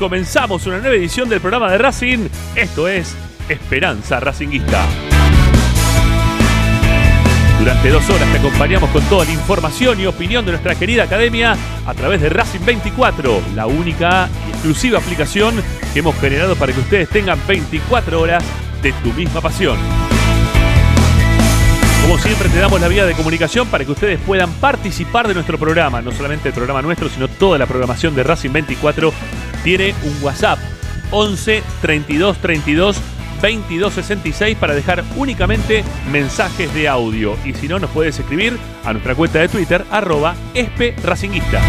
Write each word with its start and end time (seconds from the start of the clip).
Comenzamos 0.00 0.66
una 0.66 0.78
nueva 0.78 0.96
edición 0.96 1.28
del 1.28 1.42
programa 1.42 1.70
de 1.70 1.76
Racing. 1.76 2.26
Esto 2.56 2.88
es 2.88 3.14
Esperanza 3.50 4.18
Racinguista. 4.18 4.86
Durante 7.58 7.90
dos 7.90 8.08
horas 8.08 8.32
te 8.32 8.38
acompañamos 8.38 8.88
con 8.88 9.02
toda 9.10 9.26
la 9.26 9.32
información 9.32 10.00
y 10.00 10.06
opinión 10.06 10.46
de 10.46 10.52
nuestra 10.52 10.74
querida 10.74 11.02
academia 11.02 11.54
a 11.84 11.92
través 11.92 12.22
de 12.22 12.30
Racing 12.30 12.64
24, 12.64 13.42
la 13.54 13.66
única 13.66 14.30
y 14.46 14.50
exclusiva 14.52 14.98
aplicación 14.98 15.62
que 15.92 15.98
hemos 15.98 16.18
generado 16.18 16.56
para 16.56 16.72
que 16.72 16.80
ustedes 16.80 17.10
tengan 17.10 17.38
24 17.46 18.22
horas 18.22 18.42
de 18.82 18.94
tu 18.94 19.12
misma 19.12 19.42
pasión. 19.42 19.76
Como 22.00 22.16
siempre 22.16 22.48
te 22.48 22.58
damos 22.58 22.80
la 22.80 22.88
vía 22.88 23.04
de 23.04 23.12
comunicación 23.12 23.68
para 23.68 23.84
que 23.84 23.92
ustedes 23.92 24.18
puedan 24.18 24.50
participar 24.54 25.28
de 25.28 25.34
nuestro 25.34 25.58
programa, 25.58 26.00
no 26.00 26.10
solamente 26.10 26.48
el 26.48 26.54
programa 26.54 26.80
nuestro, 26.80 27.10
sino 27.10 27.28
toda 27.28 27.58
la 27.58 27.66
programación 27.66 28.14
de 28.14 28.22
Racing 28.22 28.50
24 28.50 29.12
tiene 29.62 29.94
un 30.04 30.16
WhatsApp 30.22 30.58
11 31.10 31.62
32 31.80 32.38
32 32.38 33.00
2266 33.40 34.56
para 34.58 34.74
dejar 34.74 35.02
únicamente 35.16 35.82
mensajes 36.12 36.72
de 36.74 36.88
audio. 36.88 37.36
Y 37.44 37.54
si 37.54 37.68
no, 37.68 37.78
nos 37.78 37.90
puedes 37.90 38.18
escribir 38.18 38.58
a 38.84 38.92
nuestra 38.92 39.14
cuenta 39.14 39.38
de 39.38 39.48
Twitter, 39.48 39.84
arroba 39.90 40.34
espracinguista. 40.54 41.60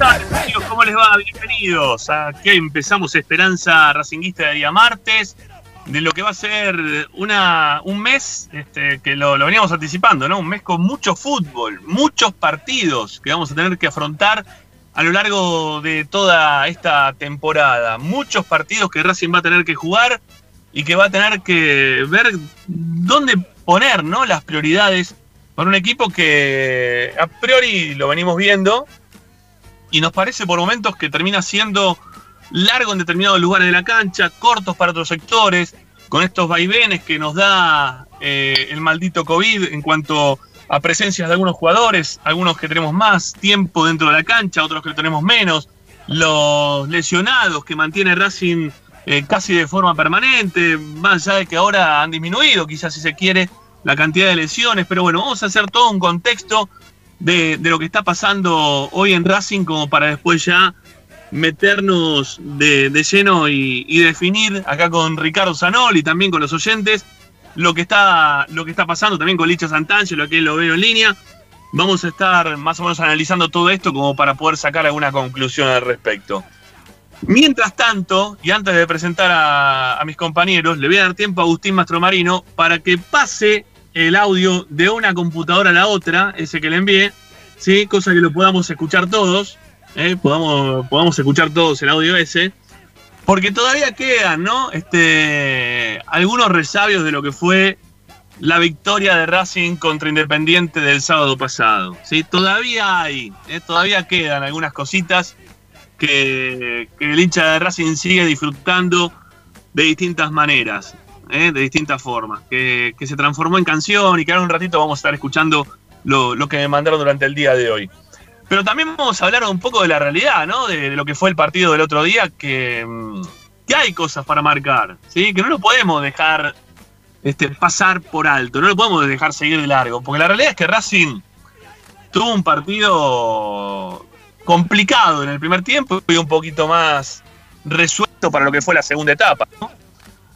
Tardes, 0.00 0.32
amigos, 0.32 0.64
¿cómo 0.64 0.82
les 0.82 0.96
va? 0.96 1.14
Bienvenidos 1.18 2.08
a 2.08 2.32
que 2.42 2.54
empezamos 2.54 3.14
Esperanza 3.14 3.92
Racinguista 3.92 4.46
de 4.46 4.54
día 4.54 4.72
martes 4.72 5.36
de 5.84 6.00
lo 6.00 6.12
que 6.12 6.22
va 6.22 6.30
a 6.30 6.34
ser 6.34 7.06
una, 7.12 7.82
un 7.84 8.00
mes 8.00 8.48
este, 8.50 9.00
que 9.00 9.14
lo, 9.14 9.36
lo, 9.36 9.44
veníamos 9.44 9.70
anticipando, 9.72 10.26
¿no? 10.26 10.38
Un 10.38 10.48
mes 10.48 10.62
con 10.62 10.80
mucho 10.80 11.14
fútbol, 11.14 11.82
muchos 11.82 12.32
partidos 12.32 13.20
que 13.20 13.30
vamos 13.30 13.52
a 13.52 13.54
tener 13.54 13.76
que 13.76 13.88
afrontar 13.88 14.46
a 14.94 15.02
lo 15.02 15.12
largo 15.12 15.82
de 15.82 16.06
toda 16.06 16.66
esta 16.66 17.12
temporada. 17.12 17.98
Muchos 17.98 18.46
partidos 18.46 18.90
que 18.90 19.02
Racing 19.02 19.34
va 19.34 19.40
a 19.40 19.42
tener 19.42 19.66
que 19.66 19.74
jugar 19.74 20.22
y 20.72 20.84
que 20.84 20.96
va 20.96 21.04
a 21.04 21.10
tener 21.10 21.42
que 21.42 22.06
ver 22.08 22.30
dónde 22.66 23.36
poner 23.66 24.02
¿no? 24.02 24.24
las 24.24 24.42
prioridades 24.44 25.14
para 25.54 25.68
un 25.68 25.74
equipo 25.74 26.08
que 26.08 27.12
a 27.20 27.26
priori 27.26 27.94
lo 27.96 28.08
venimos 28.08 28.34
viendo 28.38 28.86
y 29.90 30.00
nos 30.00 30.12
parece 30.12 30.46
por 30.46 30.58
momentos 30.58 30.96
que 30.96 31.10
termina 31.10 31.42
siendo 31.42 31.98
largo 32.50 32.92
en 32.92 32.98
determinados 32.98 33.40
lugares 33.40 33.66
de 33.66 33.72
la 33.72 33.82
cancha, 33.82 34.30
cortos 34.30 34.76
para 34.76 34.92
otros 34.92 35.08
sectores, 35.08 35.74
con 36.08 36.22
estos 36.22 36.48
vaivenes 36.48 37.02
que 37.04 37.18
nos 37.18 37.34
da 37.34 38.06
eh, 38.20 38.68
el 38.70 38.80
maldito 38.80 39.24
COVID 39.24 39.72
en 39.72 39.82
cuanto 39.82 40.38
a 40.68 40.80
presencias 40.80 41.28
de 41.28 41.34
algunos 41.34 41.56
jugadores, 41.56 42.20
algunos 42.24 42.56
que 42.56 42.68
tenemos 42.68 42.92
más 42.92 43.32
tiempo 43.32 43.86
dentro 43.86 44.08
de 44.08 44.14
la 44.14 44.24
cancha, 44.24 44.64
otros 44.64 44.82
que 44.82 44.92
tenemos 44.94 45.22
menos, 45.22 45.68
los 46.06 46.88
lesionados 46.88 47.64
que 47.64 47.76
mantiene 47.76 48.14
Racing 48.14 48.70
eh, 49.06 49.24
casi 49.26 49.54
de 49.54 49.66
forma 49.66 49.94
permanente, 49.94 50.76
más 50.76 51.26
allá 51.26 51.38
de 51.38 51.46
que 51.46 51.56
ahora 51.56 52.02
han 52.02 52.10
disminuido, 52.10 52.66
quizás 52.66 52.94
si 52.94 53.00
se 53.00 53.14
quiere, 53.14 53.48
la 53.82 53.96
cantidad 53.96 54.28
de 54.28 54.36
lesiones, 54.36 54.86
pero 54.86 55.02
bueno, 55.02 55.20
vamos 55.20 55.42
a 55.42 55.46
hacer 55.46 55.66
todo 55.70 55.90
un 55.90 55.98
contexto 55.98 56.68
de, 57.20 57.58
lo 57.62 57.78
que 57.78 57.84
está 57.84 58.02
pasando 58.02 58.88
hoy 58.92 59.12
en 59.12 59.24
Racing 59.24 59.64
como 59.64 59.88
para 59.88 60.06
después 60.06 60.44
ya 60.44 60.74
meternos 61.30 62.40
de, 62.42 62.90
lleno 63.08 63.48
y, 63.48 63.98
definir 64.00 64.64
acá 64.66 64.90
con 64.90 65.16
Ricardo 65.16 65.54
Zanoli 65.54 66.00
y 66.00 66.02
también 66.02 66.30
con 66.30 66.40
los 66.40 66.52
oyentes 66.52 67.04
lo 67.54 67.74
que 67.74 67.82
está, 67.82 68.46
lo 68.50 68.64
que 68.64 68.70
está 68.72 68.86
pasando 68.86 69.18
también 69.18 69.36
con 69.36 69.48
Licha 69.48 69.68
Santangelo, 69.68 70.28
que 70.28 70.40
lo 70.40 70.56
veo 70.56 70.74
en 70.74 70.80
línea. 70.80 71.16
Vamos 71.72 72.04
a 72.04 72.08
estar 72.08 72.56
más 72.56 72.80
o 72.80 72.84
menos 72.84 73.00
analizando 73.00 73.48
todo 73.48 73.70
esto 73.70 73.92
como 73.92 74.16
para 74.16 74.34
poder 74.34 74.56
sacar 74.56 74.86
alguna 74.86 75.12
conclusión 75.12 75.68
al 75.68 75.82
respecto. 75.82 76.44
Mientras 77.22 77.76
tanto, 77.76 78.38
y 78.42 78.50
antes 78.50 78.74
de 78.74 78.86
presentar 78.86 79.30
a, 79.32 80.02
mis 80.06 80.16
compañeros, 80.16 80.78
le 80.78 80.88
voy 80.88 80.96
a 80.96 81.02
dar 81.02 81.14
tiempo 81.14 81.40
a 81.40 81.44
Agustín 81.44 81.74
Mastromarino 81.74 82.44
para 82.56 82.78
que 82.78 82.98
pase 82.98 83.66
el 83.94 84.16
audio 84.16 84.66
de 84.68 84.88
una 84.88 85.14
computadora 85.14 85.70
a 85.70 85.72
la 85.72 85.86
otra, 85.86 86.34
ese 86.36 86.60
que 86.60 86.70
le 86.70 86.76
envié, 86.76 87.12
¿sí? 87.56 87.86
cosa 87.86 88.12
que 88.12 88.20
lo 88.20 88.32
podamos 88.32 88.68
escuchar 88.70 89.08
todos, 89.08 89.58
¿eh? 89.96 90.16
podamos, 90.20 90.86
podamos 90.88 91.18
escuchar 91.18 91.50
todos 91.50 91.82
el 91.82 91.88
audio 91.88 92.16
ese, 92.16 92.52
porque 93.24 93.52
todavía 93.52 93.92
quedan, 93.92 94.42
¿no? 94.42 94.72
Este, 94.72 96.00
algunos 96.06 96.48
resabios 96.48 97.04
de 97.04 97.12
lo 97.12 97.22
que 97.22 97.32
fue 97.32 97.78
la 98.40 98.58
victoria 98.58 99.16
de 99.16 99.26
Racing 99.26 99.76
contra 99.76 100.08
Independiente 100.08 100.80
del 100.80 101.02
sábado 101.02 101.36
pasado, 101.36 101.96
¿sí? 102.04 102.24
Todavía 102.24 103.02
hay, 103.02 103.32
¿eh? 103.48 103.60
todavía 103.64 104.08
quedan 104.08 104.42
algunas 104.42 104.72
cositas 104.72 105.36
que, 105.98 106.88
el 106.98 107.20
hincha 107.20 107.52
de 107.52 107.58
Racing 107.58 107.94
sigue 107.96 108.24
disfrutando 108.24 109.12
de 109.74 109.82
distintas 109.84 110.32
maneras, 110.32 110.94
¿eh? 111.32 111.52
de 111.52 111.60
distintas 111.60 112.02
formas, 112.02 112.42
que, 112.48 112.94
se 113.00 113.16
transformó 113.16 113.58
en 113.58 113.64
canción 113.64 114.18
y 114.18 114.24
que 114.24 114.32
ahora 114.32 114.44
un 114.44 114.50
ratito 114.50 114.78
vamos 114.78 114.98
a 114.98 115.00
estar 115.00 115.14
escuchando 115.14 115.66
lo, 116.04 116.48
que 116.48 116.58
me 116.58 116.68
mandaron 116.68 116.98
durante 116.98 117.24
el 117.24 117.34
día 117.34 117.54
de 117.54 117.70
hoy. 117.70 117.90
Pero 118.48 118.64
también 118.64 118.96
vamos 118.96 119.20
a 119.20 119.26
hablar 119.26 119.44
un 119.44 119.60
poco 119.60 119.82
de 119.82 119.88
la 119.88 119.98
realidad, 119.98 120.46
¿no? 120.46 120.66
De, 120.66 120.90
lo 120.90 121.04
que 121.04 121.14
fue 121.14 121.30
el 121.30 121.36
partido 121.36 121.72
del 121.72 121.80
otro 121.80 122.02
día, 122.02 122.30
que, 122.36 122.84
mm, 122.86 123.22
que, 123.66 123.74
hay 123.74 123.92
cosas 123.92 124.24
para 124.24 124.42
marcar, 124.42 124.96
¿sí? 125.08 125.32
Que 125.32 125.42
no 125.42 125.48
lo 125.48 125.58
podemos 125.60 126.02
dejar 126.02 126.54
este, 127.22 127.48
pasar 127.50 128.00
por 128.00 128.26
alto, 128.26 128.60
no 128.60 128.68
lo 128.68 128.76
podemos 128.76 129.06
dejar 129.06 129.32
seguir 129.32 129.60
de 129.60 129.66
largo, 129.66 130.00
porque 130.00 130.18
la 130.18 130.28
realidad 130.28 130.50
es 130.50 130.56
que 130.56 130.66
Racing 130.66 131.20
tuvo 132.10 132.34
un 132.34 132.42
partido 132.42 134.04
complicado 134.44 135.22
en 135.22 135.28
el 135.28 135.38
primer 135.38 135.62
tiempo 135.62 136.02
y 136.08 136.16
un 136.16 136.26
poquito 136.26 136.66
más 136.66 137.22
resuelto 137.64 138.30
para 138.30 138.44
lo 138.44 138.52
que 138.52 138.62
fue 138.62 138.74
la 138.74 138.82
segunda 138.82 139.12
etapa. 139.12 139.46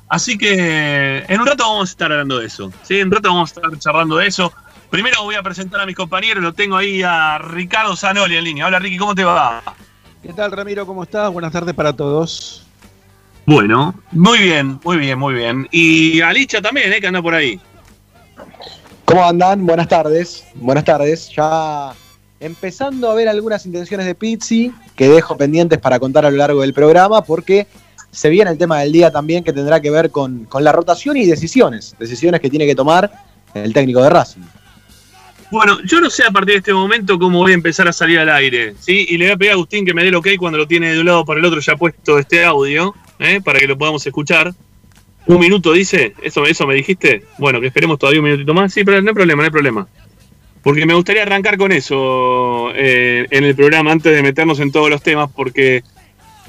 Así 0.09 0.37
que 0.39 1.25
en 1.27 1.41
un 1.41 1.47
rato 1.47 1.65
vamos 1.65 1.91
a 1.91 1.93
estar 1.93 2.13
hablando 2.13 2.39
de 2.39 2.47
eso. 2.47 2.73
¿sí? 2.83 3.01
En 3.01 3.09
un 3.09 3.13
rato 3.13 3.29
vamos 3.29 3.51
a 3.51 3.55
estar 3.55 3.79
charlando 3.79 4.17
de 4.17 4.27
eso. 4.27 4.53
Primero 4.91 5.23
voy 5.23 5.35
a 5.35 5.43
presentar 5.43 5.81
a 5.81 5.87
mis 5.87 5.97
compañeros, 5.97 6.43
lo 6.43 6.53
tengo 6.53 6.77
ahí 6.77 7.03
a 7.03 7.39
Ricardo 7.39 7.97
Zanoli 7.97 8.37
en 8.37 8.45
línea. 8.45 8.67
Hola 8.67 8.79
Ricky, 8.79 8.97
¿cómo 8.97 9.15
te 9.15 9.25
va? 9.25 9.63
¿Qué 10.23 10.33
tal 10.33 10.53
Ramiro? 10.53 10.87
¿Cómo 10.87 11.03
estás? 11.03 11.33
Buenas 11.33 11.53
tardes 11.53 11.75
para 11.75 11.93
todos. 11.93 12.65
Bueno, 13.47 13.95
muy 14.13 14.39
bien, 14.39 14.81
muy 14.85 14.97
bien, 14.97 15.19
muy 15.19 15.35
bien. 15.35 15.69
Y 15.71 16.21
Alicia 16.21 16.63
también, 16.63 16.93
¿eh? 16.93 17.01
que 17.01 17.09
anda 17.09 17.21
por 17.21 17.35
ahí. 17.35 17.61
¿Cómo 19.05 19.25
andan? 19.25 19.67
Buenas 19.67 19.89
tardes. 19.89 20.47
Buenas 20.55 20.85
tardes. 20.85 21.31
Ya 21.31 21.93
empezando 22.41 23.11
a 23.11 23.15
ver 23.15 23.29
algunas 23.29 23.67
intenciones 23.67 24.07
de 24.07 24.15
Pizzi 24.15 24.73
que 24.97 25.09
dejo 25.09 25.37
pendientes 25.37 25.79
para 25.79 25.99
contar 25.99 26.25
a 26.25 26.31
lo 26.31 26.37
largo 26.37 26.63
del 26.63 26.73
programa 26.73 27.23
porque 27.23 27.67
se 28.15 28.29
viene 28.31 28.51
el 28.51 28.59
tema 28.59 28.81
del 28.81 28.93
día 28.93 29.11
también 29.11 29.45
que 29.45 29.53
tendrá 29.53 29.81
que 29.81 29.91
ver 29.91 30.11
con, 30.11 30.49
la 30.61 30.73
rotación 30.73 31.17
y 31.17 31.27
decisiones, 31.27 31.95
decisiones 31.99 32.41
que 32.41 32.49
tiene 32.49 32.67
que 32.67 32.75
tomar 32.75 33.11
el 33.55 33.73
técnico 33.73 34.03
de 34.03 34.11
Racing. 34.11 34.43
Bueno, 35.51 35.79
yo 35.85 36.01
no 36.01 36.11
sé 36.11 36.25
a 36.25 36.31
partir 36.31 36.55
de 36.55 36.59
este 36.59 36.73
momento 36.73 37.19
cómo 37.19 37.39
voy 37.39 37.53
a 37.53 37.55
empezar 37.55 37.87
a 37.87 37.93
salir 37.93 38.19
al 38.19 38.29
aire, 38.29 38.75
¿sí? 38.81 39.07
Y 39.09 39.19
le 39.19 39.27
voy 39.27 39.35
a 39.35 39.37
pedir 39.37 39.51
a 39.51 39.55
Agustín 39.55 39.85
que 39.85 39.95
me 39.95 40.03
dé 40.03 40.09
el 40.09 40.15
ok 40.15 40.29
cuando 40.39 40.59
lo 40.59 40.67
tiene 40.67 40.93
de 40.93 41.01
un 41.01 41.07
lado 41.07 41.25
para 41.25 41.39
el 41.39 41.47
otro 41.47 41.61
ya 41.61 41.77
puesto 41.77 42.19
este 42.19 42.45
audio, 42.45 42.95
¿eh? 43.19 43.41
para 43.45 43.59
que 43.59 43.67
lo 43.67 43.77
podamos 43.77 44.05
escuchar. 44.07 44.55
Un 45.27 45.39
minuto, 45.39 45.73
dice. 45.73 46.15
¿Eso, 46.23 46.45
¿Eso 46.45 46.67
me 46.67 46.75
dijiste? 46.75 47.25
Bueno, 47.39 47.61
que 47.61 47.69
esperemos 47.69 47.99
todavía 47.99 48.21
un 48.21 48.27
minutito 48.27 48.53
más. 48.53 48.73
Sí, 48.73 48.85
pero 48.85 49.01
no 49.01 49.09
hay 49.09 49.15
problema, 49.15 49.43
no 49.43 49.47
hay 49.47 49.51
problema. 49.51 49.89
Porque 50.63 50.87
me 50.87 50.95
gustaría 50.95 51.23
arrancar 51.23 51.57
con 51.57 51.73
eso 51.73 52.71
eh, 52.75 53.27
en 53.31 53.45
el 53.45 53.55
programa 53.55 53.93
antes 53.93 54.15
de 54.15 54.23
meternos 54.23 54.61
en 54.61 54.73
todos 54.73 54.91
los 54.91 55.03
temas, 55.03 55.31
porque, 55.35 55.83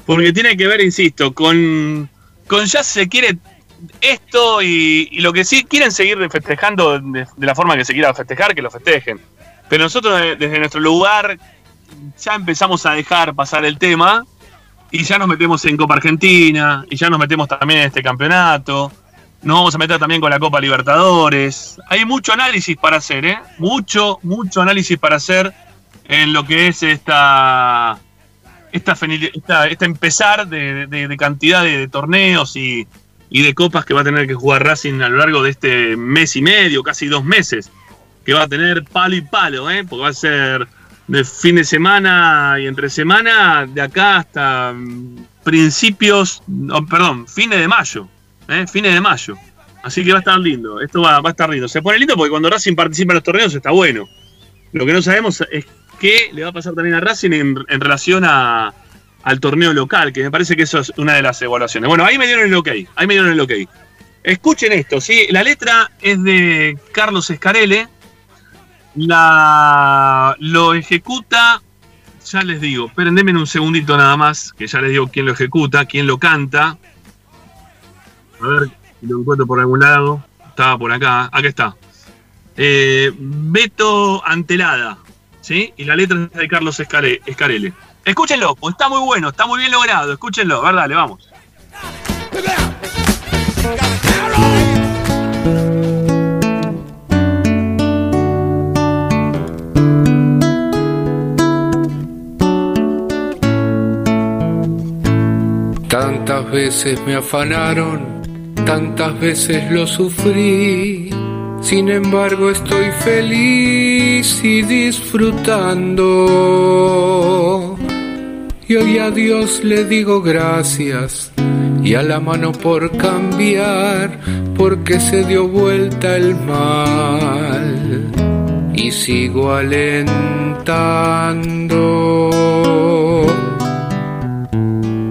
porque 0.06 0.32
tiene 0.32 0.56
que 0.56 0.66
ver, 0.66 0.80
insisto, 0.80 1.34
con, 1.34 2.08
con 2.46 2.64
ya 2.64 2.82
se 2.82 3.08
quiere 3.08 3.38
esto 4.00 4.62
y, 4.62 5.20
lo 5.20 5.32
que 5.32 5.44
sí 5.44 5.64
quieren 5.64 5.92
seguir 5.92 6.18
festejando 6.30 6.98
de, 6.98 7.26
la 7.38 7.54
forma 7.54 7.76
que 7.76 7.84
se 7.84 7.92
quiera 7.92 8.14
festejar, 8.14 8.54
que 8.54 8.62
lo 8.62 8.70
festejen. 8.70 9.20
Pero 9.68 9.84
nosotros 9.84 10.20
desde 10.38 10.58
nuestro 10.58 10.80
lugar 10.80 11.38
ya 12.22 12.34
empezamos 12.34 12.86
a 12.86 12.92
dejar 12.92 13.34
pasar 13.34 13.64
el 13.64 13.78
tema 13.78 14.24
y 14.90 15.02
ya 15.02 15.18
nos 15.18 15.28
metemos 15.28 15.64
en 15.64 15.76
Copa 15.76 15.94
Argentina 15.94 16.84
y 16.88 16.96
ya 16.96 17.10
nos 17.10 17.18
metemos 17.18 17.48
también 17.48 17.80
en 17.80 17.86
este 17.86 18.02
campeonato 18.02 18.92
nos 19.42 19.58
vamos 19.58 19.74
a 19.74 19.78
meter 19.78 19.98
también 19.98 20.20
con 20.20 20.30
la 20.30 20.38
Copa 20.38 20.60
Libertadores. 20.60 21.78
Hay 21.88 22.04
mucho 22.04 22.32
análisis 22.32 22.76
para 22.76 22.96
hacer, 22.96 23.24
¿eh? 23.24 23.38
Mucho, 23.58 24.18
mucho 24.22 24.60
análisis 24.60 24.98
para 24.98 25.16
hacer 25.16 25.52
en 26.04 26.32
lo 26.32 26.44
que 26.44 26.68
es 26.68 26.82
esta, 26.82 27.98
esta, 28.76 29.66
esta, 29.66 29.84
empezar 29.84 30.46
de, 30.48 31.16
cantidad 31.18 31.64
de, 31.64 31.88
torneos 31.88 32.56
y, 32.56 32.86
de 33.30 33.54
copas 33.54 33.84
que 33.84 33.94
va 33.94 34.02
a 34.02 34.04
tener 34.04 34.26
que 34.26 34.34
jugar 34.34 34.64
Racing 34.64 35.00
a 35.00 35.08
lo 35.08 35.18
largo 35.18 35.42
de 35.42 35.50
este 35.50 35.96
mes 35.96 36.36
y 36.36 36.42
medio, 36.42 36.82
casi 36.82 37.06
dos 37.06 37.24
meses, 37.24 37.70
que 38.24 38.32
va 38.32 38.42
a 38.42 38.48
tener 38.48 38.84
palo 38.84 39.16
y 39.16 39.20
palo, 39.20 39.70
¿eh? 39.70 39.84
porque 39.84 40.02
va 40.02 40.08
a 40.08 40.14
ser 40.14 40.66
de 41.08 41.24
fin 41.24 41.56
de 41.56 41.64
semana 41.64 42.56
y 42.60 42.66
entre 42.66 42.90
semana, 42.90 43.66
de 43.66 43.80
acá 43.80 44.16
hasta 44.18 44.74
principios, 45.44 46.42
perdón, 46.88 47.26
fines 47.28 47.60
de 47.60 47.68
mayo. 47.68 48.08
¿eh? 48.48 48.66
fines 48.66 48.94
de 48.94 49.00
mayo. 49.00 49.36
Así 49.82 50.04
que 50.04 50.10
va 50.10 50.18
a 50.18 50.20
estar 50.20 50.38
lindo, 50.38 50.80
esto 50.80 51.02
va, 51.02 51.18
a 51.18 51.30
estar 51.30 51.48
lindo. 51.48 51.68
Se 51.68 51.80
pone 51.80 51.98
lindo 51.98 52.16
porque 52.16 52.30
cuando 52.30 52.50
Racing 52.50 52.74
participa 52.74 53.12
en 53.12 53.16
los 53.16 53.22
torneos 53.24 53.54
está 53.54 53.70
bueno. 53.70 54.08
Lo 54.72 54.84
que 54.84 54.92
no 54.92 55.00
sabemos 55.00 55.42
es 55.50 55.64
qué 55.98 56.30
le 56.32 56.42
va 56.42 56.50
a 56.50 56.52
pasar 56.52 56.74
también 56.74 56.94
a 56.94 57.00
Racing 57.00 57.32
en, 57.32 57.80
relación 57.80 58.24
a, 58.24 58.72
al 59.22 59.40
torneo 59.40 59.72
local, 59.72 60.12
que 60.12 60.22
me 60.22 60.30
parece 60.30 60.56
que 60.56 60.62
eso 60.62 60.78
es 60.78 60.92
una 60.96 61.14
de 61.14 61.22
las 61.22 61.40
evaluaciones. 61.42 61.88
Bueno, 61.88 62.04
ahí 62.04 62.18
me 62.18 62.26
dieron 62.26 62.46
el 62.46 62.54
ok, 62.54 62.68
ahí 62.94 63.06
me 63.06 63.14
dieron 63.14 63.30
el 63.30 63.40
ok. 63.40 63.52
Escuchen 64.22 64.72
esto, 64.72 65.00
¿sí? 65.00 65.26
La 65.30 65.42
letra 65.42 65.90
es 66.00 66.22
de 66.22 66.78
Carlos 66.92 67.30
Escarele, 67.30 67.88
la, 68.96 70.34
lo 70.40 70.74
ejecuta, 70.74 71.62
ya 72.24 72.42
les 72.42 72.60
digo, 72.60 72.86
esperen, 72.86 73.36
un 73.36 73.46
segundito 73.46 73.96
nada 73.96 74.16
más, 74.16 74.52
que 74.52 74.66
ya 74.66 74.80
les 74.80 74.90
digo 74.90 75.08
quién 75.08 75.26
lo 75.26 75.32
ejecuta, 75.32 75.84
quién 75.84 76.06
lo 76.06 76.18
canta. 76.18 76.76
A 78.40 78.46
ver 78.46 78.70
si 79.00 79.06
lo 79.06 79.20
encuentro 79.20 79.46
por 79.46 79.60
algún 79.60 79.80
lado. 79.80 80.24
Estaba 80.48 80.78
por 80.78 80.90
acá. 80.90 81.28
Acá 81.30 81.48
está. 81.48 81.76
Eh, 82.56 83.12
Beto 83.18 84.26
Antelada. 84.26 84.98
¿Sí? 85.46 85.72
Y 85.76 85.84
la 85.84 85.94
letra 85.94 86.18
es 86.24 86.32
de 86.32 86.48
Carlos 86.48 86.80
Escarele. 86.80 87.72
Escúchenlo, 88.04 88.56
pues 88.56 88.72
está 88.72 88.88
muy 88.88 88.98
bueno, 88.98 89.28
está 89.28 89.46
muy 89.46 89.60
bien 89.60 89.70
logrado. 89.70 90.12
Escúchenlo, 90.12 90.60
verdad, 90.60 90.88
le 90.88 90.96
vamos. 90.96 91.30
Tantas 105.88 106.50
veces 106.50 107.00
me 107.02 107.14
afanaron 107.14 108.16
tantas 108.64 109.20
veces 109.20 109.70
lo 109.70 109.86
sufrí. 109.86 111.25
Sin 111.66 111.88
embargo 111.88 112.48
estoy 112.48 112.92
feliz 113.04 114.40
y 114.44 114.62
disfrutando. 114.62 116.06
Y 118.68 118.76
hoy 118.76 118.98
a 118.98 119.10
Dios 119.10 119.64
le 119.64 119.84
digo 119.84 120.22
gracias 120.22 121.32
y 121.82 121.94
a 121.94 122.04
la 122.04 122.20
mano 122.20 122.52
por 122.52 122.96
cambiar 122.96 124.20
porque 124.56 125.00
se 125.00 125.24
dio 125.24 125.48
vuelta 125.48 126.16
el 126.16 126.36
mal 126.36 128.12
y 128.72 128.92
sigo 128.92 129.52
alentando. 129.52 130.76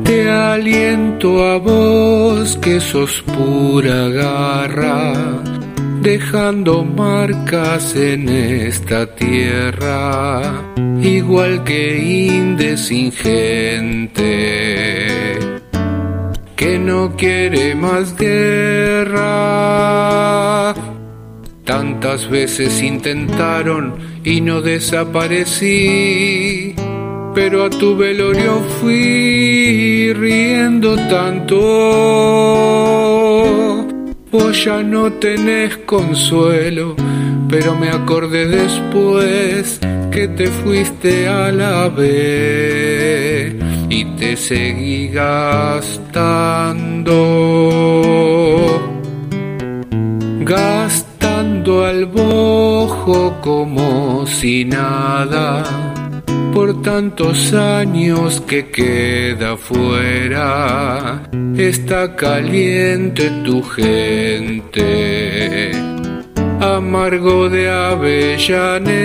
Te 0.05 0.31
aliento 0.31 1.43
a 1.43 1.57
vos 1.57 2.57
que 2.61 2.79
sos 2.79 3.21
pura 3.23 4.07
garra, 4.07 5.43
dejando 6.05 6.85
marcas 6.85 7.95
en 7.95 8.29
esta 8.29 9.07
tierra, 9.15 10.63
igual 11.01 11.63
que 11.63 11.97
Inde 11.97 12.77
sin 12.77 13.11
gente, 13.11 14.23
que 16.55 16.77
no 16.77 17.15
quiere 17.15 17.73
más 17.73 18.15
guerra. 18.15 19.25
Tantas 21.63 22.29
veces 22.29 22.83
intentaron 22.83 23.95
y 24.23 24.41
no 24.41 24.61
desaparecí, 24.61 25.55
pero 27.33 27.65
a 27.65 27.71
tu 27.71 27.97
velorio 27.97 28.61
fui 28.79 30.13
riendo 30.13 30.95
tanto. 31.07 32.35
Ya 34.35 34.83
no 34.83 35.11
tenés 35.13 35.77
consuelo, 35.85 36.95
pero 37.47 37.73
me 37.75 37.89
acordé 37.89 38.47
después 38.47 39.79
que 40.11 40.27
te 40.27 40.47
fuiste 40.47 41.27
a 41.27 41.51
la 41.51 41.87
vez 41.87 43.55
y 43.89 44.05
te 44.17 44.35
seguí 44.35 45.07
gastando. 45.07 45.93
Gastando 50.41 51.85
al 51.85 52.05
bojo 52.05 53.39
como 53.41 54.25
si 54.27 54.65
nada, 54.65 55.63
por 56.55 56.81
tantos 56.81 57.53
años 57.53 58.41
que 58.47 58.69
queda 58.69 59.57
fuera, 59.57 61.21
está 61.57 62.15
caliente 62.15 63.29
tu 63.43 63.61
gente, 63.61 64.81
amargo 66.61 67.49
de 67.49 67.69
avellaneda. 67.69 68.95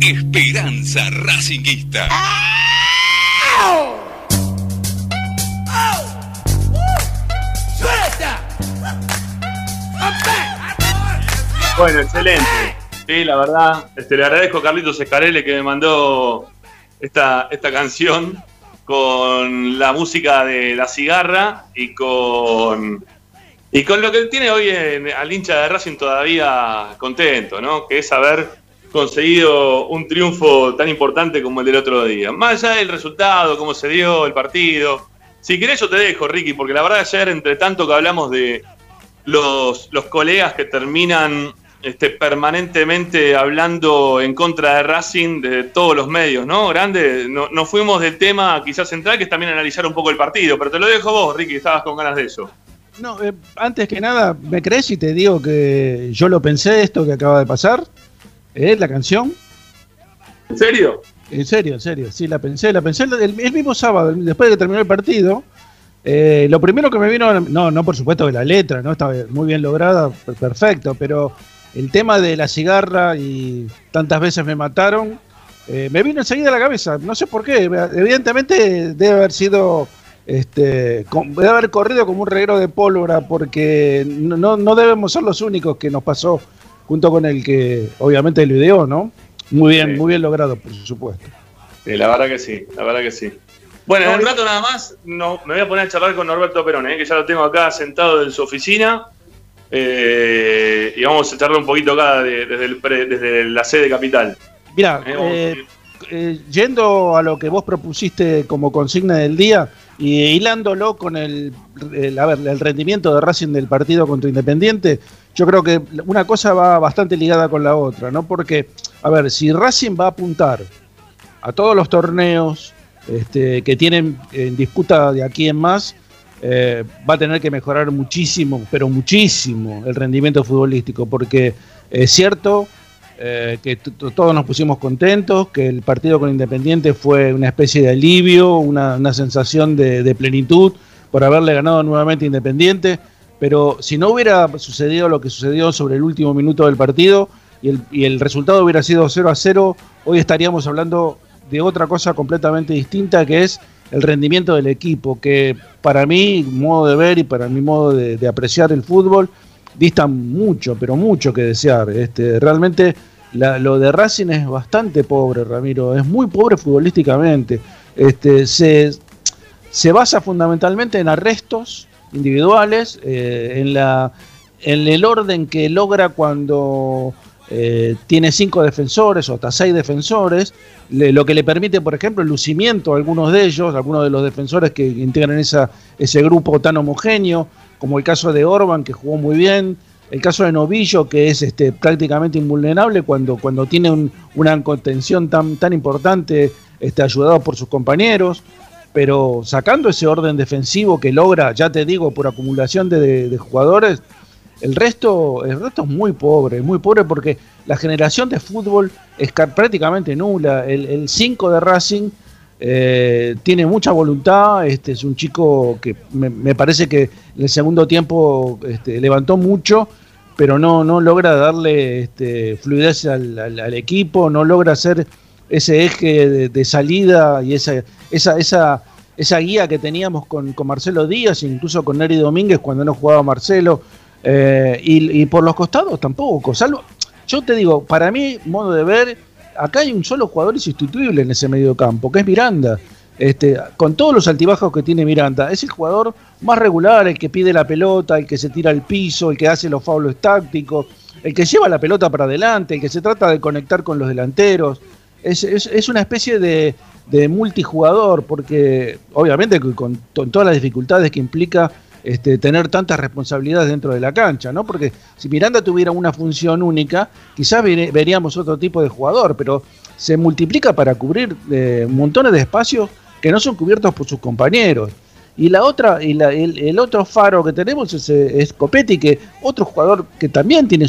Esperanza 0.00 1.10
Racinguista. 1.10 2.06
Suelta. 2.06 2.55
Bueno, 11.76 12.00
excelente. 12.00 12.44
Sí, 13.06 13.24
la 13.24 13.36
verdad, 13.36 13.90
este, 13.96 14.16
le 14.16 14.24
agradezco 14.24 14.58
a 14.58 14.62
Carlitos 14.62 14.98
Escarele 15.00 15.44
que 15.44 15.54
me 15.54 15.62
mandó 15.62 16.50
esta, 17.00 17.48
esta 17.50 17.70
canción 17.70 18.42
con 18.84 19.78
la 19.78 19.92
música 19.92 20.44
de 20.44 20.74
La 20.74 20.88
Cigarra 20.88 21.66
y 21.74 21.94
con 21.94 23.04
y 23.72 23.84
con 23.84 24.00
lo 24.00 24.10
que 24.10 24.22
tiene 24.26 24.50
hoy 24.50 24.70
en- 24.70 25.12
al 25.12 25.30
hincha 25.30 25.60
de 25.62 25.68
Racing 25.68 25.96
todavía 25.96 26.94
contento, 26.98 27.60
¿no? 27.60 27.86
Que 27.86 27.98
es 27.98 28.10
haber 28.10 28.48
conseguido 28.90 29.88
un 29.88 30.08
triunfo 30.08 30.74
tan 30.76 30.88
importante 30.88 31.42
como 31.42 31.60
el 31.60 31.66
del 31.66 31.76
otro 31.76 32.04
día. 32.04 32.32
Más 32.32 32.64
allá 32.64 32.76
del 32.76 32.88
resultado, 32.88 33.58
cómo 33.58 33.74
se 33.74 33.88
dio 33.88 34.24
el 34.24 34.32
partido. 34.32 35.08
Si 35.42 35.60
querés 35.60 35.80
yo 35.80 35.90
te 35.90 35.96
dejo, 35.96 36.26
Ricky, 36.26 36.54
porque 36.54 36.72
la 36.72 36.82
verdad 36.82 37.00
ayer, 37.00 37.28
entre 37.28 37.56
tanto 37.56 37.86
que 37.86 37.92
hablamos 37.94 38.30
de 38.30 38.64
los, 39.26 39.88
los 39.92 40.04
colegas 40.06 40.54
que 40.54 40.64
terminan 40.64 41.52
este, 41.86 42.10
permanentemente 42.10 43.36
hablando 43.36 44.20
en 44.20 44.34
contra 44.34 44.76
de 44.76 44.82
Racing 44.82 45.40
de 45.40 45.64
todos 45.64 45.94
los 45.96 46.08
medios, 46.08 46.44
¿no? 46.46 46.68
Grande, 46.68 47.26
no- 47.28 47.48
nos 47.50 47.68
fuimos 47.68 48.00
del 48.00 48.18
tema 48.18 48.60
quizás 48.64 48.88
central, 48.88 49.18
que 49.18 49.24
es 49.24 49.30
también 49.30 49.52
analizar 49.52 49.86
un 49.86 49.94
poco 49.94 50.10
el 50.10 50.16
partido, 50.16 50.58
pero 50.58 50.70
te 50.70 50.78
lo 50.78 50.86
dejo 50.86 51.12
vos, 51.12 51.36
Ricky, 51.36 51.56
estabas 51.56 51.82
con 51.82 51.96
ganas 51.96 52.16
de 52.16 52.24
eso. 52.24 52.50
No, 53.00 53.22
eh, 53.22 53.32
antes 53.56 53.86
que 53.88 54.00
nada, 54.00 54.34
¿me 54.40 54.60
crees 54.62 54.86
si 54.86 54.96
te 54.96 55.12
digo 55.12 55.40
que 55.40 56.08
yo 56.12 56.28
lo 56.28 56.40
pensé 56.42 56.82
esto 56.82 57.04
que 57.04 57.12
acaba 57.12 57.38
de 57.38 57.46
pasar? 57.46 57.84
¿Eh? 58.54 58.74
La 58.78 58.88
canción. 58.88 59.32
¿En 60.48 60.58
serio? 60.58 61.02
En 61.30 61.44
serio, 61.44 61.74
en 61.74 61.80
serio. 61.80 62.10
Sí, 62.10 62.26
la 62.26 62.38
pensé, 62.38 62.72
la 62.72 62.80
pensé 62.80 63.04
el, 63.04 63.12
el 63.38 63.52
mismo 63.52 63.74
sábado, 63.74 64.12
después 64.14 64.48
de 64.48 64.54
que 64.54 64.58
terminó 64.58 64.80
el 64.80 64.86
partido. 64.86 65.42
eh, 66.04 66.46
lo 66.48 66.60
primero 66.60 66.88
que 66.88 66.98
me 66.98 67.08
vino, 67.10 67.38
no, 67.40 67.70
no 67.70 67.84
por 67.84 67.96
supuesto 67.96 68.26
que 68.26 68.32
la 68.32 68.44
letra, 68.44 68.80
no 68.80 68.92
estaba 68.92 69.12
muy 69.28 69.46
bien 69.48 69.60
lograda, 69.60 70.08
per- 70.10 70.36
perfecto, 70.36 70.94
pero 70.94 71.32
el 71.74 71.90
tema 71.90 72.20
de 72.20 72.36
la 72.36 72.48
cigarra 72.48 73.16
y 73.16 73.66
tantas 73.90 74.20
veces 74.20 74.44
me 74.44 74.54
mataron, 74.56 75.18
eh, 75.68 75.88
me 75.90 76.02
vino 76.02 76.20
enseguida 76.20 76.48
a 76.48 76.52
la 76.52 76.58
cabeza. 76.58 76.98
No 77.00 77.14
sé 77.14 77.26
por 77.26 77.44
qué, 77.44 77.64
evidentemente 77.64 78.94
debe 78.94 79.12
haber 79.14 79.32
sido, 79.32 79.88
este, 80.26 81.04
con- 81.08 81.34
debe 81.34 81.48
haber 81.48 81.70
corrido 81.70 82.06
como 82.06 82.22
un 82.22 82.28
reguero 82.28 82.58
de 82.58 82.68
pólvora, 82.68 83.20
porque 83.22 84.04
no, 84.06 84.56
no- 84.56 84.74
debemos 84.74 85.12
ser 85.12 85.22
los 85.22 85.40
únicos 85.40 85.76
que 85.76 85.90
nos 85.90 86.02
pasó, 86.02 86.40
junto 86.86 87.10
con 87.10 87.24
el 87.26 87.42
que 87.44 87.88
obviamente 87.98 88.46
lo 88.46 88.56
ideó, 88.56 88.86
¿no? 88.86 89.10
Muy 89.50 89.74
bien, 89.74 89.92
Sí. 89.94 90.00
muy 90.00 90.08
bien 90.10 90.22
logrado, 90.22 90.56
por 90.56 90.72
supuesto. 90.72 91.26
Sí, 91.84 91.96
la 91.96 92.08
verdad 92.08 92.26
que 92.28 92.38
sí, 92.38 92.64
la 92.76 92.82
verdad 92.84 93.00
que 93.00 93.10
sí. 93.10 93.32
Bueno, 93.86 94.06
en 94.12 94.18
un 94.18 94.26
rato 94.26 94.44
nada 94.44 94.60
más 94.60 94.96
no, 95.04 95.40
me 95.46 95.54
voy 95.54 95.62
a 95.62 95.68
poner 95.68 95.86
a 95.86 95.88
charlar 95.88 96.16
con 96.16 96.26
Norberto 96.26 96.64
Perón, 96.64 96.88
¿eh? 96.90 96.96
que 96.96 97.04
ya 97.04 97.14
lo 97.14 97.24
tengo 97.24 97.44
acá 97.44 97.70
sentado 97.70 98.22
en 98.22 98.32
su 98.32 98.42
oficina. 98.42 99.06
Eh, 99.70 100.94
y 100.96 101.04
vamos 101.04 101.32
a 101.32 101.36
charlar 101.38 101.60
un 101.60 101.66
poquito 101.66 101.92
acá 101.92 102.22
de- 102.22 102.46
desde, 102.46 102.64
el 102.64 102.76
pre- 102.78 103.06
desde 103.06 103.44
la 103.44 103.64
sede 103.64 103.88
capital. 103.88 104.36
Mira, 104.76 105.02
Eh, 105.06 105.64
eh, 106.10 106.38
yendo 106.50 107.16
a 107.16 107.22
lo 107.22 107.38
que 107.38 107.48
vos 107.48 107.64
propusiste 107.64 108.44
como 108.46 108.70
consigna 108.70 109.16
del 109.16 109.36
día 109.36 109.68
y 109.98 110.22
hilándolo 110.24 110.96
con 110.96 111.16
el, 111.16 111.52
el- 111.92 112.18
a 112.18 112.26
ver, 112.26 112.38
el 112.46 112.60
rendimiento 112.60 113.14
de 113.14 113.20
Racing 113.20 113.48
del 113.52 113.66
partido 113.66 114.06
contra 114.06 114.28
Independiente, 114.28 115.00
yo 115.34 115.46
creo 115.46 115.62
que 115.62 115.80
una 116.06 116.24
cosa 116.26 116.52
va 116.52 116.78
bastante 116.78 117.16
ligada 117.16 117.48
con 117.48 117.64
la 117.64 117.76
otra, 117.76 118.10
¿no? 118.10 118.26
Porque, 118.26 118.68
a 119.02 119.10
ver, 119.10 119.30
si 119.30 119.52
Racing 119.52 119.96
va 119.98 120.04
a 120.06 120.08
apuntar 120.08 120.60
a 121.40 121.52
todos 121.52 121.74
los 121.74 121.88
torneos 121.88 122.72
este, 123.08 123.62
que 123.62 123.76
tienen 123.76 124.18
en 124.32 124.56
disputa 124.56 125.12
de 125.12 125.22
aquí 125.22 125.48
en 125.48 125.56
más, 125.56 125.94
eh, 126.42 126.84
va 127.08 127.14
a 127.14 127.18
tener 127.18 127.40
que 127.40 127.50
mejorar 127.50 127.90
muchísimo, 127.90 128.62
pero 128.70 128.88
muchísimo 128.88 129.82
el 129.86 129.94
rendimiento 129.94 130.44
futbolístico, 130.44 131.06
porque 131.06 131.54
es 131.90 132.10
cierto 132.10 132.66
eh, 133.18 133.58
que 133.62 133.76
todos 133.76 134.34
nos 134.34 134.44
pusimos 134.44 134.76
contentos, 134.76 135.48
que 135.48 135.66
el 135.66 135.80
partido 135.80 136.20
con 136.20 136.28
Independiente 136.28 136.92
fue 136.92 137.32
una 137.32 137.48
especie 137.48 137.80
de 137.80 137.90
alivio, 137.90 138.58
una, 138.58 139.12
sensación 139.14 139.76
de, 139.76 140.14
plenitud 140.14 140.74
por 141.10 141.24
haberle 141.24 141.54
ganado 141.54 141.82
nuevamente 141.82 142.26
Independiente, 142.26 142.98
pero 143.38 143.78
si 143.80 143.96
no 143.96 144.10
hubiera 144.10 144.46
sucedido 144.58 145.08
lo 145.08 145.20
que 145.20 145.30
sucedió 145.30 145.72
sobre 145.72 145.96
el 145.96 146.02
último 146.02 146.34
minuto 146.34 146.66
del 146.66 146.76
partido 146.76 147.30
y 147.62 147.70
el, 147.70 147.80
y 147.90 148.04
el 148.04 148.20
resultado 148.20 148.62
hubiera 148.62 148.82
sido 148.82 149.08
0 149.08 149.30
a 149.30 149.34
0, 149.34 149.76
hoy 150.04 150.18
estaríamos 150.18 150.66
hablando 150.66 151.18
de 151.50 151.62
otra 151.62 151.86
cosa 151.86 152.12
completamente 152.12 152.74
distinta 152.74 153.24
que 153.24 153.44
es 153.44 153.60
el 153.90 154.02
rendimiento 154.02 154.54
del 154.54 154.66
equipo, 154.66 155.20
que 155.20 155.56
para 155.80 156.06
mi 156.06 156.42
modo 156.42 156.88
de 156.88 156.96
ver 156.96 157.18
y 157.18 157.24
para 157.24 157.48
mi 157.48 157.60
modo 157.60 157.92
de, 157.92 158.26
apreciar 158.26 158.72
el 158.72 158.82
fútbol, 158.82 159.28
distan 159.78 160.32
mucho, 160.32 160.76
pero 160.78 160.96
mucho 160.96 161.32
que 161.32 161.42
desear. 161.42 161.90
Este, 161.90 162.40
realmente 162.40 162.94
lo 163.32 163.78
de 163.78 163.92
Racing 163.92 164.30
es 164.30 164.46
bastante 164.46 165.04
pobre, 165.04 165.44
Ramiro, 165.44 165.96
es 165.96 166.04
muy 166.04 166.26
pobre 166.26 166.56
futbolísticamente. 166.56 167.60
Este, 167.94 168.46
se, 168.46 168.90
se 169.70 169.92
basa 169.92 170.20
fundamentalmente 170.20 170.98
en 170.98 171.08
arrestos 171.08 171.88
individuales, 172.12 172.98
eh, 173.02 173.54
en, 173.56 173.74
la, 173.74 174.12
en 174.62 174.88
el 174.88 175.04
orden 175.04 175.46
que 175.46 175.68
logra 175.68 176.08
cuando 176.08 177.14
eh, 177.50 177.94
tiene 178.06 178.32
cinco 178.32 178.62
defensores 178.62 179.28
o 179.28 179.34
hasta 179.34 179.50
seis 179.52 179.72
defensores, 179.74 180.52
lo 180.90 181.24
que 181.24 181.34
le 181.34 181.44
permite, 181.44 181.80
por 181.80 181.94
ejemplo, 181.94 182.22
el 182.22 182.28
lucimiento 182.28 182.94
a 182.94 182.96
algunos 182.96 183.32
de 183.32 183.44
ellos, 183.44 183.74
algunos 183.74 184.04
de 184.04 184.10
los 184.10 184.22
defensores 184.24 184.72
que 184.72 184.86
integran 184.86 185.38
esa, 185.38 185.70
ese 185.98 186.22
grupo 186.22 186.60
tan 186.60 186.76
homogéneo, 186.76 187.48
como 187.78 187.98
el 187.98 188.04
caso 188.04 188.32
de 188.32 188.44
Orban, 188.44 188.84
que 188.84 188.92
jugó 188.92 189.16
muy 189.16 189.36
bien, 189.36 189.76
el 190.10 190.20
caso 190.20 190.44
de 190.44 190.52
Novillo, 190.52 191.08
que 191.08 191.28
es 191.28 191.42
este, 191.42 191.72
prácticamente 191.72 192.38
invulnerable 192.38 193.02
cuando, 193.02 193.36
cuando 193.36 193.66
tiene 193.66 193.90
un- 193.90 194.10
una 194.36 194.62
contención 194.62 195.28
tan, 195.28 195.56
tan 195.56 195.72
importante, 195.72 196.52
este, 196.78 197.02
ayudado 197.02 197.40
por 197.40 197.56
sus 197.56 197.68
compañeros, 197.68 198.42
pero 198.92 199.42
sacando 199.44 199.88
ese 199.88 200.06
orden 200.06 200.36
defensivo 200.36 200.98
que 201.00 201.12
logra, 201.12 201.52
ya 201.52 201.70
te 201.70 201.84
digo, 201.84 202.12
por 202.12 202.26
acumulación 202.28 202.88
de 202.88 203.36
jugadores, 203.38 204.00
El 204.60 204.74
resto, 204.74 205.44
el 205.44 205.60
resto 205.60 205.82
es 205.82 205.88
muy 205.88 206.12
pobre, 206.12 206.62
muy 206.62 206.78
pobre 206.78 207.04
porque 207.04 207.36
la 207.66 207.76
generación 207.76 208.28
de 208.28 208.40
fútbol 208.40 208.90
es 209.18 209.32
ca- 209.32 209.54
prácticamente 209.54 210.16
nula. 210.16 210.66
El 210.66 211.08
5 211.08 211.50
de 211.50 211.60
Racing 211.60 212.10
eh, 212.58 213.36
tiene 213.42 213.66
mucha 213.66 213.92
voluntad, 213.92 214.66
este 214.66 214.92
es 214.92 215.04
un 215.04 215.14
chico 215.14 215.78
que 215.80 215.94
me, 216.12 216.54
parece 216.54 216.88
que 216.88 217.02
en 217.36 217.42
el 217.42 217.48
segundo 217.50 217.86
tiempo 217.86 218.58
este, 218.66 218.98
levantó 218.98 219.36
mucho, 219.36 219.88
pero 220.36 220.58
no, 220.58 220.82
no 220.82 221.00
logra 221.02 221.36
darle 221.36 222.00
este, 222.00 222.56
fluidez 222.56 223.04
al, 223.04 223.74
equipo, 223.74 224.30
no 224.30 224.42
logra 224.42 224.72
hacer 224.72 225.06
ese 225.50 225.84
eje 225.84 226.48
de, 226.48 226.64
salida 226.64 227.42
y 227.42 227.54
esa, 227.54 227.84
esa, 228.10 228.38
esa, 228.38 228.82
esa 229.18 229.38
guía 229.38 229.68
que 229.68 229.78
teníamos 229.78 230.24
con, 230.26 230.54
con 230.54 230.66
Marcelo 230.66 231.06
Díaz, 231.06 231.42
incluso 231.42 231.84
con 231.84 231.98
Neri 231.98 232.16
Domínguez 232.16 232.58
cuando 232.58 232.86
no 232.86 232.94
jugaba 232.94 233.22
Marcelo, 233.22 233.82
eh, 234.22 234.80
y, 234.82 235.26
por 235.26 235.44
los 235.44 235.54
costados 235.54 236.00
tampoco, 236.00 236.54
salvo, 236.54 236.82
yo 237.26 237.42
te 237.42 237.54
digo, 237.54 237.84
para 237.84 238.10
mí, 238.10 238.38
modo 238.44 238.72
de 238.72 238.84
ver, 238.84 239.18
acá 239.58 239.80
hay 239.80 239.92
un 239.92 240.04
solo 240.04 240.26
jugador 240.28 240.54
insustituible 240.54 241.22
en 241.22 241.30
ese 241.30 241.48
medio 241.48 241.74
campo, 241.74 242.10
que 242.10 242.20
es 242.20 242.26
Miranda. 242.26 242.78
Este, 243.18 243.56
con 243.78 243.94
todos 243.94 244.14
los 244.14 244.28
altibajos 244.28 244.70
que 244.70 244.82
tiene 244.82 245.04
Miranda, 245.04 245.50
es 245.50 245.62
el 245.62 245.70
jugador 245.70 246.14
más 246.42 246.58
regular, 246.58 247.08
el 247.08 247.18
que 247.18 247.30
pide 247.30 247.50
la 247.52 247.66
pelota, 247.66 248.18
el 248.18 248.26
que 248.26 248.36
se 248.36 248.50
tira 248.50 248.70
al 248.70 248.82
piso, 248.82 249.30
el 249.30 249.38
que 249.38 249.48
hace 249.48 249.70
los 249.70 249.82
faulos 249.82 250.16
tácticos, 250.16 250.86
el 251.22 251.32
que 251.32 251.46
lleva 251.46 251.66
la 251.68 251.78
pelota 251.80 252.10
para 252.10 252.24
adelante, 252.24 252.74
el 252.74 252.80
que 252.80 252.90
se 252.90 253.00
trata 253.00 253.30
de 253.30 253.40
conectar 253.40 253.82
con 253.82 253.98
los 253.98 254.08
delanteros. 254.08 254.80
Es, 255.22 255.44
es- 255.44 255.88
una 255.88 256.00
especie 256.00 256.38
de, 256.38 256.74
de 257.10 257.26
multijugador, 257.28 258.22
porque 258.22 258.98
obviamente 259.14 259.58
con, 259.60 259.98
to- 260.12 260.26
todas 260.26 260.46
las 260.46 260.54
dificultades 260.54 261.10
que 261.10 261.18
implica 261.18 261.72
este, 262.06 262.38
tener 262.38 262.68
tantas 262.68 263.00
responsabilidades 263.00 263.68
dentro 263.68 263.92
de 263.92 263.98
la 263.98 264.12
cancha, 264.12 264.52
¿no? 264.52 264.64
Porque 264.64 264.92
si 265.16 265.28
Miranda 265.28 265.60
tuviera 265.60 265.90
una 265.90 266.12
función 266.12 266.62
única, 266.62 267.10
quizás 267.34 267.64
veríamos 267.64 268.36
otro 268.36 268.56
tipo 268.56 268.80
de 268.80 268.88
jugador, 268.88 269.36
pero 269.36 269.62
se 269.96 270.16
multiplica 270.16 270.72
para 270.72 270.94
cubrir 270.94 271.36
eh, 271.50 271.84
montones 271.90 272.30
de 272.32 272.38
espacios 272.40 272.88
que 273.20 273.32
no 273.32 273.40
son 273.40 273.56
cubiertos 273.56 273.92
por 273.92 274.06
sus 274.06 274.20
compañeros. 274.20 274.90
Y 275.36 275.48
la 275.48 275.64
otra, 275.64 276.00
y 276.02 276.14
la- 276.14 276.32
el, 276.32 276.78
otro 276.78 277.04
faro 277.04 277.42
que 277.42 277.52
tenemos 277.52 277.92
es, 277.92 278.08
eh, 278.08 278.40
es 278.40 278.52
Copetti, 278.52 278.98
que 278.98 279.18
otro 279.42 279.64
jugador 279.64 280.06
que 280.18 280.28
también 280.28 280.68
tiene 280.68 280.86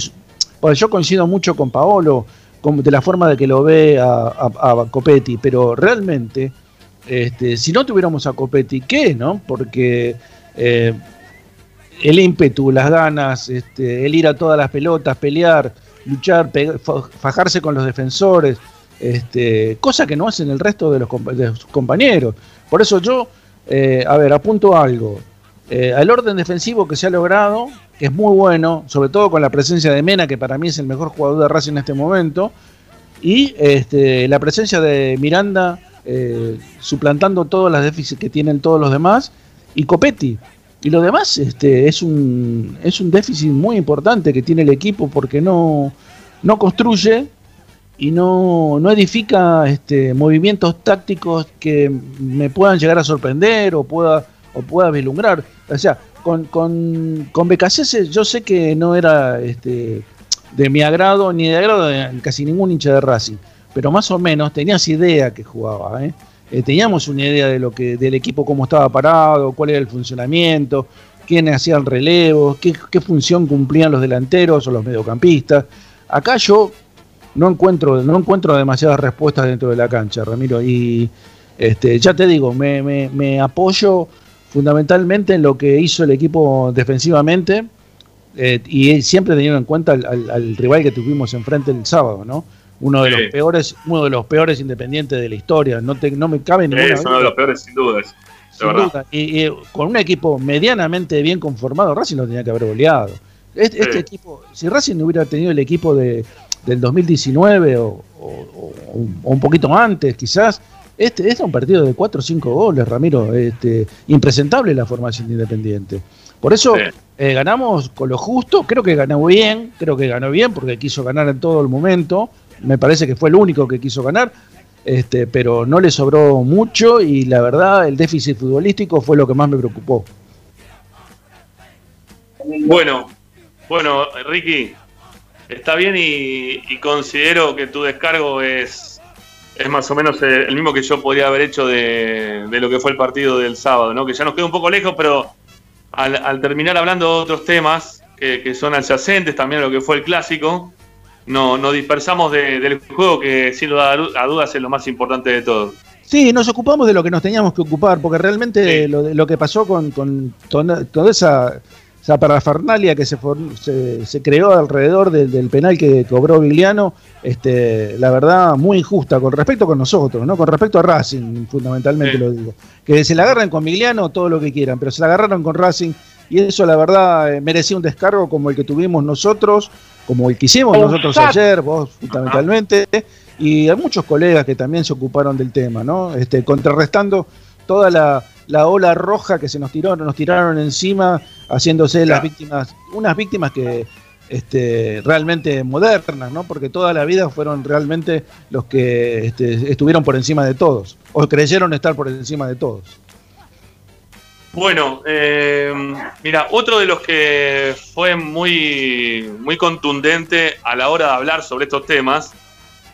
pues 0.59 0.77
yo 0.79 0.87
coincido 0.89 1.25
mucho 1.25 1.55
con 1.55 1.71
Paolo, 1.71 2.25
con- 2.61 2.81
de 2.83 2.91
la 2.91 3.01
forma 3.01 3.27
de 3.29 3.37
que 3.37 3.47
lo 3.47 3.63
ve 3.63 3.97
a, 3.99 4.05
a- 4.05 4.81
a 4.81 4.85
Copetti, 4.91 5.37
pero 5.37 5.75
realmente, 5.75 6.51
este, 7.07 7.57
si 7.57 7.71
no 7.71 7.85
tuviéramos 7.85 8.27
a 8.27 8.33
Copetti, 8.33 8.81
¿qué? 8.81 9.15
no? 9.15 9.41
Porque 9.47 10.15
eh, 10.57 10.93
el 12.03 12.19
ímpetu, 12.19 12.71
las 12.71 12.89
ganas, 12.89 13.49
este, 13.49 14.05
el 14.05 14.13
ir 14.13 14.27
a 14.27 14.35
todas 14.35 14.57
las 14.57 14.69
pelotas, 14.69 15.17
pelear, 15.17 15.73
luchar, 16.05 16.51
fajarse 17.19 17.61
con 17.61 17.75
los 17.75 17.85
defensores, 17.85 18.57
este, 18.99 19.77
cosa 19.79 20.05
que 20.05 20.15
no 20.15 20.27
hacen 20.27 20.49
el 20.49 20.59
resto 20.59 20.91
de, 20.91 20.99
los, 20.99 21.09
sus 21.57 21.67
compañeros. 21.67 22.35
Por 22.69 22.81
eso 22.81 22.99
yo, 22.99 23.27
eh, 23.67 24.03
a 24.07 24.17
ver, 24.17 24.33
apunto 24.33 24.75
algo. 24.75 25.19
Eh, 25.69 25.93
al 25.93 26.09
orden 26.09 26.37
defensivo 26.37 26.87
que 26.87 26.95
se 26.95 27.07
ha 27.07 27.09
logrado, 27.09 27.67
que 27.99 28.05
es 28.05 28.11
muy 28.11 28.35
bueno, 28.35 28.83
sobre 28.87 29.09
todo 29.09 29.29
con 29.29 29.41
la 29.41 29.49
presencia 29.49 29.91
de 29.91 30.01
Mena, 30.01 30.27
que 30.27 30.37
para 30.37 30.57
mí 30.57 30.69
es 30.69 30.79
el 30.79 30.85
mejor 30.85 31.09
jugador 31.09 31.41
de 31.41 31.47
Racing 31.47 31.73
en 31.73 31.77
este 31.79 31.93
momento, 31.93 32.51
y 33.21 33.55
este, 33.57 34.27
la 34.27 34.39
presencia 34.39 34.79
de 34.79 35.17
Miranda 35.19 35.79
eh, 36.05 36.57
suplantando 36.79 37.45
todos 37.45 37.69
los 37.71 37.81
déficits 37.81 38.19
que 38.19 38.29
tienen 38.29 38.61
todos 38.61 38.79
los 38.79 38.91
demás, 38.91 39.31
y 39.75 39.83
Copetti. 39.83 40.37
Y 40.81 40.89
lo 40.89 41.01
demás 41.01 41.37
este, 41.37 41.87
es, 41.87 42.01
un, 42.01 42.77
es 42.83 43.01
un 43.01 43.09
déficit 43.09 43.49
muy 43.49 43.77
importante 43.77 44.31
que 44.31 44.41
tiene 44.41 44.61
el 44.61 44.69
equipo 44.69 45.09
porque 45.09 45.41
no, 45.41 45.91
no 46.43 46.59
construye 46.59 47.27
y 47.97 48.11
no, 48.11 48.79
no 48.79 48.91
edifica 48.91 49.67
este, 49.67 50.13
movimientos 50.13 50.83
tácticos 50.83 51.47
que 51.59 51.91
me 52.19 52.49
puedan 52.49 52.77
llegar 52.77 52.99
a 52.99 53.03
sorprender 53.03 53.73
o 53.73 53.83
pueda, 53.83 54.27
o 54.53 54.61
pueda 54.61 54.91
vislumbrar. 54.91 55.43
O 55.67 55.77
sea, 55.77 55.97
con, 56.21 56.45
con, 56.45 57.29
con 57.31 57.47
Becasese 57.47 58.07
yo 58.07 58.23
sé 58.23 58.41
que 58.41 58.75
no 58.75 58.95
era 58.95 59.41
este, 59.41 60.03
de 60.55 60.69
mi 60.69 60.81
agrado 60.81 61.33
ni 61.33 61.47
de 61.47 61.57
agrado 61.57 61.87
de 61.87 62.19
casi 62.21 62.45
ningún 62.45 62.71
hincha 62.71 62.93
de 62.93 63.01
Racing, 63.01 63.37
pero 63.73 63.91
más 63.91 64.11
o 64.11 64.19
menos 64.19 64.53
tenías 64.53 64.87
idea 64.87 65.33
que 65.33 65.43
jugaba. 65.43 66.05
¿eh? 66.05 66.13
Eh, 66.51 66.61
teníamos 66.63 67.07
una 67.07 67.23
idea 67.25 67.47
de 67.47 67.59
lo 67.59 67.71
que 67.71 67.97
del 67.97 68.13
equipo 68.13 68.45
cómo 68.45 68.63
estaba 68.63 68.87
parado, 68.89 69.51
cuál 69.51 69.71
era 69.71 69.79
el 69.79 69.87
funcionamiento, 69.87 70.87
quién 71.25 71.49
hacía 71.49 71.75
el 71.75 71.85
relevo, 71.85 72.57
qué, 72.59 72.73
qué 72.89 73.01
función 73.01 73.47
cumplían 73.47 73.91
los 73.91 73.99
delanteros 74.01 74.65
o 74.67 74.71
los 74.71 74.83
mediocampistas. 74.85 75.65
Acá 76.07 76.37
yo 76.37 76.71
no 77.35 77.49
encuentro, 77.49 78.01
no 78.01 78.17
encuentro 78.17 78.55
demasiadas 78.55 78.99
respuestas 78.99 79.45
dentro 79.45 79.69
de 79.69 79.75
la 79.75 79.89
cancha, 79.89 80.23
Ramiro. 80.23 80.61
Y 80.61 81.09
este, 81.57 81.99
ya 81.99 82.13
te 82.13 82.25
digo, 82.27 82.53
me, 82.53 82.81
me- 82.81 83.09
me 83.13 83.41
apoyo 83.41 84.07
fundamentalmente 84.49 85.33
en 85.33 85.41
lo 85.41 85.57
que 85.57 85.79
hizo 85.79 86.05
el 86.05 86.11
equipo 86.11 86.71
defensivamente 86.73 87.65
eh, 88.37 88.61
y 88.65 89.01
siempre 89.01 89.35
teniendo 89.35 89.57
en 89.57 89.65
cuenta 89.65 89.91
al 89.93 90.55
rival 90.55 90.81
que 90.83 90.91
tuvimos 90.91 91.33
enfrente 91.33 91.71
el 91.71 91.85
sábado, 91.85 92.23
¿no? 92.25 92.45
Uno 92.79 93.03
de 93.03 93.11
Sí. 93.11 93.21
los 93.23 93.31
peores, 93.31 93.75
uno 93.87 94.03
de 94.03 94.09
los 94.11 94.25
peores 94.27 94.59
independientes 94.59 95.19
de 95.19 95.29
la 95.29 95.35
historia. 95.35 95.81
No, 95.81 95.95
te, 95.95 96.11
no 96.11 96.27
me 96.27 96.41
cabe 96.41 96.67
ninguna 96.67 96.93
Es 96.93 97.01
uno 97.05 97.17
de 97.17 97.23
los 97.23 97.33
peores, 97.33 97.61
sin 97.61 97.73
duda. 97.73 97.97
de 97.97 98.03
Sin 98.51 98.67
duda. 98.73 99.05
Y, 99.11 99.45
y 99.45 99.49
con 99.71 99.87
un 99.87 99.97
equipo 99.97 100.37
medianamente 100.39 101.21
bien 101.21 101.39
conformado, 101.39 101.93
Racing 101.95 102.17
lo 102.17 102.25
tenía 102.27 102.43
que 102.43 102.49
haber 102.51 102.65
goleado. 102.65 103.09
Este, 103.55 103.81
este 103.81 103.99
equipo, 103.99 104.43
si 104.53 104.69
Racing 104.69 104.95
no 104.97 105.05
hubiera 105.05 105.25
tenido 105.25 105.49
el 105.51 105.57
equipo 105.59 105.95
de, 105.95 106.23
del 106.65 106.79
2019 106.79 107.77
o, 107.77 107.85
o- 107.87 108.03
o- 108.21 108.73
o 109.23 109.29
un 109.31 109.39
poquito 109.39 109.73
antes, 109.75 110.15
quizás, 110.15 110.61
este, 110.97 111.23
este 111.23 111.29
es 111.33 111.39
un 111.39 111.51
partido 111.51 111.83
de 111.83 111.93
4 111.95 112.19
o 112.19 112.21
5 112.21 112.51
goles, 112.53 112.87
Ramiro. 112.87 113.33
Este, 113.33 113.87
impresentable 114.07 114.73
la 114.75 114.85
formación 114.85 115.27
de 115.27 115.33
Independiente. 115.33 116.01
Por 116.39 116.53
eso 116.53 116.75
Sí. 116.75 116.81
eh, 117.17 117.33
ganamos 117.33 117.89
con 117.89 118.09
lo 118.09 118.17
justo, 118.19 118.61
creo 118.63 118.83
que 118.83 118.93
ganó 118.93 119.23
bien, 119.25 119.71
creo 119.79 119.97
que 119.97 120.07
ganó 120.07 120.29
bien 120.29 120.53
porque 120.53 120.77
quiso 120.77 121.03
ganar 121.03 121.27
en 121.29 121.39
todo 121.39 121.61
el 121.61 121.67
momento. 121.67 122.29
Me 122.61 122.77
parece 122.77 123.05
que 123.05 123.15
fue 123.15 123.29
el 123.29 123.35
único 123.35 123.67
que 123.67 123.79
quiso 123.79 124.03
ganar 124.03 124.31
este, 124.87 125.27
pero 125.27 125.65
no 125.65 125.81
le 125.81 125.91
sobró 125.91 126.43
mucho 126.43 127.01
y 127.01 127.25
la 127.25 127.41
verdad 127.41 127.89
el 127.89 127.97
déficit 127.97 128.37
futbolístico 128.37 129.01
fue 129.01 129.17
lo 129.17 129.27
que 129.27 129.33
más 129.33 129.49
me 129.49 129.57
preocupó. 129.57 130.05
Bueno, 132.45 133.09
bueno, 133.67 134.05
Ricky, 134.29 134.73
está 135.49 135.75
bien 135.75 135.95
y, 135.97 136.79
considero 136.79 137.53
que 137.53 137.67
tu 137.67 137.83
descargo 137.83 138.41
es, 138.41 139.01
es 139.57 139.69
más 139.69 139.91
o 139.91 139.95
menos 139.95 140.21
el, 140.21 140.43
el 140.43 140.55
mismo 140.55 140.71
que 140.71 140.81
yo 140.81 141.01
podría 141.01 141.27
haber 141.27 141.41
hecho 141.41 141.67
de, 141.67 142.45
de 142.49 142.59
lo 142.61 142.69
que 142.69 142.79
fue 142.79 142.91
el 142.91 142.97
partido 142.97 143.39
del 143.39 143.57
sábado, 143.57 143.93
¿no? 143.93 144.05
Que 144.05 144.13
ya 144.13 144.23
nos 144.23 144.35
queda 144.35 144.45
un 144.45 144.51
poco 144.51 144.69
lejos, 144.69 144.93
pero 144.95 145.31
al, 145.91 146.15
al 146.15 146.39
terminar 146.39 146.77
hablando 146.77 147.05
de 147.07 147.21
otros 147.23 147.43
temas 147.43 148.03
que, 148.15 148.41
que 148.41 148.53
son 148.53 148.73
adyacentes 148.73 149.35
también 149.35 149.61
a 149.61 149.65
lo 149.65 149.71
que 149.71 149.81
fue 149.81 149.97
el 149.97 150.03
clásico, 150.03 150.71
no, 151.27 151.57
nos 151.57 151.73
dispersamos 151.73 152.31
de- 152.31 152.59
del 152.59 152.79
juego 152.79 153.19
que 153.19 153.53
sin 153.53 153.69
lugar 153.69 153.93
a 153.93 153.97
du- 154.01 154.17
a 154.17 154.25
dudas 154.25 154.55
es 154.55 154.61
lo 154.61 154.69
más 154.69 154.87
importante 154.87 155.29
de 155.29 155.41
todo. 155.41 155.73
Sí, 156.03 156.31
nos 156.31 156.47
ocupamos 156.47 156.87
de 156.87 156.93
lo 156.93 157.03
que 157.03 157.11
nos 157.11 157.21
teníamos 157.21 157.53
que 157.53 157.61
ocupar, 157.61 157.99
porque 157.99 158.17
realmente 158.17 158.85
Sí. 158.85 158.87
lo, 158.91 159.13
lo 159.13 159.27
que 159.27 159.37
pasó 159.37 159.65
con, 159.65 159.91
con 159.91 160.33
toda 160.49 161.11
esa, 161.11 161.61
esa 162.01 162.17
parafernalia 162.17 162.95
que 162.95 163.05
se, 163.05 163.17
for- 163.17 163.37
se, 163.59 164.05
se 164.05 164.21
creó 164.21 164.53
alrededor 164.53 165.11
del, 165.11 165.29
del 165.29 165.49
penal 165.49 165.77
que 165.77 166.05
cobró 166.05 166.39
Vigliano, 166.39 166.93
este, 167.21 167.97
la 167.99 168.09
verdad, 168.09 168.55
muy 168.55 168.77
injusta 168.77 169.19
con 169.19 169.33
respecto 169.33 169.65
con 169.65 169.77
nosotros, 169.77 170.25
¿no? 170.25 170.37
Con 170.37 170.47
respecto 170.47 170.79
a 170.79 170.81
Racing, 170.81 171.45
fundamentalmente 171.47 172.13
Sí. 172.13 172.17
lo 172.19 172.31
digo. 172.31 172.53
Que 172.85 173.03
se 173.03 173.13
la 173.13 173.23
agarren 173.23 173.49
con 173.49 173.65
Vigliano 173.65 174.07
todo 174.07 174.29
lo 174.29 174.39
que 174.39 174.53
quieran, 174.53 174.79
pero 174.79 174.91
se 174.91 175.01
la 175.01 175.07
agarraron 175.07 175.43
con 175.43 175.55
Racing 175.55 175.91
y 176.29 176.39
eso 176.39 176.65
la 176.65 176.77
verdad 176.77 177.33
eh, 177.35 177.41
merecía 177.41 177.75
un 177.75 177.83
descargo 177.83 178.29
como 178.29 178.49
el 178.49 178.55
que 178.55 178.63
tuvimos 178.63 179.03
nosotros, 179.03 179.69
como 180.07 180.29
el 180.29 180.37
que 180.37 180.45
hicimos 180.45 180.77
nosotros 180.77 181.17
ayer, 181.17 181.61
vos 181.61 181.91
fundamentalmente, 181.99 182.87
y 183.37 183.67
hay 183.69 183.75
muchos 183.75 184.05
colegas 184.05 184.45
que 184.45 184.55
también 184.55 184.83
se 184.85 184.93
ocuparon 184.93 185.37
del 185.37 185.51
tema, 185.51 185.83
¿no? 185.83 186.15
Este, 186.15 186.43
contrarrestando 186.43 187.27
toda 187.65 187.91
la, 187.91 188.23
la 188.47 188.67
ola 188.67 188.95
roja 188.95 189.37
que 189.37 189.49
se 189.49 189.59
nos 189.59 189.71
tiró, 189.71 189.95
nos 189.95 190.15
tiraron 190.15 190.57
encima, 190.57 191.21
haciéndose 191.49 192.05
las 192.05 192.23
víctimas, 192.23 192.73
unas 192.93 193.15
víctimas 193.15 193.51
que 193.51 193.85
este, 194.29 195.01
realmente 195.03 195.63
modernas, 195.63 196.31
¿no? 196.31 196.43
Porque 196.43 196.69
toda 196.69 196.93
la 196.93 197.05
vida 197.05 197.29
fueron 197.29 197.63
realmente 197.63 198.23
los 198.49 198.65
que 198.65 199.27
este, 199.27 199.71
estuvieron 199.71 200.03
por 200.03 200.15
encima 200.15 200.45
de 200.45 200.53
todos, 200.53 200.97
o 201.13 201.27
creyeron 201.27 201.73
estar 201.73 201.95
por 201.95 202.07
encima 202.07 202.47
de 202.47 202.55
todos. 202.55 202.83
Bueno, 204.53 205.03
eh, 205.05 205.71
mira, 206.23 206.47
otro 206.51 206.79
de 206.79 206.85
los 206.87 207.01
que 207.01 207.75
fue 207.93 208.15
muy, 208.15 209.29
muy 209.39 209.55
contundente 209.57 210.55
a 210.63 210.75
la 210.75 210.89
hora 210.89 211.07
de 211.07 211.13
hablar 211.13 211.43
sobre 211.43 211.65
estos 211.65 211.85
temas 211.85 212.33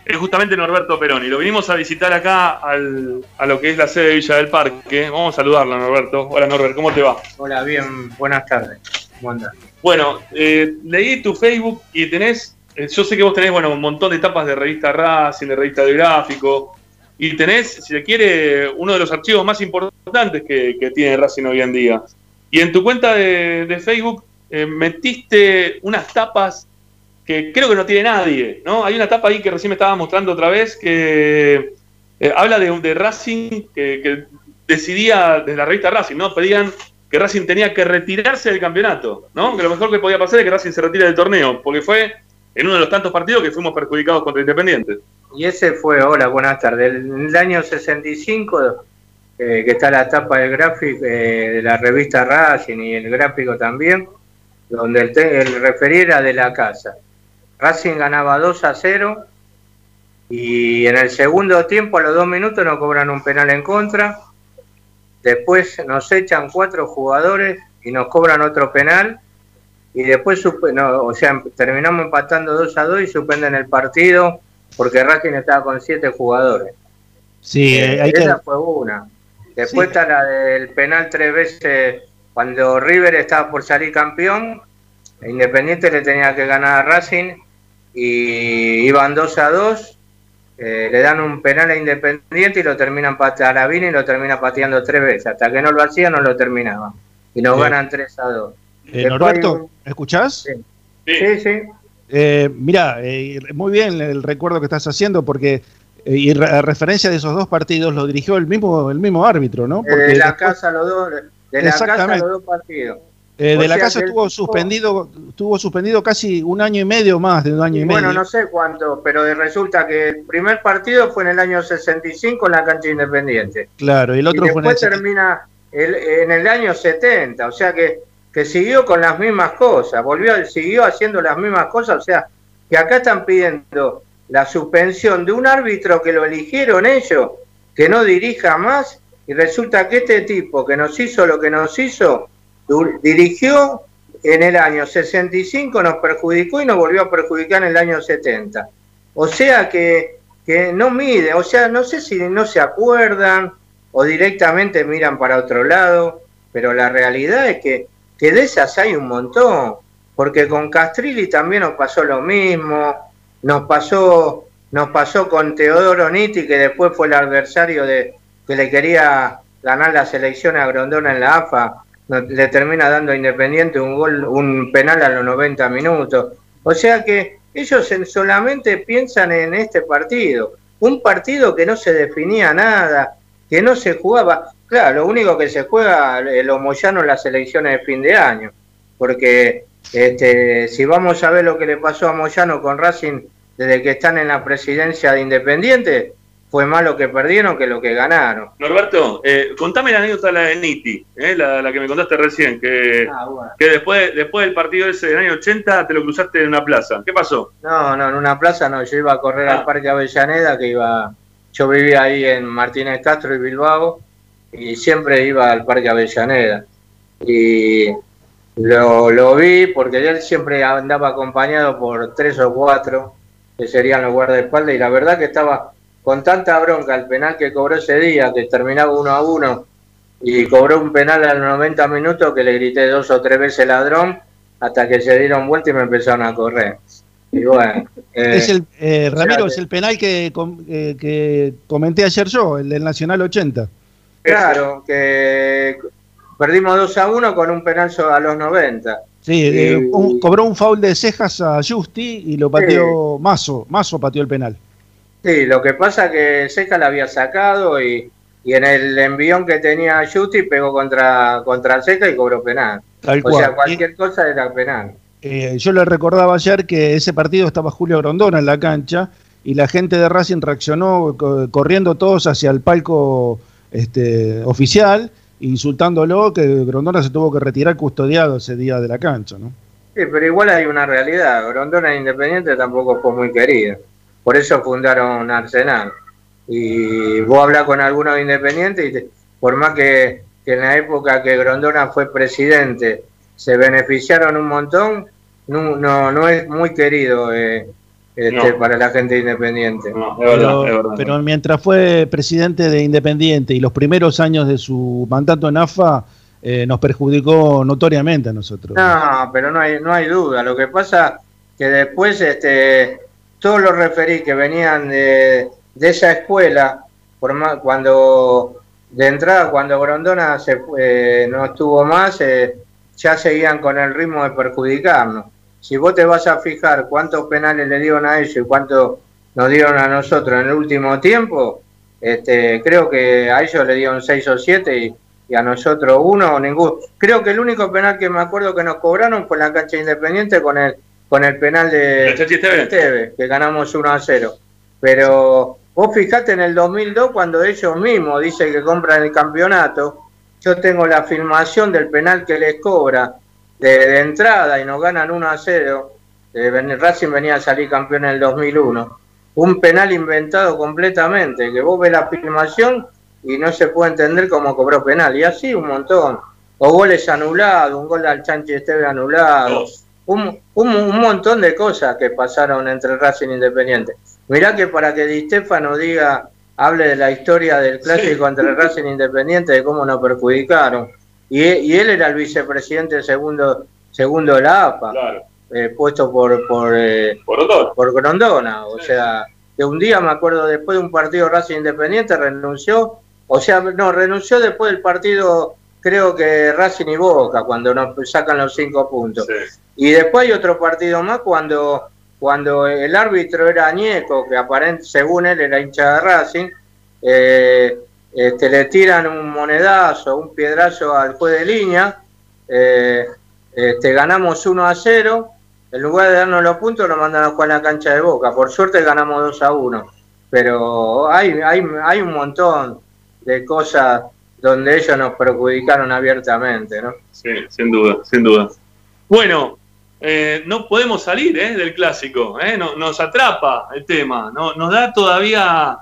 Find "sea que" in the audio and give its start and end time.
127.52-128.02, 132.02-132.78, 149.28-150.20, 176.74-177.40, 388.80-389.66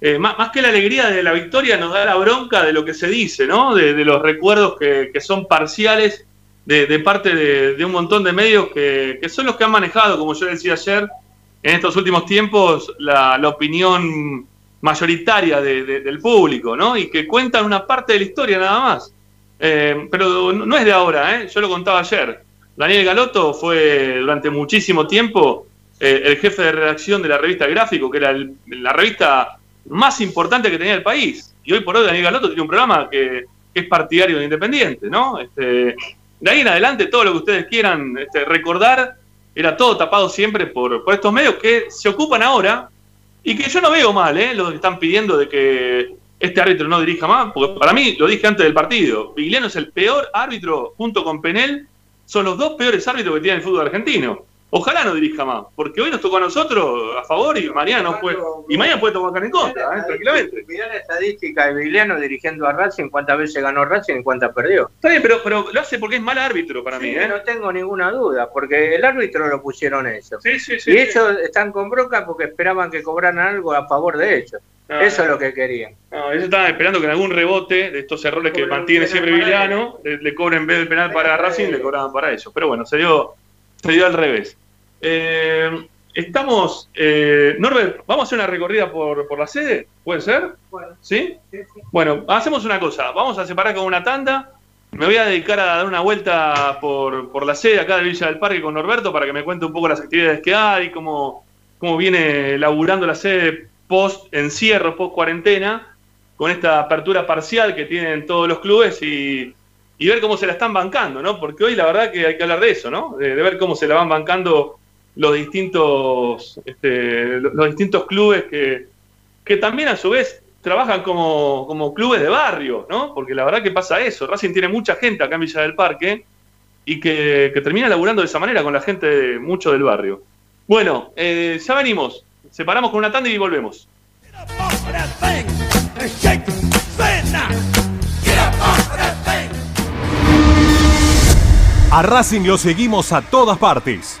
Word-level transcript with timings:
eh, 0.00 0.18
más, 0.18 0.50
que 0.50 0.60
la 0.62 0.68
alegría 0.68 1.08
de 1.10 1.22
la 1.22 1.32
victoria, 1.32 1.76
nos 1.76 1.92
da 1.92 2.04
la 2.04 2.16
bronca 2.16 2.62
de 2.62 2.72
lo 2.72 2.84
que 2.84 2.92
se 2.94 3.08
dice, 3.08 3.46
¿no? 3.46 3.74
De, 3.74 3.92
los 4.04 4.20
recuerdos 4.20 4.76
que, 4.78 5.10
que 5.12 5.20
son 5.20 5.46
parciales 5.46 6.26
de, 6.66 6.98
parte 7.00 7.34
de, 7.34 7.84
un 7.84 7.92
montón 7.92 8.22
de 8.24 8.32
medios 8.32 8.68
que, 8.72 9.20
son 9.28 9.46
los 9.46 9.56
que 9.56 9.64
han 9.64 9.70
manejado, 9.70 10.18
como 10.18 10.34
yo 10.34 10.46
decía 10.46 10.72
ayer, 10.74 11.08
en 11.62 11.74
estos 11.76 11.96
últimos 11.96 12.26
tiempos, 12.26 12.92
la, 12.98 13.40
opinión 13.48 14.46
mayoritaria 14.82 15.60
de- 15.62 15.84
de- 15.84 16.00
del 16.00 16.18
público, 16.20 16.76
¿no? 16.76 16.96
Y 16.96 17.08
que 17.10 17.26
cuentan 17.26 17.64
una 17.64 17.86
parte 17.86 18.12
de 18.14 18.18
la 18.18 18.24
historia 18.26 18.58
nada 18.58 18.80
más. 18.80 19.12
Eh, 19.58 20.08
pero 20.10 20.52
no 20.52 20.76
es 20.76 20.84
de 20.84 20.92
ahora, 20.92 21.40
¿eh? 21.40 21.48
yo 21.48 21.60
lo 21.62 21.68
contaba 21.70 22.00
ayer. 22.00 22.42
Daniel 22.76 23.04
Galoto 23.04 23.54
fue 23.54 24.18
durante 24.18 24.50
muchísimo 24.50 25.06
tiempo 25.06 25.66
eh, 26.00 26.22
el 26.26 26.36
jefe 26.38 26.62
de 26.62 26.72
redacción 26.72 27.22
de 27.22 27.28
la 27.28 27.38
revista 27.38 27.66
Gráfico, 27.66 28.10
que 28.10 28.18
era 28.18 28.30
el- 28.30 28.54
la 28.66 28.92
revista 28.92 29.58
más 29.86 30.20
importante 30.20 30.70
que 30.70 30.78
tenía 30.78 30.94
el 30.94 31.02
país. 31.02 31.54
Y 31.64 31.72
hoy 31.72 31.80
por 31.80 31.96
hoy 31.96 32.06
Daniel 32.06 32.24
Galoto 32.24 32.48
tiene 32.48 32.62
un 32.62 32.68
programa 32.68 33.08
que, 33.10 33.44
es 33.74 33.88
partidario 33.88 34.38
de 34.38 34.44
Independiente, 34.44 35.10
¿no? 35.10 35.40
Este, 35.40 35.96
de 36.38 36.50
ahí 36.50 36.60
en 36.60 36.68
adelante, 36.68 37.06
todo 37.06 37.24
lo 37.24 37.32
que 37.32 37.38
ustedes 37.38 37.66
quieran 37.66 38.16
este, 38.16 38.44
recordar, 38.44 39.16
era 39.52 39.76
todo 39.76 39.96
tapado 39.96 40.28
siempre 40.28 40.66
por, 40.66 41.02
por 41.02 41.14
estos 41.14 41.32
medios 41.32 41.56
que 41.56 41.86
se 41.88 42.08
ocupan 42.08 42.42
ahora 42.42 42.88
y 43.42 43.56
que 43.56 43.68
yo 43.68 43.80
no 43.80 43.90
veo 43.90 44.12
mal, 44.12 44.38
¿eh? 44.38 44.54
Los 44.54 44.70
que 44.70 44.76
están 44.76 44.98
pidiendo 45.00 45.36
de 45.36 45.48
que 45.48 46.14
este 46.38 46.60
árbitro 46.60 46.88
no 46.88 47.00
dirija 47.00 47.26
más, 47.26 47.52
porque 47.52 47.78
para 47.78 47.92
mí, 47.92 48.16
lo 48.18 48.26
dije 48.26 48.46
antes 48.46 48.64
del 48.64 48.74
partido, 48.74 49.32
Vigliano 49.34 49.66
es 49.66 49.76
el 49.76 49.90
peor 49.90 50.28
árbitro 50.32 50.94
junto 50.96 51.24
con 51.24 51.40
Penel, 51.40 51.86
son 52.26 52.44
los 52.44 52.58
dos 52.58 52.74
peores 52.74 53.06
árbitros 53.06 53.34
que 53.36 53.40
tiene 53.40 53.58
el 53.58 53.62
fútbol 53.62 53.86
argentino. 53.86 54.44
Ojalá 54.76 55.04
no 55.04 55.14
dirija 55.14 55.44
más, 55.44 55.66
porque 55.76 56.00
hoy 56.00 56.10
nos 56.10 56.20
tocó 56.20 56.38
a 56.38 56.40
nosotros 56.40 57.16
a 57.16 57.22
favor 57.22 57.56
y 57.56 57.70
mañana 57.70 58.02
no 58.02 58.18
puede, 58.18 58.38
y 58.68 58.76
mañana 58.76 58.98
puede 58.98 59.12
tomar 59.14 59.44
en 59.44 59.48
contra, 59.52 59.98
¿eh? 59.98 60.02
tranquilamente. 60.04 60.64
Mirá 60.66 60.88
la 60.88 60.96
estadística 60.96 61.68
de 61.68 61.74
Vigliano 61.74 62.18
dirigiendo 62.18 62.66
a 62.66 62.72
Racing, 62.72 63.08
cuántas 63.08 63.38
veces 63.38 63.62
ganó 63.62 63.84
Racing 63.84 64.16
y 64.16 64.22
cuántas 64.24 64.52
perdió. 64.52 64.90
Está 64.96 65.10
bien, 65.10 65.22
pero, 65.22 65.40
pero 65.44 65.66
lo 65.72 65.80
hace 65.80 66.00
porque 66.00 66.16
es 66.16 66.22
mal 66.22 66.38
árbitro 66.38 66.82
para 66.82 66.98
mí, 66.98 67.10
Sí, 67.10 67.16
¿eh? 67.16 67.28
No 67.28 67.40
tengo 67.42 67.72
ninguna 67.72 68.10
duda, 68.10 68.50
porque 68.52 68.96
el 68.96 69.04
árbitro 69.04 69.46
lo 69.46 69.62
pusieron 69.62 70.08
ellos. 70.08 70.40
Sí, 70.42 70.58
sí, 70.58 70.80
sí. 70.80 70.90
y 70.90 70.98
ellos 70.98 71.38
están 71.44 71.70
con 71.70 71.88
bronca 71.88 72.26
porque 72.26 72.46
esperaban 72.46 72.90
que 72.90 73.00
cobraran 73.04 73.38
algo 73.38 73.72
a 73.74 73.86
favor 73.86 74.16
de 74.16 74.38
ellos. 74.38 74.60
No, 74.88 75.00
Eso 75.00 75.22
es 75.22 75.28
no. 75.28 75.34
lo 75.34 75.38
que 75.38 75.54
querían. 75.54 75.94
No, 76.10 76.32
ellos 76.32 76.44
estaban 76.46 76.66
esperando 76.66 76.98
que 76.98 77.04
en 77.04 77.12
algún 77.12 77.30
rebote 77.30 77.92
de 77.92 78.00
estos 78.00 78.24
errores 78.24 78.52
que 78.52 78.66
mantiene 78.66 79.06
siempre 79.06 79.30
le, 79.36 80.16
le 80.18 80.34
cobren 80.34 80.62
en 80.62 80.66
vez 80.66 80.78
del 80.78 80.88
penal 80.88 81.12
para 81.12 81.36
Racing, 81.36 81.68
le 81.68 81.80
cobraban 81.80 82.12
para 82.12 82.32
ellos. 82.32 82.50
Pero 82.52 82.66
bueno, 82.66 82.84
se 82.84 82.96
dio, 82.96 83.34
se 83.80 83.92
dio 83.92 84.04
al 84.04 84.14
revés. 84.14 84.56
Eh, 85.06 85.86
estamos, 86.14 86.88
eh, 86.94 87.56
Norbert, 87.58 88.00
¿vamos 88.06 88.22
a 88.22 88.26
hacer 88.26 88.38
una 88.38 88.46
recorrida 88.46 88.90
por, 88.90 89.28
por 89.28 89.38
la 89.38 89.46
sede? 89.46 89.86
¿Puede 90.02 90.22
ser? 90.22 90.54
¿Sí? 91.02 91.36
Bueno, 91.92 92.24
hacemos 92.28 92.64
una 92.64 92.80
cosa, 92.80 93.10
vamos 93.10 93.36
a 93.38 93.46
separar 93.46 93.74
con 93.74 93.84
una 93.84 94.02
tanda. 94.02 94.52
Me 94.92 95.04
voy 95.04 95.16
a 95.16 95.26
dedicar 95.26 95.60
a 95.60 95.64
dar 95.64 95.86
una 95.86 96.00
vuelta 96.00 96.78
por, 96.80 97.30
por 97.30 97.44
la 97.44 97.54
sede 97.54 97.80
acá 97.80 97.98
de 97.98 98.04
Villa 98.04 98.28
del 98.28 98.38
Parque 98.38 98.62
con 98.62 98.72
Norberto 98.72 99.12
para 99.12 99.26
que 99.26 99.32
me 99.32 99.44
cuente 99.44 99.66
un 99.66 99.72
poco 99.72 99.88
las 99.88 100.00
actividades 100.00 100.40
que 100.40 100.54
hay, 100.54 100.90
cómo, 100.90 101.44
cómo 101.78 101.96
viene 101.96 102.56
laburando 102.56 103.06
la 103.06 103.14
sede 103.14 103.68
post 103.86 104.32
encierro, 104.32 104.96
post 104.96 105.12
cuarentena, 105.12 105.94
con 106.36 106.50
esta 106.50 106.78
apertura 106.78 107.26
parcial 107.26 107.74
que 107.74 107.84
tienen 107.84 108.24
todos 108.24 108.48
los 108.48 108.60
clubes 108.60 109.02
y, 109.02 109.54
y 109.98 110.08
ver 110.08 110.20
cómo 110.20 110.36
se 110.38 110.46
la 110.46 110.52
están 110.54 110.72
bancando, 110.72 111.20
¿no? 111.20 111.38
Porque 111.38 111.64
hoy 111.64 111.74
la 111.74 111.86
verdad 111.86 112.10
que 112.10 112.26
hay 112.26 112.36
que 112.36 112.42
hablar 112.42 112.60
de 112.60 112.70
eso, 112.70 112.90
¿no? 112.90 113.16
De, 113.18 113.34
de 113.34 113.42
ver 113.42 113.58
cómo 113.58 113.76
se 113.76 113.86
la 113.86 113.96
van 113.96 114.08
bancando 114.08 114.78
los 115.16 115.34
distintos, 115.34 116.60
este, 116.64 117.40
los 117.40 117.66
distintos 117.66 118.06
clubes 118.06 118.44
que, 118.44 118.88
que 119.44 119.56
también 119.56 119.88
a 119.88 119.96
su 119.96 120.10
vez 120.10 120.42
trabajan 120.60 121.02
como, 121.02 121.66
como 121.66 121.92
clubes 121.92 122.20
de 122.20 122.28
barrio, 122.28 122.86
¿no? 122.88 123.14
Porque 123.14 123.34
la 123.34 123.44
verdad 123.44 123.62
que 123.62 123.70
pasa 123.70 124.00
eso. 124.00 124.26
Racing 124.26 124.52
tiene 124.52 124.68
mucha 124.68 124.96
gente 124.96 125.22
acá 125.22 125.34
en 125.34 125.42
Villa 125.42 125.60
del 125.60 125.74
Parque 125.74 126.24
y 126.84 126.98
que, 126.98 127.50
que 127.52 127.60
termina 127.60 127.88
laburando 127.88 128.22
de 128.22 128.26
esa 128.26 128.38
manera 128.38 128.62
con 128.62 128.72
la 128.72 128.80
gente 128.80 129.06
de, 129.06 129.38
mucho 129.38 129.72
del 129.72 129.82
barrio. 129.82 130.22
Bueno, 130.66 131.12
eh, 131.16 131.60
ya 131.64 131.74
venimos. 131.74 132.24
Separamos 132.50 132.90
con 132.90 132.98
una 132.98 133.12
tanda 133.12 133.28
y 133.28 133.36
volvemos. 133.36 133.88
A 141.90 142.02
Racing 142.02 142.42
lo 142.42 142.58
seguimos 142.58 143.12
a 143.12 143.22
todas 143.22 143.58
partes, 143.58 144.20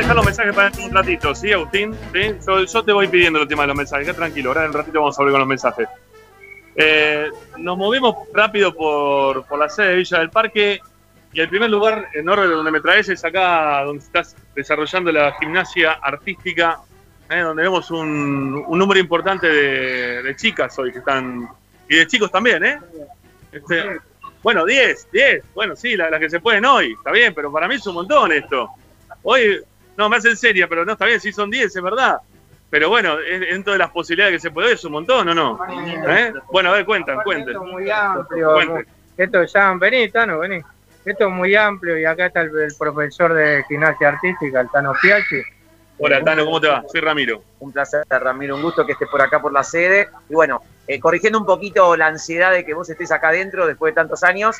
Dejar 0.00 0.16
los 0.16 0.24
mensajes 0.24 0.54
para 0.54 0.72
un 0.82 0.94
ratito, 0.94 1.34
¿sí, 1.34 1.52
Agustín? 1.52 1.94
¿Sí? 2.12 2.34
Yo, 2.72 2.82
te 2.82 2.92
voy 2.92 3.06
pidiendo 3.08 3.42
el 3.42 3.46
tema 3.46 3.64
de 3.64 3.68
los 3.68 3.76
mensajes, 3.76 4.16
tranquilo, 4.16 4.50
ahora 4.50 4.62
en 4.64 4.70
un 4.70 4.76
ratito 4.76 5.00
vamos 5.00 5.18
a 5.18 5.22
hablar 5.22 5.32
con 5.32 5.40
los 5.40 5.48
mensajes. 5.48 5.88
Eh, 6.74 7.28
nos 7.58 7.76
movimos 7.76 8.16
rápido 8.32 8.74
por, 8.74 9.44
por 9.44 9.58
la 9.58 9.68
sede 9.68 9.88
de 9.88 9.96
Villa 9.96 10.18
del 10.20 10.30
Parque 10.30 10.80
y 11.34 11.40
el 11.40 11.48
primer 11.50 11.68
lugar 11.68 12.08
en 12.14 12.28
orden 12.28 12.48
donde 12.48 12.70
me 12.70 12.80
traes 12.80 13.10
es 13.10 13.22
acá 13.24 13.82
donde 13.84 14.02
estás 14.02 14.34
desarrollando 14.54 15.12
la 15.12 15.34
gimnasia 15.38 15.92
artística, 15.92 16.78
eh, 17.28 17.40
donde 17.40 17.62
vemos 17.64 17.90
un, 17.90 18.64
un 18.66 18.78
número 18.78 18.98
importante 18.98 19.48
de, 19.48 20.22
de 20.22 20.36
chicas 20.36 20.78
hoy 20.78 20.92
que 20.92 21.00
están, 21.00 21.46
y 21.88 21.96
de 21.96 22.06
chicos 22.06 22.30
también, 22.30 22.64
¿eh? 22.64 22.78
Este, 23.52 23.98
bueno, 24.42 24.64
10, 24.64 25.08
10. 25.12 25.44
Bueno, 25.54 25.76
sí, 25.76 25.94
las 25.94 26.18
que 26.18 26.30
se 26.30 26.40
pueden 26.40 26.64
hoy. 26.64 26.92
Está 26.92 27.12
bien, 27.12 27.34
pero 27.34 27.52
para 27.52 27.68
mí 27.68 27.74
es 27.74 27.86
un 27.86 27.94
montón 27.94 28.32
esto. 28.32 28.70
Hoy, 29.22 29.60
no, 29.96 30.08
me 30.08 30.16
hacen 30.16 30.36
seria, 30.36 30.66
pero 30.68 30.84
no, 30.84 30.92
está 30.92 31.06
bien, 31.06 31.20
sí 31.20 31.32
son 31.32 31.50
10, 31.50 31.74
es 31.76 31.82
verdad. 31.82 32.18
Pero 32.70 32.88
bueno, 32.88 33.18
es- 33.18 33.40
dentro 33.40 33.72
de 33.72 33.78
las 33.80 33.90
posibilidades 33.90 34.34
que 34.36 34.40
se 34.40 34.50
puede 34.50 34.68
hoy 34.68 34.74
es 34.74 34.84
un 34.84 34.92
montón, 34.92 35.28
¿o 35.28 35.34
no? 35.34 35.58
¿Eh? 36.08 36.32
Bueno, 36.52 36.70
a 36.70 36.74
ver, 36.74 36.84
cuentan, 36.84 37.18
cuenten. 37.24 37.48
Esto 37.54 37.64
es 37.64 37.72
muy 37.72 37.90
amplio. 37.90 38.52
Cuenten. 38.52 38.86
Esto 39.16 39.44
ya, 39.44 39.74
vení, 39.74 40.08
Tano, 40.10 40.38
vení. 40.38 40.60
Esto 41.04 41.26
es 41.26 41.30
muy 41.32 41.54
amplio 41.56 41.98
y 41.98 42.04
acá 42.04 42.26
está 42.26 42.42
el, 42.42 42.56
el 42.56 42.74
profesor 42.78 43.34
de 43.34 43.64
gimnasia 43.68 44.08
artística, 44.10 44.60
el 44.60 44.70
Tano 44.70 44.92
Piachi. 45.00 45.42
Hola, 45.98 46.22
Tano, 46.22 46.44
¿cómo 46.44 46.60
te 46.60 46.68
va? 46.68 46.82
Soy 46.90 47.00
Ramiro. 47.00 47.42
Un 47.58 47.72
placer, 47.72 48.04
Ramiro, 48.08 48.56
un 48.56 48.62
gusto 48.62 48.86
que 48.86 48.92
estés 48.92 49.08
por 49.08 49.20
acá 49.20 49.40
por 49.42 49.52
la 49.52 49.62
sede. 49.64 50.08
Y 50.28 50.34
bueno, 50.34 50.62
eh, 50.86 50.98
corrigiendo 51.00 51.38
un 51.38 51.44
poquito 51.46 51.94
la 51.96 52.06
ansiedad 52.06 52.52
de 52.52 52.64
que 52.64 52.72
vos 52.72 52.88
estés 52.88 53.10
acá 53.12 53.28
adentro 53.28 53.66
después 53.66 53.92
de 53.92 53.96
tantos 54.00 54.22
años, 54.22 54.56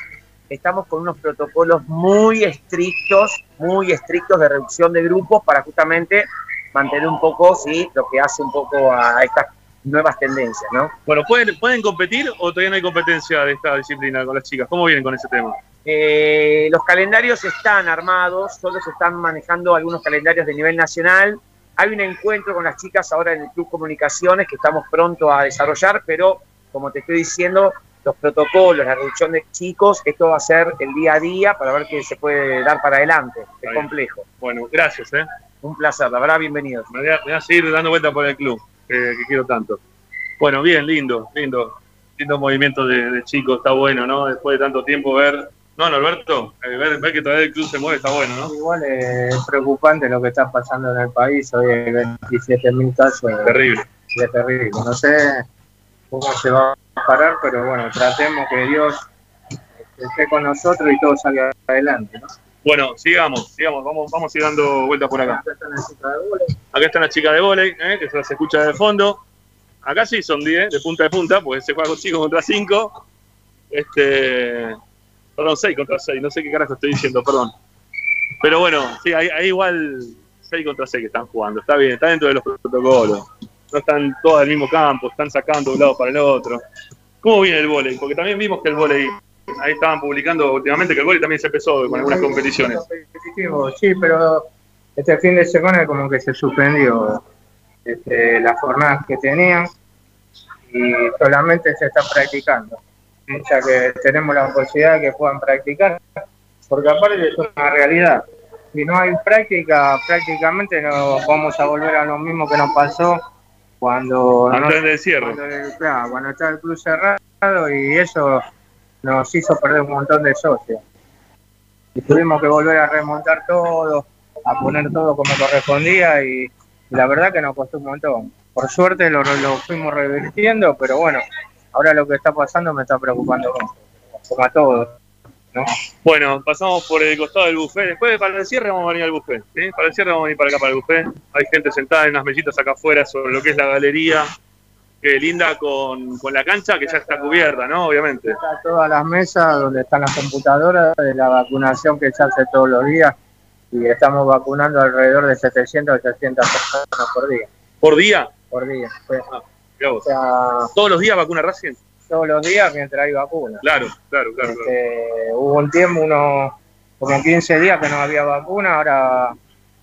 estamos 0.55 0.85
con 0.87 1.01
unos 1.01 1.17
protocolos 1.17 1.87
muy 1.87 2.43
estrictos, 2.43 3.43
muy 3.57 3.91
estrictos 3.91 4.39
de 4.39 4.49
reducción 4.49 4.91
de 4.91 5.03
grupos 5.03 5.43
para 5.45 5.61
justamente 5.61 6.25
mantener 6.73 7.07
un 7.07 7.19
poco, 7.19 7.55
sí, 7.55 7.89
lo 7.93 8.05
que 8.11 8.19
hace 8.19 8.41
un 8.41 8.51
poco 8.51 8.91
a 8.91 9.23
estas 9.23 9.47
nuevas 9.83 10.17
tendencias, 10.19 10.69
¿no? 10.71 10.91
Bueno, 11.05 11.23
¿pueden, 11.27 11.57
¿pueden 11.59 11.81
competir 11.81 12.29
o 12.39 12.51
todavía 12.51 12.69
no 12.69 12.75
hay 12.75 12.81
competencia 12.81 13.45
de 13.45 13.53
esta 13.53 13.77
disciplina 13.77 14.25
con 14.25 14.35
las 14.35 14.43
chicas? 14.43 14.67
¿Cómo 14.69 14.85
vienen 14.85 15.03
con 15.03 15.15
ese 15.15 15.27
tema? 15.29 15.53
Eh, 15.83 16.67
los 16.71 16.83
calendarios 16.83 17.43
están 17.43 17.87
armados, 17.87 18.57
solo 18.57 18.79
se 18.81 18.91
están 18.91 19.15
manejando 19.15 19.73
algunos 19.73 20.01
calendarios 20.01 20.45
de 20.45 20.53
nivel 20.53 20.75
nacional. 20.75 21.39
Hay 21.77 21.89
un 21.89 22.01
encuentro 22.01 22.53
con 22.53 22.65
las 22.65 22.75
chicas 22.75 23.11
ahora 23.11 23.33
en 23.33 23.43
el 23.43 23.49
Club 23.51 23.69
Comunicaciones 23.69 24.47
que 24.47 24.55
estamos 24.55 24.85
pronto 24.91 25.31
a 25.31 25.43
desarrollar, 25.43 26.03
pero 26.05 26.41
como 26.71 26.91
te 26.91 26.99
estoy 26.99 27.17
diciendo, 27.17 27.73
los 28.03 28.15
protocolos, 28.15 28.85
la 28.85 28.95
reducción 28.95 29.31
de 29.31 29.45
chicos, 29.51 30.01
esto 30.05 30.29
va 30.29 30.37
a 30.37 30.39
ser 30.39 30.73
el 30.79 30.93
día 30.93 31.13
a 31.13 31.19
día 31.19 31.53
para 31.53 31.73
ver 31.73 31.87
qué 31.89 32.01
se 32.03 32.15
puede 32.15 32.63
dar 32.63 32.81
para 32.81 32.97
adelante. 32.97 33.41
Es 33.61 33.73
complejo. 33.73 34.25
Bueno, 34.39 34.67
gracias, 34.71 35.13
¿eh? 35.13 35.25
Un 35.61 35.75
placer, 35.75 36.09
la 36.09 36.19
verdad, 36.19 36.39
bienvenidos. 36.39 36.85
Me 36.91 36.99
voy 36.99 37.09
a, 37.09 37.17
me 37.17 37.23
voy 37.25 37.33
a 37.33 37.41
seguir 37.41 37.71
dando 37.71 37.89
vuelta 37.91 38.11
por 38.11 38.25
el 38.25 38.35
club, 38.35 38.59
que, 38.87 38.95
que 38.95 39.25
quiero 39.27 39.45
tanto. 39.45 39.79
Bueno, 40.39 40.61
bien, 40.61 40.85
lindo, 40.85 41.29
lindo. 41.35 41.75
Lindo 42.17 42.37
movimiento 42.37 42.85
de, 42.85 43.09
de 43.11 43.23
chicos, 43.23 43.57
está 43.57 43.71
bueno, 43.71 44.05
¿no? 44.05 44.25
Después 44.25 44.59
de 44.59 44.65
tanto 44.65 44.83
tiempo 44.83 45.13
ver. 45.13 45.49
No, 45.77 45.89
Norberto, 45.89 46.53
eh, 46.63 46.77
ver, 46.77 46.99
ver 46.99 47.13
que 47.13 47.21
todavía 47.21 47.45
el 47.45 47.53
club 47.53 47.67
se 47.67 47.79
mueve 47.79 47.97
está 47.97 48.11
bueno, 48.11 48.35
¿no? 48.35 48.53
Igual 48.53 48.83
eh, 48.83 49.29
es 49.29 49.45
preocupante 49.47 50.09
lo 50.09 50.21
que 50.21 50.27
está 50.27 50.51
pasando 50.51 50.91
en 50.95 51.01
el 51.01 51.11
país. 51.11 51.51
Hoy 51.53 51.71
hay 51.71 51.91
27.000 51.91 52.95
casos. 52.95 53.31
Terrible. 53.45 53.81
es 54.07 54.31
terrible. 54.31 54.69
No 54.71 54.93
sé 54.93 55.45
cómo 56.09 56.31
se 56.33 56.51
va 56.51 56.75
parar, 56.93 57.35
pero 57.41 57.65
bueno, 57.65 57.89
tratemos 57.91 58.45
que 58.49 58.67
Dios 58.67 58.95
esté 59.49 60.27
con 60.29 60.43
nosotros 60.43 60.89
y 60.91 60.99
todo 60.99 61.15
salga 61.17 61.51
adelante. 61.67 62.19
¿no? 62.19 62.27
Bueno, 62.63 62.97
sigamos, 62.97 63.53
sigamos, 63.53 63.83
vamos, 63.83 64.11
vamos 64.11 64.33
a 64.33 64.37
ir 64.37 64.43
dando 64.43 64.85
vueltas 64.85 65.09
por 65.09 65.21
acá. 65.21 65.43
Acá 66.71 66.85
está 66.85 66.99
la 66.99 67.09
chica 67.09 67.31
de 67.31 67.41
volei, 67.41 67.69
¿eh? 67.79 67.97
que 67.99 68.09
se 68.09 68.17
las 68.17 68.29
escucha 68.29 68.65
de 68.65 68.73
fondo. 68.73 69.19
Acá 69.81 70.05
sí 70.05 70.21
son 70.21 70.41
10, 70.41 70.69
de 70.69 70.79
punta 70.79 71.03
de 71.03 71.09
punta, 71.09 71.41
porque 71.41 71.61
se 71.61 71.73
juega 71.73 71.89
con 71.89 71.97
5 71.97 72.19
contra 72.19 72.41
5. 72.41 73.05
Este. 73.71 74.75
Perdón, 75.35 75.57
6 75.57 75.75
contra 75.75 75.97
6, 75.97 76.21
no 76.21 76.29
sé 76.29 76.43
qué 76.43 76.51
carajo 76.51 76.73
estoy 76.73 76.91
diciendo, 76.91 77.23
perdón. 77.23 77.51
Pero 78.43 78.59
bueno, 78.59 78.83
sí, 79.03 79.11
hay, 79.13 79.29
hay 79.29 79.47
igual 79.47 80.03
6 80.41 80.65
contra 80.65 80.85
6 80.85 81.01
que 81.01 81.07
están 81.07 81.25
jugando. 81.27 81.61
Está 81.61 81.77
bien, 81.77 81.93
está 81.93 82.07
dentro 82.07 82.27
de 82.27 82.35
los 82.35 82.43
protocolos. 82.43 83.25
No 83.71 83.79
están 83.79 84.15
todos 84.21 84.41
al 84.41 84.47
mismo 84.47 84.69
campo, 84.69 85.09
están 85.09 85.31
sacando 85.31 85.71
de 85.71 85.75
un 85.75 85.79
lado 85.79 85.97
para 85.97 86.11
el 86.11 86.17
otro. 86.17 86.59
¿Cómo 87.21 87.41
viene 87.41 87.59
el 87.59 87.67
volei? 87.67 87.97
Porque 87.97 88.15
también 88.15 88.37
vimos 88.37 88.61
que 88.61 88.69
el 88.69 88.75
volei, 88.75 89.07
ahí 89.61 89.73
estaban 89.73 90.01
publicando 90.01 90.53
últimamente 90.53 90.93
que 90.93 91.01
el 91.01 91.05
volei 91.05 91.21
también 91.21 91.39
se 91.39 91.47
empezó 91.47 91.87
con 91.87 91.99
algunas 91.99 92.19
competiciones. 92.19 92.79
Sí, 93.79 93.93
pero 93.99 94.45
este 94.95 95.17
fin 95.19 95.35
de 95.35 95.45
semana 95.45 95.85
como 95.85 96.09
que 96.09 96.19
se 96.19 96.33
suspendió 96.33 97.23
este, 97.85 98.39
las 98.39 98.59
jornadas 98.59 99.05
que 99.07 99.17
tenían 99.17 99.67
y 100.73 100.93
solamente 101.19 101.75
se 101.75 101.85
está 101.85 102.01
practicando. 102.13 102.77
Sea 103.47 103.61
que 103.61 103.93
tenemos 104.01 104.35
la 104.35 104.51
posibilidad 104.53 104.95
de 104.95 105.01
que 105.01 105.11
puedan 105.13 105.39
practicar, 105.39 106.01
porque 106.67 106.89
aparte 106.89 107.29
es 107.29 107.37
una 107.37 107.69
realidad. 107.69 108.23
Si 108.73 108.83
no 108.83 108.97
hay 108.97 109.13
práctica, 109.23 109.97
prácticamente 110.07 110.81
no 110.81 111.17
vamos 111.27 111.59
a 111.59 111.65
volver 111.65 111.95
a 111.95 112.05
lo 112.05 112.17
mismo 112.17 112.47
que 112.49 112.57
nos 112.57 112.71
pasó 112.73 113.19
cuando, 113.81 114.47
Antes 114.47 114.83
del 114.83 114.99
cierre. 114.99 115.33
cuando, 115.33 115.77
claro, 115.79 116.11
cuando 116.11 116.29
estaba 116.29 116.51
el 116.51 116.59
club 116.59 116.77
cerrado 116.77 117.17
y 117.67 117.97
eso 117.97 118.39
nos 119.01 119.33
hizo 119.33 119.59
perder 119.59 119.81
un 119.81 119.89
montón 119.89 120.21
de 120.21 120.35
socios. 120.35 120.79
Y 121.95 122.01
tuvimos 122.01 122.39
que 122.39 122.47
volver 122.47 122.77
a 122.77 122.85
remontar 122.85 123.43
todo, 123.47 124.05
a 124.45 124.59
poner 124.59 124.91
todo 124.91 125.15
como 125.15 125.33
correspondía 125.35 126.23
y, 126.23 126.43
y 126.43 126.51
la 126.91 127.07
verdad 127.07 127.33
que 127.33 127.41
nos 127.41 127.55
costó 127.55 127.79
un 127.79 127.85
montón. 127.85 128.31
Por 128.53 128.69
suerte 128.69 129.09
lo, 129.09 129.23
lo 129.23 129.55
fuimos 129.57 129.91
revirtiendo, 129.91 130.77
pero 130.77 130.97
bueno, 130.99 131.17
ahora 131.73 131.95
lo 131.95 132.07
que 132.07 132.17
está 132.17 132.31
pasando 132.31 132.75
me 132.75 132.83
está 132.83 132.99
preocupando 132.99 133.51
como 133.51 134.43
a 134.43 134.49
todos. 134.51 134.89
¿No? 135.53 135.65
Bueno, 136.03 136.41
pasamos 136.43 136.85
por 136.87 137.03
el 137.03 137.17
costado 137.17 137.45
del 137.45 137.57
buffet. 137.57 137.89
Después 137.89 138.17
para 138.19 138.37
el 138.37 138.45
cierre 138.45 138.69
vamos 138.71 138.85
a 138.85 138.87
venir 138.89 139.03
al 139.03 139.11
buffet. 139.11 139.43
Para 139.75 139.87
el 139.87 139.93
cierre 139.93 140.11
vamos 140.11 140.23
a 140.23 140.25
venir 140.25 140.37
para 140.37 140.49
acá, 140.49 140.59
para 140.59 140.69
el 140.69 140.75
buffet. 140.75 141.07
Hay 141.33 141.43
gente 141.51 141.71
sentada 141.71 142.05
en 142.05 142.11
unas 142.11 142.23
mesitas 142.25 142.57
acá 142.57 142.71
afuera 142.71 143.05
sobre 143.05 143.33
lo 143.33 143.41
que 143.41 143.51
es 143.51 143.57
la 143.57 143.67
galería. 143.67 144.23
Que 145.01 145.19
linda 145.19 145.57
con, 145.57 146.19
con 146.19 146.31
la 146.31 146.43
cancha 146.43 146.77
que 146.77 146.85
ya 146.85 146.99
está 146.99 147.19
cubierta, 147.19 147.67
¿no? 147.67 147.87
Obviamente. 147.87 148.29
Está 148.29 148.61
todas 148.61 148.87
las 148.87 149.03
mesas 149.03 149.59
donde 149.59 149.81
están 149.81 150.01
las 150.01 150.15
computadoras 150.15 150.95
de 150.95 151.15
la 151.15 151.27
vacunación 151.27 151.99
que 151.99 152.11
se 152.11 152.21
hace 152.21 152.43
todos 152.53 152.69
los 152.69 152.85
días 152.85 153.15
y 153.71 153.87
estamos 153.87 154.27
vacunando 154.27 154.81
alrededor 154.81 155.27
de 155.27 155.35
700 155.35 155.95
800 155.95 156.45
personas 156.45 157.09
por 157.13 157.27
día. 157.29 157.47
¿Por 157.79 157.95
día? 157.95 158.29
Por 158.49 158.67
día. 158.67 158.89
pues. 159.07 159.21
O 159.89 160.01
sea, 160.01 160.19
¿Todos 160.75 160.91
los 160.91 160.99
días 160.99 161.17
vacuna 161.17 161.41
Racing? 161.41 161.73
Todos 162.11 162.27
los 162.27 162.45
días 162.45 162.73
mientras 162.75 163.05
hay 163.05 163.13
vacuna. 163.13 163.57
Claro, 163.61 163.87
claro, 164.09 164.33
claro. 164.35 164.53
claro. 164.53 164.69
Este, 164.69 165.33
hubo 165.33 165.53
un 165.53 165.71
tiempo, 165.71 166.01
unos 166.01 166.51
como 166.99 167.23
15 167.23 167.59
días 167.59 167.79
que 167.79 167.89
no 167.89 167.95
había 167.95 168.23
vacuna, 168.23 168.75
ahora 168.75 169.33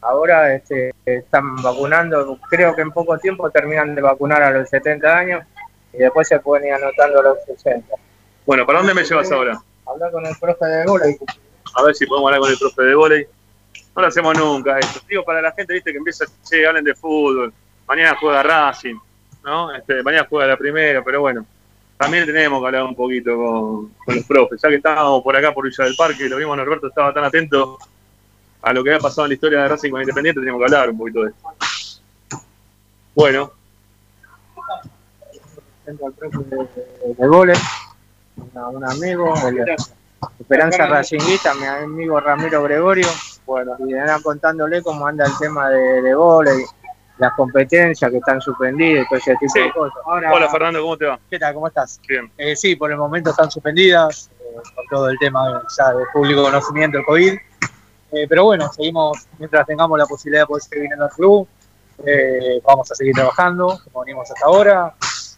ahora 0.00 0.54
este, 0.54 0.94
están 1.04 1.56
vacunando, 1.56 2.38
creo 2.48 2.76
que 2.76 2.82
en 2.82 2.92
poco 2.92 3.18
tiempo 3.18 3.50
terminan 3.50 3.94
de 3.94 4.02
vacunar 4.02 4.42
a 4.42 4.50
los 4.50 4.68
70 4.68 5.18
años 5.18 5.44
y 5.92 5.98
después 5.98 6.28
se 6.28 6.38
pueden 6.38 6.68
ir 6.68 6.74
anotando 6.74 7.18
a 7.18 7.22
los 7.22 7.38
60. 7.44 7.96
Bueno, 8.46 8.66
¿para 8.66 8.78
dónde 8.78 8.94
me 8.94 9.02
llevas 9.04 9.32
ahora? 9.32 9.60
Hablar 9.86 10.12
con 10.12 10.26
el 10.26 10.36
profe 10.38 10.66
de 10.66 10.84
y 10.84 11.16
A 11.74 11.82
ver 11.82 11.94
si 11.94 12.06
podemos 12.06 12.28
hablar 12.28 12.40
con 12.40 12.50
el 12.50 12.58
profe 12.58 12.82
de 12.82 12.94
volei. 12.94 13.26
No 13.96 14.02
lo 14.02 14.08
hacemos 14.08 14.38
nunca 14.38 14.78
esto. 14.78 15.00
Digo, 15.08 15.24
para 15.24 15.42
la 15.42 15.50
gente, 15.52 15.72
viste, 15.72 15.90
que 15.90 15.98
empieza, 15.98 16.26
che, 16.48 16.66
hablen 16.66 16.84
de 16.84 16.94
fútbol. 16.94 17.52
Mañana 17.88 18.16
juega 18.20 18.42
Racing, 18.42 18.96
¿no? 19.42 19.74
Este, 19.74 20.02
mañana 20.02 20.26
juega 20.28 20.46
la 20.46 20.56
primera, 20.56 21.02
pero 21.02 21.22
bueno. 21.22 21.44
También 21.98 22.24
tenemos 22.26 22.60
que 22.60 22.66
hablar 22.66 22.84
un 22.84 22.94
poquito 22.94 23.36
con, 23.36 23.88
con 24.04 24.14
los 24.16 24.24
profes. 24.24 24.60
Ya 24.62 24.68
que 24.68 24.76
estábamos 24.76 25.22
por 25.22 25.36
acá, 25.36 25.52
por 25.52 25.64
Villa 25.68 25.84
del 25.84 25.96
Parque, 25.96 26.28
lo 26.28 26.36
vimos, 26.36 26.56
Norberto 26.56 26.86
estaba 26.88 27.12
tan 27.12 27.24
atento 27.24 27.76
a 28.62 28.72
lo 28.72 28.82
que 28.84 28.90
había 28.90 29.00
pasado 29.00 29.24
en 29.26 29.30
la 29.30 29.34
historia 29.34 29.62
de 29.62 29.68
Racing 29.68 29.90
con 29.90 30.00
Independiente, 30.00 30.40
tenemos 30.40 30.60
que 30.60 30.64
hablar 30.66 30.90
un 30.90 30.98
poquito 30.98 31.22
de 31.24 31.30
esto. 31.30 31.48
Bueno, 33.14 33.52
presento 35.84 36.06
al 36.06 36.12
profe 36.12 36.80
de, 37.04 37.14
de 37.14 37.28
una- 37.28 38.68
un 38.68 38.84
amigo, 38.84 39.34
el- 39.48 39.64
Esperanza 40.40 40.86
Racinguista, 40.86 41.54
mi 41.54 41.64
amigo 41.66 42.18
Ramiro 42.20 42.62
Gregorio, 42.64 43.06
bueno, 43.46 43.76
y 43.86 43.94
andan 43.94 44.20
contándole 44.22 44.82
cómo 44.82 45.06
anda 45.06 45.24
el 45.24 45.32
tema 45.38 45.68
de, 45.70 46.02
de 46.02 46.14
vóley, 46.14 46.64
las 47.18 47.32
competencias 47.34 48.10
que 48.10 48.18
están 48.18 48.40
suspendidas 48.40 49.04
y 49.04 49.08
todo 49.08 49.18
ese 49.18 49.36
tipo 49.36 49.52
Sí. 49.52 49.60
de 49.60 49.72
cosas. 49.72 49.98
Ahora, 50.04 50.32
hola 50.32 50.48
Fernando, 50.48 50.80
¿cómo 50.82 50.96
te 50.96 51.06
va? 51.06 51.18
¿Qué 51.30 51.38
tal? 51.38 51.54
¿Cómo 51.54 51.66
estás? 51.68 52.00
Bien. 52.08 52.30
Eh, 52.38 52.54
sí, 52.56 52.76
por 52.76 52.90
el 52.90 52.96
momento 52.96 53.30
están 53.30 53.50
suspendidas 53.50 54.30
eh, 54.40 54.56
por 54.74 54.84
todo 54.90 55.08
el 55.08 55.18
tema 55.18 55.62
ya 55.76 55.92
de 55.92 56.04
público 56.12 56.42
conocimiento 56.42 56.98
del 56.98 57.06
COVID. 57.06 57.32
Eh, 58.12 58.26
pero 58.28 58.44
bueno, 58.44 58.72
seguimos, 58.72 59.26
mientras 59.38 59.66
tengamos 59.66 59.98
la 59.98 60.06
posibilidad 60.06 60.42
de 60.42 60.46
poder 60.46 60.62
seguir 60.62 60.82
viniendo 60.82 61.04
al 61.04 61.10
club, 61.10 61.46
eh, 62.06 62.60
vamos 62.64 62.90
a 62.90 62.94
seguir 62.94 63.12
trabajando, 63.14 63.80
como 63.84 64.04
venimos 64.04 64.30
hasta 64.30 64.46
ahora, 64.46 64.94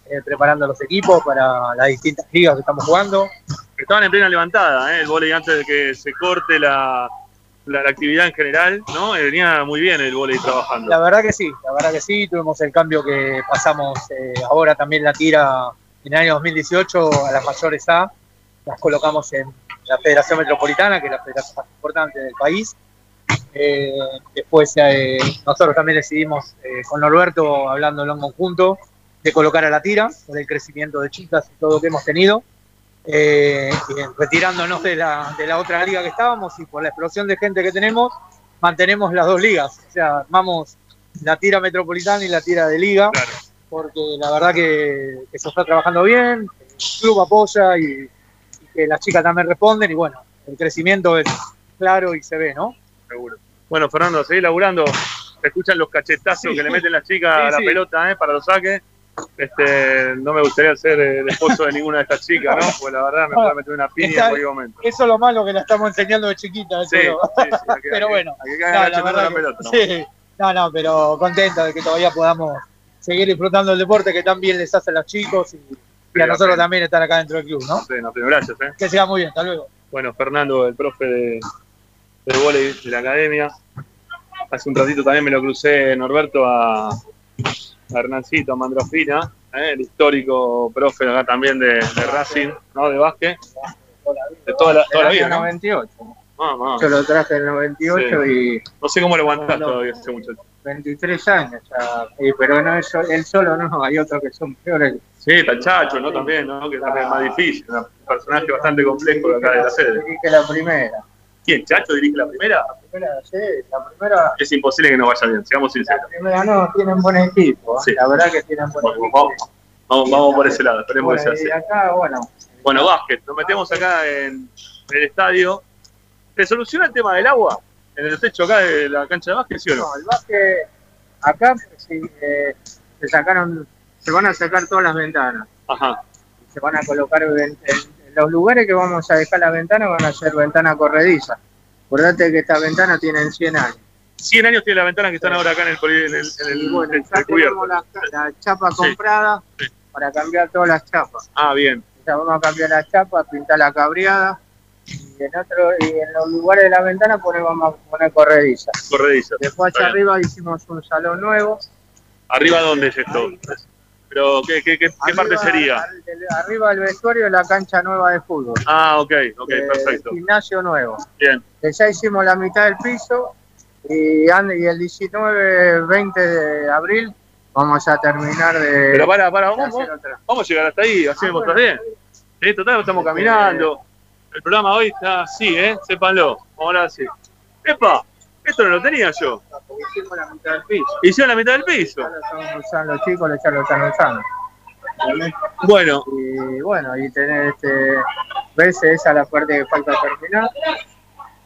eh, 0.06 0.20
preparando 0.24 0.66
los 0.66 0.80
equipos 0.82 1.22
para 1.24 1.74
las 1.74 1.86
distintas 1.88 2.26
ligas 2.30 2.54
que 2.54 2.60
estamos 2.60 2.84
jugando. 2.84 3.26
Estaban 3.76 4.04
en 4.04 4.10
plena 4.10 4.28
levantada, 4.28 4.94
¿eh? 4.94 5.00
el 5.00 5.08
volei 5.08 5.32
antes 5.32 5.56
de 5.56 5.64
que 5.64 5.94
se 5.94 6.12
corte 6.12 6.58
la, 6.58 7.08
la, 7.66 7.80
actividad 7.80 8.26
en 8.26 8.32
general, 8.32 8.82
¿no? 8.94 9.16
Eh, 9.16 9.24
venía 9.24 9.64
muy 9.64 9.80
bien 9.80 10.00
el 10.00 10.14
volei 10.14 10.38
trabajando. 10.38 10.88
La 10.88 10.98
verdad 10.98 11.22
que 11.22 11.32
sí, 11.32 11.50
la 11.64 11.72
verdad 11.72 11.92
que 11.92 12.00
sí, 12.00 12.28
tuvimos 12.28 12.60
el 12.60 12.72
cambio 12.72 13.02
que 13.04 13.40
pasamos 13.48 13.98
eh, 14.10 14.34
ahora 14.48 14.74
también 14.74 15.04
la 15.04 15.12
tira 15.12 15.70
en 16.04 16.12
el 16.12 16.18
año 16.18 16.34
2018 16.34 17.26
a 17.26 17.32
las 17.32 17.44
mayores 17.44 17.88
A, 17.88 18.10
las 18.64 18.80
colocamos 18.80 19.32
en 19.32 19.52
la 19.86 19.98
Federación 19.98 20.38
Metropolitana, 20.38 21.00
que 21.00 21.06
es 21.06 21.12
la 21.12 21.22
federación 21.22 21.56
más 21.56 21.66
importante 21.66 22.20
del 22.20 22.32
país. 22.38 22.76
Eh, 23.52 23.92
después 24.34 24.72
eh, 24.76 25.18
nosotros 25.44 25.74
también 25.74 25.96
decidimos 25.96 26.54
eh, 26.62 26.82
con 26.88 27.00
Norberto, 27.00 27.68
hablándolo 27.68 28.14
en 28.14 28.20
conjunto, 28.20 28.78
de 29.22 29.32
colocar 29.32 29.64
a 29.64 29.70
la 29.70 29.82
tira 29.82 30.08
por 30.26 30.38
el 30.38 30.46
crecimiento 30.46 31.00
de 31.00 31.10
chicas 31.10 31.50
y 31.52 31.58
todo 31.58 31.74
lo 31.74 31.80
que 31.80 31.88
hemos 31.88 32.04
tenido. 32.04 32.42
Eh, 33.04 33.70
retirándonos 34.18 34.82
de 34.82 34.94
la, 34.96 35.34
de 35.38 35.46
la 35.46 35.58
otra 35.58 35.84
liga 35.84 36.02
que 36.02 36.08
estábamos 36.08 36.58
y 36.58 36.66
por 36.66 36.82
la 36.82 36.90
explosión 36.90 37.26
de 37.26 37.36
gente 37.36 37.62
que 37.62 37.72
tenemos, 37.72 38.12
mantenemos 38.60 39.12
las 39.12 39.26
dos 39.26 39.40
ligas. 39.40 39.80
O 39.88 39.92
sea, 39.92 40.18
armamos 40.18 40.76
la 41.22 41.36
tira 41.36 41.60
metropolitana 41.60 42.24
y 42.24 42.28
la 42.28 42.40
tira 42.40 42.68
de 42.68 42.78
liga, 42.78 43.10
porque 43.68 44.00
la 44.18 44.30
verdad 44.30 44.54
que, 44.54 45.20
que 45.32 45.38
se 45.38 45.48
está 45.48 45.64
trabajando 45.64 46.02
bien, 46.02 46.46
el 46.60 46.76
club 47.00 47.20
apoya 47.20 47.76
y, 47.78 47.82
y 48.62 48.66
que 48.74 48.86
las 48.86 49.00
chicas 49.00 49.22
también 49.22 49.48
responden 49.48 49.90
y 49.90 49.94
bueno, 49.94 50.20
el 50.46 50.56
crecimiento 50.56 51.18
es 51.18 51.26
claro 51.78 52.14
y 52.14 52.22
se 52.22 52.36
ve, 52.36 52.54
¿no? 52.54 52.76
Seguro. 53.08 53.36
Bueno, 53.68 53.88
Fernando, 53.88 54.22
seguí 54.24 54.40
laburando. 54.40 54.84
Se 55.40 55.48
escuchan 55.48 55.78
los 55.78 55.88
cachetazos 55.88 56.50
Sí. 56.50 56.54
que 56.56 56.62
le 56.62 56.70
meten 56.70 56.92
las 56.92 57.04
chicas 57.06 57.34
Sí, 57.34 57.46
a 57.46 57.50
la 57.52 57.56
sí. 57.58 57.64
pelota 57.64 58.10
¿eh? 58.10 58.16
para 58.16 58.34
los 58.34 58.44
saques. 58.44 58.82
Este, 59.36 60.14
no 60.16 60.32
me 60.32 60.40
gustaría 60.42 60.74
ser 60.76 60.98
el 61.00 61.28
esposo 61.28 61.64
de 61.64 61.72
ninguna 61.72 61.98
de 61.98 62.02
estas 62.04 62.26
chicas, 62.26 62.56
¿no? 62.56 62.66
Porque 62.80 62.96
la 62.96 63.02
verdad 63.04 63.28
me 63.28 63.34
puede 63.34 63.54
meter 63.54 63.74
una 63.74 63.88
piña 63.88 64.06
en 64.08 64.12
Está- 64.14 64.28
cualquier 64.28 64.48
momento. 64.48 64.80
Eso 64.82 65.02
es 65.04 65.08
lo 65.08 65.18
malo 65.18 65.44
que 65.44 65.52
la 65.52 65.60
estamos 65.60 65.88
enseñando 65.88 66.28
de 66.28 66.36
chiquita, 66.36 66.84
Sí, 66.84 66.96
sí, 67.00 67.06
sí, 67.06 67.46
que- 67.82 67.88
pero 67.90 68.06
que- 68.06 68.12
bueno, 68.12 68.36
que 68.44 68.58
no, 68.58 68.66
la 68.70 69.02
verdad 69.02 69.24
la 69.24 69.30
pelota, 69.34 69.58
¿no? 69.62 69.70
sí. 69.70 70.04
no, 70.38 70.52
no, 70.54 70.72
pero 70.72 71.16
contento 71.18 71.64
de 71.64 71.74
que 71.74 71.82
todavía 71.82 72.10
podamos 72.10 72.56
seguir 72.98 73.26
disfrutando 73.28 73.70
del 73.72 73.78
deporte 73.80 74.12
que 74.12 74.22
tan 74.22 74.40
bien 74.40 74.58
les 74.58 74.74
hace 74.74 74.90
a 74.90 74.94
los 74.94 75.06
chicos 75.06 75.54
y, 75.54 75.58
y 76.18 76.22
a 76.22 76.26
nosotros 76.26 76.56
también 76.56 76.82
estar 76.82 77.00
acá 77.02 77.18
dentro 77.18 77.36
del 77.38 77.46
club, 77.46 77.62
¿no? 77.66 77.78
Sí, 77.84 77.94
no, 78.02 78.12
pero 78.12 78.26
gracias, 78.26 78.60
¿eh? 78.60 78.72
Que 78.78 78.88
siga 78.88 79.06
muy 79.06 79.20
bien, 79.20 79.28
hasta 79.28 79.42
luego. 79.42 79.68
Bueno, 79.90 80.12
Fernando, 80.14 80.66
el 80.66 80.74
profe 80.74 81.04
de, 81.06 81.40
de 82.26 82.38
volei 82.38 82.72
de 82.84 82.90
la 82.90 82.98
academia. 82.98 83.50
Hace 84.50 84.68
un 84.68 84.74
ratito 84.74 85.04
también 85.04 85.24
me 85.24 85.30
lo 85.30 85.40
crucé, 85.40 85.94
Norberto, 85.96 86.44
a 86.44 86.90
Hernancito, 87.98 88.56
Mandrofina, 88.56 89.32
¿eh? 89.54 89.70
el 89.72 89.80
histórico 89.82 90.70
profe 90.74 91.08
acá 91.08 91.24
también 91.24 91.58
de, 91.58 91.74
de 91.74 92.06
Racing, 92.12 92.50
¿no? 92.74 92.88
De 92.88 92.98
básquet. 92.98 93.36
De 94.46 94.54
toda 94.54 94.74
la, 94.74 94.84
toda 94.90 95.04
la 95.04 95.10
vida, 95.10 95.28
¿no? 95.28 95.38
98. 95.40 95.90
Ah, 96.42 96.56
ah. 96.60 96.76
Yo 96.80 96.88
lo 96.88 97.04
traje 97.04 97.34
en 97.36 97.40
el 97.42 97.46
98 97.46 98.22
Sí. 98.24 98.30
y 98.30 98.62
No 98.80 98.88
sé 98.88 99.00
cómo 99.02 99.16
lo 99.16 99.36
no. 99.36 99.46
todavía 99.58 99.92
ese 99.92 100.10
muchacho. 100.10 100.40
23 100.64 101.28
años 101.28 101.62
ya. 101.70 102.06
Y- 102.18 102.32
pero 102.34 102.62
no 102.62 102.76
es 102.78 102.94
él 102.94 103.24
solo, 103.24 103.56
no, 103.56 103.82
hay 103.82 103.98
otros 103.98 104.20
que 104.22 104.30
son 104.30 104.54
peores. 104.56 104.94
Sí, 105.18 105.32
está 105.32 105.52
el 105.52 105.60
Chacho, 105.60 106.00
¿no? 106.00 106.12
También, 106.12 106.46
¿no? 106.46 106.68
Que 106.70 106.78
también 106.78 107.04
es 107.04 107.10
más 107.10 107.22
difícil, 107.24 107.64
un 107.70 107.84
personaje 108.06 108.50
bastante 108.52 108.82
complejo 108.84 109.28
de 109.28 109.36
acá 109.36 109.50
de 109.52 109.56
la 109.64 109.70
sede. 109.70 110.02
Que 110.22 110.30
la 110.30 110.46
primera. 110.46 110.90
¿Quién? 111.44 111.64
¿Chacho 111.64 111.94
dirige 111.94 112.16
la 112.16 112.28
primera? 112.28 112.56
La 112.68 112.80
primera, 112.90 113.12
sí, 113.24 113.36
la 113.70 113.84
primera, 113.88 114.32
Es 114.38 114.52
imposible 114.52 114.90
que 114.90 114.96
no 114.98 115.06
vaya 115.06 115.26
bien, 115.26 115.44
seamos 115.46 115.72
sinceros. 115.72 116.02
la 116.02 116.08
primera 116.08 116.44
no, 116.44 116.72
tienen 116.74 117.00
buen 117.00 117.16
equipo. 117.16 117.78
¿eh? 117.78 117.82
Sí. 117.84 117.94
La 117.94 118.08
verdad 118.08 118.30
que 118.30 118.42
tienen 118.42 118.70
buen 118.70 118.82
Bueno, 118.82 118.98
equipo. 119.04 119.50
vamos, 119.88 120.34
por 120.34 120.46
ese 120.46 120.62
lado, 120.62 120.80
esperemos 120.80 121.14
que 121.16 121.20
sea 121.22 121.32
y 121.32 121.34
así. 121.34 121.50
acá, 121.50 121.92
bueno, 121.92 122.20
Bueno, 122.62 122.84
básquet, 122.84 123.24
nos 123.26 123.36
metemos 123.36 123.72
acá 123.72 124.06
en 124.06 124.48
el 124.92 125.02
estadio. 125.04 125.62
¿Se 126.36 126.46
soluciona 126.46 126.86
el 126.86 126.92
tema 126.92 127.14
del 127.16 127.26
agua? 127.26 127.58
¿En 127.96 128.06
el 128.06 128.20
techo 128.20 128.44
acá 128.44 128.58
de 128.58 128.88
la 128.88 129.06
cancha 129.08 129.30
de 129.32 129.34
básquet, 129.36 129.58
sí 129.58 129.70
o 129.70 129.76
no? 129.76 129.82
no, 129.82 129.96
el 129.96 130.04
básquet, 130.04 130.68
acá 131.22 131.54
sí, 131.76 132.00
eh, 132.20 132.54
se 133.00 133.08
sacaron, 133.08 133.66
se 133.98 134.10
van 134.10 134.26
a 134.26 134.34
sacar 134.34 134.66
todas 134.66 134.84
las 134.84 134.94
ventanas. 134.94 135.46
Ajá. 135.68 136.02
Se 136.52 136.60
van 136.60 136.76
a 136.76 136.80
colocar 136.86 137.22
en, 137.22 137.38
en 137.40 137.58
los 138.14 138.30
lugares 138.30 138.66
que 138.66 138.72
vamos 138.72 139.10
a 139.10 139.14
dejar 139.16 139.40
las 139.40 139.52
ventanas 139.52 139.88
van 139.90 140.04
a 140.04 140.12
ser 140.12 140.34
ventanas 140.34 140.76
corredizas. 140.76 141.38
Acordate 141.86 142.30
que 142.30 142.38
estas 142.40 142.60
ventanas 142.60 143.00
tienen 143.00 143.32
100 143.32 143.56
años. 143.56 143.78
100 144.16 144.46
años 144.46 144.62
tiene 144.64 144.78
la 144.80 144.84
ventana 144.84 145.08
que 145.10 145.16
están 145.16 145.32
ahora 145.32 145.52
acá 145.52 145.62
en 145.62 145.68
el, 145.68 145.78
poli- 145.78 146.04
en 146.06 146.14
el, 146.14 146.26
en 146.44 146.48
el- 146.52 146.70
bueno, 146.70 146.92
en 146.94 147.04
el 147.12 147.24
tenemos 147.26 147.66
la, 147.68 147.84
la 148.12 148.32
chapa 148.38 148.68
comprada 148.76 149.42
para 149.92 150.12
cambiar 150.12 150.50
todas 150.50 150.68
las 150.68 150.84
chapas. 150.90 151.30
Ah, 151.34 151.54
bien. 151.54 151.82
Ya 152.06 152.16
vamos 152.16 152.34
a 152.36 152.40
cambiar 152.40 152.70
la 152.70 152.86
chapa, 152.86 153.24
pintar 153.24 153.58
la 153.58 153.72
cabreada. 153.72 154.38
Y 154.86 155.22
en, 155.22 155.36
otro, 155.36 155.70
y 155.80 155.84
en 155.84 156.12
los 156.14 156.28
lugares 156.28 156.64
de 156.64 156.70
la 156.70 156.82
ventana 156.82 157.18
ponemos, 157.18 157.48
vamos 157.50 157.74
a 157.86 157.90
poner 157.90 158.12
corrediza. 158.12 158.70
Corrediza. 158.90 159.36
Después 159.40 159.72
bien. 159.74 159.86
arriba 159.86 160.20
hicimos 160.20 160.62
un 160.68 160.82
salón 160.84 161.20
nuevo. 161.20 161.58
¿Arriba 162.28 162.60
dónde 162.60 162.88
es 162.88 162.98
esto? 162.98 163.30
Pero, 164.10 164.42
¿qué, 164.44 164.60
qué, 164.62 164.76
qué, 164.76 164.88
qué 164.88 165.14
parte 165.14 165.38
sería? 165.38 165.84
Arriba 166.44 166.70
del 166.70 166.80
vestuario 166.80 167.28
la 167.28 167.44
cancha 167.44 167.80
nueva 167.80 168.10
de 168.10 168.20
fútbol. 168.20 168.54
Ah, 168.66 169.00
ok, 169.00 169.12
ok, 169.38 169.50
Eh, 169.50 169.62
perfecto. 169.72 170.10
Gimnasio 170.10 170.60
nuevo. 170.62 170.96
Bien. 171.18 171.40
Que 171.62 171.72
ya 171.72 171.88
hicimos 171.88 172.24
la 172.24 172.34
mitad 172.34 172.64
del 172.64 172.76
piso 172.78 173.34
y, 173.88 174.28
el 174.28 174.78
19, 174.78 175.86
20 175.86 176.20
de 176.20 176.70
abril 176.70 177.14
vamos 177.52 177.86
a 177.86 177.98
terminar 177.98 178.58
de. 178.58 178.90
Pero 178.92 179.06
para, 179.06 179.30
para, 179.30 179.50
vamos, 179.50 179.74
vamos 180.26 180.44
a 180.44 180.48
llegar 180.48 180.66
hasta 180.66 180.82
ahí, 180.82 181.06
así 181.06 181.26
vamos 181.26 181.44
bueno. 181.44 181.54
bien. 181.54 181.80
Sí, 182.42 182.54
total, 182.54 182.80
estamos 182.80 183.04
caminando. 183.04 183.80
El 184.34 184.42
programa 184.42 184.74
hoy 184.74 184.88
está 184.88 185.22
así, 185.22 185.56
¿eh? 185.56 185.78
Sépanlo. 185.86 186.38
Ahora 186.58 186.88
sí. 186.88 187.04
¡Epa! 187.64 188.02
Esto 188.44 188.64
no 188.64 188.70
lo 188.70 188.82
tenía 188.82 189.12
yo. 189.20 189.42
Hicimos 189.88 190.16
la 190.16 190.26
mitad 190.26 190.52
del 190.52 190.64
piso. 190.64 190.84
Hicieron 191.02 191.28
la 191.28 191.36
mitad 191.36 191.52
del 191.52 191.64
piso. 191.64 192.00
Lo 192.00 192.18
están 192.18 192.58
usando 192.58 192.92
los 192.94 193.02
chicos, 193.04 193.30
ya 193.44 193.50
lo 193.50 193.62
están 193.62 193.82
usando. 193.82 194.22
Bueno. 195.66 196.04
Y 196.06 196.60
bueno, 196.60 196.96
y 196.96 197.10
tener 197.10 197.46
este. 197.48 197.96
¿Ves? 198.56 198.82
Esa 198.82 199.10
es 199.10 199.14
la 199.14 199.24
parte 199.24 199.58
que 199.58 199.66
falta 199.66 199.92
terminar. 200.02 200.48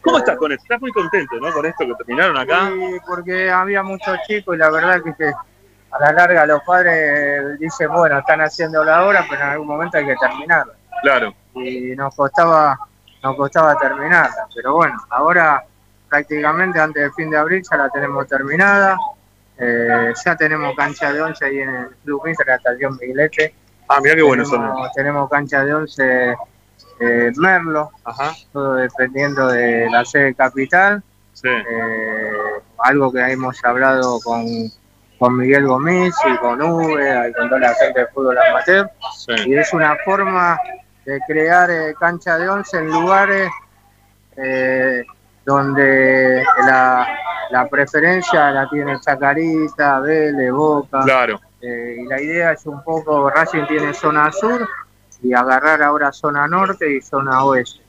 ¿Cómo 0.02 0.18
estás 0.18 0.36
con 0.36 0.52
esto? 0.52 0.64
Estás 0.64 0.80
muy 0.80 0.92
contento, 0.92 1.36
¿no? 1.36 1.52
Con 1.52 1.64
esto 1.64 1.86
que 1.86 1.94
terminaron 1.94 2.36
acá. 2.36 2.68
Sí, 2.68 2.96
porque 3.06 3.50
había 3.50 3.82
muchos 3.82 4.18
chicos 4.26 4.54
y 4.54 4.58
la 4.58 4.70
verdad 4.70 5.02
que, 5.02 5.14
que 5.14 5.28
a 5.28 5.98
la 5.98 6.12
larga 6.12 6.46
los 6.46 6.62
padres 6.62 7.58
dicen, 7.58 7.90
bueno, 7.90 8.18
están 8.18 8.40
haciendo 8.40 8.84
la 8.84 9.06
obra, 9.06 9.24
pero 9.30 9.42
en 9.42 9.48
algún 9.48 9.68
momento 9.68 9.96
hay 9.96 10.06
que 10.06 10.16
terminarla. 10.16 10.74
Claro. 11.02 11.34
Y 11.54 11.94
nos 11.96 12.14
costaba, 12.14 12.78
nos 13.22 13.36
costaba 13.36 13.76
terminarla. 13.78 14.46
Pero 14.54 14.74
bueno, 14.74 14.96
ahora 15.08 15.64
prácticamente 16.14 16.78
antes 16.78 17.02
del 17.02 17.12
fin 17.12 17.28
de 17.28 17.36
abril 17.36 17.62
ya 17.68 17.76
la 17.76 17.88
tenemos 17.90 18.26
terminada. 18.28 18.96
Eh, 19.58 20.12
ya 20.24 20.36
tenemos 20.36 20.76
cancha 20.76 21.12
de 21.12 21.20
11 21.20 21.44
ahí 21.44 21.58
en 21.58 21.68
el 21.70 21.88
Club 22.04 22.22
Mister, 22.24 22.46
la 22.46 22.54
estación 22.54 22.96
Miglete. 23.00 23.52
Ah, 23.88 23.98
mirá 24.00 24.14
qué 24.14 24.22
bueno 24.22 24.44
son. 24.44 24.70
tenemos, 24.94 25.28
cancha 25.28 25.64
de 25.64 25.74
11 25.74 26.36
eh, 27.00 27.32
Merlo, 27.36 27.90
todo 28.52 28.74
dependiendo 28.74 29.48
de 29.48 29.90
la 29.90 30.04
sede 30.04 30.34
capital. 30.34 31.02
Sí. 31.32 31.48
Eh, 31.48 32.32
algo 32.78 33.12
que 33.12 33.18
hemos 33.18 33.64
hablado 33.64 34.20
con, 34.20 34.46
con 35.18 35.36
Miguel 35.36 35.66
Gómez 35.66 36.14
y 36.32 36.36
con 36.36 36.62
Uve 36.62 37.28
y 37.28 37.32
con 37.32 37.48
toda 37.48 37.60
la 37.60 37.74
gente 37.74 38.00
de 38.00 38.06
fútbol 38.06 38.38
amateur. 38.38 38.88
Sí. 39.16 39.32
Y 39.46 39.54
es 39.56 39.72
una 39.72 39.96
forma 40.04 40.60
de 41.04 41.18
crear 41.26 41.70
eh, 41.70 41.94
cancha 41.98 42.38
de 42.38 42.48
11 42.48 42.78
en 42.78 42.86
lugares 42.86 43.50
eh, 44.36 45.04
donde 45.44 46.42
la, 46.66 47.06
la 47.50 47.66
preferencia 47.68 48.50
la 48.50 48.68
tiene 48.68 48.98
Chacarita, 49.00 50.00
Vélez, 50.00 50.50
Boca. 50.52 51.00
Claro. 51.04 51.40
Eh, 51.60 51.96
y 52.00 52.06
la 52.06 52.20
idea 52.20 52.52
es 52.52 52.66
un 52.66 52.82
poco, 52.82 53.30
Racing 53.30 53.66
tiene 53.66 53.94
zona 53.94 54.30
sur 54.32 54.68
y 55.22 55.32
agarrar 55.32 55.82
ahora 55.82 56.12
zona 56.12 56.46
norte 56.46 56.96
y 56.96 57.00
zona 57.00 57.44
oeste. 57.44 57.80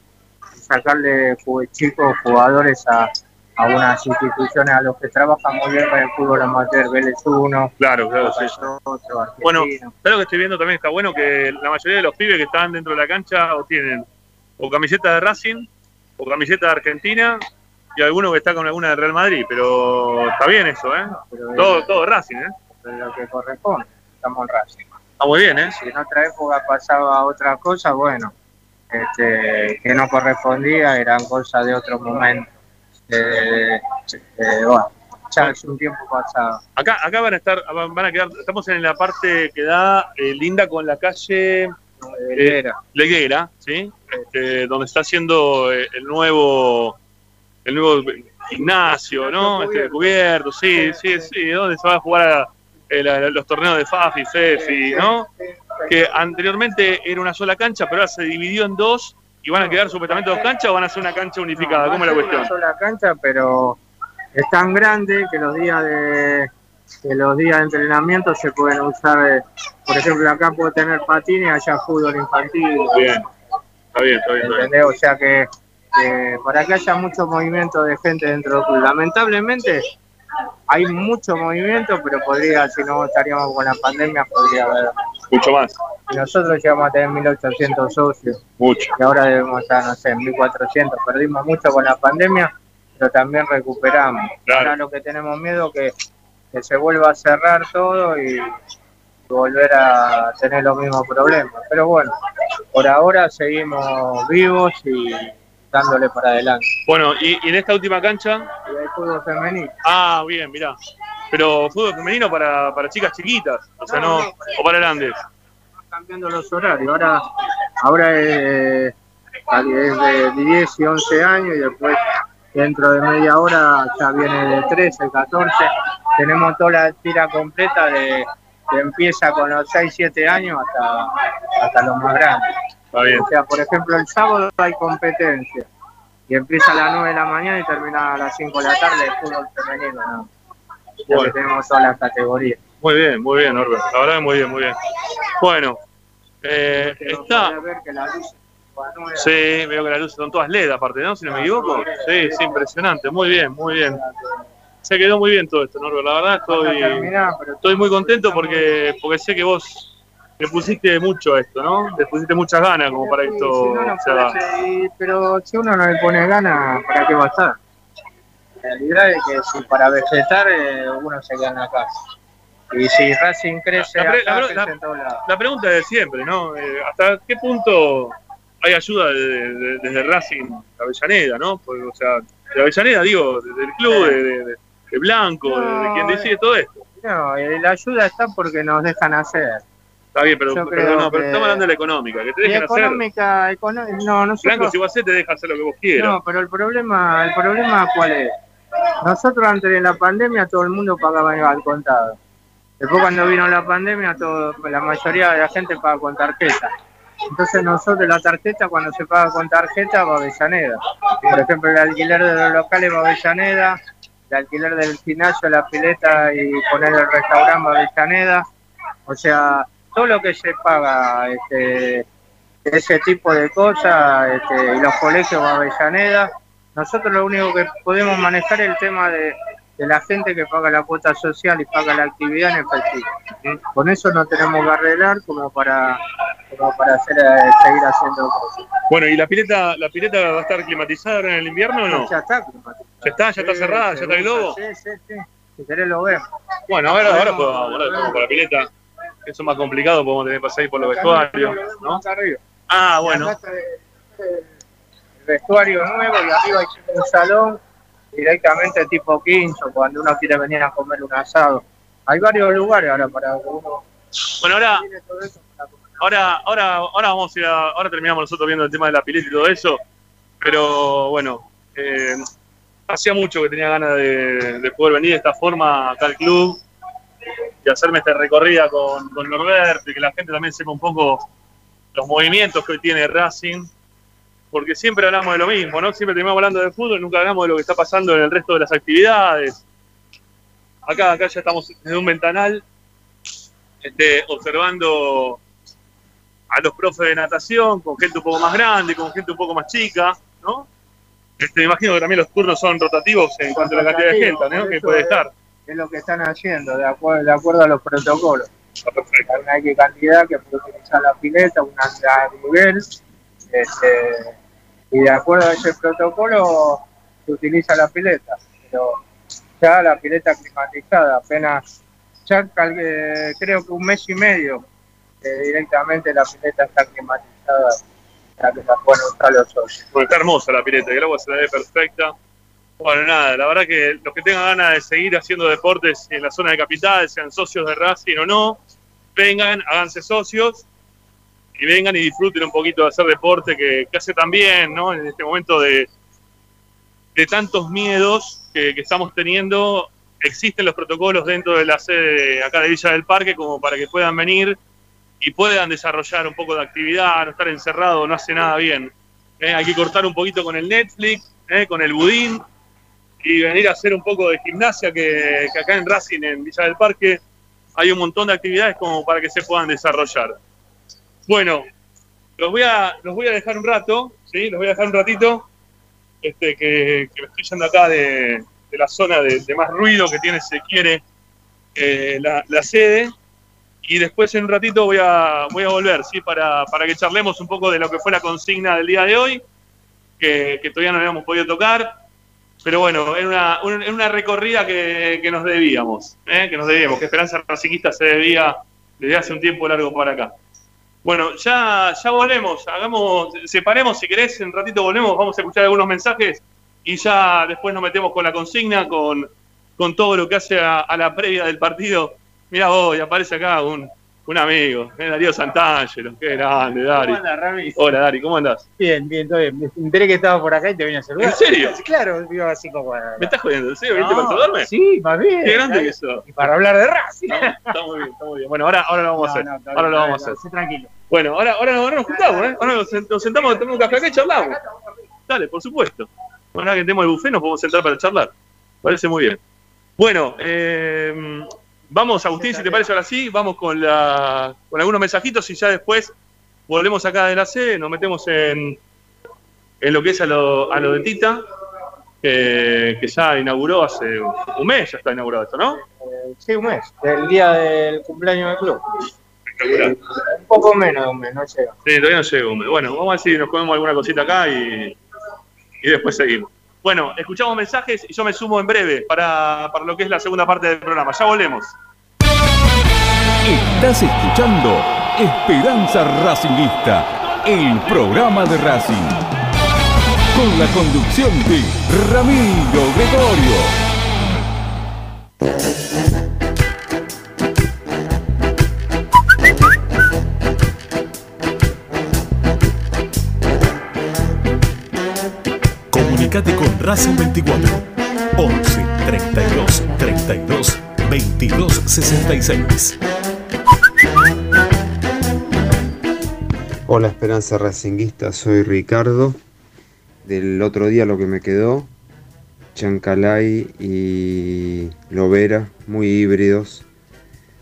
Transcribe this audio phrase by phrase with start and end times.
[0.55, 1.35] Y sacarle
[1.71, 3.09] chicos jugadores a,
[3.57, 7.71] a unas instituciones a los que trabajan muy bien con el fútbol amateur, Vélez 1,
[7.77, 8.45] Claro, claro, sí.
[8.83, 9.93] otro, Bueno, Argentino.
[10.01, 10.75] ¿sabes lo que estoy viendo también?
[10.77, 13.65] Está bueno que la mayoría de los pibes que están dentro de la cancha o
[13.65, 14.05] tienen
[14.57, 15.67] o camiseta de Racing
[16.17, 17.39] o camiseta de Argentina
[17.97, 21.05] y alguno que está con alguna de Real Madrid, pero está bien eso, ¿eh?
[21.55, 22.49] Todo, es- todo Racing, ¿eh?
[22.83, 23.85] lo que corresponde,
[24.15, 24.85] estamos en Racing.
[25.13, 25.71] Está muy bien, ¿eh?
[25.71, 28.33] Si en otra época pasaba otra cosa, bueno,
[28.91, 32.49] este, que no correspondía, eran cosas de otro momento.
[33.09, 33.79] Eh,
[34.13, 34.89] eh, bueno,
[35.35, 36.59] ya es un tiempo pasado.
[36.75, 40.33] Acá, acá van a estar, van a quedar, estamos en la parte que da eh,
[40.33, 41.69] linda con la calle
[42.29, 42.75] Leguera.
[42.93, 43.91] Leguera, ¿sí?
[44.11, 46.97] Este, donde está haciendo eh, el nuevo
[47.63, 48.03] el nuevo
[48.49, 49.63] gimnasio, ¿no?
[49.63, 52.47] Este cubierto, sí, sí, sí, donde se va a jugar a-
[52.89, 55.27] eh, la- los torneos de FAFI, FEFI, ¿no?
[55.89, 59.69] Que anteriormente era una sola cancha, pero ahora se dividió en dos y van a
[59.69, 62.15] quedar supuestamente dos canchas o van a ser una cancha unificada, ¿cómo es la a
[62.15, 62.39] cuestión?
[62.41, 63.77] Una sola cancha, pero
[64.33, 66.49] es tan grande que los días de
[67.01, 69.41] que los días de entrenamiento se pueden usar, eh,
[69.85, 72.77] por ejemplo, acá puedo tener patines, allá fútbol infantil.
[72.95, 73.23] Bien,
[73.87, 74.51] está bien, está bien.
[74.51, 74.83] está bien.
[74.83, 75.47] O sea que,
[75.95, 78.79] que para que haya mucho movimiento de gente dentro del club.
[78.81, 79.81] Lamentablemente
[80.67, 84.89] hay mucho movimiento, pero podría, si no estaríamos con la pandemia, podría haber.
[85.31, 85.75] Mucho más.
[86.11, 88.43] Y nosotros llegamos a tener 1.800 socios.
[88.57, 88.91] Mucho.
[88.99, 90.91] Y ahora debemos estar, no sé, en 1.400.
[91.05, 92.53] Perdimos mucho con la pandemia,
[92.97, 94.29] pero también recuperamos.
[94.55, 96.14] Ahora lo que tenemos miedo es que,
[96.55, 98.39] que se vuelva a cerrar todo y
[99.27, 101.53] volver a tener los mismos problemas.
[101.69, 102.11] Pero bueno,
[102.71, 105.13] por ahora seguimos vivos y
[105.69, 106.65] dándole para adelante.
[106.87, 108.37] Bueno, y, y en esta última cancha,
[108.71, 109.69] Y hay fútbol femenino.
[109.85, 110.75] ah, bien, mirá.
[111.29, 115.11] Pero fútbol femenino para, para chicas chiquitas, o sea, no, o para grandes.
[115.89, 116.87] cambiando los horarios.
[116.89, 117.21] Ahora,
[117.83, 121.97] ahora es, es de 10 y 11 años y después
[122.55, 125.53] dentro de media hora ya viene de 13, 14.
[126.17, 128.25] Tenemos toda la tira completa de
[128.71, 132.55] que empieza con los 6, 7 años hasta, hasta los más grandes.
[132.85, 133.19] Está bien.
[133.21, 135.65] O sea, por ejemplo, el sábado hay competencia
[136.27, 138.79] y empieza a las 9 de la mañana y termina a las 5 de la
[138.79, 140.01] tarde el fútbol femenino.
[140.11, 140.21] ¿no?
[140.21, 140.27] O
[140.95, 141.33] sea, que Bueno.
[141.33, 142.59] tenemos todas las categorías.
[142.81, 143.83] Muy bien, muy bien, Norbert.
[143.93, 144.75] La verdad que muy bien, muy bien.
[145.41, 145.77] Bueno,
[146.43, 147.47] eh, está.
[147.49, 148.33] Podés ver que la luz
[149.15, 151.15] Sí, veo que las luces son todas LED aparte, ¿no?
[151.15, 151.83] Si no me equivoco.
[152.07, 153.09] Sí, sí, impresionante.
[153.09, 153.97] Muy bien, muy bien.
[154.81, 156.03] Se quedó muy bien todo esto, Norberto.
[156.09, 157.13] La verdad estoy,
[157.55, 159.91] estoy muy contento porque, porque sé que vos
[160.37, 161.95] le pusiste mucho a esto, ¿no?
[161.97, 163.97] Le pusiste muchas ganas como para que Sí, esto si no, no
[164.97, 167.55] pero si uno no le pone ganas, ¿para qué va a estar?
[168.61, 171.99] La realidad es que si para vegetar eh, uno se queda en la casa.
[172.73, 175.17] Y si Racing crece La pre- acá, la- crece la- en todos lados.
[175.27, 176.55] La pregunta es de siempre, ¿no?
[176.57, 178.09] Eh, ¿Hasta qué punto
[178.65, 180.45] hay ayuda de- de- desde Racing
[180.79, 181.57] Avellaneda, ¿no?
[181.57, 182.19] Porque, o sea,
[182.55, 184.07] de Avellaneda, digo, desde el club,
[184.91, 186.73] de, Blanco, de, de quien decide todo esto.
[187.03, 189.59] No, eh, la ayuda está porque nos dejan hacer.
[190.07, 192.63] Está bien, pero, pero no, pero estamos hablando de la económica, que te Y dejen
[192.63, 192.79] hacer.
[192.85, 194.41] económica, econo- no, nosotros...
[194.43, 196.07] Blanco, si vos hacés, te deja hacer lo que vos quieras.
[196.07, 198.29] No, pero el problema, el problema cuál es?
[199.05, 202.17] Nosotros antes de la pandemia todo el mundo pagaba al contado.
[202.79, 206.69] Después cuando vino la pandemia, todo, la mayoría de la gente paga con tarjeta.
[207.29, 210.77] Entonces nosotros la tarjeta, cuando se paga con tarjeta, va a Avellaneda.
[211.21, 213.81] Por ejemplo, el alquiler de los locales va a Avellaneda,
[214.29, 218.43] el alquiler del gimnasio, la pileta y poner el restaurante va a Avellaneda.
[219.05, 222.05] O sea, todo lo que se paga este,
[222.63, 226.31] ese tipo de cosas este, y los colegios va a Avellaneda.
[226.75, 229.33] Nosotros lo único que podemos manejar es el tema de,
[229.77, 233.59] de la gente que paga la cuota social y paga la actividad en efectivo.
[233.73, 235.97] Con eso no tenemos que arreglar como para,
[236.57, 238.65] como para hacer, eh, seguir haciendo cosas.
[238.89, 241.87] Bueno, ¿y la pileta, la pileta va a estar climatizada ahora en el invierno o
[241.87, 242.09] no?
[242.09, 242.85] Ya está climatizado.
[243.03, 243.31] ¿Ya está?
[243.31, 243.93] ¿Ya está Sí, cerrada?
[243.95, 244.53] ¿Ya está el globo?
[244.55, 245.13] Sí, sí, sí.
[245.57, 246.27] Si querés lo vemos.
[246.69, 248.61] Bueno, ahora, ahora, podemos- ahora la pileta.
[249.25, 251.55] Eso es más complicado, podemos tener que pasar ahí por los vestuarios.
[252.69, 253.29] Ah, bueno.
[254.19, 256.65] El vestuario nuevo y arriba hay
[256.95, 257.59] un salón
[258.15, 261.63] directamente tipo quincho cuando uno quiere venir a comer un asado.
[262.05, 263.83] Hay varios lugares ahora para que uno
[264.41, 264.79] Bueno, ahora,
[265.99, 269.01] ahora, ahora, ahora vamos a ir a- ahora terminamos nosotros viendo el tema de la
[269.01, 269.77] pileta y todo eso,
[270.39, 272.15] pero bueno, eh,
[272.87, 276.57] hacía mucho que tenía ganas de, de poder venir de esta forma acá al club
[277.65, 281.27] y hacerme esta recorrida con, con Norberto y que la gente también sepa un poco
[281.93, 283.65] los movimientos que hoy tiene Racing,
[284.55, 285.91] porque siempre hablamos de lo mismo, ¿no?
[285.91, 288.53] Siempre terminamos hablando de fútbol, nunca hablamos de lo que está pasando en el resto
[288.53, 289.65] de las actividades.
[290.81, 292.63] Acá, acá ya estamos desde un ventanal
[293.83, 295.41] este, observando
[296.47, 299.53] a los profes de natación, con gente un poco más grande, con gente un poco
[299.53, 300.65] más chica, ¿no?
[301.37, 304.19] Este, me imagino que también los turnos son rotativos en cuanto a la cantidad de
[304.19, 304.69] gente, ¿no?
[304.69, 305.33] Que puede es- estar.
[305.67, 308.49] Es lo que están haciendo, de acuerdo, de acuerdo a los protocolos.
[308.73, 309.33] Está perfecto.
[309.51, 312.77] Hay una cantidad que puede utilizar la pileta, una a nivel,
[313.51, 314.35] este,
[314.95, 316.79] y de acuerdo a ese protocolo
[317.25, 318.37] se utiliza la pileta.
[318.71, 318.93] Pero
[319.61, 321.81] ya la pileta climatizada, apenas,
[322.25, 324.63] ya eh, creo que un mes y medio
[325.21, 327.69] directamente la pileta está climatizada,
[328.37, 329.87] la que la pueden usar los socios.
[329.91, 332.13] Bueno, está hermosa la pileta, y el agua se la ve perfecta.
[332.77, 336.31] Bueno, nada, la verdad que los que tengan ganas de seguir haciendo deportes en la
[336.31, 338.59] zona de capital, sean socios de Racing o no,
[339.13, 340.65] vengan, háganse socios
[341.59, 344.93] y vengan y disfruten un poquito de hacer deporte que, que hace también, ¿no?
[344.93, 345.87] En este momento de,
[347.15, 349.89] de tantos miedos que, estamos teniendo,
[350.19, 353.87] existen los protocolos dentro de la sede acá de Villa del Parque como para que
[353.87, 354.57] puedan venir
[355.21, 358.91] y puedan desarrollar un poco de actividad, no estar encerrado, no hace nada bien.
[359.39, 362.41] Eh, hay que cortar un poquito con el Netflix, eh, con el budín
[363.23, 366.63] y venir a hacer un poco de gimnasia que, que acá en Racing, en Villa
[366.63, 367.19] del Parque,
[367.75, 370.35] hay un montón de actividades como para que se puedan desarrollar.
[371.27, 371.63] Bueno,
[372.37, 374.49] los voy a, los voy a dejar un rato, ¿sí?
[374.49, 375.47] Los voy a dejar un ratito,
[376.21, 380.19] este, que, que me estoy yendo acá de, de la zona de, más ruido que
[380.19, 381.01] tiene, se quiere,
[381.75, 383.09] eh, la, la sede.
[383.87, 386.19] Y después en un ratito voy a, voy a volver, ¿sí?
[386.21, 389.15] Para, para que charlemos un poco de lo que fue la consigna del día de
[389.17, 389.41] hoy,
[390.19, 392.05] que, todavía no habíamos podido tocar.
[392.63, 396.47] Pero bueno, era una, un- era una recorrida que, que nos debíamos, ¿eh?
[396.49, 398.55] que nos debíamos, que Esperanza Racinguista se debía
[398.97, 400.33] desde hace un tiempo largo para acá.
[401.05, 405.85] Bueno, ya, ya volvemos, hagamos, separemos si querés, en ratito volvemos, vamos a escuchar algunos
[405.85, 406.41] mensajes
[406.83, 409.29] y ya después nos metemos con la consigna, con,
[409.77, 412.15] con todo lo que hace a, a la previa del partido.
[412.49, 413.87] Mirá vos, y aparece acá un,
[414.27, 415.09] un amigo, ¿eh?
[415.09, 417.13] Darío Santangelo, qué grande, Dari.
[417.13, 417.73] ¿Cómo Rami?
[417.75, 418.67] Hola, Dari, ¿cómo andás?
[418.77, 419.59] Bien, bien, todo bien.
[419.59, 421.29] Me enteré que estabas por acá y te vine a saludar.
[421.29, 421.69] ¿En serio?
[421.85, 422.93] Claro, digo así como.
[422.93, 423.69] ¿Me estás jodiendo?
[423.69, 423.95] ¿En serio?
[423.95, 424.65] ¿Viniste No, para saludarme?
[424.65, 425.43] Sí, más bien.
[425.43, 426.27] Qué grande que sos.
[426.27, 427.29] Y para hablar de Racing.
[427.31, 428.49] Está muy bien, está muy bien.
[428.49, 429.45] Bueno, ahora, ahora lo vamos a hacer.
[429.45, 430.51] No, no, ahora bien, lo vamos a hacer.
[430.51, 430.89] tranquilo.
[431.09, 432.57] Bueno, ahora, ahora, ahora nos juntamos, ¿eh?
[432.59, 432.89] Ahora nos
[433.21, 434.57] sentamos a tomar un café acá y charlamos.
[435.27, 436.09] Dale, por supuesto.
[436.51, 438.31] Bueno, ahora que tenemos el buffet nos podemos sentar para charlar.
[438.81, 439.39] Parece muy bien.
[439.97, 441.45] Bueno, eh,
[441.89, 445.69] vamos, Agustín, si te parece ahora sí, vamos con, la, con algunos mensajitos y ya
[445.69, 446.13] después
[446.67, 448.77] volvemos acá de la sede, nos metemos en,
[449.81, 451.41] en lo que es a lo, a lo de Tita,
[452.21, 455.77] que, que ya inauguró hace un mes, ya está inaugurado esto, ¿no?
[456.37, 458.81] Sí, un mes, el día del cumpleaños del club.
[459.63, 461.73] Un poco menos de un mes, no llega.
[461.85, 462.67] Sí, todavía no llega un mes.
[462.67, 464.97] Bueno, vamos a ver si nos comemos alguna cosita acá y,
[465.83, 466.51] y después seguimos.
[466.85, 470.19] Bueno, escuchamos mensajes y yo me sumo en breve para, para lo que es la
[470.19, 471.11] segunda parte del programa.
[471.17, 471.65] Ya volvemos.
[473.43, 474.85] Estás escuchando
[475.17, 478.93] Esperanza Racingista, el programa de Racing.
[480.35, 481.63] Con la conducción de
[482.13, 483.85] Ramiro Gregorio.
[496.35, 497.69] Comunicate con Racing 24
[498.35, 500.79] 11 32 32
[501.09, 502.99] 22 66.
[506.87, 509.33] Hola Esperanza Racinguista, soy Ricardo.
[510.25, 511.87] Del otro día lo que me quedó,
[512.73, 516.83] Chancalay y Lovera, muy híbridos.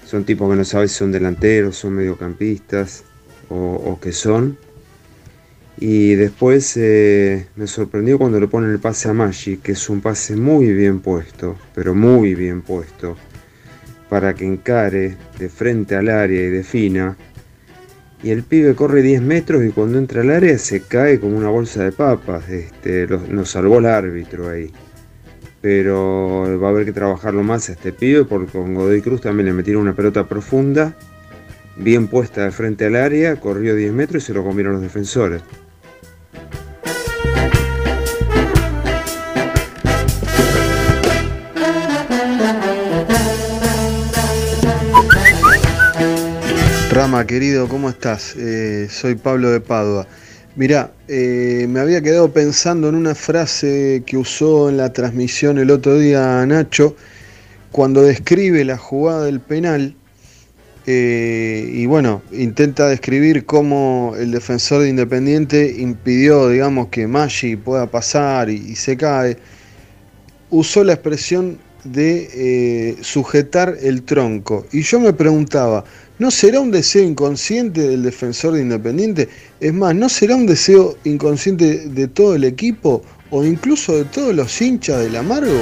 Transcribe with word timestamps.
Son 0.04 0.24
tipos 0.24 0.50
que 0.50 0.56
no 0.56 0.66
sabes 0.66 0.94
si 0.94 0.98
son 0.98 1.12
delanteros, 1.12 1.78
son 1.78 1.94
mediocampistas 1.94 3.04
o, 3.50 3.56
o 3.56 4.00
qué 4.00 4.12
son. 4.12 4.58
Y 5.80 6.16
después 6.16 6.78
eh, 6.78 7.48
me 7.56 7.68
sorprendió 7.68 8.18
cuando 8.18 8.40
le 8.40 8.48
ponen 8.48 8.72
el 8.72 8.80
pase 8.80 9.10
a 9.10 9.14
Maggi, 9.14 9.58
que 9.58 9.74
es 9.74 9.90
un 9.90 10.02
pase 10.02 10.36
muy 10.36 10.72
bien 10.72 11.00
puesto, 11.00 11.58
pero 11.74 11.96
muy 11.96 12.36
bien 12.36 12.62
puesto, 12.62 13.18
para 14.08 14.34
que 14.36 14.46
encare 14.46 15.18
de 15.40 15.50
frente 15.50 15.96
al 15.96 16.10
área 16.10 16.42
y 16.42 16.50
defina. 16.50 17.18
Y 18.22 18.30
el 18.30 18.44
pibe 18.44 18.76
corre 18.76 19.02
10 19.02 19.22
metros 19.22 19.66
y 19.66 19.70
cuando 19.72 19.98
entra 19.98 20.22
al 20.22 20.30
área 20.30 20.58
se 20.58 20.82
cae 20.82 21.20
como 21.20 21.36
una 21.36 21.50
bolsa 21.50 21.84
de 21.84 21.92
papas. 21.92 22.48
Este, 22.50 23.08
nos 23.08 23.50
salvó 23.50 23.80
el 23.80 23.86
árbitro 23.86 24.50
ahí. 24.50 24.72
Pero 25.60 26.60
va 26.62 26.68
a 26.68 26.72
haber 26.72 26.86
que 26.86 26.94
trabajarlo 26.94 27.44
más 27.44 27.70
a 27.70 27.74
este 27.74 27.92
pibe 27.92 28.24
porque 28.24 28.52
con 28.52 28.74
Godoy 28.76 29.02
Cruz 29.02 29.22
también 29.22 29.48
le 29.48 29.54
metieron 29.54 29.82
una 29.82 29.96
pelota 29.96 30.28
profunda, 30.28 30.96
bien 31.78 32.08
puesta 32.08 32.46
de 32.46 32.52
frente 32.52 32.86
al 32.86 32.96
área, 32.96 33.38
corrió 33.38 33.76
10 33.76 33.92
metros 33.92 34.24
y 34.24 34.28
se 34.28 34.34
lo 34.34 34.44
comieron 34.44 34.74
los 34.74 34.82
defensores. 34.82 35.42
Querido, 47.28 47.70
¿cómo 47.70 47.90
estás? 47.90 48.36
Eh, 48.38 48.88
soy 48.90 49.16
Pablo 49.16 49.50
de 49.50 49.62
Padua. 49.62 50.08
Mirá, 50.56 50.92
eh, 51.08 51.68
me 51.70 51.80
había 51.80 52.02
quedado 52.02 52.34
pensando 52.34 52.90
en 52.90 52.96
una 52.96 53.16
frase 53.16 54.04
que 54.06 54.18
usó 54.18 54.70
en 54.70 54.78
la 54.78 54.92
transmisión 54.92 55.58
el 55.58 55.72
otro 55.72 55.98
día 55.98 56.46
Nacho, 56.46 56.96
cuando 57.72 58.02
describe 58.04 58.66
la 58.66 58.78
jugada 58.78 59.26
del 59.26 59.40
penal, 59.40 59.96
eh, 60.86 61.66
y 61.74 61.86
bueno, 61.86 62.22
intenta 62.34 62.88
describir 62.88 63.46
cómo 63.46 64.16
el 64.20 64.32
defensor 64.32 64.82
de 64.82 64.90
Independiente 64.90 65.76
impidió, 65.78 66.50
digamos, 66.50 66.90
que 66.90 67.08
Maggi 67.08 67.56
pueda 67.56 67.88
pasar 67.88 68.50
y, 68.50 68.76
se 68.76 68.98
cae. 68.98 69.38
Usó 70.50 70.84
la 70.84 70.94
expresión 70.94 71.58
de 71.86 72.98
sujetar 73.02 73.78
el 73.82 74.04
tronco. 74.04 74.66
Y 74.72 74.82
yo 74.82 75.00
me 75.00 75.14
preguntaba, 75.14 75.84
¿no 76.20 76.32
será 76.32 76.60
un 76.60 76.72
deseo 76.72 77.04
inconsciente 77.04 77.82
del 77.88 78.04
defensor 78.04 78.54
de 78.54 78.62
Independiente? 78.62 79.30
Es 79.60 79.74
más, 79.74 79.96
¿no 79.96 80.10
será 80.10 80.36
un 80.36 80.46
deseo 80.46 80.98
inconsciente 81.04 81.88
de 81.90 82.08
todo 82.08 82.36
el 82.36 82.44
equipo 82.44 83.04
o 83.32 83.44
incluso 83.44 83.96
de 83.98 84.06
todos 84.06 84.34
los 84.34 84.62
hinchas 84.62 85.00
del 85.00 85.16
amargo? 85.16 85.60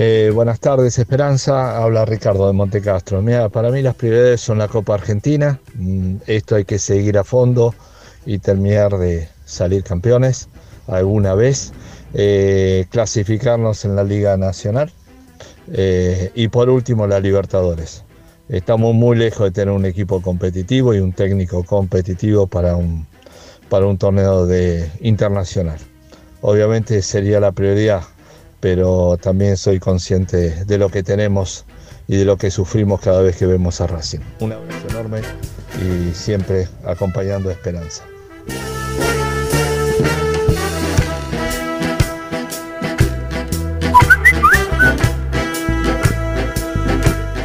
Eh, 0.00 0.30
buenas 0.32 0.60
tardes, 0.60 0.96
Esperanza. 1.00 1.76
Habla 1.76 2.04
Ricardo 2.04 2.46
de 2.46 2.52
Montecastro. 2.52 3.20
Mira, 3.20 3.48
para 3.48 3.72
mí 3.72 3.82
las 3.82 3.96
prioridades 3.96 4.40
son 4.40 4.58
la 4.58 4.68
Copa 4.68 4.94
Argentina. 4.94 5.58
Mm, 5.74 6.18
Esto 6.28 6.54
hay 6.54 6.64
que 6.64 6.78
seguir 6.78 7.18
a 7.18 7.24
fondo 7.24 7.74
y 8.24 8.38
terminar 8.38 8.96
de 8.96 9.28
salir 9.48 9.82
campeones 9.82 10.48
alguna 10.86 11.34
vez. 11.34 11.72
Eh, 12.14 12.86
clasificarnos 12.90 13.84
en 13.84 13.96
la 13.96 14.04
Liga 14.04 14.36
Nacional. 14.36 14.92
Eh, 15.72 16.30
y 16.34 16.48
por 16.48 16.70
último, 16.70 17.06
la 17.06 17.20
Libertadores. 17.20 18.04
Estamos 18.48 18.94
muy 18.94 19.16
lejos 19.16 19.46
de 19.46 19.50
tener 19.50 19.74
un 19.74 19.84
equipo 19.84 20.22
competitivo 20.22 20.94
y 20.94 21.00
un 21.00 21.12
técnico 21.12 21.64
competitivo 21.64 22.46
para 22.46 22.76
un, 22.76 23.06
para 23.68 23.86
un 23.86 23.98
torneo 23.98 24.46
de, 24.46 24.90
internacional. 25.00 25.78
Obviamente 26.40 27.02
sería 27.02 27.40
la 27.40 27.52
prioridad 27.52 28.02
pero 28.60 29.16
también 29.18 29.56
soy 29.56 29.78
consciente 29.78 30.64
de 30.64 30.78
lo 30.78 30.88
que 30.88 31.02
tenemos 31.02 31.64
y 32.06 32.16
de 32.16 32.24
lo 32.24 32.36
que 32.36 32.50
sufrimos 32.50 33.00
cada 33.00 33.22
vez 33.22 33.36
que 33.36 33.46
vemos 33.46 33.80
a 33.80 33.86
Racing. 33.86 34.20
Un 34.40 34.52
abrazo 34.52 34.88
enorme 34.88 35.20
y 35.80 36.14
siempre 36.14 36.68
acompañando 36.84 37.50
Esperanza. 37.50 38.04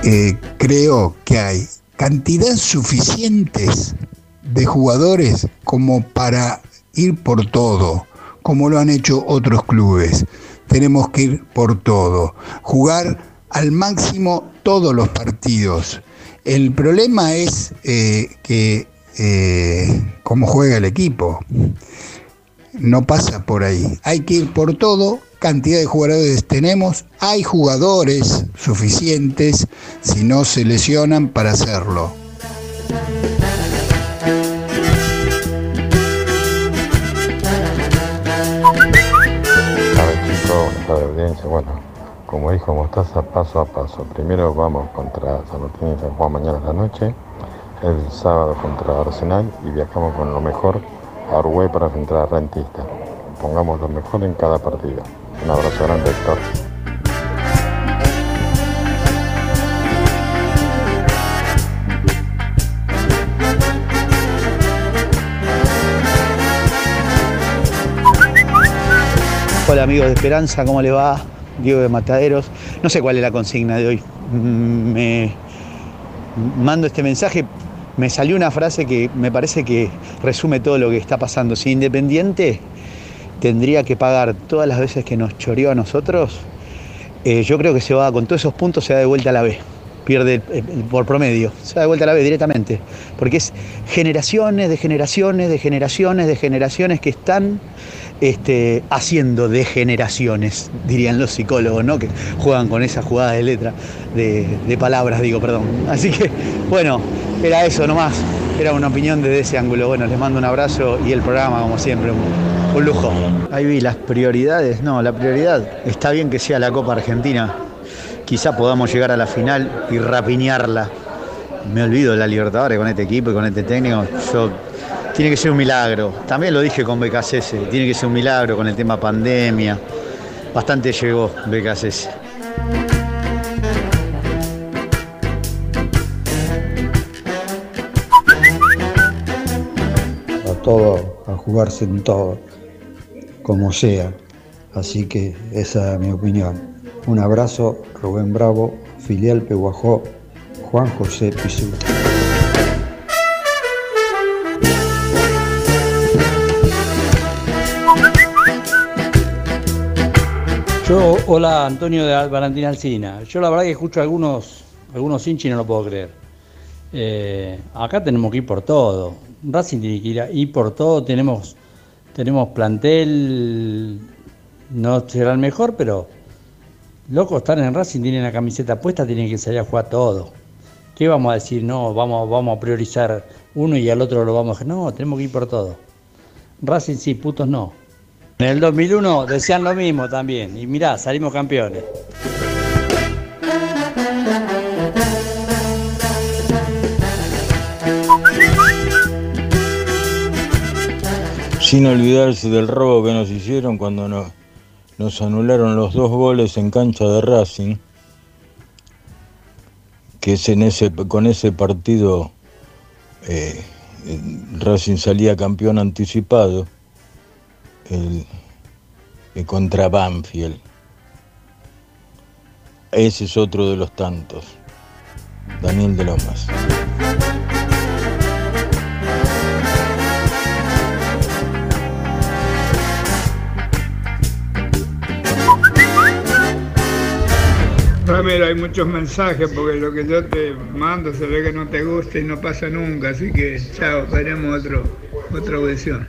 Eh, 0.06 0.38
creo 0.58 1.16
que 1.24 1.40
hay 1.40 1.68
cantidad 1.96 2.56
suficientes 2.56 3.96
de 4.42 4.66
jugadores 4.66 5.48
como 5.64 6.06
para 6.06 6.62
ir 6.94 7.16
por 7.24 7.50
todo, 7.50 8.06
como 8.42 8.70
lo 8.70 8.80
han 8.80 8.90
hecho 8.90 9.24
otros 9.26 9.64
clubes. 9.64 10.26
Tenemos 10.68 11.10
que 11.10 11.22
ir 11.22 11.44
por 11.54 11.82
todo, 11.82 12.36
jugar 12.64 13.18
al 13.50 13.72
máximo 13.72 14.52
todos 14.64 14.94
los 14.94 15.08
partidos. 15.08 16.02
El 16.44 16.74
problema 16.74 17.34
es 17.34 17.74
eh, 17.84 18.30
que 18.44 18.88
eh, 19.18 20.02
cómo 20.24 20.48
juega 20.48 20.78
el 20.78 20.86
equipo. 20.86 21.40
No 22.74 23.06
pasa 23.06 23.46
por 23.46 23.64
ahí. 23.64 24.00
Hay 24.04 24.22
que 24.22 24.36
ir 24.36 24.54
por 24.54 24.76
todo. 24.76 25.20
Cantidad 25.40 25.80
de 25.80 25.86
jugadores 25.86 26.46
tenemos. 26.48 27.06
Hay 27.20 27.44
jugadores 27.44 28.46
suficientes 28.58 29.68
si 30.02 30.24
no 30.24 30.46
se 30.46 30.66
lesionan 30.66 31.30
para 31.30 31.52
hacerlo. 31.52 32.12
Bueno, 41.46 41.68
como 42.26 42.52
dijo 42.52 42.74
Mostaza, 42.74 43.22
paso 43.22 43.60
a 43.60 43.66
paso. 43.66 44.06
Primero 44.14 44.54
vamos 44.54 44.90
contra 44.92 45.42
San 45.52 45.62
Martín 45.62 45.94
y 45.96 46.02
San 46.02 46.12
Juan 46.12 46.32
mañana 46.32 46.58
a 46.58 46.68
la 46.68 46.74
noche. 46.74 47.14
El 47.82 48.12
sábado 48.12 48.56
contra 48.62 49.02
Arsenal 49.02 49.52
y 49.66 49.70
viajamos 49.70 50.16
con 50.16 50.34
lo 50.34 50.42
mejor 50.42 50.82
a 51.32 51.72
para 51.72 51.86
enfrentar 51.86 52.18
a 52.18 52.26
Rentista. 52.26 52.86
Pongamos 53.42 53.80
lo 53.80 53.88
mejor 53.88 54.24
en 54.24 54.34
cada 54.34 54.58
partido. 54.60 55.04
Un 55.44 55.52
abrazo 55.52 55.84
grande, 55.86 56.10
Héctor. 56.10 56.38
Hola 69.70 69.84
amigos 69.84 70.08
de 70.08 70.14
Esperanza, 70.14 70.66
¿cómo 70.66 70.82
le 70.82 70.92
va? 70.92 71.22
Diego 71.62 71.82
de 71.82 71.90
Mataderos. 71.90 72.46
No 72.84 72.90
sé 72.90 73.02
cuál 73.02 73.16
es 73.16 73.22
la 73.22 73.32
consigna 73.32 73.78
de 73.78 73.88
hoy. 73.88 74.04
Mm, 74.32 74.92
Me 74.94 75.32
mando 76.58 76.88
este 76.88 77.02
mensaje, 77.02 77.46
me 77.98 78.10
salió 78.10 78.36
una 78.36 78.52
frase 78.52 78.86
que 78.86 79.10
me 79.16 79.32
parece 79.32 79.64
que 79.64 79.90
resume 80.24 80.60
todo 80.60 80.78
lo 80.78 80.90
que 80.90 80.98
está 80.98 81.18
pasando. 81.18 81.56
Si 81.56 81.72
Independiente 81.72 82.60
tendría 83.40 83.84
que 83.84 83.96
pagar 83.96 84.34
todas 84.34 84.68
las 84.68 84.80
veces 84.80 85.06
que 85.06 85.18
nos 85.18 85.38
choreó 85.38 85.72
a 85.72 85.76
nosotros, 85.76 86.40
eh, 87.24 87.44
yo 87.44 87.58
creo 87.58 87.74
que 87.74 87.82
se 87.82 87.94
va 87.94 88.12
con 88.12 88.26
todos 88.26 88.42
esos 88.42 88.54
puntos, 88.54 88.86
se 88.86 88.94
da 88.94 89.00
de 89.00 89.06
vuelta 89.06 89.30
a 89.30 89.34
la 89.34 89.42
B. 89.42 89.58
Pierde 90.06 90.42
por 90.92 91.06
promedio, 91.06 91.54
se 91.64 91.76
da 91.76 91.82
de 91.82 91.88
vuelta 91.88 92.04
a 92.04 92.08
la 92.08 92.14
B 92.14 92.24
directamente. 92.24 92.80
Porque 93.18 93.38
es 93.38 93.54
generaciones 93.88 94.70
de 94.70 94.78
generaciones 94.78 95.50
de 95.50 95.58
generaciones 95.58 96.28
de 96.28 96.36
generaciones 96.36 97.00
que 97.00 97.10
están 97.10 97.62
este, 98.24 98.84
haciendo 98.90 99.50
de 99.50 99.66
generaciones, 99.66 100.72
dirían 100.88 101.20
los 101.20 101.32
psicólogos, 101.32 101.84
¿no? 101.84 102.00
Que 102.00 102.08
juegan 102.38 102.70
con 102.70 102.82
esa 102.82 103.02
jugada 103.02 103.34
de 103.34 103.44
letra, 103.44 103.74
de, 104.16 104.78
palabras, 104.80 105.22
digo, 105.22 105.42
perdón. 105.42 105.64
Así 105.90 106.10
que, 106.10 106.32
bueno, 106.70 107.02
era 107.44 107.66
eso 107.66 107.86
nomás. 107.86 108.14
Era 108.58 108.72
una 108.72 108.88
opinión 108.88 109.22
desde 109.22 109.40
ese 109.40 109.58
ángulo. 109.58 109.90
Bueno, 109.90 110.08
les 110.08 110.18
mando 110.18 110.40
un 110.40 110.46
abrazo 110.46 111.00
y 111.06 111.12
el 111.12 111.22
programa, 111.22 111.62
como 111.62 111.78
siempre, 111.78 112.12
un, 112.12 112.78
un 112.78 112.86
lujo. 112.86 113.12
Ahí 113.52 113.66
vi 113.66 113.82
las 113.82 113.98
prioridades. 113.98 114.82
No, 114.82 115.02
la 115.02 115.12
prioridad 115.12 115.62
está 115.86 116.12
bien 116.12 116.30
que 116.30 116.40
sea 116.40 116.60
la 116.60 116.72
Copa 116.72 116.94
Argentina. 116.94 117.54
Quizá 118.24 118.56
podamos 118.56 118.94
llegar 118.94 119.12
a 119.12 119.18
la 119.18 119.28
final 119.28 119.86
y 119.92 119.98
rapiñarla. 119.98 120.90
Me 121.74 121.84
olvido 121.84 122.14
de 122.14 122.20
la 122.20 122.28
Libertadores 122.28 122.78
con 122.78 122.88
este 122.88 123.02
equipo 123.02 123.32
y 123.32 123.34
con 123.34 123.44
este 123.44 123.64
técnico. 123.64 124.06
Yo, 124.32 124.50
tiene 125.16 125.30
que 125.30 125.38
ser 125.38 125.52
un 125.52 125.58
milagro. 125.58 126.14
También 126.28 126.54
lo 126.54 126.62
dije 126.62 126.84
con 126.84 127.00
BKCS. 127.00 127.70
Tiene 127.70 127.88
que 127.88 127.94
ser 127.94 128.08
un 128.08 128.14
milagro 128.14 128.58
con 128.58 128.68
el 128.68 128.76
tema 128.76 129.00
pandemia. 129.00 129.80
Bastante 130.54 130.92
llegó 130.92 131.32
BKCS. 131.48 132.10
a 140.46 140.62
todo, 140.64 141.24
a 141.28 141.36
jugarse 141.36 141.86
en 141.86 142.04
todo, 142.04 142.40
como 143.44 143.72
sea. 143.72 144.14
Así 144.74 145.06
que 145.06 145.36
esa 145.52 145.94
es 145.94 146.00
mi 146.00 146.12
opinión. 146.12 146.60
Un 147.06 147.20
abrazo, 147.20 147.82
Rubén 148.02 148.34
Bravo, 148.34 148.74
filial 148.98 149.42
Peguajó, 149.42 150.04
Juan 150.72 150.90
José 150.98 151.32
Pisuta. 151.32 151.93
Yo, 160.88 161.24
hola 161.28 161.66
Antonio 161.66 162.06
de 162.06 162.28
Valentín 162.28 162.66
Alcina. 162.66 163.24
Yo 163.24 163.40
la 163.40 163.50
verdad 163.50 163.64
que 163.64 163.72
escucho 163.72 164.00
a 164.00 164.04
algunos, 164.04 164.64
algunos 164.94 165.26
hinchas 165.28 165.46
y 165.46 165.50
no 165.50 165.58
lo 165.58 165.66
puedo 165.66 165.86
creer. 165.86 166.10
Eh, 166.92 167.60
acá 167.74 168.04
tenemos 168.04 168.32
que 168.32 168.38
ir 168.38 168.46
por 168.46 168.62
todo. 168.62 169.14
Racing 169.44 169.80
tiene 169.80 170.02
que 170.02 170.08
ir, 170.10 170.22
a- 170.22 170.30
ir 170.30 170.52
por 170.52 170.72
todo. 170.76 171.04
Tenemos, 171.04 171.56
tenemos 172.14 172.50
plantel, 172.50 174.00
no 174.72 175.08
será 175.08 175.32
el 175.32 175.38
mejor, 175.38 175.76
pero 175.76 176.08
locos 177.10 177.38
están 177.38 177.60
en 177.60 177.74
Racing, 177.74 178.02
tienen 178.02 178.24
la 178.24 178.32
camiseta 178.32 178.80
puesta, 178.80 179.06
tienen 179.06 179.30
que 179.30 179.38
salir 179.38 179.60
a 179.60 179.66
jugar 179.66 179.90
todo. 179.90 180.32
¿Qué 180.96 181.08
vamos 181.08 181.32
a 181.32 181.36
decir? 181.36 181.64
No, 181.64 181.94
vamos, 181.94 182.30
vamos 182.30 182.58
a 182.58 182.60
priorizar 182.60 183.26
uno 183.56 183.78
y 183.78 183.90
al 183.90 184.02
otro 184.02 184.26
lo 184.26 184.34
vamos 184.34 184.62
a... 184.62 184.64
No, 184.66 184.92
tenemos 184.94 185.18
que 185.18 185.24
ir 185.26 185.32
por 185.32 185.48
todo. 185.48 185.76
Racing 186.62 186.98
sí, 186.98 187.16
putos 187.16 187.48
no. 187.48 187.74
En 188.44 188.50
el 188.50 188.60
2001 188.60 189.26
decían 189.26 189.64
lo 189.64 189.74
mismo 189.74 190.10
también. 190.10 190.58
Y 190.58 190.68
mirá, 190.68 190.98
salimos 190.98 191.32
campeones. 191.32 191.82
Sin 201.62 201.86
olvidarse 201.86 202.50
del 202.50 202.68
robo 202.68 203.06
que 203.06 203.14
nos 203.14 203.30
hicieron 203.30 203.78
cuando 203.78 204.10
nos, 204.10 205.22
anularon 205.22 205.78
los 205.78 205.94
dos 205.94 206.12
goles 206.12 206.58
en 206.58 206.70
cancha 206.70 207.06
de 207.06 207.22
Racing, 207.22 207.78
que 210.20 210.34
es 210.34 210.52
con 211.08 211.28
ese 211.28 211.54
partido 211.54 212.30
eh, 213.26 213.64
Racing 214.60 214.98
salía 214.98 215.38
campeón 215.38 215.80
anticipado 215.80 216.68
el, 217.90 218.26
el 219.36 219.46
contra 219.46 219.90
Banfield. 219.90 220.60
Ese 222.92 223.26
es 223.26 223.38
otro 223.38 223.70
de 223.70 223.78
los 223.78 223.96
tantos. 223.96 224.46
Daniel 225.62 225.98
de 225.98 226.04
Lomas. 226.06 226.48
Ramiro, 238.06 238.46
hay 238.46 238.56
muchos 238.56 238.86
mensajes 238.86 239.50
porque 239.50 239.80
lo 239.80 239.92
que 239.92 240.06
yo 240.06 240.26
te 240.26 240.54
mando 240.54 241.14
se 241.14 241.26
ve 241.26 241.42
que 241.42 241.54
no 241.54 241.68
te 241.68 241.84
gusta 241.84 242.20
y 242.20 242.24
no 242.24 242.40
pasa 242.40 242.70
nunca, 242.70 243.10
así 243.10 243.32
que 243.32 243.60
chao, 243.76 244.06
veremos 244.12 244.60
otro, 244.60 244.84
otra 245.34 245.58
audición. 245.58 246.08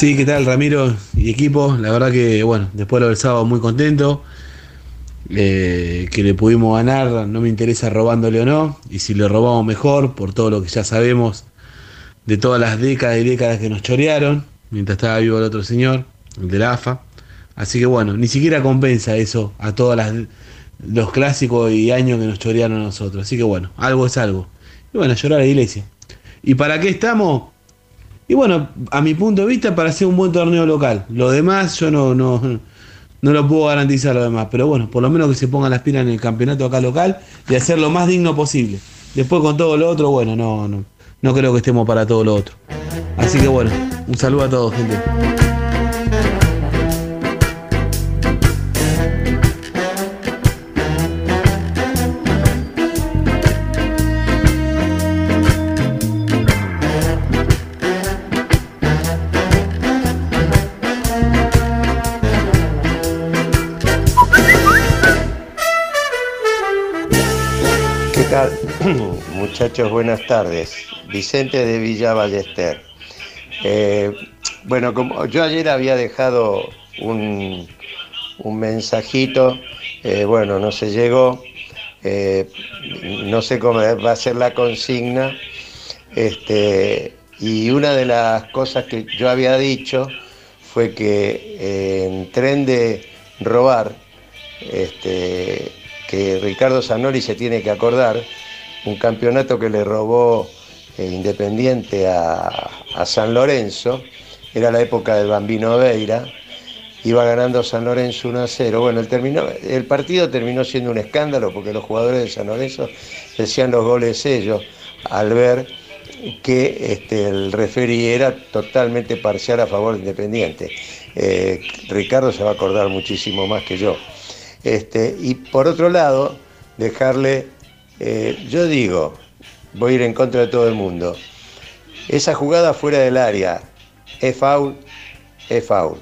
Sí, 0.00 0.16
¿qué 0.16 0.24
tal 0.24 0.46
Ramiro 0.46 0.96
y 1.14 1.28
equipo? 1.28 1.76
La 1.78 1.90
verdad 1.90 2.10
que, 2.10 2.42
bueno, 2.42 2.70
después 2.72 3.04
del 3.04 3.18
sábado 3.18 3.44
muy 3.44 3.60
contento. 3.60 4.22
eh, 5.28 6.08
que 6.10 6.22
le 6.22 6.32
pudimos 6.32 6.74
ganar, 6.78 7.28
no 7.28 7.42
me 7.42 7.50
interesa 7.50 7.90
robándole 7.90 8.40
o 8.40 8.46
no, 8.46 8.80
y 8.88 9.00
si 9.00 9.12
le 9.12 9.28
robamos 9.28 9.66
mejor, 9.66 10.14
por 10.14 10.32
todo 10.32 10.48
lo 10.50 10.62
que 10.62 10.70
ya 10.70 10.84
sabemos 10.84 11.44
de 12.24 12.38
todas 12.38 12.58
las 12.58 12.80
décadas 12.80 13.18
y 13.18 13.24
décadas 13.24 13.58
que 13.58 13.68
nos 13.68 13.82
chorearon, 13.82 14.46
mientras 14.70 14.96
estaba 14.96 15.18
vivo 15.18 15.36
el 15.36 15.44
otro 15.44 15.62
señor, 15.64 16.06
el 16.40 16.48
de 16.48 16.58
la 16.60 16.72
AFA. 16.72 17.02
Así 17.54 17.78
que 17.78 17.84
bueno, 17.84 18.16
ni 18.16 18.26
siquiera 18.26 18.62
compensa 18.62 19.18
eso 19.18 19.52
a 19.58 19.74
todos 19.74 20.00
los 20.78 21.12
clásicos 21.12 21.72
y 21.72 21.90
años 21.90 22.18
que 22.18 22.26
nos 22.26 22.38
chorearon 22.38 22.78
a 22.80 22.84
nosotros. 22.84 23.24
Así 23.24 23.36
que 23.36 23.42
bueno, 23.42 23.70
algo 23.76 24.06
es 24.06 24.16
algo. 24.16 24.48
Y 24.94 24.96
bueno, 24.96 25.12
llorar 25.12 25.40
a 25.40 25.42
la 25.42 25.48
iglesia. 25.48 25.84
¿Y 26.42 26.54
para 26.54 26.80
qué 26.80 26.88
estamos? 26.88 27.50
Y 28.30 28.34
bueno, 28.34 28.68
a 28.92 29.00
mi 29.00 29.14
punto 29.14 29.42
de 29.42 29.48
vista, 29.48 29.74
para 29.74 29.90
hacer 29.90 30.06
un 30.06 30.16
buen 30.16 30.30
torneo 30.30 30.64
local. 30.64 31.04
Lo 31.08 31.32
demás, 31.32 31.80
yo 31.80 31.90
no, 31.90 32.14
no, 32.14 32.40
no 33.22 33.32
lo 33.32 33.48
puedo 33.48 33.64
garantizar 33.64 34.14
lo 34.14 34.22
demás. 34.22 34.46
Pero 34.52 34.68
bueno, 34.68 34.88
por 34.88 35.02
lo 35.02 35.10
menos 35.10 35.28
que 35.30 35.34
se 35.34 35.48
pongan 35.48 35.72
las 35.72 35.82
pilas 35.82 36.02
en 36.02 36.10
el 36.10 36.20
campeonato 36.20 36.64
acá 36.64 36.80
local 36.80 37.18
y 37.48 37.56
hacer 37.56 37.80
lo 37.80 37.90
más 37.90 38.06
digno 38.06 38.36
posible. 38.36 38.78
Después 39.16 39.42
con 39.42 39.56
todo 39.56 39.76
lo 39.76 39.88
otro, 39.88 40.10
bueno, 40.10 40.36
no, 40.36 40.68
no, 40.68 40.84
no 41.20 41.34
creo 41.34 41.50
que 41.50 41.58
estemos 41.58 41.84
para 41.88 42.06
todo 42.06 42.22
lo 42.22 42.36
otro. 42.36 42.54
Así 43.16 43.40
que 43.40 43.48
bueno, 43.48 43.72
un 44.06 44.16
saludo 44.16 44.44
a 44.44 44.48
todos, 44.48 44.74
gente. 44.76 45.39
Muchachos, 69.34 69.90
buenas 69.90 70.26
tardes. 70.26 70.74
Vicente 71.08 71.64
de 71.66 71.78
Villa 71.78 72.14
Ballester. 72.14 72.82
Eh, 73.64 74.14
bueno, 74.64 74.94
como 74.94 75.26
yo 75.26 75.42
ayer 75.42 75.68
había 75.68 75.94
dejado 75.94 76.70
un, 77.02 77.68
un 78.38 78.58
mensajito, 78.58 79.58
eh, 80.04 80.24
bueno, 80.24 80.58
no 80.58 80.72
se 80.72 80.90
llegó, 80.90 81.42
eh, 82.02 82.48
no 83.24 83.42
sé 83.42 83.58
cómo 83.58 83.80
va 83.80 84.12
a 84.12 84.16
ser 84.16 84.36
la 84.36 84.54
consigna, 84.54 85.36
este, 86.16 87.14
y 87.40 87.70
una 87.70 87.92
de 87.92 88.06
las 88.06 88.44
cosas 88.52 88.84
que 88.86 89.04
yo 89.18 89.28
había 89.28 89.58
dicho 89.58 90.08
fue 90.72 90.94
que 90.94 92.06
en 92.06 92.32
tren 92.32 92.64
de 92.64 93.04
robar, 93.40 93.92
este, 94.60 95.79
que 96.10 96.40
Ricardo 96.40 96.82
Zanoli 96.82 97.22
se 97.22 97.36
tiene 97.36 97.62
que 97.62 97.70
acordar, 97.70 98.20
un 98.84 98.96
campeonato 98.96 99.60
que 99.60 99.70
le 99.70 99.84
robó 99.84 100.50
eh, 100.98 101.06
Independiente 101.06 102.08
a, 102.08 102.68
San 103.06 103.32
Lorenzo, 103.32 104.02
era 104.52 104.72
la 104.72 104.80
época 104.80 105.14
del 105.14 105.28
Bambino 105.28 105.78
Veira, 105.78 106.24
iba 107.04 107.24
ganando 107.24 107.62
San 107.62 107.84
Lorenzo 107.84 108.28
1 108.28 108.42
a 108.42 108.46
0. 108.48 108.80
Bueno, 108.80 108.98
el, 108.98 109.06
terminó, 109.06 109.44
el 109.48 109.84
partido 109.84 110.28
terminó 110.28 110.64
siendo 110.64 110.90
un 110.90 110.98
escándalo 110.98 111.52
porque 111.54 111.72
los 111.72 111.84
jugadores 111.84 112.24
de 112.24 112.28
San 112.28 112.48
Lorenzo 112.48 112.88
decían 113.38 113.70
los 113.70 113.84
goles 113.84 114.26
ellos 114.26 114.62
al 115.04 115.32
ver 115.32 115.68
que 116.42 116.92
este, 116.92 117.28
el 117.28 117.52
referí 117.52 118.06
era 118.06 118.34
totalmente 118.50 119.16
parcial 119.16 119.60
a 119.60 119.68
favor 119.68 119.94
de 119.94 120.00
Independiente. 120.00 120.70
Eh, 121.14 121.60
Ricardo 121.88 122.32
se 122.32 122.42
va 122.42 122.50
a 122.50 122.54
acordar 122.54 122.88
muchísimo 122.88 123.46
más 123.46 123.62
que 123.62 123.78
yo. 123.78 123.96
Este, 124.64 125.16
y 125.18 125.34
por 125.34 125.66
otro 125.66 125.88
lado, 125.88 126.36
dejarle, 126.76 127.46
eh, 127.98 128.46
yo 128.48 128.66
digo, 128.66 129.14
voy 129.74 129.92
a 129.92 129.94
ir 129.96 130.02
en 130.02 130.14
contra 130.14 130.42
de 130.42 130.46
todo 130.48 130.68
el 130.68 130.74
mundo, 130.74 131.16
esa 132.08 132.34
jugada 132.34 132.74
fuera 132.74 132.98
del 132.98 133.16
área 133.16 133.62
es 134.20 134.36
foul, 134.36 134.76
es 135.48 135.66
foul. 135.66 135.98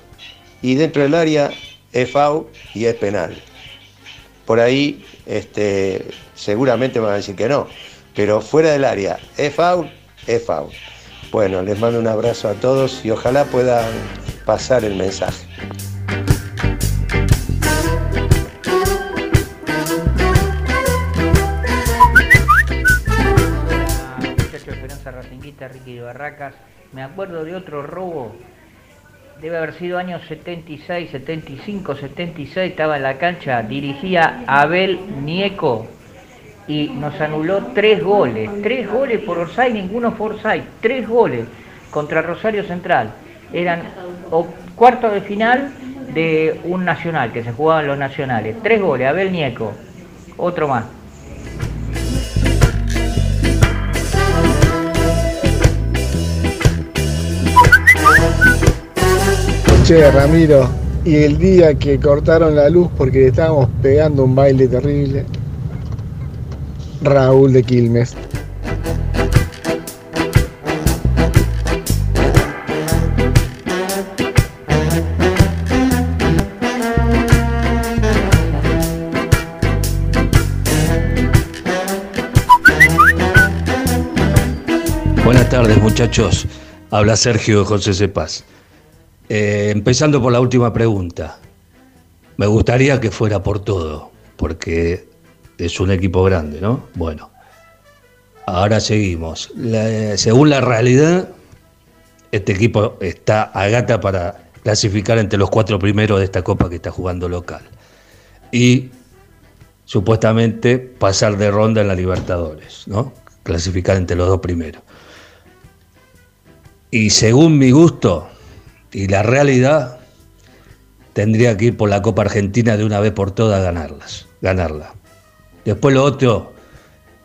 Y 0.62 0.74
dentro 0.74 1.02
del 1.02 1.14
área 1.14 1.50
es 1.92 2.10
foul 2.10 2.46
y 2.74 2.86
es 2.86 2.94
penal. 2.94 3.36
Por 4.46 4.60
ahí 4.60 5.04
este, 5.26 6.06
seguramente 6.34 6.98
me 6.98 7.06
van 7.06 7.14
a 7.14 7.18
decir 7.18 7.36
que 7.36 7.48
no, 7.48 7.68
pero 8.16 8.40
fuera 8.40 8.72
del 8.72 8.84
área 8.84 9.18
es 9.36 9.54
foul, 9.54 9.90
es 10.26 10.42
foul. 10.44 10.70
Bueno, 11.30 11.62
les 11.62 11.78
mando 11.78 11.98
un 11.98 12.06
abrazo 12.06 12.48
a 12.48 12.54
todos 12.54 13.04
y 13.04 13.10
ojalá 13.10 13.44
puedan 13.44 13.84
pasar 14.46 14.84
el 14.84 14.94
mensaje. 14.94 15.46
Barracas. 26.08 26.54
Me 26.94 27.02
acuerdo 27.02 27.44
de 27.44 27.54
otro 27.54 27.82
robo, 27.82 28.34
debe 29.42 29.58
haber 29.58 29.74
sido 29.74 29.98
años 29.98 30.22
76, 30.26 31.10
75, 31.10 31.96
76, 31.96 32.70
estaba 32.70 32.96
en 32.96 33.02
la 33.02 33.18
cancha, 33.18 33.60
dirigía 33.62 34.42
Abel 34.46 34.98
Nieco 35.22 35.86
y 36.66 36.88
nos 36.88 37.20
anuló 37.20 37.58
tres 37.74 38.02
goles, 38.02 38.48
tres 38.62 38.90
goles 38.90 39.20
por 39.20 39.36
Orsay, 39.36 39.70
ninguno 39.74 40.14
por 40.14 40.32
Orsay, 40.32 40.64
tres 40.80 41.06
goles 41.06 41.46
contra 41.90 42.22
Rosario 42.22 42.64
Central. 42.64 43.10
Eran 43.52 43.82
cuartos 44.76 45.12
de 45.12 45.20
final 45.20 45.74
de 46.14 46.58
un 46.64 46.86
nacional, 46.86 47.32
que 47.32 47.44
se 47.44 47.52
jugaban 47.52 47.86
los 47.86 47.98
nacionales. 47.98 48.56
Tres 48.62 48.80
goles, 48.80 49.06
Abel 49.06 49.30
Nieco, 49.30 49.74
otro 50.38 50.68
más. 50.68 50.97
Che, 59.88 60.10
Ramiro, 60.10 60.68
y 61.02 61.16
el 61.16 61.38
día 61.38 61.72
que 61.72 61.98
cortaron 61.98 62.54
la 62.54 62.68
luz 62.68 62.90
porque 62.94 63.20
le 63.20 63.26
estábamos 63.28 63.70
pegando 63.80 64.24
un 64.24 64.34
baile 64.34 64.68
terrible, 64.68 65.24
Raúl 67.00 67.54
de 67.54 67.62
Quilmes. 67.62 68.14
Buenas 85.24 85.48
tardes 85.48 85.80
muchachos, 85.80 86.46
habla 86.90 87.16
Sergio 87.16 87.64
José 87.64 87.94
Cepaz. 87.94 88.44
Eh, 89.28 89.70
empezando 89.74 90.22
por 90.22 90.32
la 90.32 90.40
última 90.40 90.72
pregunta, 90.72 91.38
me 92.36 92.46
gustaría 92.46 93.00
que 93.00 93.10
fuera 93.10 93.42
por 93.42 93.58
todo, 93.58 94.10
porque 94.36 95.06
es 95.58 95.80
un 95.80 95.90
equipo 95.90 96.22
grande, 96.24 96.60
¿no? 96.60 96.86
Bueno, 96.94 97.30
ahora 98.46 98.80
seguimos. 98.80 99.52
Según 100.16 100.50
la 100.50 100.60
realidad, 100.60 101.28
este 102.32 102.52
equipo 102.52 102.96
está 103.00 103.42
a 103.42 103.68
gata 103.68 104.00
para 104.00 104.48
clasificar 104.62 105.18
entre 105.18 105.38
los 105.38 105.50
cuatro 105.50 105.78
primeros 105.78 106.20
de 106.20 106.24
esta 106.24 106.42
copa 106.42 106.70
que 106.70 106.76
está 106.76 106.90
jugando 106.90 107.28
local. 107.28 107.62
Y 108.50 108.90
supuestamente 109.84 110.78
pasar 110.78 111.36
de 111.36 111.50
ronda 111.50 111.82
en 111.82 111.88
la 111.88 111.94
Libertadores, 111.94 112.86
¿no? 112.86 113.12
Clasificar 113.42 113.96
entre 113.96 114.16
los 114.16 114.28
dos 114.28 114.40
primeros. 114.40 114.82
Y 116.90 117.10
según 117.10 117.58
mi 117.58 117.70
gusto 117.70 118.28
y 118.92 119.08
la 119.08 119.22
realidad, 119.22 119.98
tendría 121.12 121.56
que 121.56 121.66
ir 121.66 121.76
por 121.76 121.90
la 121.90 122.02
Copa 122.02 122.22
Argentina 122.22 122.76
de 122.76 122.84
una 122.84 123.00
vez 123.00 123.12
por 123.12 123.30
todas 123.32 123.60
a 123.60 123.62
ganarlas, 123.62 124.26
ganarla. 124.40 124.94
Después 125.64 125.94
lo 125.94 126.04
otro, 126.04 126.52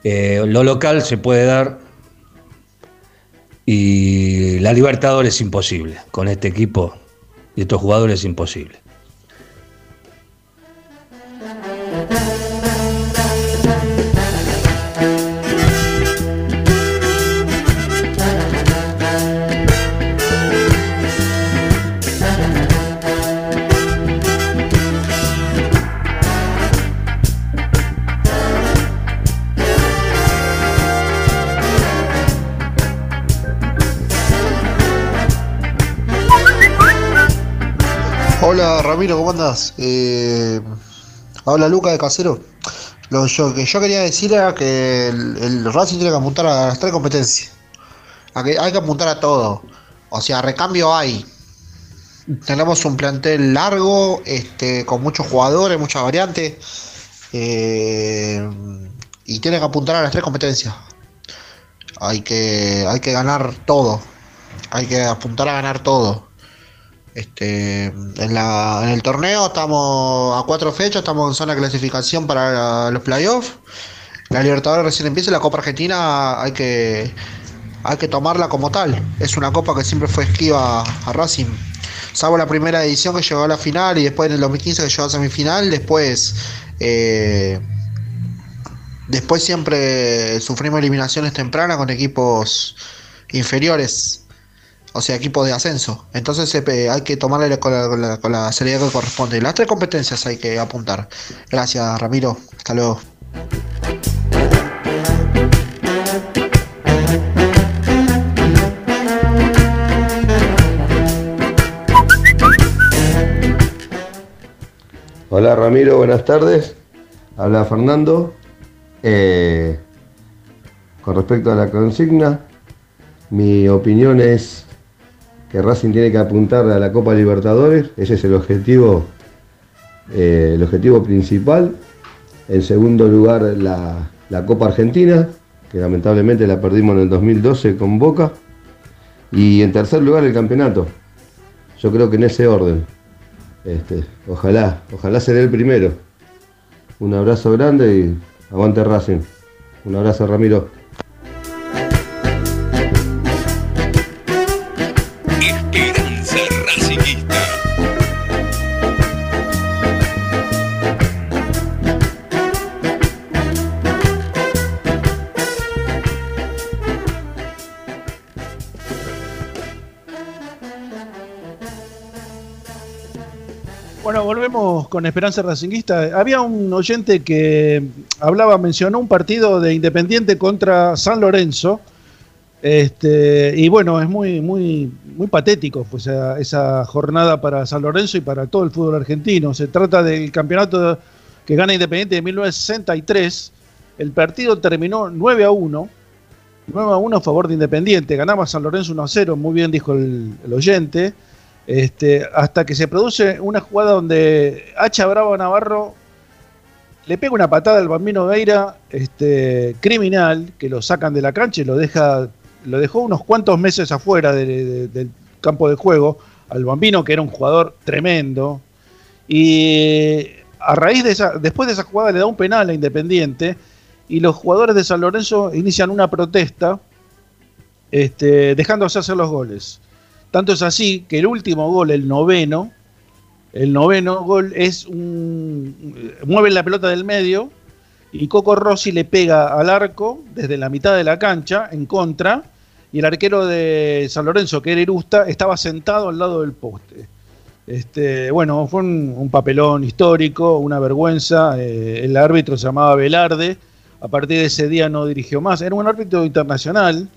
eh, 0.03 0.43
lo 0.45 0.64
local 0.64 1.01
se 1.01 1.18
puede 1.18 1.45
dar 1.45 1.80
y 3.66 4.59
la 4.59 4.74
Libertadores 4.74 5.36
es 5.36 5.41
imposible. 5.41 5.97
Con 6.11 6.28
este 6.28 6.47
equipo 6.47 6.95
y 7.55 7.61
estos 7.61 7.80
jugadores 7.80 8.20
es 8.20 8.26
imposible. 8.26 8.80
Ramiro, 39.34 39.38
¿cómo 39.38 39.43
andás? 39.43 39.73
Eh, 39.77 40.61
habla 41.45 41.67
Luca 41.67 41.91
de 41.91 41.97
Casero. 41.97 42.39
Lo 43.09 43.25
que 43.25 43.65
yo 43.65 43.79
quería 43.79 44.01
decir 44.01 44.34
era 44.34 44.55
que 44.55 45.09
el, 45.09 45.71
Racing 45.71 45.97
tiene 45.97 46.11
que 46.11 46.17
apuntar 46.17 46.45
a 46.45 46.67
las 46.67 46.79
tres 46.79 46.91
competencias. 46.91 47.51
Hay 48.34 48.71
que 48.71 48.77
apuntar 48.77 49.07
a 49.07 49.19
todo. 49.19 49.61
O 50.09 50.21
sea, 50.21 50.41
recambio 50.41 50.95
hay. 50.95 51.25
Tenemos 52.45 52.86
un 52.86 52.95
plantel 52.95 53.53
largo, 53.53 54.21
este, 54.25 54.86
con 54.86 55.03
muchos 55.03 55.27
jugadores, 55.27 55.79
muchas 55.79 56.03
variantes. 56.03 56.55
eh, 57.34 58.49
y 59.25 59.39
tiene 59.39 59.57
que 59.57 59.65
apuntar 59.65 59.95
a 59.95 60.01
las 60.01 60.11
tres 60.11 60.23
competencias. 60.23 60.73
Hay 61.99 62.21
que, 62.21 62.86
hay 62.88 62.99
que 62.99 63.11
ganar 63.13 63.53
todo. 63.65 64.01
Hay 64.71 64.88
que 64.88 65.01
apuntar 65.03 65.47
a 65.49 65.53
ganar 65.53 65.79
todo. 65.79 66.32
Este, 67.16 67.86
en, 67.86 68.38
el 68.38 69.03
torneo 69.03 69.47
estamos 69.47 70.41
a 70.41 70.45
cuatro 70.47 70.72
fechas, 70.72 70.97
estamos 70.97 71.30
en 71.30 71.36
zona 71.36 71.53
de 71.53 71.59
clasificación 71.59 72.26
para 72.26 72.89
los 72.91 73.03
playoffs. 73.03 73.53
La 74.30 74.41
Libertadores 74.41 74.86
recién 74.86 75.07
empieza, 75.07 75.30
la 75.30 75.39
Copa 75.39 75.59
Argentina 75.59 76.41
hay 76.41 76.53
que, 76.53 77.14
hay 77.84 77.97
que 77.97 78.07
tomarla 78.07 78.49
como 78.49 78.72
tal. 78.72 78.99
Es 79.20 79.38
una 79.38 79.51
copa 79.51 79.76
que 79.76 79.84
siempre 79.84 80.07
fue 80.07 80.24
esquiva 80.24 80.82
a 80.82 81.14
Racing. 81.14 81.45
Salvo 82.14 82.38
la 82.38 82.47
primera 82.47 82.84
edición 82.84 83.16
que 83.16 83.22
llegó 83.22 83.43
a 83.43 83.47
la 83.47 83.57
final 83.57 83.97
y 83.97 84.03
después 84.03 84.28
en 84.28 84.36
el 84.36 84.41
2015 84.41 84.84
que 84.84 84.89
llegó 84.89 85.03
a 85.03 85.09
semifinal, 85.09 85.70
después 85.70 86.36
eh, 86.80 87.59
después 89.07 89.43
siempre 89.43 90.39
sufrimos 90.41 90.80
eliminaciones 90.80 91.34
tempranas 91.34 91.78
con 91.78 91.89
equipos 91.89 92.76
inferiores 93.32 94.22
o 94.93 95.01
sea, 95.01 95.15
equipos 95.15 95.45
de 95.45 95.53
ascenso. 95.53 96.05
Entonces 96.13 96.53
eh, 96.55 96.89
hay 96.89 97.01
que 97.01 97.17
tomarle 97.17 97.59
con 97.59 97.71
la, 97.71 98.51
seriedad 98.51 98.79
que 98.79 98.91
corresponde. 98.91 99.41
Las 99.41 99.55
tres 99.55 99.67
competencias 99.67 100.25
hay 100.25 100.37
que 100.37 100.59
apuntar. 100.59 101.09
Gracias, 101.49 101.99
Ramiro. 101.99 102.37
Hasta 102.55 102.73
luego. 102.73 102.99
Hola 115.35 115.55
Ramiro, 115.55 115.97
buenas 115.97 116.23
tardes. 116.25 116.75
Habla 117.37 117.65
Fernando. 117.65 118.35
Eh, 119.01 119.79
con 121.01 121.15
respecto 121.15 121.51
a 121.51 121.55
la 121.55 121.71
consigna, 121.71 122.41
mi 123.31 123.67
opinión 123.67 124.21
es 124.21 124.63
que 125.54 125.62
Racing 125.62 125.91
tiene 125.91 126.12
que 126.12 126.18
apuntar 126.18 126.68
a 126.68 126.80
la 126.80 126.91
Copa 126.91 127.14
Libertadores. 127.14 127.91
Ese 127.95 128.16
es 128.16 128.24
el 128.24 128.34
objetivo, 128.34 129.06
eh, 130.12 130.54
el 130.56 130.64
objetivo 130.64 131.04
principal. 131.04 131.76
En 132.49 132.64
segundo 132.64 133.08
lugar, 133.08 133.43
la, 133.43 134.10
Copa 134.47 134.66
Argentina, 134.66 135.30
que 135.72 135.78
lamentablemente 135.78 136.47
la 136.47 136.60
perdimos 136.60 136.95
en 136.95 137.04
el 137.04 137.10
2012 137.10 137.78
con 137.78 137.99
Boca. 137.99 138.32
Y 139.32 139.62
en 139.62 139.72
tercer 139.72 140.01
lugar, 140.01 140.24
el 140.24 140.34
campeonato. 140.34 140.88
Yo 141.80 141.91
creo 141.91 142.10
que 142.10 142.16
en 142.16 142.24
ese 142.24 142.47
orden. 142.47 142.84
Este, 143.64 144.04
ojalá, 144.28 144.82
ojalá 144.91 145.20
seré 145.20 145.43
el 145.43 145.51
primero. 145.51 145.91
Un 146.99 147.14
abrazo 147.14 147.51
grande 147.51 147.95
y 147.95 148.18
aguante 148.51 148.84
Racing. 148.84 149.20
Un 149.86 149.95
abrazo 149.97 150.26
Ramiro. 150.26 150.82
Con 174.93 175.07
Esperanza 175.07 175.41
Racinguista. 175.41 176.19
Había 176.19 176.41
un 176.41 176.71
oyente 176.71 177.23
que 177.23 177.81
hablaba, 178.19 178.59
mencionó 178.59 178.99
un 178.99 179.07
partido 179.07 179.59
de 179.59 179.73
Independiente 179.73 180.37
contra 180.37 180.95
San 180.97 181.19
Lorenzo. 181.19 181.81
Este, 182.61 183.55
y 183.57 183.69
bueno, 183.69 183.99
es 183.99 184.07
muy, 184.07 184.39
muy, 184.39 184.91
muy 185.17 185.25
patético 185.25 185.83
pues, 185.89 186.05
esa, 186.05 186.85
jornada 186.85 187.41
para 187.41 187.65
San 187.65 187.81
Lorenzo 187.81 188.17
y 188.17 188.21
para 188.21 188.45
todo 188.45 188.65
el 188.65 188.69
fútbol 188.69 188.93
argentino. 188.93 189.55
Se 189.55 189.65
trata 189.65 190.03
del 190.03 190.31
campeonato 190.31 190.99
que 191.43 191.55
gana 191.55 191.73
Independiente 191.73 192.13
de 192.13 192.21
1963. 192.21 193.51
El 193.97 194.11
partido 194.11 194.59
terminó 194.59 195.09
9 195.09 195.43
a 195.43 195.49
1. 195.49 195.89
9 196.67 196.91
a 196.91 196.97
1 196.97 197.17
a 197.17 197.21
favor 197.21 197.47
de 197.47 197.55
Independiente. 197.55 198.15
Ganaba 198.15 198.45
San 198.45 198.61
Lorenzo 198.61 198.91
1 198.91 199.01
a 199.01 199.07
0, 199.07 199.37
muy 199.37 199.55
bien 199.55 199.71
dijo 199.71 199.93
el 199.95 200.53
oyente. 200.53 201.15
Este, 201.66 202.28
hasta 202.34 202.66
que 202.66 202.76
se 202.76 202.88
produce 202.88 203.39
una 203.39 203.61
jugada 203.61 203.91
donde 203.91 204.74
Hacha 204.78 205.05
Bravo 205.05 205.38
Navarro 205.38 205.93
le 207.05 207.18
pega 207.18 207.34
una 207.34 207.49
patada 207.49 207.80
al 207.80 207.88
bambino 207.88 208.26
Veira, 208.26 208.78
este, 208.89 209.76
criminal, 209.80 210.51
que 210.57 210.70
lo 210.70 210.82
sacan 210.82 211.14
de 211.14 211.22
la 211.22 211.32
cancha 211.34 211.61
y 211.61 211.66
lo 211.66 211.76
deja, 211.76 212.28
lo 212.66 212.80
dejó 212.80 212.99
unos 212.99 213.24
cuantos 213.24 213.57
meses 213.59 213.91
afuera 213.91 214.32
de- 214.34 214.45
de- 214.45 214.88
del 214.88 215.09
campo 215.41 215.70
de 215.70 215.76
juego, 215.76 216.18
al 216.49 216.64
bambino 216.66 217.03
que 217.03 217.14
era 217.14 217.22
un 217.22 217.30
jugador 217.30 217.76
tremendo. 217.84 218.61
Y 219.28 220.28
a 220.59 220.76
raíz 220.76 221.03
de 221.03 221.11
esa, 221.11 221.38
después 221.38 221.68
de 221.68 221.74
esa 221.74 221.84
jugada 221.84 222.11
le 222.11 222.20
da 222.20 222.26
un 222.26 222.36
penal 222.38 222.70
a 222.70 222.74
Independiente 222.74 223.57
y 224.07 224.20
los 224.20 224.36
jugadores 224.36 224.76
de 224.76 224.84
San 224.84 225.01
Lorenzo 225.01 225.53
inician 225.53 225.89
una 225.89 226.09
protesta 226.09 226.80
este, 227.91 228.55
dejándose 228.55 228.99
hacer 228.99 229.16
los 229.16 229.30
goles. 229.30 229.80
Tanto 230.34 230.53
es 230.53 230.63
así 230.63 231.05
que 231.07 231.19
el 231.19 231.28
último 231.28 231.70
gol, 231.70 231.91
el 231.91 232.08
noveno, 232.08 232.71
el 233.53 233.71
noveno 233.71 234.24
gol 234.24 234.51
es 234.55 234.83
un. 234.87 236.16
mueve 236.25 236.49
la 236.49 236.63
pelota 236.63 236.87
del 236.87 237.03
medio 237.03 237.51
y 238.12 238.28
Coco 238.28 238.55
Rossi 238.55 238.91
le 238.91 239.05
pega 239.05 239.53
al 239.59 239.70
arco 239.70 240.24
desde 240.33 240.58
la 240.58 240.70
mitad 240.70 240.97
de 240.97 241.03
la 241.03 241.20
cancha 241.20 241.70
en 241.71 241.86
contra. 241.86 242.41
Y 242.91 242.97
el 242.97 243.05
arquero 243.05 243.45
de 243.45 244.08
San 244.09 244.25
Lorenzo, 244.25 244.59
que 244.59 244.71
era 244.71 244.82
Irusta, 244.82 245.28
estaba 245.28 245.55
sentado 245.55 246.09
al 246.09 246.17
lado 246.17 246.41
del 246.41 246.53
poste. 246.53 247.08
Este, 247.67 248.32
bueno, 248.32 248.66
fue 248.66 248.82
un, 248.82 249.29
papelón 249.29 249.83
histórico, 249.83 250.58
una 250.58 250.79
vergüenza. 250.79 251.59
eh, 251.59 252.05
el 252.05 252.17
árbitro 252.17 252.58
se 252.58 252.66
llamaba 252.66 252.95
Velarde. 252.95 253.55
A 254.01 254.08
partir 254.08 254.39
de 254.39 254.45
ese 254.45 254.67
día 254.67 254.89
no 254.89 255.05
dirigió 255.05 255.41
más. 255.41 255.62
Era 255.62 255.75
un 255.75 255.86
árbitro 255.86 256.25
internacional. 256.25 257.08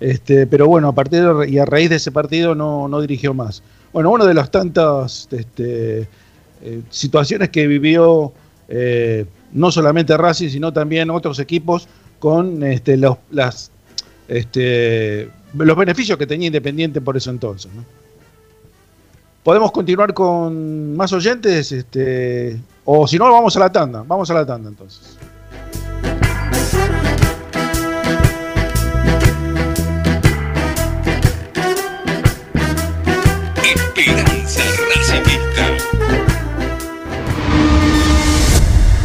Este, 0.00 0.46
pero 0.46 0.66
bueno, 0.66 0.88
a 0.88 0.92
partir 0.94 1.22
de- 1.24 1.48
y 1.50 1.58
a 1.58 1.64
raíz 1.64 1.90
de 1.90 1.96
ese 1.96 2.10
partido 2.12 2.54
no, 2.54 2.88
no 2.88 3.00
dirigió 3.00 3.32
más. 3.34 3.62
Bueno, 3.92 4.10
una 4.10 4.24
de 4.24 4.34
las 4.34 4.50
tantas 4.50 5.28
este, 5.30 6.08
eh, 6.62 6.82
situaciones 6.90 7.50
que 7.50 7.66
vivió 7.66 8.32
eh, 8.68 9.24
no 9.52 9.70
solamente 9.70 10.16
Racing, 10.16 10.48
sino 10.48 10.72
también 10.72 11.10
otros 11.10 11.38
equipos 11.38 11.86
con 12.18 12.62
este, 12.64 12.96
los, 12.96 13.18
este, 14.26 15.30
los 15.54 15.76
beneficios 15.76 16.18
que 16.18 16.26
tenía 16.26 16.46
Independiente 16.48 17.00
por 17.00 17.16
eso 17.16 17.30
entonces. 17.30 17.70
Podemos 19.44 19.70
continuar 19.72 20.14
con 20.14 20.96
más 20.96 21.12
oyentes, 21.12 21.70
este, 21.70 22.58
o 22.86 23.06
si 23.06 23.18
no, 23.18 23.30
vamos 23.30 23.54
a 23.56 23.60
la 23.60 23.70
tanda. 23.70 24.02
Vamos 24.06 24.30
a 24.30 24.34
la 24.34 24.46
tanda 24.46 24.70
entonces. 24.70 25.18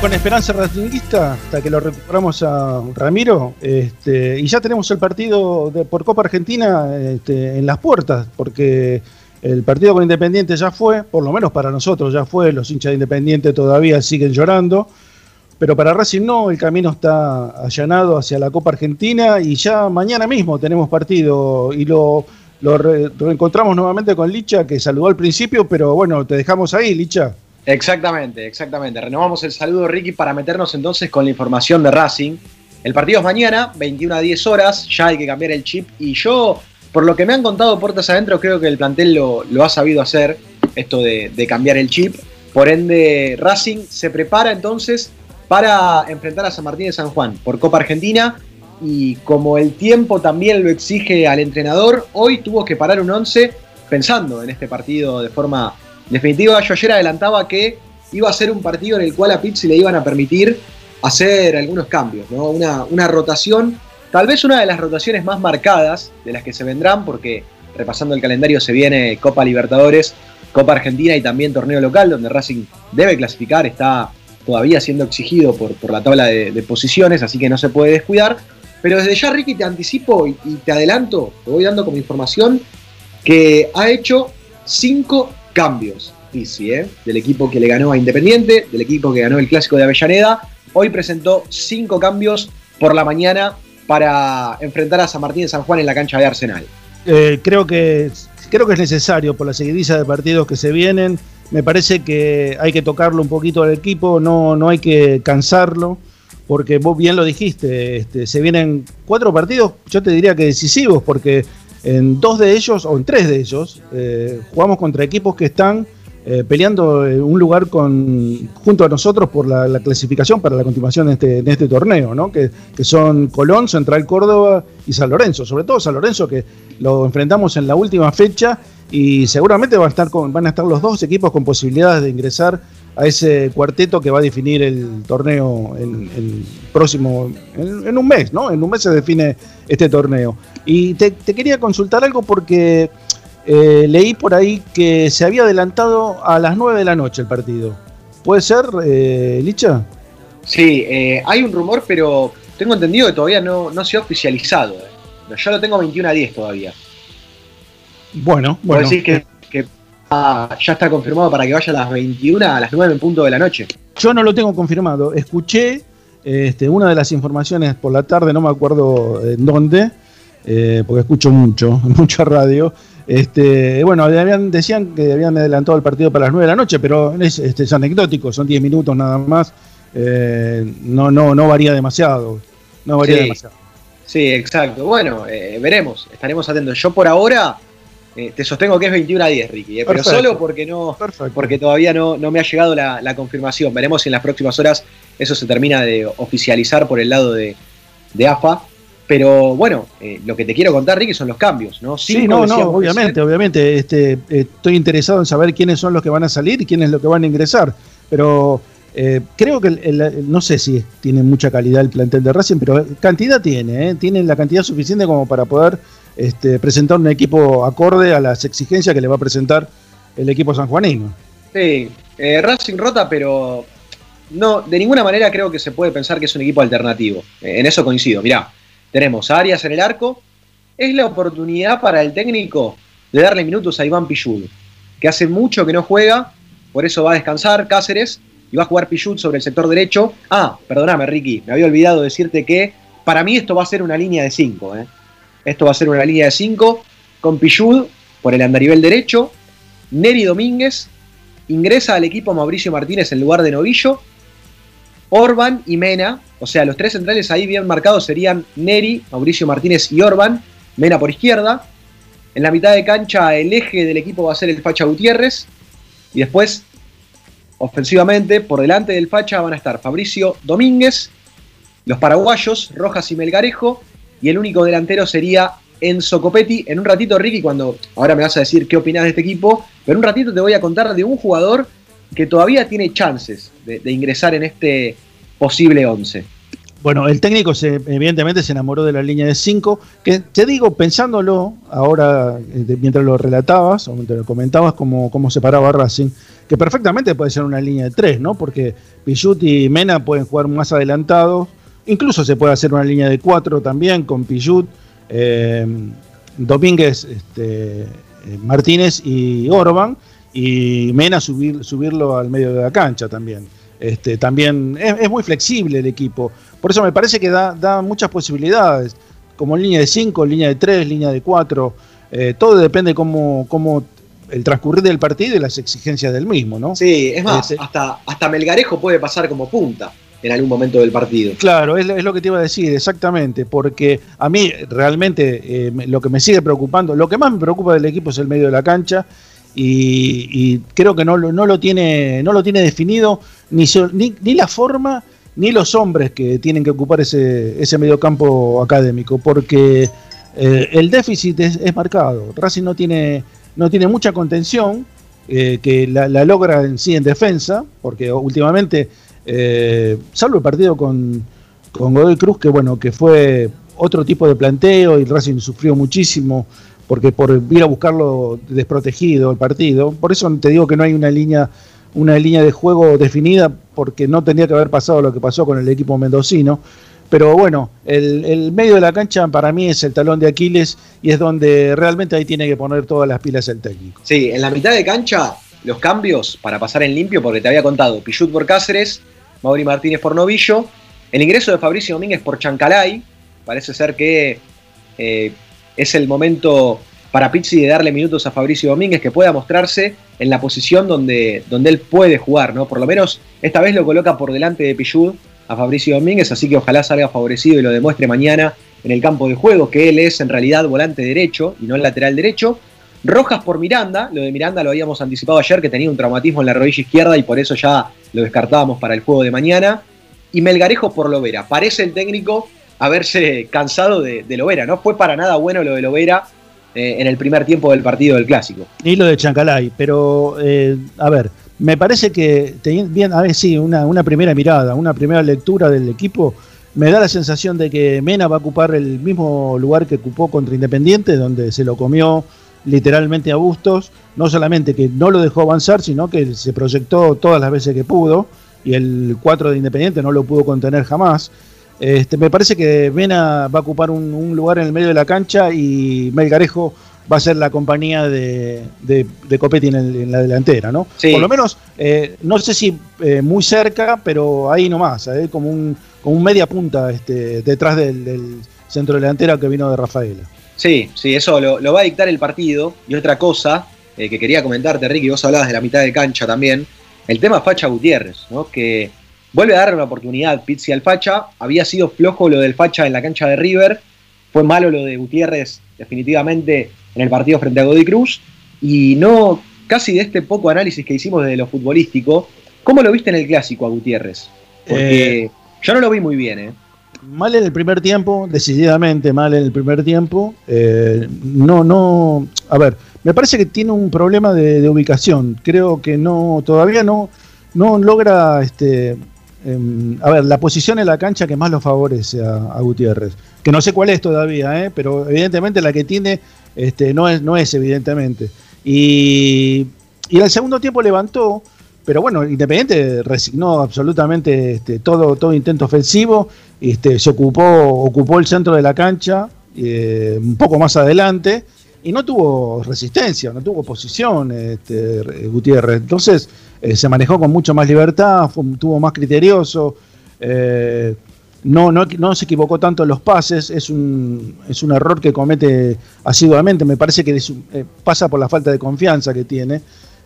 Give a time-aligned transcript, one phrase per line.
[0.00, 3.54] Con Esperanza Racinguista hasta que lo recuperamos a Ramiro.
[3.60, 9.02] Este, y ya tenemos el partido de, por Copa Argentina este, en las puertas, porque
[9.42, 12.90] el partido con Independiente ya fue, por lo menos para nosotros ya fue, los hinchas
[12.90, 14.88] de Independiente todavía siguen llorando,
[15.58, 20.26] pero para Racing no, el camino está allanado hacia la Copa Argentina y ya mañana
[20.26, 22.24] mismo tenemos partido y lo,
[22.62, 26.94] lo re- reencontramos nuevamente con Licha, que saludó al principio, pero bueno, te dejamos ahí,
[26.94, 27.34] Licha.
[27.70, 29.00] Exactamente, exactamente.
[29.00, 32.36] Renovamos el saludo, Ricky, para meternos entonces con la información de Racing.
[32.82, 36.14] El partido es mañana, 21 a 10 horas, ya hay que cambiar el chip y
[36.14, 36.60] yo,
[36.92, 40.02] por lo que me han contado puertas adentro, creo que el plantel lo, ha sabido
[40.02, 40.38] hacer,
[40.74, 42.16] esto de, de cambiar el chip.
[42.52, 45.12] Por ende, Racing se prepara entonces
[45.46, 48.36] para enfrentar a San Martín de San Juan por Copa Argentina
[48.82, 53.52] y como el tiempo también lo exige al entrenador, hoy tuvo que parar un 11
[53.88, 55.74] pensando en este partido de forma
[56.10, 56.60] definitiva.
[56.60, 57.78] Yo ayer adelantaba que
[58.12, 60.58] iba a ser un partido en el cual a Pizzi le iban a permitir
[61.02, 62.50] hacer algunos cambios, ¿no?
[62.50, 63.78] una, una rotación,
[64.10, 67.44] tal vez una de las rotaciones más marcadas de las que se vendrán, porque
[67.76, 70.14] repasando el calendario se viene Copa Libertadores,
[70.52, 74.10] Copa Argentina y también torneo local, donde Racing debe clasificar, está
[74.44, 77.92] todavía siendo exigido por, por la tabla de, de posiciones, así que no se puede
[77.92, 78.36] descuidar.
[78.82, 82.60] Pero desde ya, Ricky, te anticipo y, y te adelanto, te voy dando como información,
[83.22, 84.32] que ha hecho
[84.64, 86.86] cinco cambios, Pizzi, ¿eh?
[87.04, 90.40] del equipo que le ganó a Independiente, del equipo que ganó el Clásico de Avellaneda.
[90.72, 93.54] Hoy presentó cinco cambios por la mañana
[93.86, 96.64] para enfrentar a San Martín de San Juan en la cancha de Arsenal.
[97.06, 98.10] Eh, creo, que,
[98.50, 101.18] creo que es necesario por la seguidiza de partidos que se vienen.
[101.50, 105.98] Me parece que hay que tocarlo un poquito al equipo, no, no hay que cansarlo,
[106.46, 111.02] porque vos bien lo dijiste, este, se vienen cuatro partidos, yo te diría que decisivos,
[111.02, 111.44] porque
[111.82, 115.86] en dos de ellos, o en tres de ellos, eh, jugamos contra equipos que están
[116.26, 120.64] eh, peleando en un lugar con, junto a nosotros por la, la clasificación para la
[120.64, 122.30] continuación de este, este torneo, ¿no?
[122.30, 122.50] que,
[122.82, 125.46] son Colón, Central Córdoba y San Lorenzo.
[125.46, 126.44] Sobre todo San Lorenzo, que
[126.80, 128.58] lo enfrentamos en la última fecha
[128.90, 129.86] y seguramente van
[130.46, 132.60] a estar los dos equipos con posibilidades de ingresar
[133.00, 138.06] a ese cuarteto que va a definir el torneo en, en próximo, en, en un
[138.06, 138.50] mes, ¿no?
[138.50, 139.36] En un mes se define
[139.66, 140.36] este torneo.
[140.66, 142.90] Y te, te quería consultar algo porque
[143.46, 147.28] eh, leí por ahí que se había adelantado a las 9 de la noche el
[147.28, 147.74] partido.
[148.22, 149.82] ¿Puede ser, eh, Licha?
[150.44, 154.76] Sí, eh, hay un rumor, pero tengo entendido que todavía no, no se ha oficializado.
[155.34, 156.74] Yo lo tengo 21 a 10 todavía.
[158.12, 158.90] Bueno, bueno.
[158.90, 159.64] que, que
[160.10, 163.30] ya está confirmado para que vaya a las 21, a las 9 en punto de
[163.30, 163.66] la noche.
[163.96, 165.14] Yo no lo tengo confirmado.
[165.14, 165.82] Escuché
[166.24, 169.90] este, una de las informaciones por la tarde, no me acuerdo en dónde,
[170.44, 172.72] eh, porque escucho mucho, mucha radio.
[173.06, 176.78] Este, bueno, habían, decían que habían adelantado el partido para las 9 de la noche,
[176.80, 179.52] pero es, este, es anecdótico, son 10 minutos nada más.
[179.94, 182.40] Eh, no, no, no varía demasiado.
[182.84, 183.22] No varía Sí.
[183.22, 183.54] demasiado.
[184.06, 184.86] Sí, exacto.
[184.86, 186.76] Bueno, eh, veremos, estaremos atentos.
[186.80, 187.56] Yo por ahora
[188.16, 190.96] eh, te sostengo que es 21 a 10, Ricky, eh, pero solo porque no
[191.34, 193.72] porque todavía no, no me ha llegado la, la confirmación.
[193.72, 194.82] Veremos si en las próximas horas
[195.18, 197.54] eso se termina de oficializar por el lado de,
[198.14, 198.62] de AFA.
[199.06, 201.98] Pero bueno, eh, lo que te quiero contar, Ricky, son los cambios, ¿no?
[201.98, 203.26] Sí, no, no, obviamente, recién.
[203.26, 203.74] obviamente.
[203.76, 207.00] Este, estoy interesado en saber quiénes son los que van a salir y quiénes los
[207.00, 207.74] que van a ingresar.
[208.08, 208.60] Pero
[208.94, 212.58] eh, creo que, el- el- no sé si tiene mucha calidad el plantel de Racing,
[212.60, 213.94] pero cantidad tiene, ¿eh?
[213.96, 215.78] tiene la cantidad suficiente como para poder
[216.20, 219.66] este, presentar un equipo acorde a las exigencias que le va a presentar
[220.14, 221.14] el equipo sanjuanino.
[221.50, 221.88] Sí,
[222.18, 223.64] eh, Racing rota, pero
[224.28, 227.22] no, de ninguna manera creo que se puede pensar que es un equipo alternativo.
[227.40, 228.20] Eh, en eso coincido.
[228.20, 228.52] Mirá,
[228.92, 230.20] tenemos a Arias en el arco.
[230.76, 232.76] Es la oportunidad para el técnico
[233.10, 234.44] de darle minutos a Iván Pillud,
[235.00, 236.34] que hace mucho que no juega,
[236.70, 238.20] por eso va a descansar Cáceres
[238.52, 240.12] y va a jugar Pillud sobre el sector derecho.
[240.28, 242.74] Ah, perdóname, Ricky, me había olvidado decirte que
[243.06, 244.74] para mí esto va a ser una línea de 5.
[245.44, 246.82] Esto va a ser una línea de 5
[247.20, 247.86] con Pillud
[248.22, 249.32] por el andarivel derecho,
[249.90, 250.88] Neri Domínguez,
[251.48, 254.00] ingresa al equipo Mauricio Martínez en lugar de Novillo,
[255.10, 259.90] Orban y Mena, o sea, los tres centrales ahí bien marcados serían Neri, Mauricio Martínez
[259.92, 260.42] y Orban,
[260.76, 261.66] Mena por izquierda.
[262.34, 265.46] En la mitad de cancha el eje del equipo va a ser el Facha Gutiérrez.
[266.14, 266.62] Y después,
[267.58, 271.10] ofensivamente, por delante del Facha van a estar Fabricio Domínguez,
[271.84, 273.82] los paraguayos, Rojas y Melgarejo.
[274.22, 276.64] Y el único delantero sería Enzo Copetti.
[276.66, 279.64] En un ratito, Ricky, cuando ahora me vas a decir qué opinas de este equipo,
[279.84, 281.66] pero en un ratito te voy a contar de un jugador
[282.14, 284.96] que todavía tiene chances de, ingresar en este
[285.38, 286.24] posible 11.
[286.82, 290.74] Bueno, el técnico se, evidentemente se enamoró de la línea de 5, que te digo,
[290.74, 296.08] pensándolo ahora, eh, mientras lo relatabas, o mientras lo comentabas, cómo, se paraba Racing,
[296.48, 298.34] que perfectamente puede ser una línea de 3, ¿no?
[298.34, 298.74] Porque
[299.04, 301.48] Pichut y Mena pueden jugar más adelantados,
[301.90, 304.66] incluso se puede hacer una línea de 4 también con Pichut,
[305.08, 305.66] eh,
[306.36, 307.86] Domínguez, este, eh,
[308.42, 309.96] Martínez y Orban,
[310.32, 313.46] y Mena subir, subirlo al medio de la cancha también.
[313.78, 316.30] Este, también es, es muy flexible el equipo.
[316.60, 318.94] Por eso me parece que da, da muchas posibilidades,
[319.36, 321.74] como línea de 5, línea de 3, línea de 4.
[322.38, 323.82] todo depende cómo, cómo
[324.30, 326.76] el transcurrir del partido y las exigencias del mismo, ¿no?
[326.76, 329.90] Sí, es más, Este, hasta, hasta Melgarejo puede pasar como punta
[330.22, 331.32] en algún momento del partido.
[331.38, 336.00] Claro, es, lo que te iba a decir, exactamente, porque a mí realmente eh, lo
[336.00, 338.52] que me sigue preocupando, lo que más me preocupa del equipo es el medio de
[338.52, 339.06] la cancha
[339.54, 343.20] y, creo que no, no, lo tiene, no lo tiene definido
[343.50, 345.02] ni, ni, ni la forma
[345.36, 349.88] ni los hombres que tienen que ocupar ese, ese mediocampo académico, porque
[350.36, 352.32] eh, el déficit es, es marcado.
[352.36, 353.24] Racing no tiene,
[353.56, 354.86] no tiene mucha contención,
[355.28, 358.88] eh, que la, la logra en sí en defensa, porque últimamente,
[359.26, 361.24] eh, salvo el partido con,
[361.72, 366.46] con Godoy Cruz, que bueno, que fue otro tipo de planteo y Racing sufrió muchísimo
[366.86, 370.92] porque por ir a buscarlo desprotegido el partido, por eso te digo que no hay
[370.92, 371.48] una línea
[371.94, 375.58] una línea de juego definida porque no tendría que haber pasado lo que pasó con
[375.58, 376.60] el equipo mendocino.
[377.08, 380.78] Pero bueno, el, el medio de la cancha para mí es el talón de Aquiles
[381.02, 384.00] y es donde realmente ahí tiene que poner todas las pilas el técnico.
[384.04, 385.34] Sí, en la mitad de cancha,
[385.64, 389.02] los cambios para pasar en limpio, porque te había contado, Pichut por Cáceres,
[389.42, 390.66] Mauri Martínez por Novillo,
[391.12, 393.02] el ingreso de Fabricio Domínguez por Chancalay,
[393.44, 394.38] parece ser que
[394.98, 395.32] eh,
[395.76, 396.80] es el momento
[397.10, 401.42] para Pizzi de darle minutos a Fabricio Domínguez que pueda mostrarse en la posición donde,
[401.50, 402.68] donde él puede jugar, ¿no?
[402.68, 405.14] Por lo menos esta vez lo coloca por delante de Pichud
[405.48, 408.54] a Fabricio Domínguez, así que ojalá salga favorecido y lo demuestre mañana
[408.84, 411.82] en el campo de juego, que él es en realidad volante derecho y no el
[411.82, 412.58] lateral derecho.
[413.02, 416.46] Rojas por Miranda, lo de Miranda lo habíamos anticipado ayer, que tenía un traumatismo en
[416.46, 419.82] la rodilla izquierda y por eso ya lo descartábamos para el juego de mañana.
[420.32, 421.48] Y Melgarejo por Lovera.
[421.48, 422.48] Parece el técnico
[422.78, 426.24] haberse cansado de, de Lovera, no fue para nada bueno lo de Lovera
[426.74, 428.64] eh, en el primer tiempo del partido del Clásico.
[428.84, 431.28] Ni lo de Chancalay, pero eh, a ver,
[431.58, 435.88] me parece que bien, a ver, sí, una, una primera mirada, una primera lectura del
[435.88, 436.32] equipo,
[436.76, 440.28] me da la sensación de que Mena va a ocupar el mismo lugar que ocupó
[440.28, 442.24] contra Independiente, donde se lo comió
[442.64, 447.40] literalmente a Bustos, no solamente que no lo dejó avanzar, sino que se proyectó todas
[447.40, 448.26] las veces que pudo,
[448.64, 451.30] y el 4 de Independiente no lo pudo contener jamás.
[451.78, 454.94] Este, me parece que Mena va a ocupar un, un lugar en el medio de
[454.94, 456.74] la cancha y Melgarejo
[457.10, 460.86] va a ser la compañía de, de, de Copetti en, el- en la delantera, ¿no?
[460.98, 461.10] Sí.
[461.12, 465.48] Por lo menos, eh, no sé si eh, muy cerca, pero ahí nomás, eh, como,
[465.50, 468.36] un, como un media punta este, detrás del, del
[468.68, 470.22] centro delantera que vino de Rafaela.
[470.60, 472.74] Sí, sí, eso lo, lo va a dictar el partido.
[472.86, 473.66] Y otra cosa
[473.96, 476.66] eh, que quería comentarte, Ricky, vos hablabas de la mitad de cancha también.
[477.08, 478.50] El tema Facha Gutiérrez, ¿no?
[478.50, 478.90] Que
[479.32, 481.28] vuelve a darle una oportunidad Pizzi al Facha.
[481.38, 483.80] Había sido flojo lo del Facha en la cancha de River.
[484.34, 488.20] Fue malo lo de Gutiérrez, definitivamente, en el partido frente a Godoy Cruz.
[488.60, 492.28] Y no, casi de este poco análisis que hicimos de lo futbolístico,
[492.62, 494.28] ¿cómo lo viste en el clásico a Gutiérrez?
[494.68, 495.30] Porque Eh,
[495.62, 496.52] yo no lo vi muy bien, ¿eh?
[497.02, 500.34] Mal en el primer tiempo, decididamente mal en el primer tiempo.
[500.46, 502.26] Eh, no, no.
[502.50, 505.40] A ver, me parece que tiene un problema de, ubicación.
[505.42, 507.08] Creo que no, todavía no,
[507.54, 508.98] no logra, este,
[509.46, 513.14] em, a ver, la posición en la cancha que más lo favorece a, a Gutiérrez.
[513.42, 516.20] Que no sé cuál es todavía, eh, pero evidentemente la que tiene,
[516.54, 518.30] este, no es, no es evidentemente.
[518.62, 519.66] Y,
[520.10, 521.42] y el segundo tiempo levantó,
[521.90, 526.28] pero bueno, Independiente resignó absolutamente este, todo, todo intento ofensivo,
[526.60, 531.44] este, se ocupó, ocupó el centro de la cancha, eh, un poco más adelante,
[531.82, 535.80] y no tuvo resistencia, no tuvo posición este, Gutiérrez.
[535.80, 536.28] Entonces
[536.62, 539.74] eh, se manejó con mucho más libertad, fue, tuvo más criterioso,
[540.20, 540.94] eh,
[541.42, 545.12] no, no, no se equivocó tanto en los pases, es un, es un error que
[545.12, 547.18] comete asiduamente, me parece que
[547.82, 549.60] pasa por la falta de confianza que tiene,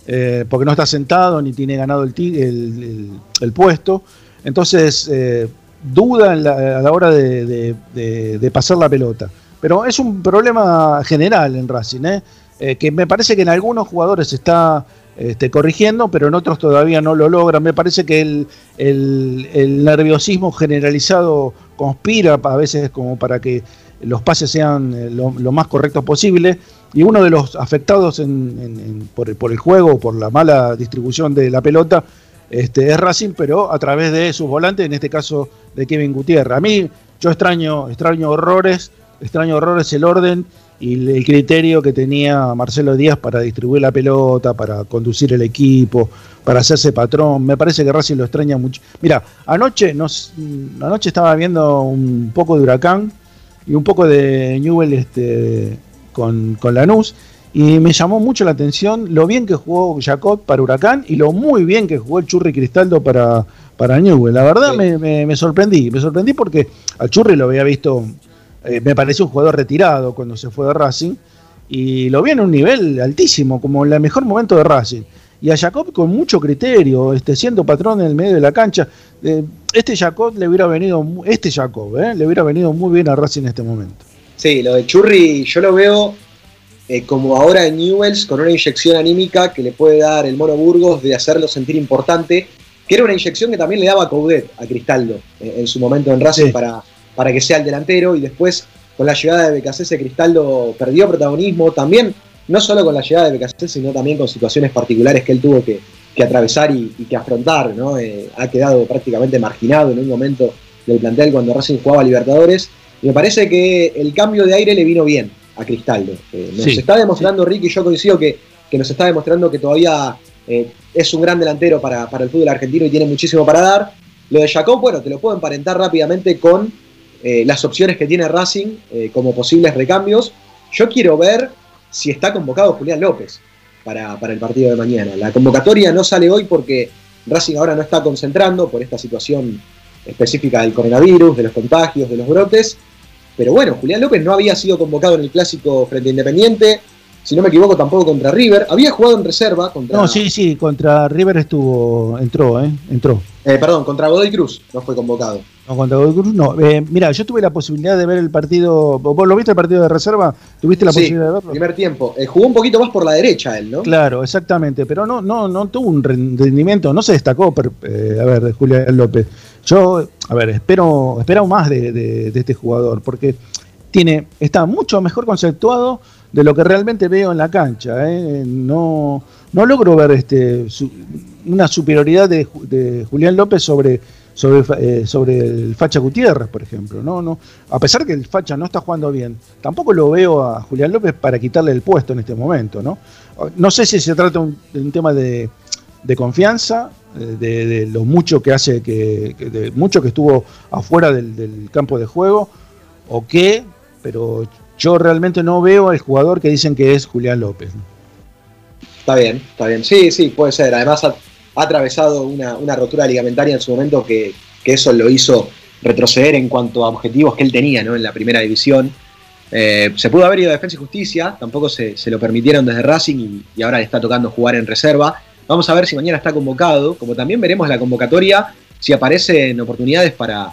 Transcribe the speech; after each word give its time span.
eh, 0.06 0.44
porque 0.48 0.64
no 0.64 0.72
está 0.72 0.86
sentado 0.86 1.40
ni 1.42 1.52
tiene 1.52 1.76
ganado 1.76 2.02
el, 2.04 2.12
el, 2.18 3.10
el- 3.40 3.52
puesto, 3.52 4.02
entonces 4.44 5.08
eh, 5.10 5.48
duda 5.82 6.32
en 6.34 6.44
la- 6.44 6.78
a 6.78 6.82
la 6.82 6.92
hora 6.92 7.10
de, 7.10 7.74
de- 7.94 8.50
pasar 8.50 8.76
la 8.78 8.88
pelota. 8.88 9.28
Pero 9.60 9.84
es 9.86 9.98
un 9.98 10.22
problema 10.22 11.00
general 11.04 11.56
en 11.56 11.66
Racing, 11.66 12.04
¿eh? 12.04 12.76
Que 12.76 12.90
me 12.90 13.06
parece 13.06 13.34
que 13.34 13.42
en 13.42 13.48
algunos 13.48 13.88
jugadores 13.88 14.32
está 14.32 14.84
este, 15.16 15.50
corrigiendo, 15.50 16.08
pero 16.08 16.28
en 16.28 16.34
otros 16.34 16.58
todavía 16.58 17.00
no 17.00 17.14
lo 17.14 17.28
logran. 17.28 17.62
Me 17.62 17.72
parece 17.72 18.04
que 18.04 18.20
el, 18.20 18.46
el- 18.78 19.84
nerviosismo 19.84 20.52
generalizado 20.52 21.52
conspira 21.76 22.34
a 22.42 22.56
veces 22.56 22.90
como 22.90 23.16
para 23.18 23.40
que 23.40 23.62
los 24.02 24.20
pases 24.22 24.50
sean 24.50 25.16
lo, 25.16 25.32
lo 25.38 25.52
más 25.52 25.66
correctos 25.66 26.04
posible. 26.04 26.58
Y 26.94 27.02
uno 27.02 27.22
de 27.22 27.30
los 27.30 27.56
afectados 27.56 28.22
por, 29.14 29.28
el- 29.28 29.58
juego, 29.58 29.98
por 29.98 30.14
la 30.14 30.30
mala 30.30 30.76
distribución 30.76 31.34
de 31.34 31.50
la 31.50 31.60
pelota, 31.60 32.04
este, 32.50 32.88
es 32.88 32.96
Racing, 32.98 33.30
pero 33.36 33.72
a 33.72 33.78
través 33.78 34.12
de 34.12 34.32
sus 34.32 34.48
volantes, 34.48 34.86
en 34.86 34.92
este 34.92 35.10
caso 35.10 35.48
de 35.74 35.86
Kevin 35.86 36.12
Gutiérrez. 36.12 36.56
A 36.56 36.60
mí, 36.60 36.88
yo 37.20 37.30
extraño, 37.30 37.88
extraño 37.88 38.30
horrores, 38.30 38.92
extraño 39.20 39.56
horrores 39.56 39.92
el 39.92 40.04
orden 40.04 40.44
y 40.78 41.08
el, 41.08 41.24
criterio 41.24 41.82
que 41.82 41.92
tenía 41.92 42.54
Marcelo 42.54 42.96
Díaz 42.96 43.18
para 43.18 43.40
distribuir 43.40 43.82
la 43.82 43.90
pelota, 43.90 44.54
para 44.54 44.84
conducir 44.84 45.32
el 45.32 45.42
equipo, 45.42 46.08
para 46.44 46.60
hacerse 46.60 46.92
patrón. 46.92 47.44
Me 47.44 47.56
parece 47.56 47.84
que 47.84 47.92
Racing 47.92 48.16
lo 48.16 48.24
extraña 48.24 48.56
mucho. 48.56 48.80
Mira, 49.00 49.22
anoche, 49.46 49.90
anoche 49.90 51.08
estaba 51.08 51.34
viendo 51.34 51.82
un 51.82 52.30
poco 52.32 52.56
de 52.56 52.62
Huracán 52.62 53.12
y 53.66 53.74
un 53.74 53.82
poco 53.82 54.06
de 54.06 54.60
Newell 54.60 54.92
este, 54.92 55.78
con, 56.14 56.56
con 56.58 56.72
Lanús. 56.72 57.14
Y 57.52 57.78
me 57.78 57.92
llamó 57.92 58.18
mucho 58.18 58.44
la 58.44 58.50
atención 58.52 59.14
lo 59.14 59.26
bien 59.28 59.44
que 59.46 59.54
jugó 59.54 59.96
Jacob 60.00 60.40
para 60.44 60.60
Huracán 60.62 61.04
y 61.06 61.16
lo 61.16 61.30
muy 61.30 61.64
bien 61.64 61.86
que 61.86 61.98
jugó 61.98 62.18
el 62.18 62.26
Churri 62.26 62.52
Cristaldo 62.52 63.00
para, 63.02 63.44
para 63.76 64.00
Newell. 64.00 64.34
La 64.34 64.42
verdad 64.42 64.74
me, 64.74 64.98
me- 64.98 65.24
me 65.26 65.36
sorprendí, 65.36 65.88
me 65.90 66.00
sorprendí 66.00 66.32
porque 66.32 66.66
al 66.98 67.10
Churri 67.10 67.36
lo 67.36 67.44
había 67.44 67.62
visto, 67.62 68.02
eh, 68.64 68.80
me 68.80 68.94
pareció 68.96 69.26
un 69.26 69.30
jugador 69.30 69.54
retirado 69.56 70.14
cuando 70.16 70.36
se 70.36 70.50
fue 70.50 70.66
de 70.66 70.72
Racing 70.72 71.14
y 71.68 72.10
lo 72.10 72.22
vi 72.22 72.32
en 72.32 72.40
un 72.40 72.50
nivel 72.50 73.00
altísimo, 73.00 73.60
como 73.60 73.86
en 73.86 73.92
el 73.92 74.00
mejor 74.00 74.24
momento 74.24 74.56
de 74.56 74.64
Racing. 74.64 75.02
Y 75.40 75.50
a 75.50 75.56
Jacob 75.56 75.92
con 75.92 76.08
mucho 76.10 76.40
criterio, 76.40 77.12
este, 77.12 77.36
siendo 77.36 77.62
patrón 77.64 78.00
en 78.00 78.06
el 78.08 78.14
medio 78.16 78.34
de 78.34 78.40
la 78.40 78.50
cancha. 78.50 78.88
Eh, 79.22 79.44
este 79.72 79.96
Jacob 79.96 80.34
le 80.36 80.48
hubiera 80.48 80.66
venido, 80.66 81.06
este 81.24 81.52
Jacob, 81.52 81.96
eh, 81.98 82.14
le 82.16 82.24
hubiera 82.26 82.42
venido 82.42 82.72
muy 82.72 82.92
bien 82.94 83.08
a 83.08 83.14
Racing 83.14 83.42
en 83.42 83.48
este 83.48 83.62
momento. 83.62 83.94
Sí, 84.36 84.62
lo 84.62 84.74
de 84.74 84.86
Churri 84.86 85.44
yo 85.44 85.60
lo 85.60 85.72
veo 85.72 86.14
eh, 86.88 87.04
como 87.04 87.36
ahora 87.36 87.66
en 87.66 87.76
Newells 87.76 88.26
con 88.26 88.40
una 88.40 88.50
inyección 88.50 88.96
anímica 88.96 89.52
que 89.52 89.62
le 89.62 89.72
puede 89.72 89.98
dar 89.98 90.26
el 90.26 90.36
Mono 90.36 90.54
Burgos 90.54 91.02
de 91.02 91.14
hacerlo 91.14 91.48
sentir 91.48 91.76
importante, 91.76 92.46
que 92.86 92.94
era 92.94 93.04
una 93.04 93.14
inyección 93.14 93.50
que 93.50 93.56
también 93.56 93.80
le 93.80 93.86
daba 93.86 94.08
Coudet 94.08 94.50
a 94.58 94.66
Cristaldo 94.66 95.14
eh, 95.40 95.54
en 95.58 95.66
su 95.66 95.78
momento 95.78 96.12
en 96.12 96.20
Racing 96.20 96.52
para, 96.52 96.82
para 97.14 97.32
que 97.32 97.40
sea 97.40 97.58
el 97.58 97.64
delantero 97.64 98.14
y 98.16 98.20
después 98.20 98.66
con 98.96 99.06
la 99.06 99.14
llegada 99.14 99.48
de 99.48 99.54
Becasese 99.54 99.98
Cristaldo 99.98 100.74
perdió 100.78 101.08
protagonismo 101.08 101.72
también, 101.72 102.14
no 102.48 102.60
solo 102.60 102.84
con 102.84 102.94
la 102.94 103.00
llegada 103.00 103.26
de 103.26 103.38
Becasese, 103.38 103.68
sino 103.68 103.90
también 103.90 104.18
con 104.18 104.28
situaciones 104.28 104.70
particulares 104.70 105.24
que 105.24 105.32
él 105.32 105.40
tuvo 105.40 105.64
que, 105.64 105.80
que 106.14 106.22
atravesar 106.22 106.70
y, 106.70 106.94
y 106.98 107.04
que 107.04 107.16
afrontar, 107.16 107.74
¿no? 107.74 107.98
Eh, 107.98 108.28
ha 108.36 108.48
quedado 108.48 108.84
prácticamente 108.84 109.38
marginado 109.38 109.90
en 109.92 110.00
un 110.00 110.08
momento 110.08 110.52
del 110.86 110.98
plantel 110.98 111.32
cuando 111.32 111.54
Racing 111.54 111.78
jugaba 111.82 112.04
Libertadores 112.04 112.68
y 113.02 113.08
me 113.08 113.12
parece 113.12 113.48
que 113.48 113.92
el 113.96 114.14
cambio 114.14 114.44
de 114.44 114.54
aire 114.54 114.74
le 114.74 114.84
vino 114.84 115.04
bien 115.04 115.30
a 115.56 115.64
Cristaldo. 115.64 116.12
Eh, 116.32 116.52
nos 116.54 116.64
Sí, 116.64 116.78
está 116.78 116.96
demostrando, 116.96 117.44
Ricky, 117.44 117.68
yo 117.68 117.84
coincido 117.84 118.18
que, 118.18 118.38
que 118.70 118.78
nos 118.78 118.90
está 118.90 119.06
demostrando 119.06 119.50
que 119.50 119.58
todavía 119.58 120.16
eh, 120.46 120.70
es 120.92 121.14
un 121.14 121.22
gran 121.22 121.38
delantero 121.38 121.80
para, 121.80 122.08
para 122.08 122.24
el 122.24 122.30
fútbol 122.30 122.48
argentino 122.48 122.86
y 122.86 122.90
tiene 122.90 123.06
muchísimo 123.06 123.44
para 123.44 123.60
dar. 123.60 123.92
Lo 124.30 124.40
de 124.40 124.48
Jacob, 124.48 124.80
bueno, 124.80 125.00
te 125.00 125.10
lo 125.10 125.18
puedo 125.18 125.34
emparentar 125.34 125.78
rápidamente 125.78 126.38
con 126.38 126.72
eh, 127.22 127.44
las 127.44 127.64
opciones 127.64 127.96
que 127.96 128.06
tiene 128.06 128.26
Racing 128.26 128.76
como 129.12 129.34
posibles 129.34 129.74
recambios. 129.74 130.32
Yo 130.72 130.88
quiero 130.88 131.16
ver 131.16 131.50
si 131.90 132.10
está 132.10 132.32
convocado 132.32 132.72
Julián 132.72 133.00
López 133.00 133.40
para, 133.84 134.18
para 134.18 134.32
el 134.32 134.38
partido 134.38 134.70
de 134.70 134.76
mañana. 134.76 135.14
La 135.16 135.30
convocatoria 135.30 135.92
no 135.92 136.02
sale 136.02 136.30
hoy 136.30 136.44
porque 136.44 136.90
Racing 137.26 137.56
ahora 137.56 137.74
no 137.76 137.82
está 137.82 138.02
concentrando 138.02 138.68
por 138.68 138.82
esta 138.82 138.98
situación 138.98 139.60
específica 140.06 140.62
del 140.62 140.72
coronavirus, 140.72 141.36
de 141.36 141.42
los 141.44 141.52
contagios, 141.52 142.08
de 142.08 142.16
los 142.16 142.28
brotes. 142.28 142.76
Pero 143.36 143.52
bueno, 143.52 143.76
Julián 143.80 144.00
López 144.00 144.22
no 144.22 144.32
había 144.32 144.54
sido 144.54 144.78
convocado 144.78 145.14
en 145.16 145.22
el 145.22 145.30
clásico 145.30 145.86
frente 145.86 146.10
Independiente, 146.10 146.80
si 147.22 147.34
no 147.34 147.42
me 147.42 147.48
equivoco 147.48 147.76
tampoco 147.76 148.04
contra 148.06 148.30
River. 148.30 148.66
Había 148.68 148.90
jugado 148.90 149.18
en 149.18 149.24
reserva 149.24 149.72
contra... 149.72 149.98
No, 149.98 150.06
sí, 150.06 150.30
sí, 150.30 150.56
contra 150.56 151.08
River 151.08 151.38
estuvo, 151.38 152.18
entró, 152.18 152.62
¿eh? 152.62 152.70
Entró. 152.90 153.20
Eh, 153.46 153.58
perdón, 153.58 153.84
contra 153.84 154.08
Godoy 154.08 154.30
Cruz 154.30 154.62
no 154.72 154.80
fue 154.80 154.94
convocado. 154.94 155.40
No, 155.68 155.76
contra 155.76 155.98
Godoy 155.98 156.14
Cruz 156.14 156.34
no. 156.34 156.58
Eh, 156.60 156.82
mira, 156.90 157.12
yo 157.12 157.26
tuve 157.26 157.42
la 157.42 157.50
posibilidad 157.50 157.96
de 157.98 158.06
ver 158.06 158.16
el 158.18 158.30
partido. 158.30 158.98
¿Vos 158.98 159.28
lo 159.28 159.36
viste 159.36 159.50
el 159.50 159.56
partido 159.56 159.82
de 159.82 159.88
reserva? 159.88 160.34
¿Tuviste 160.60 160.84
la 160.86 160.92
Sí, 160.92 161.00
posibilidad 161.00 161.26
de 161.28 161.32
verlo? 161.34 161.50
primer 161.50 161.74
tiempo. 161.74 162.14
Eh, 162.16 162.24
jugó 162.26 162.46
un 162.46 162.54
poquito 162.54 162.80
más 162.80 162.88
por 162.90 163.04
la 163.04 163.12
derecha 163.12 163.58
él, 163.58 163.70
¿no? 163.70 163.82
Claro, 163.82 164.22
exactamente, 164.22 164.86
pero 164.86 165.04
no, 165.06 165.20
no, 165.20 165.46
no 165.46 165.66
tuvo 165.66 165.88
un 165.90 166.02
rendimiento, 166.02 166.92
no 166.94 167.02
se 167.02 167.12
destacó, 167.12 167.52
per- 167.52 167.70
eh, 167.82 168.18
a 168.20 168.24
ver, 168.24 168.42
de 168.44 168.52
Julián 168.52 168.96
López. 168.96 169.26
Yo, 169.66 170.06
a 170.28 170.34
ver, 170.34 170.48
espero, 170.48 171.16
espero 171.20 171.46
más 171.46 171.68
de, 171.68 171.92
de- 171.92 172.30
de 172.30 172.40
este 172.40 172.54
jugador, 172.54 173.02
porque 173.02 173.34
tiene, 173.90 174.26
está 174.40 174.64
mucho 174.66 175.00
mejor 175.02 175.26
conceptuado 175.26 176.00
de 176.34 176.42
lo 176.42 176.52
que 176.52 176.64
realmente 176.64 177.06
veo 177.06 177.30
en 177.30 177.38
la 177.38 177.48
cancha. 177.48 178.10
¿eh? 178.10 178.42
No, 178.44 179.22
no 179.52 179.66
logro 179.66 179.94
ver 179.94 180.10
este, 180.10 180.66
una 181.46 181.68
superioridad 181.68 182.28
de, 182.28 182.44
Ju- 182.44 182.66
de 182.66 183.06
Julián 183.08 183.36
López 183.36 183.62
sobre, 183.62 184.00
sobre, 184.34 184.64
eh, 185.02 185.06
sobre 185.06 185.38
el 185.38 185.76
Facha 185.76 186.00
Gutiérrez, 186.00 186.48
por 186.48 186.60
ejemplo. 186.60 187.04
No, 187.04 187.22
no, 187.22 187.38
a 187.70 187.78
pesar 187.78 188.04
que 188.04 188.14
el 188.14 188.26
Facha 188.26 188.56
no 188.56 188.64
está 188.64 188.80
jugando 188.80 189.12
bien, 189.12 189.36
tampoco 189.60 189.92
lo 189.92 190.10
veo 190.10 190.42
a 190.42 190.60
Julián 190.62 190.90
López 190.90 191.12
para 191.12 191.38
quitarle 191.38 191.70
el 191.70 191.82
puesto 191.82 192.12
en 192.14 192.18
este 192.18 192.34
momento. 192.34 192.82
No, 192.82 192.98
no 193.56 193.70
sé 193.70 193.86
si 193.86 194.00
se 194.00 194.16
trata 194.16 194.44
de 194.72 194.80
un 194.80 194.90
tema 194.90 195.12
de, 195.14 195.48
de 196.02 196.16
confianza, 196.16 196.90
eh, 197.16 197.36
de, 197.38 197.86
lo 197.86 198.04
mucho 198.04 198.42
que 198.42 198.52
hace, 198.52 198.82
que- 198.82 199.36
de 199.38 199.70
mucho 199.70 200.02
que 200.02 200.08
estuvo 200.08 200.44
afuera 200.72 201.12
del, 201.12 201.36
del 201.36 201.70
campo 201.70 201.96
de 201.96 202.06
juego, 202.06 202.48
o 203.08 203.24
qué, 203.24 203.62
pero 204.02 204.48
yo 204.78 204.98
realmente 204.98 205.42
no 205.42 205.60
veo 205.60 205.90
al 205.90 205.98
jugador 205.98 206.40
que 206.40 206.48
dicen 206.48 206.74
que 206.74 206.94
es 206.94 207.06
Julián 207.06 207.40
López. 207.40 207.70
Está 208.98 209.14
bien, 209.16 209.36
está 209.36 209.66
bien. 209.66 209.84
Sí, 209.84 210.10
sí, 210.10 210.28
puede 210.28 210.52
ser. 210.52 210.74
Además 210.74 211.04
ha, 211.04 211.14
atravesado 211.54 212.22
una, 212.22 212.56
una, 212.56 212.74
rotura 212.74 213.06
ligamentaria 213.06 213.54
en 213.54 213.60
su 213.60 213.70
momento 213.72 214.04
que, 214.04 214.32
que, 214.64 214.72
eso 214.72 214.92
lo 214.92 215.08
hizo 215.08 215.48
retroceder 215.82 216.34
en 216.34 216.48
cuanto 216.48 216.84
a 216.84 216.88
objetivos 216.88 217.36
que 217.36 217.44
él 217.44 217.52
tenía 217.52 217.84
¿no? 217.84 217.94
en 217.94 218.02
la 218.02 218.12
primera 218.12 218.40
división. 218.40 218.90
Eh, 219.52 219.92
se 219.96 220.10
pudo 220.10 220.24
haber 220.24 220.40
ido 220.40 220.48
a 220.48 220.52
Defensa 220.54 220.76
y 220.76 220.78
Justicia, 220.78 221.36
tampoco 221.38 221.68
se, 221.68 221.96
se 221.96 222.10
lo 222.10 222.18
permitieron 222.18 222.64
desde 222.64 222.82
Racing 222.82 223.16
y, 223.16 223.44
y, 223.56 223.62
ahora 223.62 223.78
le 223.78 223.84
está 223.84 224.00
tocando 224.00 224.30
jugar 224.30 224.56
en 224.56 224.66
reserva. 224.66 225.22
Vamos 225.46 225.68
a 225.68 225.74
ver 225.74 225.86
si 225.86 225.94
mañana 225.94 226.16
está 226.16 226.32
convocado, 226.32 226.94
como 226.94 227.14
también 227.14 227.40
veremos 227.40 227.68
la 227.68 227.78
convocatoria, 227.78 228.54
si 228.80 228.92
aparecen 228.92 229.60
oportunidades 229.60 230.12
para, 230.12 230.50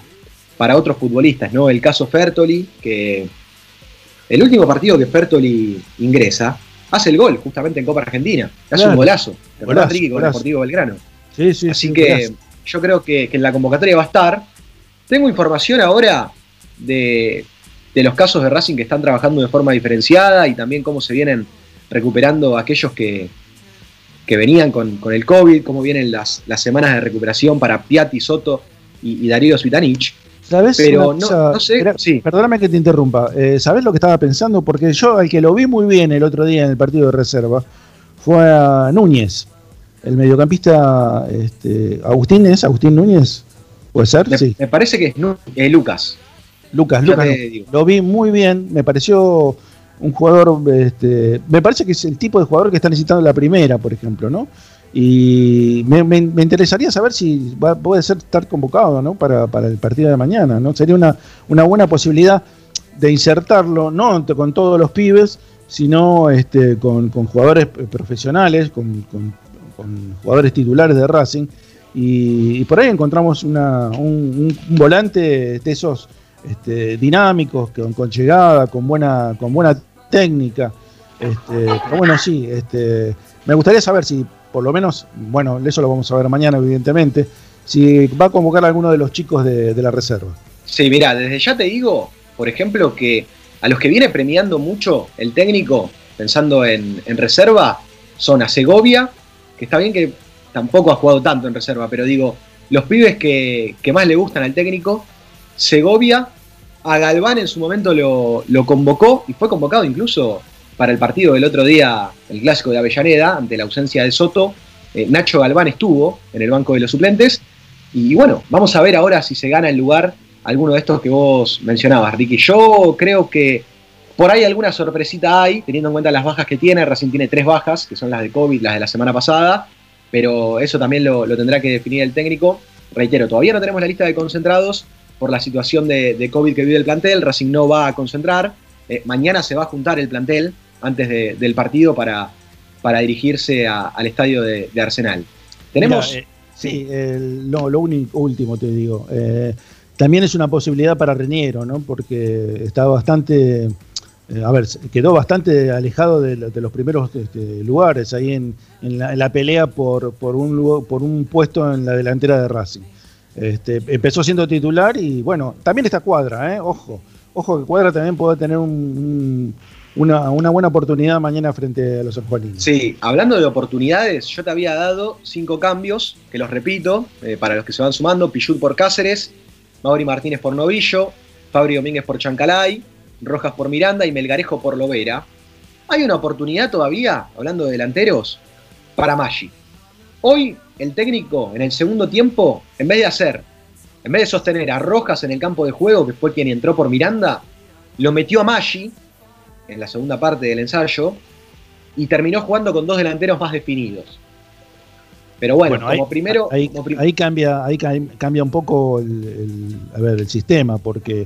para 0.57 0.76
otros 0.76 0.98
futbolistas, 0.98 1.52
¿no? 1.53 1.69
El 1.69 1.81
caso 1.81 2.06
Fertoli, 2.06 2.68
que 2.81 3.27
el 4.31 4.43
último 4.43 4.65
partido 4.65 4.97
que 4.97 5.05
Fertoli 5.05 5.81
ingresa, 5.99 6.57
hace 6.89 7.09
el 7.09 7.17
gol 7.17 7.35
justamente 7.37 7.81
en 7.81 7.85
Copa 7.85 8.01
Argentina. 8.01 8.49
Hace 8.67 8.75
claro. 8.75 8.91
un 8.91 8.95
golazo. 8.95 9.35
¿Te 9.57 9.65
acordás, 9.65 9.91
Ricky, 9.91 10.09
con 10.09 10.23
el 10.23 10.29
Deportivo 10.29 10.61
Belgrano? 10.61 10.95
Sí, 11.35 11.53
sí. 11.53 11.69
Así 11.69 11.87
sí, 11.87 11.93
que 11.93 12.13
golazo. 12.13 12.33
yo 12.65 12.81
creo 12.81 13.03
que, 13.03 13.27
que, 13.27 13.35
en 13.35 13.43
la 13.43 13.51
convocatoria 13.51 13.97
va 13.97 14.03
a 14.03 14.05
estar. 14.05 14.43
Tengo 15.05 15.27
información 15.27 15.81
ahora 15.81 16.31
de, 16.77 17.45
de, 17.93 18.03
los 18.03 18.13
casos 18.13 18.41
de 18.41 18.49
Racing 18.49 18.77
que 18.77 18.83
están 18.83 19.01
trabajando 19.01 19.41
de 19.41 19.49
forma 19.49 19.73
diferenciada 19.73 20.47
y 20.47 20.55
también 20.55 20.81
cómo 20.81 21.01
se 21.01 21.11
vienen 21.11 21.45
recuperando 21.89 22.57
aquellos 22.57 22.93
que, 22.93 23.27
que 24.25 24.37
venían 24.37 24.71
con, 24.71 24.95
con, 24.95 25.13
el 25.13 25.25
COVID, 25.25 25.61
cómo 25.61 25.81
vienen 25.81 26.09
las, 26.09 26.41
las, 26.47 26.61
semanas 26.61 26.93
de 26.93 27.01
recuperación 27.01 27.59
para 27.59 27.83
Piatti, 27.83 28.21
Soto 28.21 28.63
y, 29.03 29.25
y 29.25 29.27
Darío 29.27 29.57
Svitanich. 29.57 30.20
¿Sabes? 30.52 30.78
Pero 30.78 31.14
no, 31.14 31.53
no, 31.53 31.60
sé. 31.60 31.80
Era, 31.80 31.94
sí. 31.98 32.19
Perdóname 32.19 32.60
que 32.60 32.68
te 32.68 32.76
interrumpa. 32.76 33.32
Eh, 33.36 33.57
¿Sabes 33.57 33.86
lo 33.86 33.91
que 33.91 33.98
estaba 33.98 34.18
pensando? 34.18 34.61
Porque 34.61 34.91
yo, 34.91 35.18
al 35.18 35.30
que 35.30 35.40
lo 35.40 35.53
vi 35.53 35.65
muy 35.65 35.86
bien 35.86 36.11
el 36.11 36.23
otro 36.23 36.44
día 36.44 36.65
en 36.65 36.72
el 36.72 36.78
partido 36.78 37.06
de 37.06 37.14
reserva, 37.14 37.64
fue 38.18 38.38
a 38.38 38.91
Núñez, 38.91 39.48
el 40.03 40.18
mediocampista 40.18 41.26
este, 41.32 42.02
Agustín 42.03 42.45
es 42.48 42.64
Agustín 42.65 42.95
Núñez. 42.95 43.45
¿Puede 43.94 44.07
ser? 44.07 44.28
Me, 44.30 44.38
sí. 44.38 44.56
me 44.60 44.68
parece 44.68 44.99
que 44.99 45.07
es 45.07 45.15
eh, 45.56 45.69
Lucas. 45.69 46.18
Lucas, 46.73 47.03
Lucas. 47.03 47.28
Lo 47.72 47.86
vi 47.86 48.02
muy 48.02 48.32
bien. 48.32 48.68
Me 48.72 48.84
pareció 48.84 49.56
un 49.99 50.11
jugador. 50.11 50.61
Este, 50.73 51.41
me 51.48 51.61
parece 51.61 51.86
que 51.86 51.94
es 51.94 52.03
el 52.06 52.18
tipo 52.18 52.40
de 52.40 52.45
jugador 52.45 52.72
que 52.72 52.78
está 52.78 52.90
necesitando 52.90 53.22
la 53.22 53.34
primera, 53.34 53.78
por 53.78 53.94
ejemplo, 53.94 54.30
¿no? 54.30 54.48
Y 54.93 55.85
me, 55.88 56.03
me, 56.03 56.18
interesaría 56.18 56.91
saber 56.91 57.13
si 57.13 57.55
puede 57.81 58.03
ser 58.03 58.18
estar 58.18 58.47
convocado 58.47 59.01
¿no? 59.01 59.13
para, 59.13 59.47
para, 59.47 59.68
el 59.68 59.77
partido 59.77 60.09
de 60.09 60.18
mañana. 60.18 60.59
¿no? 60.59 60.73
Sería 60.73 60.95
una, 60.95 61.15
una 61.47 61.63
buena 61.63 61.88
posibilidad 61.88 62.43
de 62.97 63.11
insertarlo, 63.11 63.89
no 63.89 64.26
con 64.35 64.53
todos 64.53 64.80
los 64.80 64.91
pibes, 64.91 65.39
sino 65.68 66.30
este, 66.30 66.77
con, 66.77 67.09
con 67.09 67.26
jugadores 67.26 67.68
profesionales, 67.68 68.69
con, 68.72 69.05
con, 69.09 69.34
jugadores 70.22 70.53
titulares 70.53 70.95
de 70.95 71.07
Racing. 71.07 71.47
Y, 71.93 72.63
por 72.65 72.80
ahí 72.80 72.89
encontramos 72.89 73.43
una, 73.43 73.89
un, 73.89 74.57
un, 74.69 74.77
volante 74.77 75.59
de 75.59 75.72
esos 75.72 76.07
este, 76.49 76.97
dinámicos, 76.97 77.72
con, 77.72 77.93
con, 77.93 78.09
llegada, 78.09 78.68
con 78.68 78.85
buena, 78.85 79.35
con 79.39 79.53
buena 79.53 79.77
técnica. 80.09 80.72
Este, 81.19 81.65
pero 81.85 81.97
bueno, 81.97 82.18
sí, 82.18 82.47
este, 82.49 83.15
me 83.45 83.53
gustaría 83.53 83.81
saber 83.81 84.03
si 84.03 84.26
por 84.52 84.64
lo 84.64 84.73
menos, 84.73 85.07
bueno, 85.15 85.60
eso 85.65 85.82
lo 85.82 85.90
vamos 85.90 86.11
a 86.11 86.18
ver 86.18 86.30
mañana, 86.30 86.57
evidentemente, 86.57 87.28
si 87.65 88.07
va 88.07 88.26
a 88.26 88.30
convocar 88.30 88.64
a 88.64 88.68
alguno 88.68 88.91
de 88.91 88.98
los 88.98 89.11
chicos 89.11 89.44
de, 89.44 89.73
la 89.82 89.91
reserva. 89.91 90.36
Sí, 90.65 90.90
mira, 90.90 91.15
desde 91.15 91.40
ya 91.40 91.56
te 91.56 91.64
digo, 91.64 92.11
por 92.36 92.49
ejemplo, 92.49 92.95
que 92.95 93.26
a 93.61 93.69
los 93.69 93.80
que 93.80 93.88
viene 93.88 94.10
premiando 94.10 94.60
mucho 94.60 95.07
el 95.18 95.34
técnico, 95.34 95.90
pensando 96.18 96.65
en, 96.65 97.02
reserva, 97.18 97.80
son 98.18 98.41
a 98.41 98.49
Segovia, 98.49 99.10
que 99.57 99.65
está 99.65 99.78
bien 99.78 99.94
que 99.94 100.14
tampoco 100.52 100.91
ha 100.91 100.95
jugado 100.95 101.22
tanto 101.22 101.48
en 101.48 101.53
reserva, 101.53 101.88
pero 101.88 102.03
digo, 102.03 102.36
los 102.69 102.84
pibes 102.86 103.18
que, 103.18 103.76
más 103.94 104.07
le 104.07 104.15
gustan 104.15 104.44
al 104.44 104.53
técnico, 104.53 105.06
Segovia, 105.56 106.28
a 106.84 106.98
Galván 106.98 107.38
en 107.38 107.48
su 107.48 107.60
momento 107.60 107.94
lo 107.94 108.65
convocó 108.65 109.23
y 109.28 109.34
fue 109.34 109.48
convocado 109.48 109.84
incluso 109.84 110.41
para 110.81 110.91
el 110.91 110.97
partido 110.97 111.35
del 111.35 111.43
otro 111.43 111.63
día, 111.63 112.09
el 112.27 112.41
clásico 112.41 112.71
de 112.71 112.79
Avellaneda, 112.79 113.37
ante 113.37 113.55
la 113.55 113.65
ausencia 113.65 114.03
de 114.03 114.11
Soto, 114.11 114.55
eh, 114.95 115.05
Nacho 115.07 115.39
Galván 115.39 115.67
estuvo 115.67 116.17
en 116.33 116.41
el 116.41 116.49
banco 116.49 116.73
de 116.73 116.79
los 116.79 116.89
suplentes. 116.89 117.39
Y 117.93 118.15
bueno, 118.15 118.41
vamos 118.49 118.75
a 118.75 118.81
ver 118.81 118.95
ahora 118.95 119.21
si 119.21 119.35
se 119.35 119.47
gana 119.47 119.69
el 119.69 119.77
lugar 119.77 120.15
alguno 120.43 120.73
de 120.73 120.79
estos 120.79 120.99
que 120.99 121.09
vos 121.09 121.61
mencionabas, 121.61 122.15
Ricky. 122.15 122.35
Yo 122.37 122.95
creo 122.97 123.29
que 123.29 123.63
por 124.15 124.31
ahí 124.31 124.43
alguna 124.43 124.71
sorpresita 124.71 125.43
hay, 125.43 125.61
teniendo 125.61 125.89
en 125.89 125.93
cuenta 125.93 126.09
las 126.09 126.23
bajas 126.23 126.47
que 126.47 126.57
tiene. 126.57 126.83
Racing 126.83 127.11
tiene 127.11 127.27
tres 127.27 127.45
bajas, 127.45 127.85
que 127.85 127.95
son 127.95 128.09
las 128.09 128.23
de 128.23 128.31
COVID, 128.31 128.63
las 128.63 128.73
de 128.73 128.79
la 128.79 128.87
semana 128.87 129.13
pasada, 129.13 129.67
pero 130.09 130.59
eso 130.59 130.79
también 130.79 131.03
lo, 131.03 131.27
tendrá 131.37 131.61
que 131.61 131.73
definir 131.73 132.01
el 132.01 132.11
técnico. 132.11 132.59
Reitero, 132.95 133.27
todavía 133.27 133.53
no 133.53 133.59
tenemos 133.59 133.81
la 133.81 133.87
lista 133.87 134.05
de 134.05 134.15
concentrados 134.15 134.87
por 135.19 135.29
la 135.29 135.39
situación 135.39 135.87
de, 135.87 136.15
de 136.15 136.31
COVID 136.31 136.55
que 136.55 136.65
vive 136.65 136.77
el 136.77 136.85
plantel. 136.85 137.21
Racing 137.21 137.51
no 137.51 137.67
va 137.67 137.85
a 137.85 137.93
concentrar. 137.93 138.53
Eh, 138.89 139.03
mañana 139.05 139.43
se 139.43 139.53
va 139.53 139.61
a 139.61 139.67
juntar 139.67 139.99
el 139.99 140.09
plantel 140.09 140.55
antes 140.81 141.09
de, 141.09 141.35
del 141.39 141.55
partido 141.55 141.95
para, 141.95 142.31
para 142.81 142.99
dirigirse 142.99 143.67
al 143.67 144.05
estadio 144.05 144.41
de, 144.41 144.69
Arsenal. 144.81 145.23
Tenemos. 145.73 146.15
Eh, 146.15 146.25
sí, 146.55 146.87
no, 147.45 147.69
lo 147.69 147.79
único, 147.79 148.19
último 148.19 148.57
te 148.57 148.67
digo. 148.67 149.07
Eh, 149.11 149.55
también 149.97 150.23
es 150.23 150.33
una 150.35 150.47
posibilidad 150.47 150.97
para 150.97 151.13
Reñero, 151.13 151.65
¿no? 151.65 151.79
Porque 151.79 152.63
está 152.63 152.85
bastante. 152.85 153.65
Eh, 154.29 154.43
a 154.43 154.51
ver, 154.51 154.65
quedó 154.91 155.13
bastante 155.13 155.71
alejado 155.71 156.21
de, 156.21 156.35
los 156.37 156.71
primeros 156.71 157.13
este, 157.15 157.63
lugares 157.63 158.13
ahí 158.13 158.33
en, 158.33 158.55
en, 158.81 158.97
la, 158.97 159.31
pelea 159.31 159.67
por, 159.67 160.13
por, 160.13 160.35
un, 160.35 160.85
por 160.85 161.03
un 161.03 161.25
puesto 161.25 161.73
en 161.73 161.85
la 161.85 161.93
delantera 161.93 162.41
de 162.41 162.47
Racing. 162.47 162.81
Este, 163.35 163.81
empezó 163.87 164.23
siendo 164.23 164.47
titular 164.47 164.97
y 164.97 165.21
bueno, 165.21 165.55
también 165.63 165.85
está 165.85 165.99
Cuadra, 165.99 166.55
¿eh? 166.55 166.59
ojo, 166.59 167.01
ojo 167.33 167.59
que 167.59 167.65
Cuadra 167.65 167.91
también 167.91 168.17
puede 168.17 168.37
tener 168.37 168.57
un 168.57 169.53
una, 169.95 170.30
una, 170.30 170.49
buena 170.49 170.69
oportunidad 170.69 171.19
mañana 171.19 171.51
frente 171.53 171.99
a 171.99 172.03
los 172.03 172.15
sanjuaninos. 172.15 172.63
Sí, 172.63 172.97
hablando 173.01 173.38
de 173.38 173.45
oportunidades, 173.45 174.27
yo 174.27 174.43
te 174.43 174.49
había 174.49 174.73
dado 174.73 175.18
cinco 175.23 175.59
cambios, 175.59 176.18
que 176.31 176.38
los 176.38 176.49
repito, 176.49 177.05
eh, 177.22 177.38
para 177.38 177.55
los 177.55 177.65
que 177.65 177.73
se 177.73 177.81
van 177.81 177.91
sumando, 177.91 178.31
Pichut 178.31 178.59
por 178.59 178.76
Cáceres, 178.76 179.31
Mauri 179.84 180.05
Martínez 180.05 180.39
por 180.39 180.55
Novillo, 180.55 181.11
Fabri 181.51 181.76
Domínguez 181.76 182.05
por 182.05 182.18
Chancalay, 182.18 182.84
Rojas 183.22 183.53
por 183.53 183.69
Miranda 183.69 184.05
y 184.05 184.11
Melgarejo 184.11 184.61
por 184.61 184.77
Lovera. 184.77 185.26
Hay 185.88 186.03
una 186.03 186.15
oportunidad 186.15 186.72
todavía, 186.72 187.26
hablando 187.38 187.65
de 187.65 187.72
delanteros, 187.72 188.39
para 188.95 189.15
Maggi. 189.15 189.49
Hoy 190.22 190.55
el 190.80 190.93
técnico 190.93 191.51
en 191.53 191.63
el 191.63 191.72
segundo 191.72 192.07
tiempo, 192.07 192.63
en 192.80 192.88
vez 192.88 192.99
de 192.99 193.05
hacer, 193.05 193.43
en 194.03 194.11
vez 194.11 194.23
de 194.23 194.26
sostener 194.27 194.72
a 194.72 194.80
Rojas 194.80 195.23
en 195.23 195.31
el 195.31 195.39
campo 195.39 195.65
de 195.65 195.72
juego, 195.72 196.07
que 196.07 196.13
fue 196.13 196.34
quien 196.34 196.47
entró 196.47 196.76
por 196.76 196.89
Miranda, 196.89 197.41
lo 197.97 198.11
metió 198.11 198.41
a 198.41 198.43
Maggi 198.43 198.91
en 199.72 199.80
la 199.80 199.88
segunda 199.88 200.19
parte 200.19 200.48
del 200.48 200.60
ensayo 200.60 201.14
y 201.95 202.07
terminó 202.07 202.41
jugando 202.41 202.73
con 202.73 202.85
dos 202.85 202.98
delanteros 202.98 203.39
más 203.39 203.52
definidos. 203.52 204.19
Pero 205.39 205.56
bueno, 205.56 205.77
bueno 205.77 205.88
como, 205.88 206.03
ahí, 206.03 206.10
primero, 206.10 206.49
ahí, 206.52 206.68
como 206.68 206.84
prim 206.84 206.99
ahí, 206.99 207.14
cambia, 207.14 207.65
ahí 207.65 207.77
cambia 207.77 208.43
un 208.43 208.52
poco 208.52 208.99
el, 208.99 209.23
el, 209.23 209.80
a 209.95 209.99
ver, 209.99 210.19
el 210.19 210.30
sistema, 210.30 210.77
porque 210.77 211.26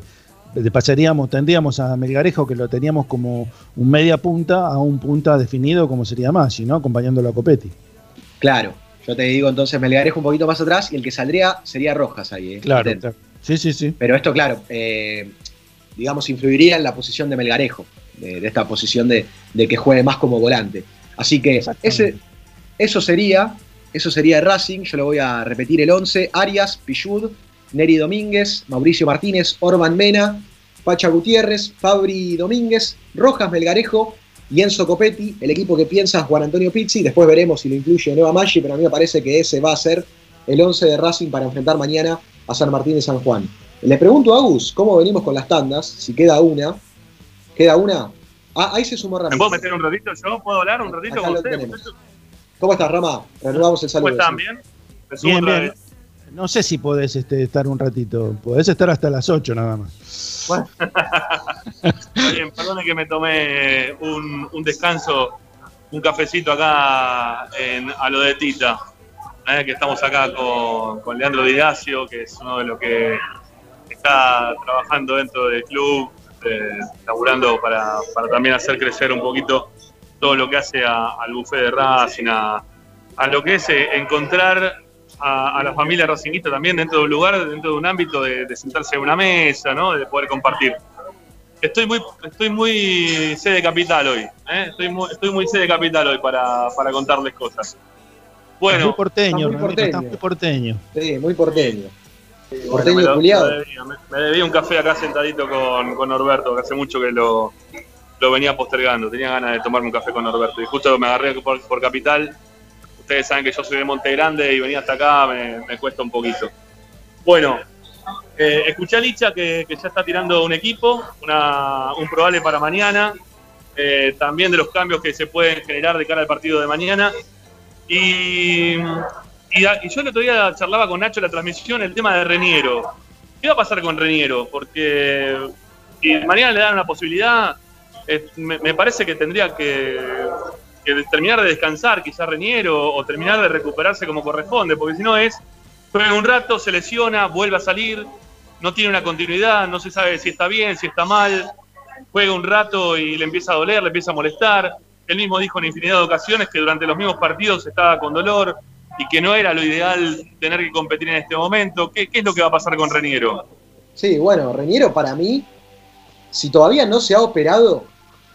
pasaríamos, 0.72 1.30
tendríamos 1.30 1.82
a 1.82 1.98
Melgarejo 1.98 2.48
que 2.48 2.56
lo 2.56 2.70
teníamos 2.70 3.08
como 3.08 3.50
un 3.76 3.92
media 3.92 4.16
punta 4.16 4.68
a 4.68 4.78
un 4.78 5.00
punta 5.00 5.38
definido 5.38 5.90
como 5.90 6.06
sería 6.06 6.32
Maggi, 6.32 6.66
¿no? 6.66 6.76
Acompañándolo 6.76 7.28
a 7.28 7.34
Copetti. 7.34 7.70
Claro, 8.40 8.74
yo 9.06 9.16
te 9.18 9.24
digo 9.24 9.50
entonces 9.50 9.82
Melgarejo 9.82 10.22
un 10.22 10.24
poquito 10.24 10.48
más 10.48 10.62
atrás 10.62 10.94
y 10.94 10.96
el 10.96 11.02
que 11.02 11.12
saldría 11.12 11.58
sería 11.64 11.94
Rojas 11.94 12.32
ahí. 12.32 12.54
¿eh? 12.54 12.60
Claro, 12.62 12.98
claro, 13.00 13.16
Sí, 13.42 13.58
sí, 13.58 13.74
sí. 13.74 13.94
Pero 13.98 14.16
esto, 14.16 14.34
claro, 14.34 14.62
eh, 14.70 15.30
digamos, 15.98 16.30
influiría 16.30 16.78
en 16.78 16.84
la 16.84 16.96
posición 16.96 17.30
de 17.30 17.36
Melgarejo 17.36 17.86
de, 18.18 18.40
de 18.42 18.48
esta 18.48 18.68
posición 18.68 19.08
de, 19.08 19.26
de, 19.54 19.68
que 19.68 19.78
juegue 19.78 20.04
más 20.04 20.18
como 20.18 20.40
volante. 20.40 20.84
Así 21.18 21.42
que 21.42 21.62
ese, 21.82 22.16
eso 22.78 23.02
sería 23.02 23.56
eso 23.96 24.12
sería 24.12 24.42
Racing, 24.42 24.82
yo 24.82 24.98
lo 24.98 25.06
voy 25.06 25.20
a 25.20 25.46
repetir 25.46 25.80
el 25.80 25.90
11, 25.90 26.32
Arias, 26.34 26.78
Pichud, 26.84 27.32
Neri 27.72 27.96
Domínguez, 27.96 28.66
Mauricio 28.68 29.06
Martínez, 29.06 29.56
Orban 29.62 29.96
Mena, 29.96 30.44
Pacha 30.84 31.08
Gutiérrez, 31.08 31.72
Fabri 31.78 32.36
Domínguez, 32.36 32.98
Rojas 33.14 33.50
Melgarejo 33.50 34.16
y 34.52 34.62
Enzo 34.62 34.86
Copetti, 34.86 35.38
el 35.40 35.50
equipo 35.50 35.78
que 35.78 35.86
piensa 35.86 36.24
Juan 36.24 36.44
Antonio 36.44 36.74
Pizzi, 36.74 37.04
después 37.04 37.26
veremos 37.26 37.62
si 37.62 37.70
lo 37.70 37.76
incluye 37.76 38.12
o 38.12 38.16
no 38.18 38.28
a 38.28 38.34
Maggi, 38.34 38.60
pero 38.60 38.74
a 38.74 38.78
mí 38.78 38.84
me 38.84 38.90
parece 38.90 39.24
que 39.24 39.40
ese 39.40 39.62
va 39.62 39.72
a 39.72 39.78
ser 39.78 40.06
el 40.46 40.60
11 40.60 40.88
de 40.88 40.98
Racing 40.98 41.30
para 41.30 41.46
enfrentar 41.46 41.78
mañana 41.78 42.20
a 42.48 42.54
San 42.54 42.70
Martín 42.72 42.96
de 42.96 43.02
San 43.02 43.20
Juan. 43.20 43.48
Le 43.82 43.98
pregunto 43.98 44.36
a 44.36 44.40
Agus 44.40 44.74
cómo 44.74 44.98
venimos 44.98 45.24
con 45.24 45.36
las 45.36 45.48
tandas, 45.48 45.86
si 45.86 46.14
queda 46.14 46.42
una, 46.42 46.76
¿Queda 47.56 47.76
una? 47.78 48.12
Ah, 48.56 48.72
ahí 48.74 48.86
se 48.86 48.98
sumó 48.98 49.18
Ramiro. 49.18 49.36
¿Me 49.36 49.38
puedo 49.38 49.52
meter 49.52 49.74
un 49.74 49.82
ratito 49.84 50.12
yo? 50.14 50.40
¿Puedo 50.40 50.60
hablar 50.62 50.82
un 50.82 50.92
ratito 50.94 51.16
Acá 51.20 51.28
con 51.28 51.36
usted? 51.38 51.70
¿Cómo 52.60 52.74
estás, 52.74 52.92
Rama? 52.92 53.22
Renovamos 53.42 53.84
el 53.84 53.90
saludo. 53.90 54.12
¿Cómo 54.12 54.22
están? 54.22 54.36
¿Bien? 54.36 54.62
Bien, 55.24 55.46
bien. 55.46 55.74
No 56.32 56.48
sé 56.48 56.64
si 56.64 56.78
podés 56.78 57.16
este, 57.16 57.44
estar 57.44 57.68
un 57.68 57.78
ratito. 57.80 58.36
Podés 58.44 58.68
estar 58.68 58.90
hasta 58.90 59.10
las 59.10 59.30
8 59.30 59.56
nada 59.56 59.78
más. 59.78 60.46
Bueno. 60.48 60.68
Está 61.84 62.32
bien, 62.32 62.52
perdone 62.52 62.84
que 62.84 62.96
me 62.96 63.06
tomé 63.06 63.94
un, 64.02 64.50
un 64.52 64.64
descanso, 64.64 65.38
un 65.92 66.02
cafecito 66.02 66.52
acá 66.52 67.48
en, 67.58 67.92
a 67.98 68.10
lo 68.10 68.20
de 68.22 68.36
Tita. 68.36 68.80
eh, 69.48 69.64
que 69.66 69.72
estamos 69.74 70.02
acá 70.04 70.34
con, 70.34 71.00
con 71.02 71.18
Leandro 71.18 71.44
Didacio, 71.44 72.06
que 72.08 72.24
es 72.24 72.38
uno 72.42 72.58
de 72.58 72.64
los 72.66 72.80
que 72.80 73.18
está 73.90 74.54
trabajando 74.66 75.16
dentro 75.18 75.48
del 75.48 75.64
club, 75.64 76.10
eh, 76.46 76.80
laburando 77.06 77.60
para, 77.62 77.98
para 78.14 78.28
también 78.28 78.56
hacer 78.56 78.78
crecer 78.78 79.12
un 79.12 79.20
poquito 79.22 79.72
todo 80.20 80.36
lo 80.36 80.50
que 80.50 80.58
hace 80.58 80.84
a- 80.86 81.16
al 81.20 81.34
buffet 81.34 81.60
de 81.60 81.72
Racing, 81.72 82.26
a, 82.28 82.64
a 83.18 83.28
lo 83.28 83.44
que 83.44 83.56
es 83.56 83.70
eh, 83.70 83.90
encontrar 83.96 84.78
a, 85.20 85.60
a 85.60 85.64
la 85.64 85.74
familia 85.74 86.06
racinguista 86.08 86.50
también 86.50 86.76
dentro 86.76 87.00
de 87.00 87.04
un 87.06 87.10
lugar, 87.10 87.48
dentro 87.50 87.72
de 87.72 87.78
un 87.78 87.86
ámbito 87.86 88.22
de, 88.22 88.46
de 88.46 88.56
sentarse 88.56 88.96
a 88.96 89.00
una 89.00 89.16
mesa, 89.16 89.74
¿no? 89.74 89.94
de 89.94 90.06
poder 90.06 90.28
compartir. 90.28 90.74
Estoy 91.62 91.88
muy, 91.88 92.02
estoy 92.24 92.50
muy 92.50 93.36
sede 93.38 93.64
capital 93.64 94.08
hoy, 94.08 94.20
¿eh? 94.20 94.66
estoy, 94.70 94.90
muy, 94.90 95.10
estoy 95.12 95.32
muy 95.32 95.48
sede 95.48 95.68
capital 95.68 96.08
hoy 96.08 96.18
para, 96.20 96.68
para 96.76 96.92
contarles 96.92 97.34
cosas. 97.34 97.78
Bueno, 98.60 98.86
muy 98.86 98.94
porteño, 98.94 99.48
está 99.48 99.58
muy 99.58 99.62
Ramiro, 99.62 99.84
está 99.84 99.98
porteño. 100.00 100.10
muy 100.10 100.18
porteño. 100.18 100.78
Sí, 100.94 101.20
muy 101.20 101.34
porteño. 101.34 101.88
Bueno, 102.52 102.86
me, 102.96 103.02
lo- 103.04 103.16
me 103.18 103.22
debía, 103.58 103.84
me- 103.84 103.96
me 104.10 104.20
debía 104.24 104.46
un 104.46 104.52
café 104.52 104.78
acá 104.80 104.96
sentadito 104.96 105.50
con, 105.50 105.96
con 105.96 106.10
Norberto, 106.10 106.56
que 106.56 106.62
hace 106.62 106.76
mucho 106.76 107.00
que 107.02 107.12
lo, 107.12 107.54
lo 108.20 108.32
venía 108.32 108.56
postergando. 108.56 109.10
Tenía 109.10 109.32
ganas 109.32 109.54
de 109.54 109.60
tomarme 109.62 109.88
un 109.88 109.94
café 109.94 110.12
con 110.12 110.24
Norberto. 110.24 110.62
Y 110.62 110.66
justo 110.66 110.98
me 111.00 111.08
agarré 111.08 111.34
por, 111.42 111.60
por 111.62 111.82
Capital. 111.82 112.36
Ustedes 113.00 113.28
saben 113.28 113.44
que 113.44 113.52
yo 113.52 113.64
soy 113.64 113.78
de 113.78 113.84
Monte 113.84 114.12
Grande 114.12 114.54
y 114.54 114.60
venir 114.60 114.78
hasta 114.78 114.94
acá 114.94 115.28
me, 115.28 115.60
me 115.68 115.78
cuesta 115.78 116.02
un 116.02 116.10
poquito. 116.12 116.50
Bueno, 117.24 117.60
eh, 118.38 118.64
escuché 118.68 118.98
a 118.98 119.00
Licha 119.00 119.34
que, 119.34 119.66
que 119.68 119.76
ya 119.76 119.88
está 119.88 120.04
tirando 120.04 120.44
un 120.44 120.54
equipo, 120.54 121.04
una- 121.24 121.94
un 121.96 122.08
probable 122.10 122.42
para 122.42 122.60
mañana. 122.60 123.14
eh, 123.78 124.16
también 124.18 124.52
de 124.52 124.58
los 124.58 124.70
cambios 124.70 125.02
que 125.02 125.14
se 125.14 125.28
pueden 125.28 125.62
generar 125.66 125.98
de 125.98 126.06
cara 126.06 126.22
al 126.22 126.28
partido 126.28 126.62
de 126.62 126.68
mañana. 126.68 127.12
Y, 127.90 128.78
y, 129.56 129.62
yo 129.90 130.02
el 130.02 130.08
otro 130.10 130.22
día 130.22 130.54
charlaba 130.54 130.88
con 130.88 131.00
Nacho 131.00 131.20
en 131.20 131.24
la 131.24 131.30
transmisión 131.30 131.82
el 131.82 131.94
tema 131.94 132.16
de 132.16 132.26
Reniero. 132.26 132.94
¿Qué 133.42 133.48
va 133.48 133.54
a 133.54 133.58
pasar 133.58 133.82
con 133.82 133.98
Reniero? 133.98 134.50
Porque 134.52 135.38
si 136.02 136.14
mañana 136.26 136.52
le 136.52 136.60
dan 136.60 136.74
una 136.74 136.86
posibilidad, 136.86 137.56
me, 138.36 138.74
parece 138.74 139.06
que 139.06 139.16
tendría 139.16 139.56
que, 139.56 140.28
terminar 141.10 141.42
de 141.42 141.50
descansar 141.50 142.04
quizás 142.04 142.28
Reniero 142.28 142.94
o 142.94 143.06
terminar 143.06 143.42
de 143.42 143.48
recuperarse 143.48 144.06
como 144.06 144.24
corresponde, 144.24 144.76
porque 144.76 144.98
si 144.98 145.04
no 145.04 145.16
es, 145.16 145.38
juega 145.92 146.14
un 146.14 146.26
rato, 146.26 146.60
se 146.60 146.72
lesiona, 146.72 147.28
vuelve 147.28 147.56
a 147.56 147.62
salir, 147.62 148.06
no 148.60 148.74
tiene 148.74 148.90
una 148.90 149.04
continuidad, 149.04 149.68
no 149.70 149.80
se 149.80 149.90
sabe 149.90 150.20
si 150.20 150.30
está 150.30 150.50
bien, 150.50 150.76
si 150.78 150.88
está 150.88 151.06
mal, 151.06 151.50
juega 152.12 152.34
un 152.34 152.44
rato 152.44 152.98
y 152.98 153.18
le 153.18 153.24
empieza 153.24 153.54
a 153.54 153.56
doler, 153.56 153.82
le 153.82 153.88
empieza 153.88 154.12
a 154.12 154.16
molestar. 154.16 154.74
Él 155.08 155.18
mismo 155.18 155.40
dijo 155.40 155.60
en 155.60 155.66
infinidad 155.66 155.98
de 156.00 156.04
ocasiones 156.04 156.50
que 156.50 156.60
durante 156.60 156.86
los 156.86 156.98
mismos 156.98 157.18
partidos 157.18 157.66
estaba 157.66 157.98
con 158.00 158.14
dolor 158.14 158.58
y 158.98 159.08
que 159.08 159.22
no 159.22 159.36
era 159.36 159.54
lo 159.54 159.64
ideal 159.64 160.24
tener 160.40 160.60
que 160.60 160.72
competir 160.72 161.10
en 161.10 161.16
este 161.16 161.36
momento. 161.36 161.92
¿Qué, 161.92 162.10
es 162.12 162.24
lo 162.24 162.34
que 162.34 162.42
va 162.42 162.48
a 162.48 162.52
pasar 162.52 162.76
con 162.76 162.90
Reniero? 162.90 163.46
Sí, 163.94 164.18
bueno, 164.18 164.54
Reñero 164.54 164.94
para 164.94 165.16
mí, 165.16 165.44
si 166.32 166.50
todavía 166.50 166.86
no 166.86 167.00
se 167.00 167.16
ha 167.16 167.22
operado, 167.22 167.86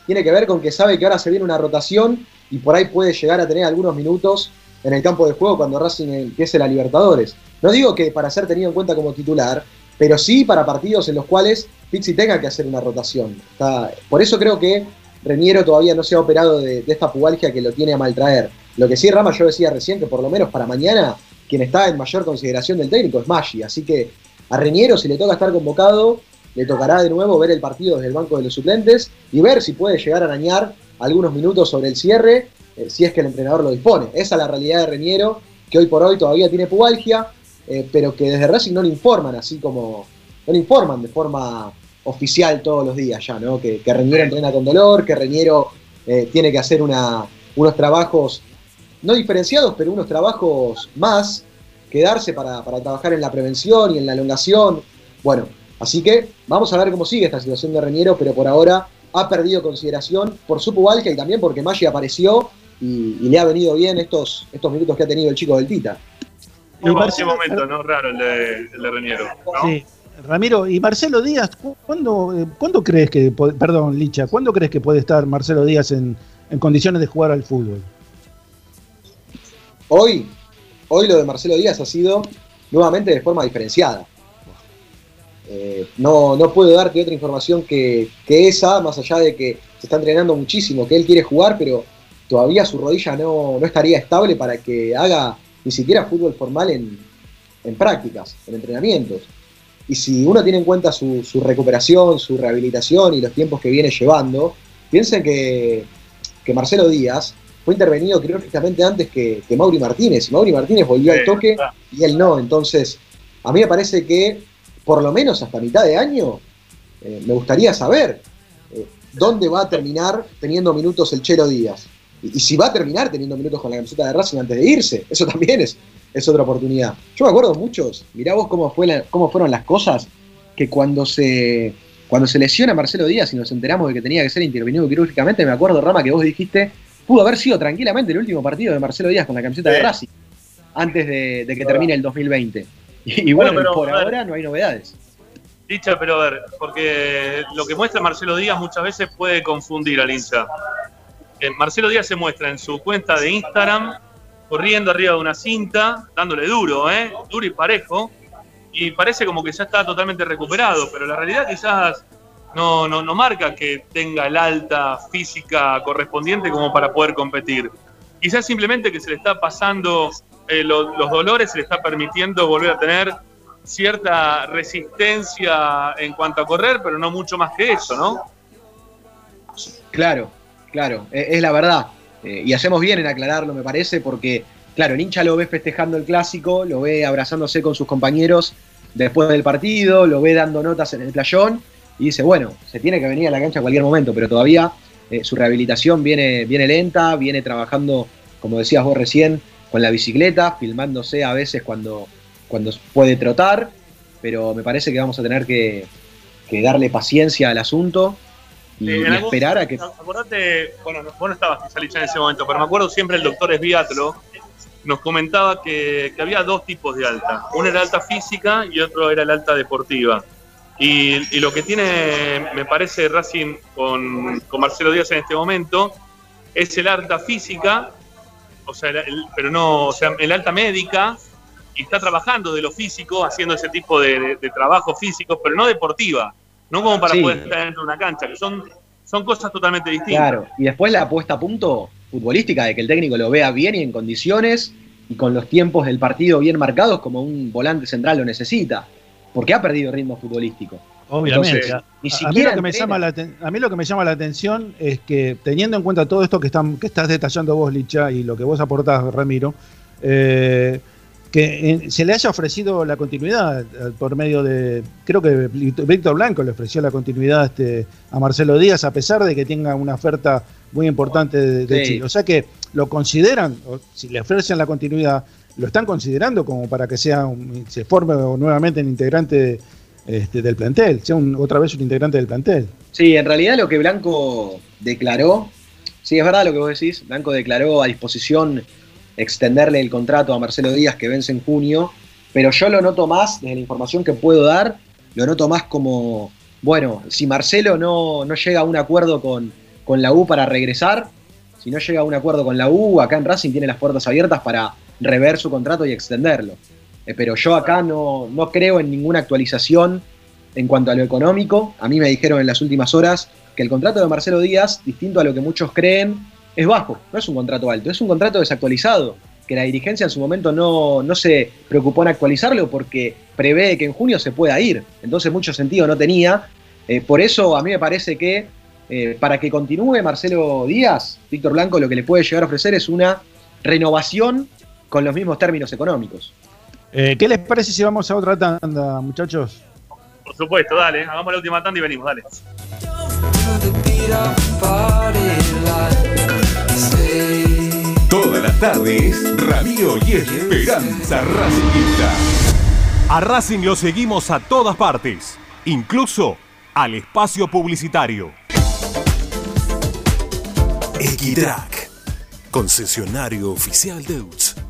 tiene 0.07 0.25
que 0.25 0.31
ver 0.31 0.47
con 0.47 0.61
que 0.61 0.73
sabe 0.73 0.99
que 0.99 1.05
ahora 1.05 1.19
se 1.19 1.31
viene 1.31 1.45
una 1.45 1.59
rotación 1.59 2.27
y 2.51 2.59
por 2.59 2.75
ahí 2.75 2.87
puede 2.87 3.13
llegar 3.13 3.41
a 3.41 3.49
tener 3.49 3.65
algunos 3.65 3.95
minutos 3.95 4.51
en 4.83 4.95
el 4.95 5.03
campo 5.03 5.27
de 5.27 5.35
juego 5.35 5.59
cuando 5.59 5.79
Racing 5.79 6.09
empiece 6.09 6.59
la 6.59 6.67
Libertadores. 6.67 7.37
No 7.63 7.71
digo 7.71 7.95
que 7.95 8.11
para 8.11 8.31
ser 8.31 8.47
tenido 8.47 8.69
en 8.69 8.75
cuenta 8.75 8.95
como 8.95 9.13
titular, 9.13 9.63
pero 9.99 10.17
sí 10.17 10.45
para 10.45 10.65
partidos 10.65 11.09
en 11.11 11.17
los 11.17 11.27
cuales 11.27 11.69
Pixi 11.91 12.15
tenga 12.15 12.41
que 12.41 12.47
hacer 12.47 12.67
una 12.67 12.81
rotación. 12.81 13.37
Por 14.09 14.23
eso 14.23 14.39
creo 14.39 14.59
que 14.59 14.87
Reñero 15.23 15.63
todavía 15.65 15.95
no 15.95 16.03
se 16.03 16.15
ha 16.15 16.21
operado 16.21 16.61
de, 16.61 16.83
de 16.83 16.93
esta 16.93 17.13
pubalgia 17.13 17.53
que 17.53 17.61
lo 17.61 17.73
tiene 17.73 17.93
a 17.93 17.99
maltraer. 17.99 18.51
Lo 18.77 18.89
que 18.89 18.97
sí, 18.97 19.11
Rama, 19.11 19.33
yo 19.37 19.47
decía 19.47 19.71
recién 19.71 19.99
que 19.99 20.07
por 20.07 20.23
lo 20.23 20.31
menos 20.31 20.51
para 20.51 20.67
mañana, 20.67 21.17
quien 21.49 21.63
está 21.63 21.89
en 21.89 21.97
mayor 21.97 22.25
consideración 22.25 22.79
del 22.79 22.89
técnico 22.89 23.21
es 23.21 23.29
Maggi. 23.29 23.63
Así 23.63 23.83
que 23.83 24.11
a 24.49 24.57
Reñero, 24.57 24.97
si 24.97 25.09
le 25.09 25.19
toca 25.19 25.35
estar 25.35 25.53
convocado, 25.53 26.21
le 26.55 26.67
tocará 26.67 27.03
de 27.03 27.11
nuevo 27.11 27.39
ver 27.39 27.51
el 27.51 27.61
partido 27.61 27.97
desde 27.97 28.09
el 28.09 28.15
banco 28.15 28.37
de 28.37 28.45
los 28.45 28.55
suplentes 28.55 29.11
y 29.33 29.41
ver 29.41 29.63
si 29.63 29.73
puede 29.73 29.99
llegar 29.99 30.23
a 30.23 30.27
arañar 30.27 30.75
algunos 30.99 31.33
minutos 31.33 31.71
sobre 31.71 31.89
el 31.89 31.97
cierre, 31.97 32.49
eh, 32.77 32.89
si 32.89 33.05
es 33.05 33.13
que 33.13 33.21
el 33.21 33.27
entrenador 33.27 33.65
lo 33.65 33.71
dispone. 33.71 34.07
Esa 34.15 34.35
es 34.35 34.39
la 34.39 34.49
realidad 34.49 34.81
de 34.81 34.87
Reñero, 34.87 35.41
que 35.69 35.79
hoy 35.79 35.87
por 35.87 36.03
hoy 36.03 36.19
todavía 36.19 36.49
tiene 36.49 36.67
pubalgia, 36.67 37.29
eh, 37.67 37.89
pero 37.91 38.15
que 38.15 38.31
desde 38.31 38.47
Racing 38.47 38.73
no 38.73 38.83
le 38.83 38.89
informan, 38.89 39.37
así 39.37 39.59
como 39.59 40.07
no 40.47 40.53
le 40.53 40.59
informan 40.59 41.03
de 41.03 41.09
forma 41.09 41.73
oficial 42.05 42.63
todos 42.63 42.85
los 42.85 42.97
días 42.97 43.25
ya, 43.25 43.39
¿no? 43.39 43.61
Que, 43.61 43.81
que 43.81 43.95
Reñero 43.95 44.25
entrena 44.25 44.51
con 44.51 44.65
dolor, 44.65 45.05
que 45.05 45.15
Reñero 45.15 45.69
eh, 46.07 46.29
tiene 46.33 46.51
que 46.51 46.59
hacer 46.59 46.83
una, 46.83 47.25
unos 47.57 47.77
trabajos, 47.77 48.43
no 49.03 49.15
diferenciados, 49.15 49.75
pero 49.77 49.93
unos 49.93 50.07
trabajos 50.07 50.89
más, 50.97 51.45
quedarse 51.91 52.33
para, 52.33 52.63
para 52.65 52.81
trabajar 52.81 53.13
en 53.13 53.21
la 53.21 53.31
prevención 53.33 53.95
y 53.95 53.99
en 53.99 54.07
la 54.07 54.13
elongación. 54.13 54.81
Bueno, 55.23 55.47
así 55.79 56.03
que 56.03 56.29
vamos 56.47 56.73
a 56.73 56.79
ver 56.79 56.91
cómo 56.91 57.05
sigue 57.05 57.27
esta 57.27 57.41
situación 57.41 57.73
de 57.73 57.81
Reñero, 57.81 58.17
pero 58.17 58.33
por 58.33 58.47
ahora 58.47 58.87
ha 59.13 59.29
perdido 59.29 59.63
consideración 59.63 60.39
por 60.47 60.61
su 60.61 60.73
pubalgia 60.75 61.11
y 61.13 61.17
también 61.17 61.41
porque 61.41 61.63
Maggi 61.63 61.87
apareció 61.87 62.51
y, 62.81 63.19
y 63.21 63.29
le 63.29 63.39
ha 63.39 63.45
venido 63.45 63.75
bien 63.75 63.99
estos, 63.99 64.47
estos 64.53 64.73
minutos 64.73 64.97
que 64.97 65.03
ha 65.03 65.09
tenido 65.09 65.29
el 65.31 65.35
chico 65.35 65.57
del 65.57 65.67
Tita. 65.67 65.99
Un 66.83 66.93
Marcelo- 66.95 67.33
momento, 67.33 67.67
¿no? 67.67 67.83
Raro 67.83 68.11
el 68.11 68.19
de, 68.19 68.55
el 68.75 68.83
de 68.83 68.91
Reniero. 68.91 69.25
¿no? 69.45 69.69
Sí. 69.69 69.85
Ramiro, 70.27 70.67
y 70.69 70.79
Marcelo 70.81 71.21
Díaz, 71.23 71.57
¿cu- 71.57 71.77
¿cuándo, 71.87 72.39
eh, 72.39 72.47
¿cuándo 72.59 72.85
crees 72.85 73.11
que, 73.11 73.33
perdón, 73.59 73.99
Licha, 73.99 74.27
¿cuándo 74.27 74.53
crees 74.53 74.71
que 74.71 74.81
puede 74.81 74.99
estar 75.01 75.25
Marcelo 75.27 75.65
Díaz 75.65 75.91
en, 75.93 76.17
en 76.51 76.59
condiciones 76.59 77.01
de 77.01 77.07
jugar 77.07 77.31
al 77.33 77.43
fútbol? 77.43 77.83
Hoy, 79.93 80.25
hoy 80.87 81.09
lo 81.09 81.17
de 81.17 81.25
Marcelo 81.25 81.57
Díaz 81.57 81.81
ha 81.81 81.85
sido 81.85 82.23
nuevamente 82.71 83.11
de 83.11 83.23
forma 83.23 83.43
diferenciada. 83.43 84.07
Eh, 85.49 85.89
no, 85.97 86.37
no 86.37 86.55
puedo 86.55 86.71
darte 86.71 87.03
otra 87.03 87.13
información 87.13 87.65
que, 87.65 88.09
esa, 88.29 88.81
más 88.81 88.99
allá 88.99 89.19
de 89.19 89.35
que 89.35 89.59
se 89.81 89.87
está 89.89 89.97
entrenando 89.97 90.37
muchísimo, 90.37 90.87
que 90.87 90.95
él 90.95 91.05
quiere 91.05 91.25
jugar, 91.25 91.59
pero 91.59 91.85
todavía 92.29 92.65
su 92.65 92.79
rodilla 92.79 93.17
no, 93.17 93.59
no 93.59 93.67
estaría 93.67 93.99
estable 93.99 94.37
para 94.37 94.59
que 94.59 94.95
haga 94.95 95.37
ni 95.65 95.73
siquiera 95.73 96.07
fútbol 96.07 96.35
formal 96.35 96.71
en, 96.71 96.97
en 97.65 97.75
prácticas, 97.75 98.37
en 98.47 98.55
entrenamientos. 98.55 99.23
Y 99.89 99.97
si 99.97 100.25
uno 100.25 100.45
tiene 100.45 100.59
en 100.59 100.65
cuenta 100.65 100.93
su, 100.93 101.25
su 101.25 101.41
recuperación, 101.41 102.21
su 102.21 102.37
rehabilitación 102.37 103.15
y 103.15 103.21
los 103.21 103.33
tiempos 103.33 103.61
que 103.61 103.71
viene 103.71 103.91
llevando, 103.91 104.55
piensen 104.89 105.21
que, 105.21 105.85
que 106.45 106.55
Marcelo 106.55 106.89
Díaz 106.89 107.35
fue 107.65 107.75
intervenido 107.75 108.21
quirúrgicamente 108.21 108.83
antes 108.83 109.09
que, 109.11 109.43
que 109.49 109.57
Mauri 109.57 109.79
Martínez. 109.79 110.29
Y 110.29 110.33
Mauri 110.33 110.53
Martínez 110.53 110.87
volvió 110.87 111.13
al 111.13 111.25
toque 111.25 111.57
y 111.93 112.05
él 112.05 112.17
no. 112.19 112.39
Entonces, 112.39 112.99
a 113.45 113.53
mí 113.53 113.61
me 113.61 113.67
parece 113.67 114.05
que 114.07 114.43
por 114.85 115.03
lo 115.03 115.13
menos 115.13 115.43
hasta 115.43 115.61
mitad 115.61 115.85
de 115.85 115.97
año 115.97 116.41
eh, 117.03 117.23
me 117.27 117.35
gustaría 117.35 117.73
saber 117.75 118.21
eh, 118.75 118.87
dónde 119.13 119.49
va 119.49 119.63
a 119.63 119.69
terminar 119.69 120.25
teniendo 120.41 120.73
minutos 120.75 121.13
el 121.13 121.23
Chelo 121.23 121.47
Díaz. 121.49 121.87
Y, 122.23 122.37
y 122.37 122.41
si 122.41 122.57
va 122.57 122.67
a 122.67 122.73
terminar 122.73 123.11
teniendo 123.11 123.37
minutos 123.37 123.61
con 123.61 123.71
la 123.71 123.77
camiseta 123.79 124.07
de 124.07 124.13
Racing 124.13 124.39
antes 124.39 124.57
de 124.57 124.65
irse. 124.69 125.05
Eso 125.09 125.27
también 125.27 125.61
es, 125.61 125.77
es 126.13 126.29
otra 126.29 126.43
oportunidad. 126.43 126.95
Yo 127.17 127.25
me 127.27 127.31
acuerdo 127.31 127.55
muchos, 127.55 128.05
mirá 128.15 128.35
vos 128.35 128.49
cómo, 128.49 128.71
fue 128.75 128.87
la- 128.87 129.03
cómo 129.11 129.31
fueron 129.31 129.51
las 129.51 129.65
cosas, 129.65 130.09
que 130.57 130.69
cuando 130.69 131.07
se, 131.07 131.73
cuando 132.09 132.27
se 132.27 132.39
lesiona 132.39 132.75
Marcelo 132.75 133.07
Díaz 133.07 133.33
y 133.33 133.37
nos 133.37 133.51
enteramos 133.53 133.89
de 133.89 133.95
que 133.95 134.03
tenía 134.03 134.23
que 134.23 134.29
ser 134.31 134.43
intervenido 134.43 134.87
quirúrgicamente, 134.89 135.47
me 135.47 135.53
acuerdo, 135.53 135.81
Rama, 135.81 136.03
que 136.03 136.11
vos 136.11 136.23
dijiste, 136.23 136.71
pudo 137.11 137.23
haber 137.23 137.37
sido 137.37 137.59
tranquilamente 137.59 138.13
el 138.13 138.19
último 138.19 138.41
partido 138.41 138.73
de 138.73 138.79
Marcelo 138.79 139.09
Díaz 139.09 139.27
con 139.27 139.35
la 139.35 139.43
camiseta 139.43 139.69
de. 139.69 139.83
Racing, 139.83 140.07
antes 140.75 141.05
de, 141.09 141.45
de 141.45 141.57
que 141.57 141.65
termine 141.65 141.93
el 141.95 142.03
2020. 142.03 142.65
Y, 143.05 143.31
y 143.31 143.33
bueno, 143.33 143.53
Bueno, 143.53 143.71
pero, 143.71 143.75
por 143.75 143.91
ahora 143.91 144.25
no 144.25 144.35
hay 144.35 144.45
novedades. 144.45 144.95
Dicha, 145.67 145.99
pero 145.99 146.21
a 146.21 146.31
ver, 146.31 146.43
porque 146.57 147.43
lo 147.57 147.67
que 147.67 147.75
muestra 147.75 148.01
Marcelo 148.01 148.37
Díaz 148.37 148.61
muchas 148.61 148.85
veces 148.85 149.09
puede 149.17 149.43
confundir 149.43 150.01
al 150.01 150.09
hincha. 150.09 150.47
Eh, 151.41 151.51
Marcelo 151.59 151.89
Díaz 151.89 152.07
se 152.07 152.15
muestra 152.15 152.49
en 152.49 152.59
su 152.59 152.79
cuenta 152.79 153.19
de 153.19 153.31
Instagram 153.31 153.99
corriendo 154.49 154.93
arriba 154.93 155.15
de 155.15 155.19
una 155.19 155.35
cinta, 155.35 156.07
dándole 156.15 156.47
duro, 156.47 156.89
¿eh? 156.93 157.13
Duro 157.29 157.45
y 157.45 157.51
parejo, 157.51 158.13
y 158.73 158.93
parece 158.93 159.27
como 159.27 159.43
que 159.43 159.51
ya 159.51 159.65
está 159.65 159.85
totalmente 159.85 160.25
recuperado, 160.25 160.89
pero 160.93 161.07
la 161.07 161.17
realidad 161.17 161.49
quizás 161.49 162.05
no, 162.55 162.89
no, 162.89 163.03
no 163.03 163.15
marca 163.15 163.55
que 163.55 163.85
tenga 163.93 164.27
el 164.27 164.37
alta 164.37 164.99
física 165.11 165.81
correspondiente 165.85 166.51
como 166.51 166.73
para 166.73 166.93
poder 166.93 167.15
competir. 167.15 167.71
Quizás 168.21 168.45
simplemente 168.47 168.91
que 168.93 169.01
se 169.01 169.11
le 169.11 169.17
está 169.17 169.39
pasando 169.41 170.11
eh, 170.49 170.65
lo- 170.65 170.97
los 170.99 171.11
dolores, 171.11 171.53
se 171.53 171.59
le 171.59 171.63
está 171.65 171.81
permitiendo 171.81 172.47
volver 172.49 172.71
a 172.71 172.79
tener 172.79 173.15
cierta 173.63 174.47
resistencia 174.47 175.95
en 175.99 176.13
cuanto 176.15 176.43
a 176.43 176.47
correr, 176.47 176.81
pero 176.83 176.99
no 176.99 177.11
mucho 177.11 177.39
más 177.39 177.53
que 177.57 177.73
eso, 177.73 177.97
¿no? 177.97 178.23
Claro, 179.91 180.31
claro, 180.73 181.07
e- 181.13 181.29
es, 181.31 181.41
la 181.43 181.53
verdad. 181.53 181.87
Eh, 182.23 182.43
y 182.45 182.53
hacemos 182.53 182.81
bien 182.81 182.99
en 182.99 183.07
aclararlo, 183.07 183.55
me 183.55 183.63
parece, 183.63 184.01
porque, 184.01 184.45
claro, 184.75 184.95
el 184.95 185.01
hincha 185.01 185.25
lo 185.25 185.37
ve 185.37 185.47
festejando 185.47 185.97
el 185.97 186.05
clásico, 186.05 186.65
lo 186.65 186.81
ve 186.83 187.07
abrazándose 187.07 187.63
con 187.63 187.75
sus 187.75 187.87
compañeros 187.87 188.55
después 188.95 189.29
del 189.29 189.43
partido, 189.43 190.07
lo 190.07 190.21
ve 190.21 190.35
dando 190.35 190.63
notas 190.63 190.93
en 190.95 191.03
el 191.03 191.13
playón, 191.13 191.63
y 192.01 192.07
dice, 192.07 192.23
bueno, 192.23 192.55
se 192.71 192.81
tiene 192.81 192.99
que 192.99 193.07
venir 193.07 193.29
a 193.29 193.31
la 193.31 193.41
cancha 193.41 193.59
en 193.61 193.63
cualquier 193.63 193.85
momento, 193.85 194.13
pero 194.15 194.29
todavía 194.29 194.73
eh, 195.11 195.23
su 195.23 195.37
rehabilitación 195.37 196.03
viene, 196.03 196.45
viene 196.47 196.67
lenta, 196.67 197.15
viene 197.17 197.43
trabajando, 197.43 198.09
como 198.41 198.59
decías 198.59 198.83
vos 198.83 198.97
recién, 198.97 199.41
con 199.71 199.83
la 199.83 199.91
bicicleta, 199.91 200.57
filmándose 200.59 201.23
a 201.23 201.33
veces 201.33 201.63
cuando, 201.63 202.09
cuando 202.49 202.73
puede 202.93 203.15
trotar, 203.17 203.71
pero 204.23 204.55
me 204.55 204.63
parece 204.63 204.93
que 204.93 204.99
vamos 204.99 205.19
a 205.19 205.23
tener 205.23 205.47
que, 205.47 205.87
que 206.49 206.63
darle 206.63 206.91
paciencia 206.91 207.51
al 207.51 207.59
asunto 207.59 208.17
y, 208.81 208.91
Eh, 208.91 209.05
y 209.11 209.15
esperar 209.25 209.59
a 209.59 209.69
que... 209.69 209.75
Acordate, 209.77 210.75
bueno, 210.83 211.03
no- 211.03 211.11
vos 211.19 211.29
no 211.29 211.35
estabas 211.35 211.73
quizá 211.79 211.99
en 211.99 212.05
ese 212.05 212.19
momento, 212.19 212.47
pero 212.47 212.59
me 212.59 212.65
acuerdo 212.65 212.89
siempre 212.89 213.17
el 213.19 213.23
doctor 213.23 213.53
Esbiatlo 213.53 214.15
nos 214.85 215.01
comentaba 215.01 215.61
que, 215.63 216.15
que 216.17 216.23
había 216.23 216.43
dos 216.43 216.65
tipos 216.65 216.97
de 216.97 217.07
alta. 217.07 217.45
Uno 217.55 217.69
era 217.69 217.83
alta 217.83 218.01
física 218.01 218.65
y 218.73 218.81
otro 218.81 219.11
era 219.11 219.23
el 219.25 219.31
alta 219.31 219.55
deportiva. 219.55 220.25
Y, 220.81 221.37
y 221.37 221.41
lo 221.41 221.53
que 221.53 221.63
tiene, 221.63 222.47
me 222.55 222.65
parece, 222.65 223.07
Racing 223.09 223.55
con, 223.75 224.41
con 224.49 224.61
Marcelo 224.63 224.91
Díaz 224.91 225.11
en 225.13 225.19
este 225.19 225.35
momento 225.35 225.93
es 226.55 226.77
el 226.79 226.89
alta 226.89 227.19
física, 227.19 227.91
o 228.65 228.73
sea, 228.73 228.89
el- 228.91 229.25
pero 229.37 229.51
no, 229.51 229.89
o 229.89 229.93
sea, 229.93 230.13
el 230.19 230.33
alta 230.33 230.51
médica, 230.53 231.19
y 231.77 231.83
está 231.83 232.01
trabajando 232.01 232.55
de 232.55 232.63
lo 232.63 232.71
físico, 232.71 233.25
haciendo 233.27 233.55
ese 233.55 233.69
tipo 233.69 234.01
de, 234.01 234.19
de- 234.19 234.37
de 234.37 234.51
trabajo 234.51 234.95
físico, 234.97 235.39
pero 235.45 235.55
no 235.55 235.67
deportiva, 235.67 236.35
no 236.71 236.83
como 236.83 236.99
para 236.99 237.13
Sí. 237.15 237.21
poder 237.21 237.39
estar 237.39 237.65
dentro 237.65 237.83
de 237.83 237.87
una 237.87 237.99
cancha, 237.99 238.27
que 238.27 238.37
son, 238.37 238.65
son 239.05 239.23
cosas 239.25 239.53
totalmente 239.53 239.91
distintas. 239.91 240.17
Claro, 240.31 240.47
y 240.57 240.65
después 240.65 240.91
la 240.91 241.07
puesta 241.09 241.35
a 241.35 241.41
punto 241.41 241.91
futbolística 242.11 242.65
de 242.65 242.75
que 242.75 242.81
el 242.81 242.89
técnico 242.89 243.19
lo 243.19 243.29
vea 243.29 243.51
bien 243.51 243.75
y 243.75 243.83
en 243.83 243.93
condiciones 243.93 244.75
y 245.11 245.15
con 245.15 245.35
los 245.35 245.47
tiempos 245.49 245.85
del 245.87 245.99
partido 245.99 246.39
bien 246.39 246.59
marcados 246.59 247.01
como 247.01 247.23
un 247.23 247.53
volante 247.53 247.87
central 247.87 248.17
lo 248.19 248.25
necesita, 248.25 248.89
porque 249.35 249.55
ha 249.55 249.63
perdido 249.63 249.93
ritmo 249.93 250.17
futbolístico. 250.17 250.79
Obviamente. 251.13 251.49
Entonces, 251.67 251.73
A- 251.75 251.85
ni 252.03 252.11
a, 252.25 252.31
mí 252.33 252.43
lo 252.45 252.55
que 252.55 252.63
me 252.63 252.73
llama 252.73 252.99
la 252.99 253.13
aten- 253.15 253.35
a 253.43 253.51
mí 253.51 253.59
lo 253.59 253.69
que 253.69 253.77
me 253.77 253.85
llama 253.85 254.05
la 254.05 254.13
atención 254.13 254.75
es 254.79 255.01
que 255.01 255.37
teniendo 255.43 255.77
en 255.77 255.83
cuenta 255.83 256.07
todo 256.07 256.23
esto 256.23 256.39
que, 256.39 256.47
están, 256.47 256.77
que 256.77 256.87
estás 256.87 257.09
detallando 257.09 257.57
vos, 257.57 257.73
Licha, 257.73 258.11
y 258.13 258.23
lo 258.23 258.37
que 258.37 258.45
vos 258.45 258.61
aportás, 258.61 259.03
Ramiro, 259.13 259.53
eh, 260.03 260.81
que 261.33 261.71
eh, 261.71 261.91
se 261.91 262.05
le 262.05 262.13
haya 262.13 262.29
ofrecido 262.31 262.85
la 262.85 262.97
continuidad 262.97 263.61
eh, 263.63 263.67
por 263.99 264.17
medio 264.17 264.43
de. 264.43 264.83
Creo 265.05 265.23
que 265.23 265.49
Víctor 265.53 266.15
Blanco 266.15 266.43
le 266.43 266.51
ofreció 266.53 266.81
la 266.81 266.91
continuidad 266.91 267.45
este, 267.47 267.87
a 268.11 268.19
Marcelo 268.19 268.59
Díaz, 268.59 268.83
a 268.85 268.93
pesar 268.93 269.23
de 269.23 269.35
que 269.37 269.45
tenga 269.45 269.75
una 269.77 269.95
oferta 269.95 270.43
muy 270.73 270.87
importante 270.89 271.37
de, 271.39 271.67
de 271.67 271.85
Sí. 271.85 271.93
Chile. 271.93 272.05
O 272.05 272.09
sea 272.09 272.25
que 272.25 272.47
lo 272.73 272.89
consideran, 272.89 273.57
o 273.67 273.79
si 273.95 274.09
le 274.09 274.21
ofrecen 274.21 274.59
la 274.59 274.67
continuidad, 274.67 275.25
lo 275.57 275.67
están 275.67 275.85
considerando 275.87 276.45
como 276.45 276.69
para 276.69 276.87
que 276.87 276.97
sea 276.97 277.27
un- 277.27 277.65
se 277.69 277.85
forme 277.85 278.15
nuevamente 278.15 278.81
un 278.81 278.89
integrante 278.89 279.61
este, 280.07 280.43
del 280.43 280.57
plantel, 280.57 281.01
sea 281.03 281.17
otra 281.39 281.59
vez 281.59 281.75
un 281.75 281.83
integrante 281.83 282.17
del 282.17 282.27
plantel. 282.27 282.67
Sí, 282.91 283.17
en 283.17 283.27
realidad 283.27 283.57
lo 283.57 283.69
que 283.69 283.79
Blanco 283.79 284.59
declaró, 284.81 285.49
sí, 286.03 286.19
es 286.19 286.25
verdad 286.25 286.45
lo 286.45 286.53
que 286.53 286.59
vos 286.59 286.69
decís, 286.69 287.07
Blanco 287.07 287.31
declaró 287.33 287.83
a 287.83 287.87
disposición 287.87 288.63
extenderle 289.17 289.81
el 289.81 289.91
contrato 289.91 290.33
a 290.33 290.39
Marcelo 290.39 290.73
Díaz 290.73 290.97
que 290.97 291.09
vence 291.09 291.33
en 291.33 291.41
junio, 291.45 291.91
pero 292.33 292.51
yo 292.51 292.69
lo 292.71 292.81
noto 292.81 293.07
más, 293.07 293.41
desde 293.41 293.55
la 293.57 293.61
información 293.61 294.03
que 294.03 294.13
puedo 294.15 294.45
dar, 294.45 294.79
lo 295.15 295.27
noto 295.27 295.49
más 295.49 295.65
como, 295.65 296.31
bueno, 296.63 297.03
si 297.09 297.27
Marcelo 297.27 297.77
no, 297.77 298.25
no 298.25 298.35
llega 298.35 298.61
a 298.61 298.65
un 298.65 298.77
acuerdo 298.77 299.21
con, 299.21 299.53
con 299.85 300.01
la 300.01 300.13
U 300.13 300.27
para 300.27 300.47
regresar, 300.47 301.09
si 301.63 301.71
no 301.71 301.79
llega 301.79 302.01
a 302.01 302.05
un 302.05 302.15
acuerdo 302.15 302.45
con 302.45 302.57
la 302.57 302.71
U, 302.71 303.01
acá 303.01 303.19
en 303.19 303.25
Racing 303.27 303.51
tiene 303.51 303.67
las 303.67 303.77
puertas 303.77 304.07
abiertas 304.07 304.41
para 304.41 304.73
rever 305.01 305.39
su 305.39 305.51
contrato 305.51 305.85
y 305.87 305.93
extenderlo. 305.93 306.55
Eh, 307.07 307.15
pero 307.15 307.35
yo 307.35 307.55
acá 307.55 307.83
no, 307.83 308.29
no 308.31 308.51
creo 308.51 308.81
en 308.81 308.91
ninguna 308.91 309.21
actualización 309.21 310.03
en 310.55 310.67
cuanto 310.67 310.91
a 310.91 310.95
lo 310.95 311.03
económico. 311.03 311.75
A 311.79 311.89
mí 311.89 311.99
me 311.99 312.09
dijeron 312.09 312.41
en 312.41 312.47
las 312.47 312.61
últimas 312.61 312.95
horas 312.95 313.29
que 313.57 313.63
el 313.63 313.69
contrato 313.69 314.01
de 314.01 314.07
Marcelo 314.07 314.41
Díaz, 314.41 314.81
distinto 314.85 315.21
a 315.21 315.25
lo 315.25 315.35
que 315.35 315.41
muchos 315.41 315.73
creen, 315.73 316.17
es 316.57 316.67
bajo, 316.67 316.99
no 317.13 317.19
es 317.19 317.29
un 317.29 317.35
contrato 317.37 317.71
alto, 317.71 317.91
es 317.91 318.01
un 318.01 318.09
contrato 318.09 318.41
desactualizado, 318.41 319.17
que 319.47 319.55
la 319.55 319.63
dirigencia 319.63 320.05
en 320.05 320.11
su 320.11 320.21
momento 320.21 320.53
no, 320.53 321.03
no 321.03 321.15
se 321.15 321.51
preocupó 321.69 322.03
en 322.03 322.09
actualizarlo 322.09 322.69
porque 322.71 323.15
prevé 323.37 323.77
que 323.79 323.85
en 323.85 323.93
junio 323.93 324.19
se 324.19 324.33
pueda 324.33 324.61
ir, 324.61 324.85
entonces 325.03 325.33
mucho 325.33 325.53
sentido 325.53 325.87
no 325.87 325.97
tenía. 325.97 326.47
Eh, 326.87 327.01
por 327.01 327.21
eso 327.21 327.57
a 327.57 327.63
mí 327.63 327.71
me 327.71 327.79
parece 327.79 328.17
que 328.17 328.47
eh, 328.89 329.17
para 329.19 329.39
que 329.39 329.51
continúe 329.51 330.03
Marcelo 330.03 330.67
Díaz, 330.67 331.19
Víctor 331.31 331.53
Blanco 331.53 331.79
lo 331.81 331.89
que 331.89 331.97
le 331.97 332.03
puede 332.03 332.25
llegar 332.25 332.43
a 332.43 332.47
ofrecer 332.47 332.75
es 332.75 332.89
una 332.89 333.23
renovación 333.63 334.49
con 334.91 335.05
los 335.05 335.15
mismos 335.15 335.39
términos 335.39 335.73
económicos. 335.73 336.35
Eh, 336.93 337.17
¿Qué 337.17 337.29
les 337.29 337.39
parece 337.39 337.73
si 337.73 337.83
vamos 337.83 338.11
a 338.11 338.17
otra 338.17 338.37
tanda, 338.37 339.01
muchachos? 339.01 339.63
Por 340.25 340.37
supuesto, 340.37 340.75
dale, 340.75 341.05
hagamos 341.05 341.33
la 341.33 341.39
última 341.39 341.63
tanda 341.63 341.79
y 341.79 341.83
venimos, 341.83 342.07
dale. 342.07 342.23
Todas 348.09 348.43
las 348.43 348.61
tardes, 348.61 349.37
Ramiro 349.49 349.97
y 350.05 350.13
Esperanza 350.15 351.23
Racingista. 351.23 352.13
A 353.09 353.21
Racing 353.21 353.61
lo 353.61 353.77
seguimos 353.77 354.31
a 354.31 354.41
todas 354.41 354.77
partes, 354.77 355.39
incluso 355.65 356.37
al 356.75 356.95
espacio 356.97 357.49
publicitario. 357.49 358.33
Equitrack, 360.99 361.91
concesionario 362.51 363.53
oficial 363.53 364.05
de 364.05 364.21
UTS. 364.21 364.70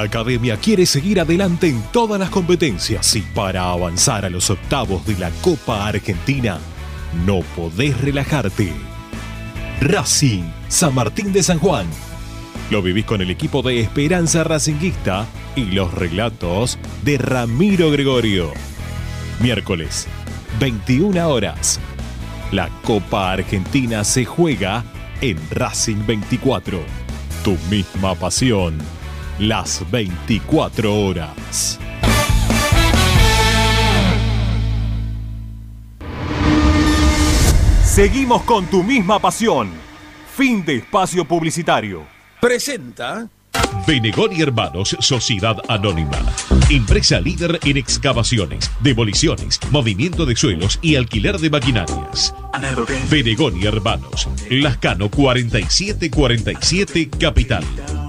Academia 0.00 0.56
quiere 0.56 0.86
seguir 0.86 1.20
adelante 1.20 1.68
en 1.68 1.82
todas 1.92 2.18
las 2.18 2.30
competencias 2.30 3.14
y 3.16 3.22
para 3.22 3.70
avanzar 3.70 4.24
a 4.24 4.30
los 4.30 4.50
octavos 4.50 5.06
de 5.06 5.18
la 5.18 5.30
Copa 5.42 5.86
Argentina 5.86 6.58
no 7.24 7.40
podés 7.54 7.98
relajarte. 8.00 8.72
Racing, 9.80 10.42
San 10.68 10.94
Martín 10.94 11.32
de 11.32 11.42
San 11.42 11.58
Juan. 11.58 11.86
Lo 12.70 12.82
vivís 12.82 13.04
con 13.04 13.20
el 13.20 13.30
equipo 13.30 13.62
de 13.62 13.80
Esperanza 13.80 14.42
Racinguista 14.42 15.26
y 15.54 15.66
los 15.66 15.94
relatos 15.94 16.78
de 17.04 17.18
Ramiro 17.18 17.90
Gregorio. 17.90 18.52
Miércoles, 19.40 20.06
21 20.58 21.28
horas. 21.28 21.78
La 22.52 22.68
Copa 22.82 23.32
Argentina 23.32 24.02
se 24.04 24.24
juega 24.24 24.84
en 25.20 25.38
Racing 25.50 26.06
24. 26.06 26.80
Tu 27.44 27.56
misma 27.70 28.14
pasión. 28.14 28.95
Las 29.38 29.84
24 29.90 30.94
horas. 30.94 31.78
Seguimos 37.84 38.42
con 38.44 38.66
tu 38.66 38.82
misma 38.82 39.18
pasión. 39.18 39.70
Fin 40.34 40.64
de 40.64 40.76
espacio 40.76 41.26
publicitario. 41.26 42.06
Presenta 42.40 43.28
Benegón 43.86 44.32
y 44.32 44.40
Hermanos 44.40 44.96
Sociedad 45.00 45.58
Anónima. 45.68 46.18
Empresa 46.70 47.20
líder 47.20 47.60
en 47.64 47.76
excavaciones, 47.76 48.70
demoliciones, 48.80 49.60
movimiento 49.70 50.24
de 50.24 50.34
suelos 50.34 50.78
y 50.80 50.96
alquiler 50.96 51.38
de 51.38 51.50
maquinarias. 51.50 52.34
Benegón 53.10 53.60
y 53.60 53.66
Hermanos. 53.66 54.28
Lascano 54.48 55.10
4747 55.10 57.10
Capital. 57.18 57.64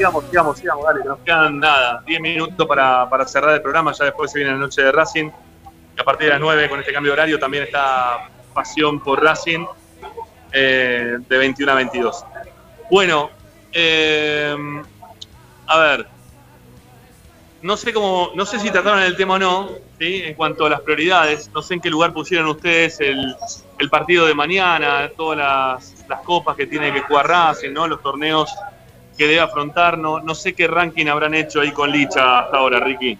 Sigamos, 0.00 0.24
sigamos, 0.30 0.58
sigamos, 0.58 0.84
dale, 0.86 1.04
nos 1.04 1.18
quedan 1.18 1.58
nada, 1.58 2.02
10 2.06 2.20
minutos 2.22 2.66
para, 2.66 3.06
para 3.10 3.26
cerrar 3.26 3.54
el 3.54 3.60
programa, 3.60 3.92
ya 3.92 4.06
después 4.06 4.32
se 4.32 4.38
viene 4.38 4.54
la 4.54 4.58
noche 4.58 4.80
de 4.80 4.90
Racing. 4.90 5.30
A 5.98 6.04
partir 6.04 6.28
de 6.28 6.32
las 6.32 6.40
9, 6.40 6.70
con 6.70 6.80
este 6.80 6.90
cambio 6.90 7.12
de 7.12 7.18
horario, 7.18 7.38
también 7.38 7.64
está 7.64 8.30
Pasión 8.54 9.00
por 9.00 9.22
Racing, 9.22 9.66
eh, 10.52 11.18
de 11.28 11.38
21 11.38 11.70
a 11.70 11.74
22. 11.74 12.24
Bueno, 12.90 13.28
eh, 13.74 14.56
a 15.66 15.78
ver, 15.78 16.06
no 17.60 17.76
sé 17.76 17.92
cómo, 17.92 18.30
no 18.34 18.46
sé 18.46 18.58
si 18.58 18.70
trataron 18.70 19.02
el 19.02 19.18
tema 19.18 19.34
o 19.34 19.38
no, 19.38 19.68
¿sí? 19.98 20.22
en 20.24 20.32
cuanto 20.32 20.64
a 20.64 20.70
las 20.70 20.80
prioridades, 20.80 21.50
no 21.52 21.60
sé 21.60 21.74
en 21.74 21.82
qué 21.82 21.90
lugar 21.90 22.14
pusieron 22.14 22.48
ustedes 22.48 23.00
el, 23.00 23.36
el 23.78 23.90
partido 23.90 24.24
de 24.24 24.32
mañana, 24.32 25.10
todas 25.14 25.36
las, 25.36 26.08
las 26.08 26.22
copas 26.22 26.56
que 26.56 26.66
tiene 26.66 26.90
que 26.90 27.02
jugar 27.02 27.28
Racing, 27.28 27.74
¿no? 27.74 27.86
los 27.86 28.00
torneos 28.00 28.50
que 29.20 29.26
debe 29.26 29.40
afrontar, 29.40 29.98
no, 29.98 30.18
no 30.20 30.34
sé 30.34 30.54
qué 30.54 30.66
ranking 30.66 31.04
habrán 31.04 31.34
hecho 31.34 31.60
ahí 31.60 31.72
con 31.72 31.92
Licha 31.92 32.38
hasta 32.38 32.56
ahora, 32.56 32.80
Ricky. 32.80 33.18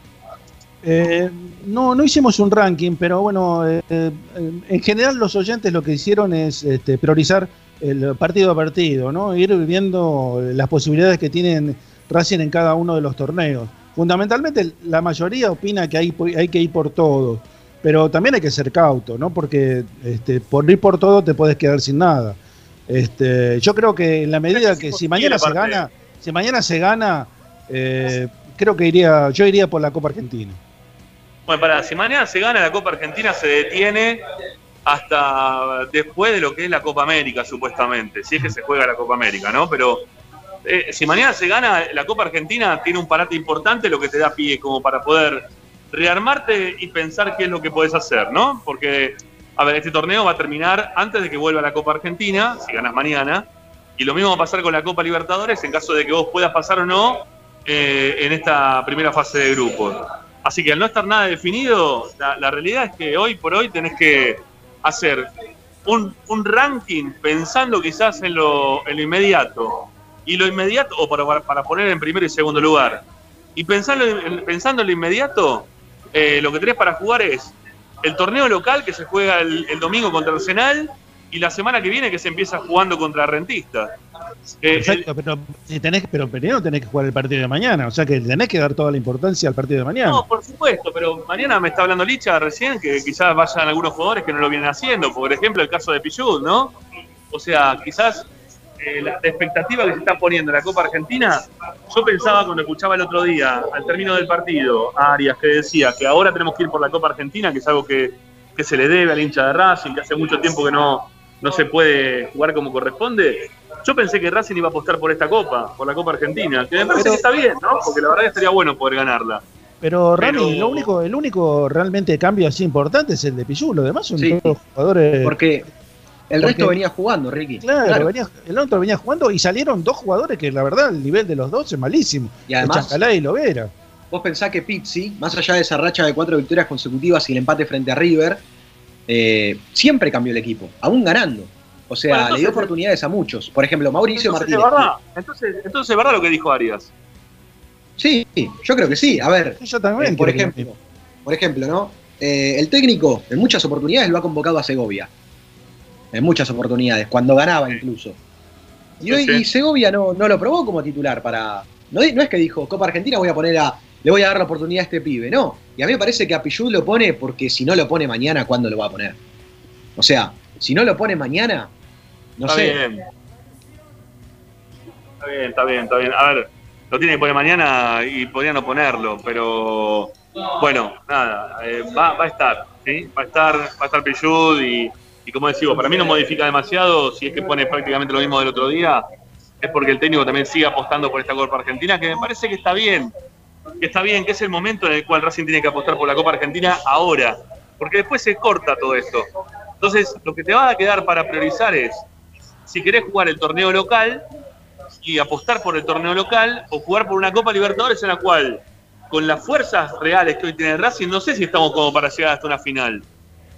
Eh, 0.83 1.29
no, 1.67 1.95
no 1.95 2.03
hicimos 2.03 2.41
un 2.41 2.51
ranking, 2.51 2.97
pero 2.99 3.21
bueno, 3.21 3.69
eh, 3.69 3.83
eh, 3.91 4.11
en 4.67 4.83
general 4.83 5.19
los 5.19 5.37
oyentes 5.37 5.71
lo 5.71 5.83
que 5.83 5.93
hicieron 5.93 6.33
es 6.33 6.65
este, 6.65 6.97
priorizar 6.97 7.47
el 7.83 8.17
partido 8.17 8.51
a 8.53 8.55
partido, 8.55 9.13
¿no? 9.13 9.37
Ir 9.37 9.55
viendo 9.67 10.43
las 10.55 10.69
posibilidades 10.69 11.19
que 11.19 11.29
tienen 11.29 11.77
Racing 12.09 12.41
en 12.41 12.49
cada 12.49 12.73
uno 12.73 12.95
de 12.95 13.03
los 13.03 13.15
torneos. 13.15 13.69
Fundamentalmente 13.95 14.73
la 14.87 15.03
mayoría 15.03 15.53
opina 15.53 15.87
que 15.87 15.99
hay, 15.99 16.15
hay 16.35 16.49
que 16.49 16.61
ir 16.61 16.73
por 16.73 16.89
todo, 16.89 17.43
pero 17.83 18.11
también 18.11 18.37
hay 18.37 18.41
que 18.41 18.51
ser 18.51 18.73
cauto, 18.73 19.19
¿no? 19.19 19.29
Porque 19.29 19.85
este, 20.03 20.41
por 20.41 20.71
ir 20.71 20.81
por 20.81 20.97
todo 20.97 21.23
te 21.23 21.35
puedes 21.35 21.59
quedar 21.59 21.79
sin 21.79 21.99
nada. 21.99 22.35
Este, 22.91 23.61
yo 23.61 23.73
creo 23.75 23.95
que 23.95 24.25
en 24.25 24.33
la 24.33 24.41
medida 24.41 24.77
que 24.77 24.91
si 24.91 25.07
mañana 25.07 25.39
se 25.39 25.53
gana, 25.53 25.91
si 26.19 26.33
mañana 26.33 26.61
se 26.61 26.79
gana, 26.81 27.27
eh, 27.69 28.27
creo 28.57 28.77
que 28.77 28.87
iría, 28.87 29.31
yo 29.31 29.47
iría 29.47 29.69
por 29.69 29.81
la 29.81 29.93
Copa 29.93 30.09
Argentina. 30.09 30.53
Bueno, 31.47 31.61
para, 31.61 31.83
si 31.85 31.95
mañana 31.95 32.27
se 32.27 32.41
gana 32.41 32.61
la 32.61 32.73
Copa 32.73 32.91
Argentina, 32.91 33.33
se 33.33 33.47
detiene 33.47 34.21
hasta 34.85 35.87
después 35.93 36.33
de 36.33 36.41
lo 36.41 36.55
que 36.55 36.65
es 36.65 36.71
la 36.71 36.83
Copa 36.83 37.05
América, 37.05 37.45
supuestamente, 37.45 38.25
si 38.25 38.37
es 38.37 38.43
que 38.43 38.51
se 38.51 38.63
juega 38.63 38.87
la 38.87 38.97
Copa 38.97 39.15
América, 39.15 39.53
¿no? 39.53 39.71
Pero 39.71 39.99
eh, 40.65 40.89
si 40.93 41.07
mañana 41.07 41.33
se 41.33 41.47
gana 41.47 41.85
la 41.93 42.05
Copa 42.05 42.25
Argentina, 42.25 42.83
tiene 42.83 42.99
un 42.99 43.07
parate 43.07 43.37
importante, 43.37 43.89
lo 43.89 44.01
que 44.01 44.09
te 44.09 44.19
da 44.19 44.35
pie 44.35 44.59
como 44.59 44.83
para 44.83 45.01
poder 45.01 45.45
rearmarte 45.93 46.77
y 46.79 46.89
pensar 46.89 47.37
qué 47.37 47.45
es 47.45 47.51
lo 47.51 47.63
que 47.63 47.71
puedes 47.71 47.95
hacer, 47.95 48.33
¿no? 48.33 48.63
Porque, 48.65 49.17
a 49.61 49.65
ver, 49.65 49.77
este 49.77 49.91
torneo 49.91 50.25
va 50.25 50.31
a 50.31 50.37
terminar 50.39 50.95
antes 50.97 51.21
de 51.21 51.29
que 51.29 51.37
vuelva 51.37 51.61
la 51.61 51.75
Copa 51.75 51.91
Argentina, 51.91 52.57
si 52.67 52.73
ganas 52.73 52.95
mañana, 52.95 53.45
y 53.99 54.05
lo 54.05 54.15
mismo 54.15 54.31
va 54.31 54.37
a 54.37 54.39
pasar 54.39 54.63
con 54.63 54.73
la 54.73 54.83
Copa 54.83 55.03
Libertadores 55.03 55.63
en 55.65 55.71
caso 55.71 55.93
de 55.93 56.07
que 56.07 56.13
vos 56.13 56.29
puedas 56.33 56.51
pasar 56.51 56.79
o 56.79 56.87
no 56.87 57.27
eh, 57.67 58.17
en 58.21 58.33
esta 58.33 58.83
primera 58.87 59.13
fase 59.13 59.39
de 59.39 59.51
grupos. 59.55 59.95
Así 60.43 60.65
que 60.65 60.73
al 60.73 60.79
no 60.79 60.87
estar 60.87 61.07
nada 61.07 61.27
definido, 61.27 62.09
la, 62.19 62.51
realidad 62.51 62.85
es 62.85 62.97
que 62.97 63.19
hoy 63.19 63.35
por 63.35 63.53
hoy 63.53 63.69
tenés 63.69 63.99
que 63.99 64.39
hacer 64.83 65.27
un, 65.85 66.15
ranking 66.43 67.13
pensando 67.21 67.83
quizás 67.83 68.23
en 68.23 68.37
lo, 68.37 68.81
inmediato. 68.91 69.89
Y 70.25 70.39
lo 70.39 70.47
inmediato, 70.47 70.95
o 70.97 71.07
para, 71.07 71.63
poner 71.65 71.91
en 71.91 72.01
primero 72.01 72.25
y 72.25 72.31
segundo 72.31 72.63
lugar. 72.63 73.03
Y 73.55 73.65
pensando 73.65 74.07
en, 74.07 74.43
pensando 74.43 74.81
en 74.81 74.89
lo 74.89 74.93
inmediato, 74.95 75.67
eh, 76.15 76.41
lo 76.41 76.51
que 76.51 76.61
tenés 76.61 76.77
para 76.77 76.95
jugar 76.95 77.21
es 77.21 77.53
el 78.03 78.17
torneo 78.17 78.49
local 78.49 78.85
que 78.85 78.93
se 78.93 79.05
juega 79.05 79.41
el, 79.41 79.67
el 79.69 79.81
domingo 79.81 80.11
contra 80.11 80.33
Arsenal 80.33 80.91
y 81.31 81.39
la 81.39 81.51
semana 81.51 81.81
que 81.81 81.89
viene 81.89 82.11
que 82.11 82.19
se 82.19 82.29
empieza 82.29 82.59
jugando 82.59 82.99
contra 82.99 83.27
Rentista. 83.27 83.91
Eh, 84.63 84.83
Perfecto, 84.85 85.15
pero, 85.15 85.39
si 85.65 85.81
tenés, 85.81 86.05
pero 86.11 86.29
primero 86.29 86.63
tenés 86.63 86.81
que 86.81 86.87
jugar 86.87 87.07
el 87.07 87.13
partido 87.13 87.41
de 87.41 87.49
mañana, 87.49 87.87
o 87.87 87.91
sea 87.91 88.05
que 88.05 88.21
tenés 88.21 88.49
que 88.49 88.59
dar 88.59 88.75
toda 88.75 88.91
la 88.91 88.97
importancia 88.97 89.49
al 89.49 89.55
partido 89.55 89.81
de 89.81 89.85
mañana. 89.85 90.11
No, 90.11 90.27
por 90.27 90.43
supuesto, 90.45 90.91
pero 90.93 91.25
mañana 91.29 91.61
me 91.61 91.69
está 91.69 91.83
hablando 91.83 92.05
Licha 92.05 92.39
recién 92.39 92.81
que 92.81 93.03
quizás 93.05 93.35
vayan 93.35 93.69
algunos 93.69 93.93
jugadores 93.93 94.25
que 94.25 94.33
no 94.33 94.41
lo 94.41 94.49
vienen 94.49 94.69
haciendo. 94.69 95.13
Por 95.13 95.33
ejemplo, 95.33 95.63
el 95.63 95.69
caso 95.69 95.93
de 95.93 96.01
Pichud, 96.01 96.43
¿no? 96.43 96.73
O 97.31 97.39
sea, 97.39 97.79
quizás 97.85 98.27
eh, 98.85 99.03
la, 99.03 99.19
la 99.23 99.29
expectativa 99.29 99.85
que 99.85 99.93
se 99.93 99.99
está 99.99 100.19
poniendo 100.19 100.51
en 100.53 100.57
la 100.57 100.63
Copa 100.63 100.83
Argentina, 100.83 101.41
yo 101.95 102.05
pensaba 102.05 102.45
cuando 102.45 102.63
escuchaba 102.63 102.95
el 102.95 103.03
otro 103.03 103.23
día, 103.23 103.63
al 103.73 103.85
término 103.87 104.15
del 104.15 104.27
partido, 104.27 104.99
a 104.99 105.15
Arias 105.15 105.37
que 105.39 105.47
decía 105.49 105.95
que 105.99 106.07
ahora 106.07 106.33
tenemos 106.33 106.55
que 106.55 106.63
ir 106.65 106.69
por 106.71 106.81
la 106.81 106.89
Copa 106.91 107.09
Argentina, 107.09 107.53
que 107.53 107.59
es 107.59 107.69
algo 107.69 107.85
que, 107.85 108.11
que 108.57 108.65
se 108.65 108.77
le 108.77 108.89
debe 108.89 109.13
al 109.13 109.21
hincha 109.21 109.47
de 109.49 109.53
Racing, 109.53 109.95
que 109.95 110.01
hace 110.01 110.17
mucho 110.17 110.39
tiempo 110.41 110.65
que 110.65 110.71
no, 110.73 111.03
no 111.41 111.53
se 111.53 111.65
puede 111.67 112.27
jugar 112.33 112.55
como 112.55 112.73
corresponde. 112.73 113.51
Yo 113.87 113.95
pensé 113.95 114.21
que 114.21 114.31
Racing 114.31 114.57
iba 114.57 114.69
a 114.69 114.71
apostar 114.71 114.99
por 114.99 115.11
esta 115.11 115.29
Copa, 115.29 115.75
por 115.77 115.87
la 115.87 115.95
Copa 115.95 116.13
Argentina, 116.13 116.67
que 116.69 116.77
me 116.77 116.87
parece 116.87 117.09
que 117.09 117.15
está 117.17 117.31
bien, 117.31 117.55
¿no? 117.63 117.79
Porque 117.85 118.01
la 118.01 118.09
verdad 118.09 118.23
que 118.23 118.29
estaría 118.29 118.51
bueno 118.51 118.77
poder 118.77 118.97
ganarla. 118.97 119.41
Pero 119.81 120.15
Rami, 120.17 120.39
Pero- 120.39 120.51
lo 120.61 120.69
único, 120.69 121.01
el 121.01 121.15
único 121.15 121.67
realmente 121.69 122.19
cambio 122.19 122.47
así 122.49 122.65
importante 122.65 123.15
es 123.15 123.25
el 123.25 123.35
de 123.37 123.47
Pichu, 123.47 123.73
los 123.73 123.85
demás 123.87 124.07
son 124.07 124.19
Sí. 124.19 124.39
todos 124.43 124.59
jugadores. 124.75 125.25
Porque 125.25 125.65
el 126.31 126.41
Porque- 126.41 126.55
resto 126.55 126.69
venía 126.69 126.89
jugando, 126.89 127.31
Ricky. 127.31 127.59
Claro, 127.59 128.07
venía- 128.07 128.29
el 128.47 128.57
otro 128.59 128.81
venía 128.81 128.97
jugando 128.97 129.31
y 129.31 129.39
salieron 129.39 129.85
dos 129.85 129.97
jugadores 129.99 130.39
que 130.39 130.51
la 130.51 130.63
verdad 130.63 130.89
el 130.89 131.03
nivel 131.03 131.27
de 131.27 131.37
los 131.37 131.51
dos 131.51 131.71
es 131.73 131.79
malísimo. 131.79 132.31
Y 132.49 132.55
además- 132.55 132.77
El 132.79 132.83
Chancalá 132.85 133.13
y 133.15 133.21
Lovera. 133.21 133.69
Vos 134.11 134.23
pensás 134.23 134.51
que 134.51 134.63
Pizzi, 134.63 135.11
más 135.21 135.37
allá 135.37 135.55
de 135.55 135.61
esa 135.61 135.77
racha 135.77 136.07
de 136.07 136.15
cuatro 136.15 136.37
victorias 136.37 136.67
consecutivas 136.67 137.29
y 137.29 137.33
el 137.33 137.39
empate 137.39 137.67
frente 137.67 137.93
a 137.93 137.95
River, 137.95 138.39
eh, 139.07 139.59
siempre 139.73 140.11
cambió 140.11 140.31
el 140.33 140.37
equipo, 140.37 140.69
aún 140.81 141.05
ganando. 141.05 141.45
O 141.89 141.97
sea, 141.97 142.11
Bueno, 142.11 142.23
entonces- 142.23 142.35
le 142.35 142.41
dio 142.41 142.51
oportunidades 142.51 143.03
a 143.05 143.09
muchos. 143.09 143.51
Por 143.51 143.65
ejemplo, 143.65 143.91
Mauricio 143.91 144.31
Entonces, 144.31 144.57
Martínez. 144.57 144.65
¿es 144.65 144.79
verdad? 144.81 144.95
Entonces, 145.17 145.57
entonces 145.65 145.91
es 145.91 145.97
verdad 145.97 146.13
lo 146.13 146.21
que 146.21 146.29
dijo 146.31 146.53
Arias. 146.53 146.91
Sí, 147.97 148.27
yo 148.65 148.77
creo 148.77 148.89
que 148.89 148.97
sí. 148.97 149.21
A 149.21 149.29
ver, 149.29 149.59
Yo 149.63 149.81
también 149.81 150.15
eh, 150.15 150.17
por 150.17 150.29
ejemplo, 150.29 150.75
por 151.25 151.35
ejemplo, 151.35 151.67
¿no? 151.67 151.91
Eh, 152.19 152.57
el 152.59 152.69
técnico 152.69 153.23
en 153.31 153.39
muchas 153.39 153.65
oportunidades 153.65 154.09
lo 154.11 154.19
ha 154.19 154.23
convocado 154.23 154.59
a 154.59 154.63
Segovia. 154.63 155.09
En 156.13 156.25
muchas 156.25 156.51
oportunidades, 156.51 157.07
cuando 157.07 157.37
ganaba 157.37 157.71
incluso. 157.71 158.15
Y 159.01 159.13
hoy 159.13 159.31
y 159.31 159.45
Segovia 159.45 159.91
no, 159.91 160.13
no 160.13 160.29
lo 160.29 160.39
probó 160.39 160.65
como 160.65 160.83
titular 160.83 161.23
para. 161.23 161.63
No, 161.91 162.03
es 162.03 162.29
que 162.29 162.37
dijo, 162.37 162.69
Copa 162.69 162.87
Argentina 162.87 163.19
voy 163.19 163.29
a 163.29 163.35
poner 163.35 163.59
a. 163.59 163.75
Le 164.03 164.11
voy 164.11 164.23
a 164.23 164.29
dar 164.29 164.39
la 164.39 164.45
oportunidad 164.45 164.81
a 164.81 164.85
este 164.85 165.01
pibe. 165.01 165.31
No. 165.31 165.57
Y 165.77 165.83
a 165.83 165.87
mí 165.87 165.93
me 165.93 165.99
parece 165.99 166.27
que 166.27 166.35
a 166.35 166.43
Pichud 166.43 166.71
lo 166.71 166.85
pone 166.85 167.13
porque 167.15 167.51
si 167.51 167.65
no 167.65 167.75
lo 167.75 167.87
pone 167.87 168.07
mañana, 168.09 168.47
¿cuándo 168.47 168.71
lo 168.71 168.79
va 168.79 168.87
a 168.87 168.91
poner? 168.91 169.15
O 169.97 170.03
sea, 170.03 170.33
si 170.59 170.75
no 170.75 170.85
lo 170.85 170.97
pone 170.97 171.17
mañana, 171.17 171.69
no 172.39 172.47
está 172.47 172.59
sé. 172.59 172.73
bien. 172.73 173.01
Está 175.15 175.27
bien, 175.27 175.51
está 175.51 175.65
bien, 175.65 175.85
está 175.85 175.97
bien. 175.99 176.13
A 176.17 176.33
ver, 176.33 176.49
lo 176.91 176.99
tiene 176.99 177.15
que 177.15 177.19
poner 177.19 177.35
mañana 177.35 178.01
y 178.05 178.27
podría 178.27 178.53
no 178.53 178.65
ponerlo, 178.65 179.19
pero 179.25 180.11
bueno, 180.61 180.95
nada, 181.09 181.59
eh, 181.65 181.83
va, 181.97 182.15
va 182.15 182.25
a 182.25 182.29
estar, 182.29 182.67
¿sí? 182.85 183.09
Va 183.17 183.23
a 183.23 183.25
estar, 183.27 183.55
va 183.57 183.83
a 183.83 183.85
estar 183.85 184.03
Pichud 184.03 184.61
y, 184.63 184.91
y 185.25 185.33
como 185.33 185.49
decimos, 185.49 185.77
para 185.77 185.89
mí 185.89 185.97
no 185.97 186.05
modifica 186.05 186.45
demasiado, 186.45 187.13
si 187.13 187.29
es 187.29 187.33
que 187.33 187.43
pone 187.43 187.67
prácticamente 187.67 188.13
lo 188.13 188.21
mismo 188.21 188.39
del 188.39 188.49
otro 188.49 188.69
día, 188.69 189.05
es 189.61 189.71
porque 189.71 189.93
el 189.93 190.01
técnico 190.01 190.25
también 190.25 190.47
sigue 190.47 190.67
apostando 190.67 191.11
por 191.11 191.21
esta 191.21 191.35
Copa 191.35 191.57
Argentina, 191.57 192.01
que 192.01 192.09
me 192.09 192.17
parece 192.17 192.49
que 192.49 192.55
está 192.55 192.73
bien, 192.73 193.13
que 193.79 193.87
está 193.87 194.03
bien, 194.03 194.25
que 194.25 194.33
es 194.33 194.41
el 194.43 194.49
momento 194.49 194.87
en 194.87 194.95
el 194.95 195.07
cual 195.07 195.23
Racing 195.23 195.45
tiene 195.45 195.61
que 195.61 195.69
apostar 195.69 195.97
por 195.97 196.09
la 196.09 196.15
Copa 196.15 196.31
Argentina 196.31 196.79
ahora, 196.87 197.37
porque 197.79 197.99
después 197.99 198.23
se 198.23 198.37
corta 198.37 198.77
todo 198.77 198.95
esto. 198.95 199.23
Entonces, 199.75 200.15
lo 200.25 200.35
que 200.35 200.45
te 200.45 200.55
va 200.55 200.71
a 200.71 200.75
quedar 200.75 201.05
para 201.05 201.29
priorizar 201.29 201.75
es, 201.75 201.95
si 202.65 202.83
querés 202.83 203.05
jugar 203.05 203.29
el 203.29 203.39
torneo 203.39 203.73
local 203.73 204.25
y 205.03 205.19
apostar 205.19 205.63
por 205.63 205.77
el 205.77 205.85
torneo 205.85 206.15
local, 206.15 206.65
o 206.71 206.81
jugar 206.81 207.07
por 207.07 207.17
una 207.17 207.33
Copa 207.33 207.53
Libertadores 207.53 208.03
en 208.03 208.09
la 208.09 208.17
cual, 208.17 208.61
con 209.11 209.27
las 209.27 209.45
fuerzas 209.45 209.93
reales 210.01 210.37
que 210.37 210.47
hoy 210.47 210.53
tiene 210.55 210.77
Racing, 210.77 211.09
no 211.09 211.21
sé 211.21 211.35
si 211.35 211.45
estamos 211.45 211.73
como 211.73 211.93
para 211.93 212.09
llegar 212.09 212.35
hasta 212.35 212.47
una 212.47 212.59
final. 212.59 213.03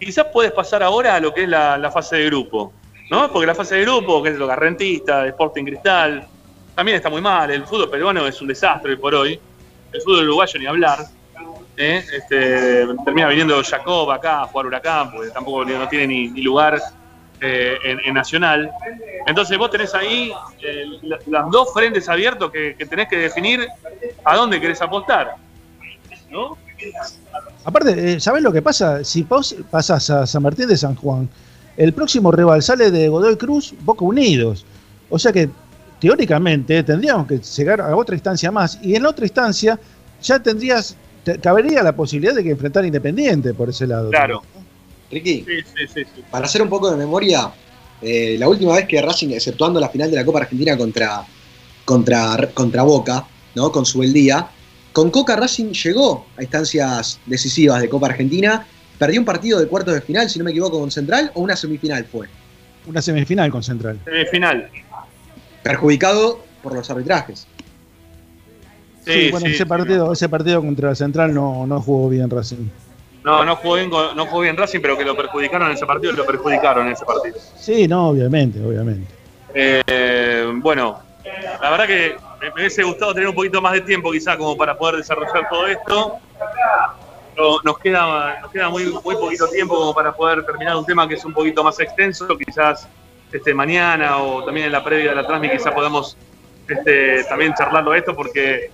Quizás 0.04 0.26
puedes 0.32 0.52
pasar 0.52 0.82
ahora 0.82 1.14
a 1.14 1.20
lo 1.20 1.32
que 1.32 1.44
es 1.44 1.48
la, 1.48 1.90
fase 1.92 2.16
de 2.16 2.26
grupo, 2.26 2.72
¿no? 3.10 3.30
Porque 3.30 3.46
la 3.46 3.54
fase 3.54 3.76
de 3.76 3.82
grupo, 3.82 4.22
que 4.22 4.30
es 4.30 4.36
lo 4.36 4.46
Garrentista, 4.46 5.26
Sporting 5.28 5.64
Cristal, 5.64 6.26
también 6.74 6.96
está 6.96 7.08
muy 7.08 7.20
mal. 7.20 7.50
El 7.50 7.64
fútbol 7.66 7.88
peruano 7.90 8.26
es 8.26 8.40
un 8.40 8.48
desastre 8.48 8.96
por 8.96 9.14
hoy. 9.14 9.38
El 9.92 10.00
fútbol 10.02 10.24
uruguayo 10.24 10.58
ni 10.58 10.66
hablar. 10.66 10.98
¿eh? 11.76 12.04
Este, 12.12 12.86
termina 13.04 13.28
viniendo 13.28 13.62
Jacob 13.62 14.10
acá 14.10 14.42
a 14.42 14.46
jugar 14.46 14.66
Huracán, 14.66 15.12
porque 15.12 15.30
tampoco 15.30 15.64
no 15.64 15.88
tiene 15.88 16.06
ni, 16.06 16.42
lugar 16.42 16.80
eh, 17.40 17.78
en, 18.04 18.14
Nacional. 18.14 18.70
Entonces 19.26 19.56
vos 19.56 19.70
tenés 19.70 19.94
ahí 19.94 20.32
eh, 20.62 20.84
la- 21.02 21.18
las 21.26 21.50
dos 21.50 21.72
frentes 21.72 22.08
abiertos 22.08 22.50
que, 22.50 22.74
que 22.76 22.86
tenés 22.86 23.08
que 23.08 23.18
definir 23.18 23.66
a 24.24 24.36
dónde 24.36 24.60
querés 24.60 24.82
apostar. 24.82 25.36
¿No? 26.30 26.56
Aparte, 27.64 28.14
eh, 28.14 28.20
¿sabés 28.20 28.42
lo 28.42 28.52
que 28.52 28.62
pasa? 28.62 29.04
Si 29.04 29.22
vos 29.22 29.54
pasás 29.70 30.10
a 30.10 30.26
San 30.26 30.42
Martín 30.42 30.66
de 30.68 30.76
San 30.76 30.94
Juan, 30.96 31.28
el 31.76 31.92
próximo 31.92 32.32
rival 32.32 32.62
sale 32.62 32.90
de 32.90 33.08
Godoy 33.08 33.36
Cruz, 33.36 33.72
Boca 33.84 34.04
Unidos. 34.04 34.64
O 35.08 35.18
sea 35.18 35.32
que, 35.32 35.48
teóricamente, 36.00 36.82
tendríamos 36.82 37.26
que 37.26 37.38
llegar 37.38 37.80
a 37.80 37.96
otra 37.96 38.14
instancia 38.16 38.50
más. 38.50 38.78
Y 38.82 38.96
en 38.96 39.06
otra 39.06 39.24
instancia, 39.24 39.78
ya 40.22 40.42
tendrías, 40.42 40.96
te- 41.24 41.38
cabería 41.38 41.82
la 41.82 41.94
posibilidad 41.94 42.34
de 42.34 42.42
que 42.42 42.50
enfrentar 42.50 42.84
Independiente 42.84 43.54
por 43.54 43.68
ese 43.70 43.86
lado. 43.86 44.10
Claro. 44.10 44.42
Ricky, 45.10 45.44
Sí, 45.46 45.60
sí, 45.62 45.86
sí, 45.94 46.04
sí. 46.16 46.22
para 46.30 46.46
hacer 46.46 46.62
un 46.62 46.68
poco 46.70 46.90
de 46.90 46.96
memoria, 46.96 47.50
eh, 48.00 48.36
la 48.38 48.48
última 48.48 48.74
vez 48.74 48.86
que 48.88 49.00
Racing, 49.00 49.28
exceptuando 49.30 49.78
la 49.78 49.88
final 49.90 50.10
de 50.10 50.16
la 50.16 50.24
Copa 50.24 50.40
Argentina 50.40 50.76
contra, 50.76 51.24
contra, 51.84 52.48
contra 52.54 52.82
Boca, 52.82 53.24
¿no? 53.54 53.70
Con 53.70 53.84
su 53.86 54.00
día, 54.00 54.48
con 54.92 55.10
Coca 55.10 55.36
Racing 55.36 55.72
llegó 55.72 56.26
a 56.36 56.42
instancias 56.42 57.18
decisivas 57.26 57.80
de 57.80 57.88
Copa 57.88 58.08
Argentina, 58.08 58.66
perdió 58.98 59.20
un 59.20 59.26
partido 59.26 59.58
de 59.58 59.66
cuartos 59.66 59.94
de 59.94 60.00
final, 60.00 60.28
si 60.28 60.38
no 60.38 60.44
me 60.44 60.50
equivoco, 60.50 60.78
con 60.78 60.90
Central, 60.90 61.30
o 61.34 61.40
una 61.40 61.56
semifinal 61.56 62.04
fue, 62.04 62.28
Una 62.86 63.00
semifinal 63.00 63.50
con 63.50 63.62
Central. 63.62 63.98
Semifinal. 64.04 64.68
perjudicado 65.62 66.40
por 66.62 66.74
los 66.74 66.88
arbitrajes. 66.90 67.46
Sí, 69.04 69.30
bueno, 69.30 69.46
sí, 69.46 69.52
ese 69.52 69.64
sí, 69.64 69.64
partido, 69.64 70.12
ese 70.12 70.28
partido 70.28 70.60
contra 70.60 70.94
Central 70.94 71.34
no, 71.34 71.66
no 71.66 71.80
jugó 71.80 72.08
bien 72.08 72.30
Racing. 72.30 72.68
No, 73.24 73.44
no 73.44 73.56
jugó 73.56 73.74
bien, 73.76 73.90
no 73.90 74.26
jugó 74.26 74.40
bien 74.40 74.56
Racing, 74.56 74.80
pero 74.80 74.96
que 74.98 75.04
lo 75.04 75.16
perjudicaron 75.16 75.68
en 75.68 75.74
ese 75.74 75.86
partido, 75.86 76.12
lo 76.12 76.26
perjudicaron 76.26 76.86
en 76.86 76.92
ese 76.92 77.04
partido. 77.04 77.36
Sí, 77.56 77.88
no, 77.88 78.08
obviamente, 78.08 78.60
obviamente. 78.64 79.06
Eh, 79.54 80.44
bueno, 80.56 80.98
la 81.60 81.70
verdad 81.70 81.86
que 81.86 82.16
me, 82.42 82.50
hubiese 82.54 82.82
gustado 82.82 83.14
tener 83.14 83.28
un 83.28 83.34
poquito 83.34 83.60
más 83.60 83.72
de 83.72 83.80
tiempo 83.82 84.10
quizá 84.10 84.36
como 84.36 84.56
para 84.56 84.76
poder 84.76 84.96
desarrollar 84.96 85.48
todo 85.48 85.66
esto. 85.66 86.18
No- 87.36 87.60
nos 87.64 87.78
queda, 87.78 88.40
nos 88.40 88.50
queda 88.50 88.68
muy, 88.68 88.84
muy 88.86 89.14
poquito 89.16 89.48
tiempo 89.48 89.74
como 89.76 89.94
para 89.94 90.12
poder 90.12 90.44
terminar 90.44 90.76
un 90.76 90.84
tema 90.84 91.08
que 91.08 91.14
es 91.14 91.24
un 91.24 91.32
poquito 91.32 91.64
más 91.64 91.80
extenso, 91.80 92.28
quizás 92.36 92.88
este, 93.32 93.54
mañana 93.54 94.18
o 94.18 94.44
también 94.44 94.66
en 94.66 94.72
la 94.72 94.84
previa 94.84 95.10
de 95.10 95.16
la 95.16 95.26
transmisión 95.26 95.58
quizá 95.58 95.74
podamos 95.74 96.16
este, 96.68 97.24
también 97.24 97.54
charlarlo 97.54 97.94
esto 97.94 98.14
porque 98.14 98.70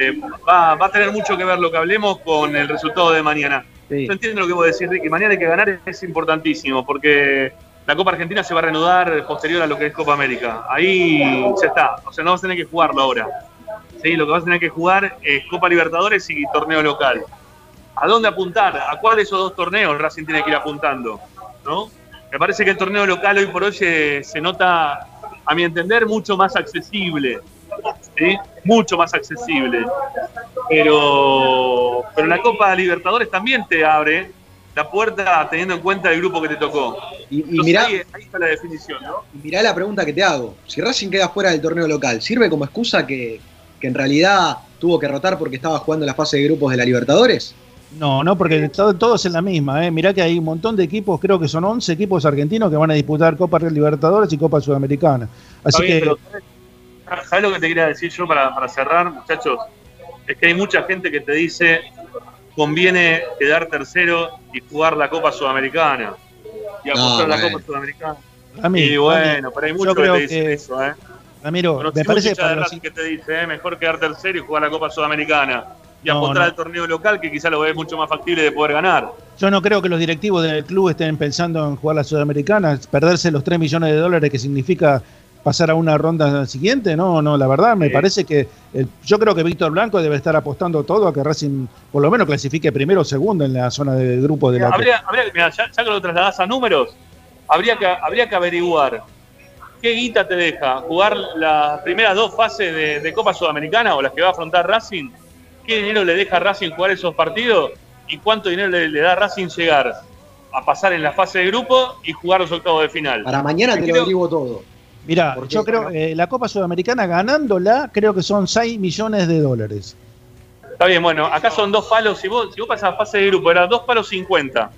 eh, 0.00 0.20
va, 0.48 0.74
va 0.76 0.86
a 0.86 0.90
tener 0.90 1.12
mucho 1.12 1.36
que 1.36 1.44
ver 1.44 1.58
lo 1.58 1.70
que 1.70 1.76
hablemos 1.76 2.20
con 2.20 2.54
el 2.56 2.68
resultado 2.68 3.10
de 3.12 3.22
mañana. 3.22 3.64
Yo 3.90 4.12
entiendo 4.12 4.42
lo 4.42 4.46
que 4.46 4.52
vos 4.52 4.66
decís, 4.66 4.88
Ricky. 4.88 5.08
Mañana 5.08 5.32
hay 5.32 5.38
que 5.38 5.46
ganar 5.46 5.80
es 5.84 6.02
importantísimo 6.02 6.84
porque 6.84 7.52
la 7.88 7.96
Copa 7.96 8.10
Argentina 8.10 8.44
se 8.44 8.52
va 8.52 8.60
a 8.60 8.64
reanudar 8.64 9.26
posterior 9.26 9.62
a 9.62 9.66
lo 9.66 9.78
que 9.78 9.86
es 9.86 9.94
Copa 9.94 10.12
América. 10.12 10.66
Ahí 10.68 11.20
ya 11.58 11.68
está. 11.68 11.96
O 12.04 12.12
sea, 12.12 12.22
no 12.22 12.32
vas 12.32 12.40
a 12.40 12.42
tener 12.42 12.58
que 12.58 12.66
jugarlo 12.66 13.00
ahora. 13.00 13.26
¿Sí? 14.02 14.12
Lo 14.12 14.26
que 14.26 14.32
vas 14.32 14.42
a 14.42 14.44
tener 14.44 14.60
que 14.60 14.68
jugar 14.68 15.16
es 15.22 15.46
Copa 15.46 15.70
Libertadores 15.70 16.28
y 16.28 16.44
torneo 16.52 16.82
local. 16.82 17.24
¿A 17.96 18.06
dónde 18.06 18.28
apuntar? 18.28 18.76
¿A 18.76 19.00
cuál 19.00 19.16
de 19.16 19.22
esos 19.22 19.38
dos 19.38 19.56
torneos 19.56 19.96
Racing 19.96 20.26
tiene 20.26 20.44
que 20.44 20.50
ir 20.50 20.56
apuntando? 20.56 21.18
¿No? 21.64 21.88
Me 22.30 22.38
parece 22.38 22.62
que 22.62 22.72
el 22.72 22.76
torneo 22.76 23.06
local 23.06 23.38
hoy 23.38 23.46
por 23.46 23.64
hoy 23.64 23.72
se, 23.72 24.22
se 24.22 24.38
nota, 24.38 25.08
a 25.46 25.54
mi 25.54 25.62
entender, 25.62 26.04
mucho 26.04 26.36
más 26.36 26.56
accesible. 26.56 27.40
¿sí? 28.18 28.36
Mucho 28.64 28.98
más 28.98 29.14
accesible. 29.14 29.86
Pero, 30.68 32.04
pero 32.14 32.28
la 32.28 32.42
Copa 32.42 32.74
Libertadores 32.74 33.30
también 33.30 33.66
te 33.66 33.82
abre 33.82 34.30
la 34.78 34.88
puerta 34.90 35.48
teniendo 35.50 35.74
en 35.74 35.80
cuenta 35.80 36.12
el 36.12 36.20
grupo 36.20 36.40
que 36.40 36.48
te 36.50 36.56
tocó. 36.56 36.96
Y, 37.30 37.38
y 37.38 37.40
Entonces, 37.40 37.64
mirá, 37.64 37.86
ahí, 37.86 37.94
ahí 38.12 38.22
está 38.22 38.38
la 38.38 38.46
definición, 38.46 39.02
¿no? 39.02 39.24
y 39.34 39.38
mirá 39.42 39.60
la 39.62 39.74
pregunta 39.74 40.04
que 40.06 40.12
te 40.12 40.22
hago. 40.22 40.54
Si 40.66 40.80
Racing 40.80 41.10
queda 41.10 41.28
fuera 41.30 41.50
del 41.50 41.60
torneo 41.60 41.88
local, 41.88 42.22
¿sirve 42.22 42.48
como 42.48 42.64
excusa 42.64 43.04
que, 43.06 43.40
que 43.80 43.86
en 43.88 43.94
realidad 43.94 44.56
tuvo 44.78 44.98
que 44.98 45.08
rotar 45.08 45.36
porque 45.36 45.56
estaba 45.56 45.78
jugando 45.80 46.06
la 46.06 46.14
fase 46.14 46.36
de 46.36 46.44
grupos 46.44 46.70
de 46.70 46.76
la 46.76 46.84
Libertadores? 46.84 47.54
No, 47.98 48.22
no, 48.22 48.36
porque 48.38 48.68
to- 48.68 48.94
todos 48.94 49.24
en 49.26 49.32
la 49.32 49.42
misma. 49.42 49.84
¿eh? 49.84 49.90
Mirá 49.90 50.14
que 50.14 50.22
hay 50.22 50.38
un 50.38 50.44
montón 50.44 50.76
de 50.76 50.84
equipos, 50.84 51.18
creo 51.18 51.40
que 51.40 51.48
son 51.48 51.64
11 51.64 51.92
equipos 51.92 52.24
argentinos 52.24 52.70
que 52.70 52.76
van 52.76 52.90
a 52.90 52.94
disputar 52.94 53.36
Copa 53.36 53.58
Libertadores 53.58 54.32
y 54.32 54.38
Copa 54.38 54.60
Sudamericana. 54.60 55.28
Así 55.64 55.82
bien, 55.82 55.98
que 55.98 56.00
pero 56.04 56.18
¿sabes- 56.30 57.28
¿sabes 57.28 57.42
lo 57.42 57.52
que 57.52 57.58
te 57.60 57.68
quería 57.68 57.86
decir 57.88 58.10
yo 58.12 58.28
para, 58.28 58.54
para 58.54 58.68
cerrar, 58.68 59.10
muchachos? 59.12 59.58
Es 60.26 60.36
que 60.36 60.46
hay 60.46 60.54
mucha 60.54 60.82
gente 60.82 61.10
que 61.10 61.20
te 61.20 61.32
dice 61.32 61.80
conviene 62.58 63.22
quedar 63.38 63.66
tercero 63.66 64.30
y 64.52 64.60
jugar 64.68 64.96
la 64.96 65.08
Copa 65.08 65.30
Sudamericana. 65.30 66.14
Y 66.84 66.90
apostar 66.90 67.30
a 67.32 67.36
la. 67.36 67.40
Copa 67.50 67.64
Sudamericana. 67.64 68.16
Rami, 68.60 68.80
y 68.80 68.96
bueno, 68.96 69.52
pero 69.54 69.66
hay 69.68 69.72
muchos 69.72 69.94
que 69.94 70.02
te 70.02 70.18
dicen 70.18 70.42
que- 70.44 70.52
eso, 70.54 70.84
¿eh? 70.84 70.92
Ramiro, 71.44 71.76
Conocí 71.76 71.98
me 72.00 72.04
parece 72.04 72.34
para 72.34 72.48
de 72.50 72.56
los, 72.56 72.70
que 72.70 72.90
te 72.90 73.04
dice, 73.04 73.42
¿eh? 73.42 73.46
mejor 73.46 73.78
quedar 73.78 74.00
tercero 74.00 74.38
y 74.38 74.40
jugar 74.40 74.62
la 74.64 74.70
Copa 74.70 74.90
Sudamericana. 74.90 75.64
Y 76.02 76.08
No, 76.08 76.16
apostar 76.18 76.38
no. 76.38 76.42
al 76.44 76.54
torneo 76.56 76.86
local 76.88 77.20
que 77.20 77.30
quizá 77.30 77.48
lo 77.50 77.60
ves 77.60 77.74
mucho 77.76 77.96
más 77.96 78.08
factible 78.08 78.42
de 78.42 78.50
poder 78.52 78.72
ganar. 78.72 79.08
yo 79.38 79.50
no 79.52 79.62
creo 79.62 79.80
que 79.80 79.88
los 79.88 80.00
directivos 80.00 80.42
del 80.42 80.64
club 80.64 80.88
estén 80.90 81.16
pensando 81.16 81.64
en 81.68 81.76
jugar 81.76 81.94
la 81.96 82.02
Sudamericana, 82.04 82.78
perderse 82.90 83.30
los 83.30 83.44
3 83.44 83.56
millones 83.60 83.92
de 83.92 83.96
dólares 83.98 84.30
que 84.32 84.38
significa 84.40 85.00
pasar 85.48 85.70
a 85.70 85.74
una 85.74 85.96
ronda 85.96 86.44
siguiente. 86.44 86.94
No, 86.94 87.22
no, 87.22 87.38
la 87.38 87.46
verdad 87.46 87.74
me 87.74 87.86
Sí. 87.86 87.92
parece 87.94 88.24
que 88.26 88.46
el- 88.74 88.86
yo 89.02 89.18
creo 89.18 89.34
que 89.34 89.42
Víctor 89.42 89.70
Blanco 89.72 90.02
debe 90.02 90.14
estar 90.16 90.36
apostando 90.36 90.84
todo 90.84 91.08
a 91.08 91.14
que 91.14 91.24
Racing 91.24 91.66
por 91.90 92.02
lo 92.02 92.10
menos 92.10 92.26
clasifique 92.26 92.70
primero 92.70 93.00
o 93.00 93.04
segundo 93.04 93.46
en 93.46 93.54
la 93.54 93.70
zona 93.70 93.94
de 93.94 94.20
grupo 94.20 94.52
de 94.52 94.58
la 94.60 94.68
Habría, 94.68 94.98
habría, 95.06 95.24
mirá, 95.32 95.48
ya, 95.48 95.70
ya 95.74 95.84
que 95.84 95.88
lo 95.88 96.02
trasladás 96.02 96.38
a 96.40 96.46
números, 96.46 96.90
habría 97.48 97.78
que, 97.78 97.86
habría 97.86 98.28
que 98.28 98.34
averiguar 98.34 99.02
qué 99.80 99.92
guita 99.92 100.28
te 100.28 100.34
deja 100.36 100.80
jugar 100.82 101.16
las 101.36 101.80
primeras 101.80 102.14
dos 102.14 102.36
fases 102.36 102.74
de, 102.74 103.00
de 103.00 103.12
Copa 103.14 103.32
Sudamericana 103.32 103.94
o 103.96 104.02
las 104.02 104.12
que 104.12 104.20
va 104.20 104.28
a 104.28 104.30
afrontar 104.32 104.68
Racing. 104.68 105.08
¿Qué 105.66 105.76
dinero 105.78 106.04
le 106.04 106.14
deja 106.14 106.36
a 106.36 106.40
Racing 106.40 106.72
jugar 106.72 106.90
esos 106.90 107.14
partidos? 107.14 107.70
¿Y 108.06 108.18
cuánto 108.18 108.50
dinero 108.50 108.68
le, 108.68 108.86
le 108.90 109.00
da 109.00 109.12
a 109.12 109.14
Racing 109.14 109.48
llegar 109.48 109.94
a 110.52 110.64
pasar 110.64 110.92
en 110.92 111.02
la 111.02 111.12
fase 111.12 111.38
de 111.38 111.46
grupo 111.46 111.94
y 112.04 112.12
jugar 112.12 112.40
los 112.42 112.52
octavos 112.52 112.82
de 112.82 112.90
final? 112.90 113.22
Para 113.22 113.42
mañana 113.42 113.74
te 113.76 113.80
lo 113.80 113.86
Creo- 113.86 114.02
averiguo 114.02 114.28
todo. 114.28 114.62
Mira, 115.08 115.34
Porque- 115.36 115.54
yo 115.54 115.64
creo 115.64 115.88
eh, 115.88 116.14
la 116.14 116.26
Copa 116.28 116.48
Sudamericana 116.48 117.06
ganándola 117.06 117.90
creo 117.92 118.12
que 118.12 118.22
son 118.22 118.46
6 118.46 118.78
millones 118.78 119.26
de 119.26 119.40
dólares. 119.40 119.96
Está 120.70 120.84
bien, 120.84 121.02
bueno, 121.02 121.24
acá 121.24 121.50
son 121.50 121.72
dos 121.72 121.86
palos. 121.86 122.18
Si 122.18 122.28
vos, 122.28 122.54
si 122.54 122.60
vos 122.60 122.68
pasas 122.68 122.92
a 122.92 122.96
fase 122.96 123.16
de 123.18 123.26
grupo, 123.28 123.50
era 123.50 123.66
dos 123.66 123.80
palos 123.84 124.06
50. 124.08 124.70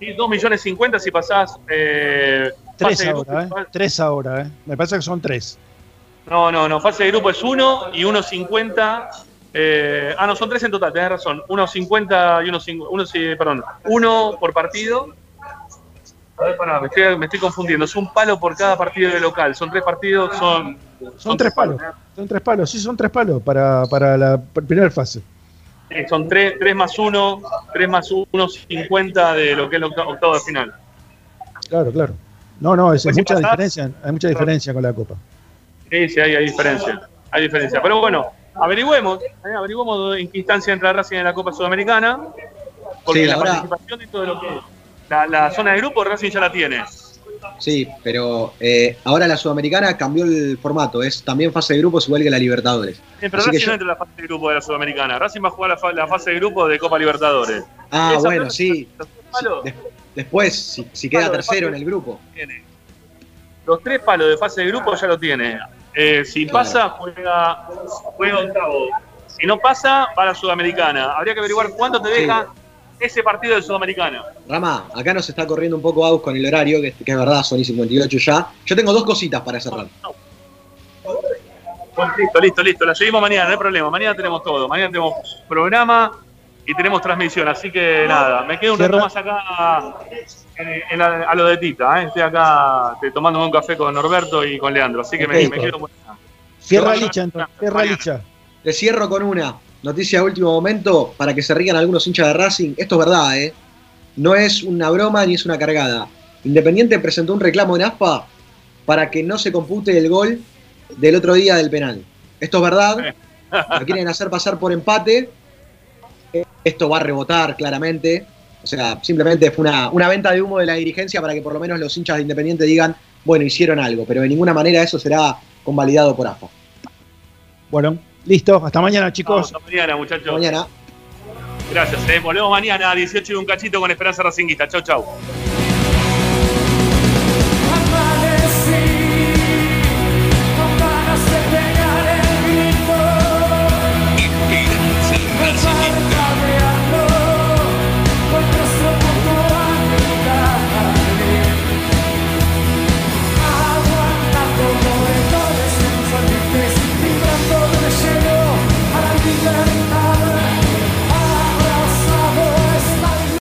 Y 0.00 0.12
2 0.12 0.28
millones 0.28 0.60
50 0.60 0.98
si 0.98 1.10
pasás. 1.10 1.56
Eh, 1.68 2.50
Tres 2.76 2.90
fase 2.98 3.06
de 3.06 3.12
grupo. 3.14 3.32
ahora, 3.32 3.44
¿eh? 3.62 3.66
Tres 3.72 4.00
ahora, 4.00 4.42
¿eh? 4.42 4.50
Me 4.66 4.76
parece 4.76 4.96
que 4.96 5.02
son 5.02 5.20
tres. 5.22 5.56
No, 6.28 6.52
no, 6.52 6.68
no. 6.68 6.78
Fase 6.78 7.04
de 7.04 7.10
grupo 7.10 7.30
es 7.30 7.42
1 7.42 7.86
y 7.94 8.04
1.50. 8.04 9.08
Eh, 9.54 10.14
ah, 10.18 10.26
no, 10.26 10.36
son 10.36 10.50
tres 10.50 10.62
en 10.64 10.72
total, 10.72 10.92
tenés 10.92 11.08
razón. 11.08 11.42
1.50 11.48 12.46
y 12.46 12.50
1.50. 12.50 12.86
Uno, 12.90 13.04
perdón. 13.38 13.64
Uno 13.86 14.36
por 14.38 14.52
partido. 14.52 15.08
A 16.36 16.44
ver, 16.44 16.56
pará, 16.56 16.80
me 16.80 16.88
estoy, 16.88 17.16
me 17.16 17.26
estoy 17.26 17.38
confundiendo. 17.40 17.84
Es 17.84 17.94
un 17.94 18.12
palo 18.12 18.38
por 18.40 18.56
cada 18.56 18.76
partido 18.76 19.10
de 19.12 19.20
local. 19.20 19.54
Son 19.54 19.70
tres 19.70 19.82
partidos, 19.84 20.36
son. 20.36 20.76
Son 21.16 21.36
tres 21.36 21.52
palos. 21.54 21.80
Son 22.16 22.26
tres 22.28 22.40
palos, 22.42 22.70
sí, 22.70 22.78
son 22.80 22.96
tres 22.96 23.10
palos 23.10 23.42
para, 23.42 23.84
para 23.86 24.16
la 24.16 24.40
primera 24.66 24.90
fase. 24.90 25.22
Sí, 25.90 25.96
son 26.08 26.28
3, 26.28 26.56
más 26.74 26.98
1, 26.98 27.42
3 27.72 27.88
más 27.88 28.10
1, 28.10 28.48
50 28.48 29.34
de 29.34 29.54
lo 29.54 29.68
que 29.68 29.76
es 29.76 29.82
el 29.82 29.84
octavo, 29.84 30.34
de 30.34 30.40
final. 30.40 30.74
Claro, 31.68 31.92
claro. 31.92 32.14
No, 32.58 32.74
no, 32.74 32.92
es, 32.94 33.02
Pues 33.02 33.14
si 33.14 33.20
mucha 33.20 33.34
pasás- 33.34 33.50
diferencia, 33.50 33.90
hay 34.02 34.12
mucha 34.12 34.28
diferencia 34.28 34.72
con 34.72 34.82
la 34.82 34.92
Copa. 34.92 35.14
Sí, 35.90 36.08
sí, 36.08 36.20
hay, 36.20 36.34
hay 36.36 36.44
diferencia. 36.46 37.00
Hay 37.30 37.42
diferencia. 37.42 37.82
Pero 37.82 38.00
bueno, 38.00 38.26
averigüemos, 38.54 39.22
eh, 39.22 39.54
averigüemos 39.56 40.16
en 40.16 40.28
qué 40.30 40.38
instancia 40.38 40.72
entra 40.72 40.92
Racing 40.92 41.16
en 41.18 41.24
la 41.24 41.34
Copa 41.34 41.52
Sudamericana. 41.52 42.18
Porque 43.04 43.20
Sí, 43.22 43.26
la 43.26 43.34
ahora- 43.34 43.50
participación 43.52 43.98
de 43.98 44.06
todo 44.06 44.24
lo 44.24 44.40
que. 44.40 44.48
La, 45.08 45.26
la 45.26 45.50
zona 45.50 45.72
de 45.72 45.78
grupo 45.78 46.02
Racing 46.04 46.30
ya 46.30 46.40
la 46.40 46.50
tiene. 46.52 46.84
Sí, 47.58 47.86
pero 48.02 48.54
eh, 48.58 48.96
ahora 49.04 49.26
la 49.28 49.36
Sudamericana 49.36 49.96
cambió 49.96 50.24
el 50.24 50.58
formato. 50.60 51.02
Es 51.02 51.22
también 51.22 51.52
fase 51.52 51.74
de 51.74 51.80
grupos 51.80 52.06
igual 52.06 52.22
que 52.22 52.30
la 52.30 52.38
Libertadores. 52.38 52.96
Sí, 52.96 53.28
pero 53.28 53.38
Así 53.38 53.50
Racing 53.50 53.60
yo- 53.60 53.66
no 53.68 53.72
entra 53.74 53.84
en 53.84 53.88
la 53.88 53.96
fase 53.96 54.10
de 54.16 54.22
grupo 54.22 54.48
de 54.48 54.54
la 54.56 54.60
Sudamericana. 54.62 55.18
Racing 55.18 55.40
va 55.44 55.48
a 55.48 55.50
jugar 55.50 55.70
la, 55.70 55.76
fa- 55.76 55.92
la 55.92 56.06
fase 56.06 56.30
de 56.30 56.36
grupo 56.36 56.66
de 56.66 56.78
Copa 56.78 56.98
Libertadores. 56.98 57.64
Ah, 57.90 58.12
Esa 58.16 58.20
bueno, 58.28 58.50
sí. 58.50 58.88
Des- 59.64 59.74
después, 60.14 60.54
si, 60.58 60.88
si 60.92 61.10
queda 61.10 61.24
de 61.24 61.30
tercero 61.30 61.68
en 61.68 61.74
el 61.74 61.84
grupo. 61.84 62.18
tiene. 62.32 62.64
Los 63.66 63.82
tres 63.82 64.00
palos 64.00 64.28
de 64.28 64.36
fase 64.36 64.62
de 64.62 64.68
grupo 64.68 64.94
ya 64.94 65.06
lo 65.06 65.18
tiene. 65.18 65.58
Eh, 65.94 66.24
si 66.24 66.44
Claro. 66.46 66.58
pasa, 66.58 66.88
juega, 66.90 67.66
juega 68.16 68.38
octavo. 68.40 68.88
Si 69.26 69.46
no 69.46 69.58
pasa, 69.58 70.08
va 70.18 70.22
a 70.22 70.26
la 70.26 70.34
Sudamericana. 70.34 71.12
Habría 71.12 71.34
que 71.34 71.40
averiguar 71.40 71.70
cuánto 71.70 72.00
te 72.00 72.14
Sí. 72.14 72.26
Ese 73.06 73.22
partido 73.22 73.56
de 73.56 73.62
Sudamericana. 73.62 74.22
Rama, 74.48 74.86
acá 74.94 75.14
nos 75.14 75.28
está 75.28 75.46
corriendo 75.46 75.76
un 75.76 75.82
poco 75.82 76.04
Aus 76.04 76.20
con 76.22 76.36
el 76.36 76.44
horario, 76.46 76.80
que, 76.80 76.92
que 76.92 77.12
es 77.12 77.18
verdad, 77.18 77.42
son 77.42 77.58
y 77.60 77.64
58 77.64 78.18
ya. 78.18 78.46
Yo 78.66 78.74
tengo 78.76 78.92
dos 78.92 79.04
cositas 79.04 79.40
para 79.42 79.60
cerrar. 79.60 79.86
Bueno, 81.96 82.12
listo, 82.18 82.40
listo, 82.40 82.62
listo. 82.62 82.84
La 82.84 82.94
seguimos 82.94 83.20
mañana, 83.20 83.44
no 83.44 83.50
hay 83.52 83.56
problema. 83.56 83.88
Mañana 83.90 84.14
tenemos 84.16 84.42
todo. 84.42 84.66
Mañana 84.68 84.88
tenemos 84.88 85.14
programa 85.48 86.12
y 86.66 86.74
tenemos 86.74 87.00
transmisión. 87.02 87.46
Así 87.48 87.70
que 87.70 88.04
nada, 88.08 88.42
me 88.42 88.58
quedo 88.58 88.72
un 88.74 88.78
rato 88.80 88.98
más 88.98 89.14
acá 89.16 89.94
en- 90.56 90.82
en 90.90 90.98
la- 90.98 91.22
a 91.30 91.34
lo 91.34 91.44
de 91.46 91.56
Tita. 91.58 92.02
¿eh? 92.02 92.06
Estoy 92.06 92.22
acá 92.22 92.96
eh, 93.02 93.10
tomándome 93.12 93.44
un 93.46 93.52
café 93.52 93.76
con 93.76 93.94
Norberto 93.94 94.44
y 94.44 94.58
con 94.58 94.74
Leandro. 94.74 95.02
Así 95.02 95.16
que 95.18 95.28
me, 95.28 95.48
me 95.48 95.58
quedo. 95.60 95.88
Cierra 96.58 96.96
Licha, 96.96 97.22
entonces. 97.22 97.54
Cierra 97.60 97.84
Licha. 97.84 98.20
Le 98.64 98.72
cierro 98.72 99.08
con 99.08 99.22
una 99.22 99.54
noticia 99.84 100.20
de 100.20 100.24
último 100.24 100.50
momento 100.50 101.14
para 101.16 101.34
que 101.34 101.42
se 101.42 101.54
rían 101.54 101.76
algunos 101.76 102.06
hinchas 102.06 102.28
de 102.28 102.32
Racing. 102.32 102.74
Esto 102.76 102.94
es 102.94 102.98
verdad, 102.98 103.38
¿eh? 103.38 103.52
No 104.16 104.34
es 104.34 104.62
una 104.62 104.88
broma 104.90 105.24
ni 105.26 105.34
es 105.34 105.44
una 105.44 105.58
cargada. 105.58 106.08
Independiente 106.44 106.98
presentó 106.98 107.34
un 107.34 107.40
reclamo 107.40 107.76
en 107.76 107.82
ASPA 107.82 108.26
para 108.86 109.10
que 109.10 109.22
no 109.22 109.38
se 109.38 109.52
compute 109.52 109.96
el 109.96 110.08
gol 110.08 110.40
del 110.96 111.16
otro 111.16 111.34
día 111.34 111.56
del 111.56 111.70
penal. 111.70 112.02
Esto 112.40 112.58
es 112.58 112.62
verdad. 112.62 113.14
Lo 113.78 113.86
quieren 113.86 114.08
hacer 114.08 114.30
pasar 114.30 114.58
por 114.58 114.72
empate. 114.72 115.28
Esto 116.64 116.88
va 116.88 116.96
a 116.96 117.00
rebotar 117.00 117.54
claramente. 117.54 118.26
O 118.62 118.66
sea, 118.66 118.98
simplemente 119.02 119.50
fue 119.50 119.68
una, 119.68 119.90
una 119.90 120.08
venta 120.08 120.32
de 120.32 120.40
humo 120.40 120.58
de 120.58 120.66
la 120.66 120.74
dirigencia 120.74 121.20
para 121.20 121.34
que 121.34 121.42
por 121.42 121.52
lo 121.52 121.60
menos 121.60 121.78
los 121.78 121.94
hinchas 121.94 122.16
de 122.16 122.22
Independiente 122.22 122.64
digan, 122.64 122.96
bueno, 123.22 123.44
hicieron 123.44 123.78
algo. 123.78 124.06
Pero 124.06 124.22
de 124.22 124.28
ninguna 124.28 124.54
manera 124.54 124.82
eso 124.82 124.98
será 124.98 125.36
convalidado 125.62 126.16
por 126.16 126.26
ASPA. 126.26 126.48
Bueno, 127.70 127.98
listo. 128.26 128.64
Hasta 128.64 128.80
mañana, 128.80 129.12
chicos. 129.12 129.46
Hasta 129.46 129.58
mañana, 129.58 129.96
muchachos. 129.96 130.32
Mañana. 130.32 130.66
Gracias. 131.70 132.08
eh. 132.08 132.20
Volvemos 132.20 132.50
mañana 132.50 132.90
a 132.90 132.94
18 132.94 133.32
y 133.32 133.36
un 133.36 133.44
cachito 133.44 133.80
con 133.80 133.90
Esperanza 133.90 134.22
Racinguista. 134.22 134.68
Chau, 134.68 134.82
chau. 134.82 135.04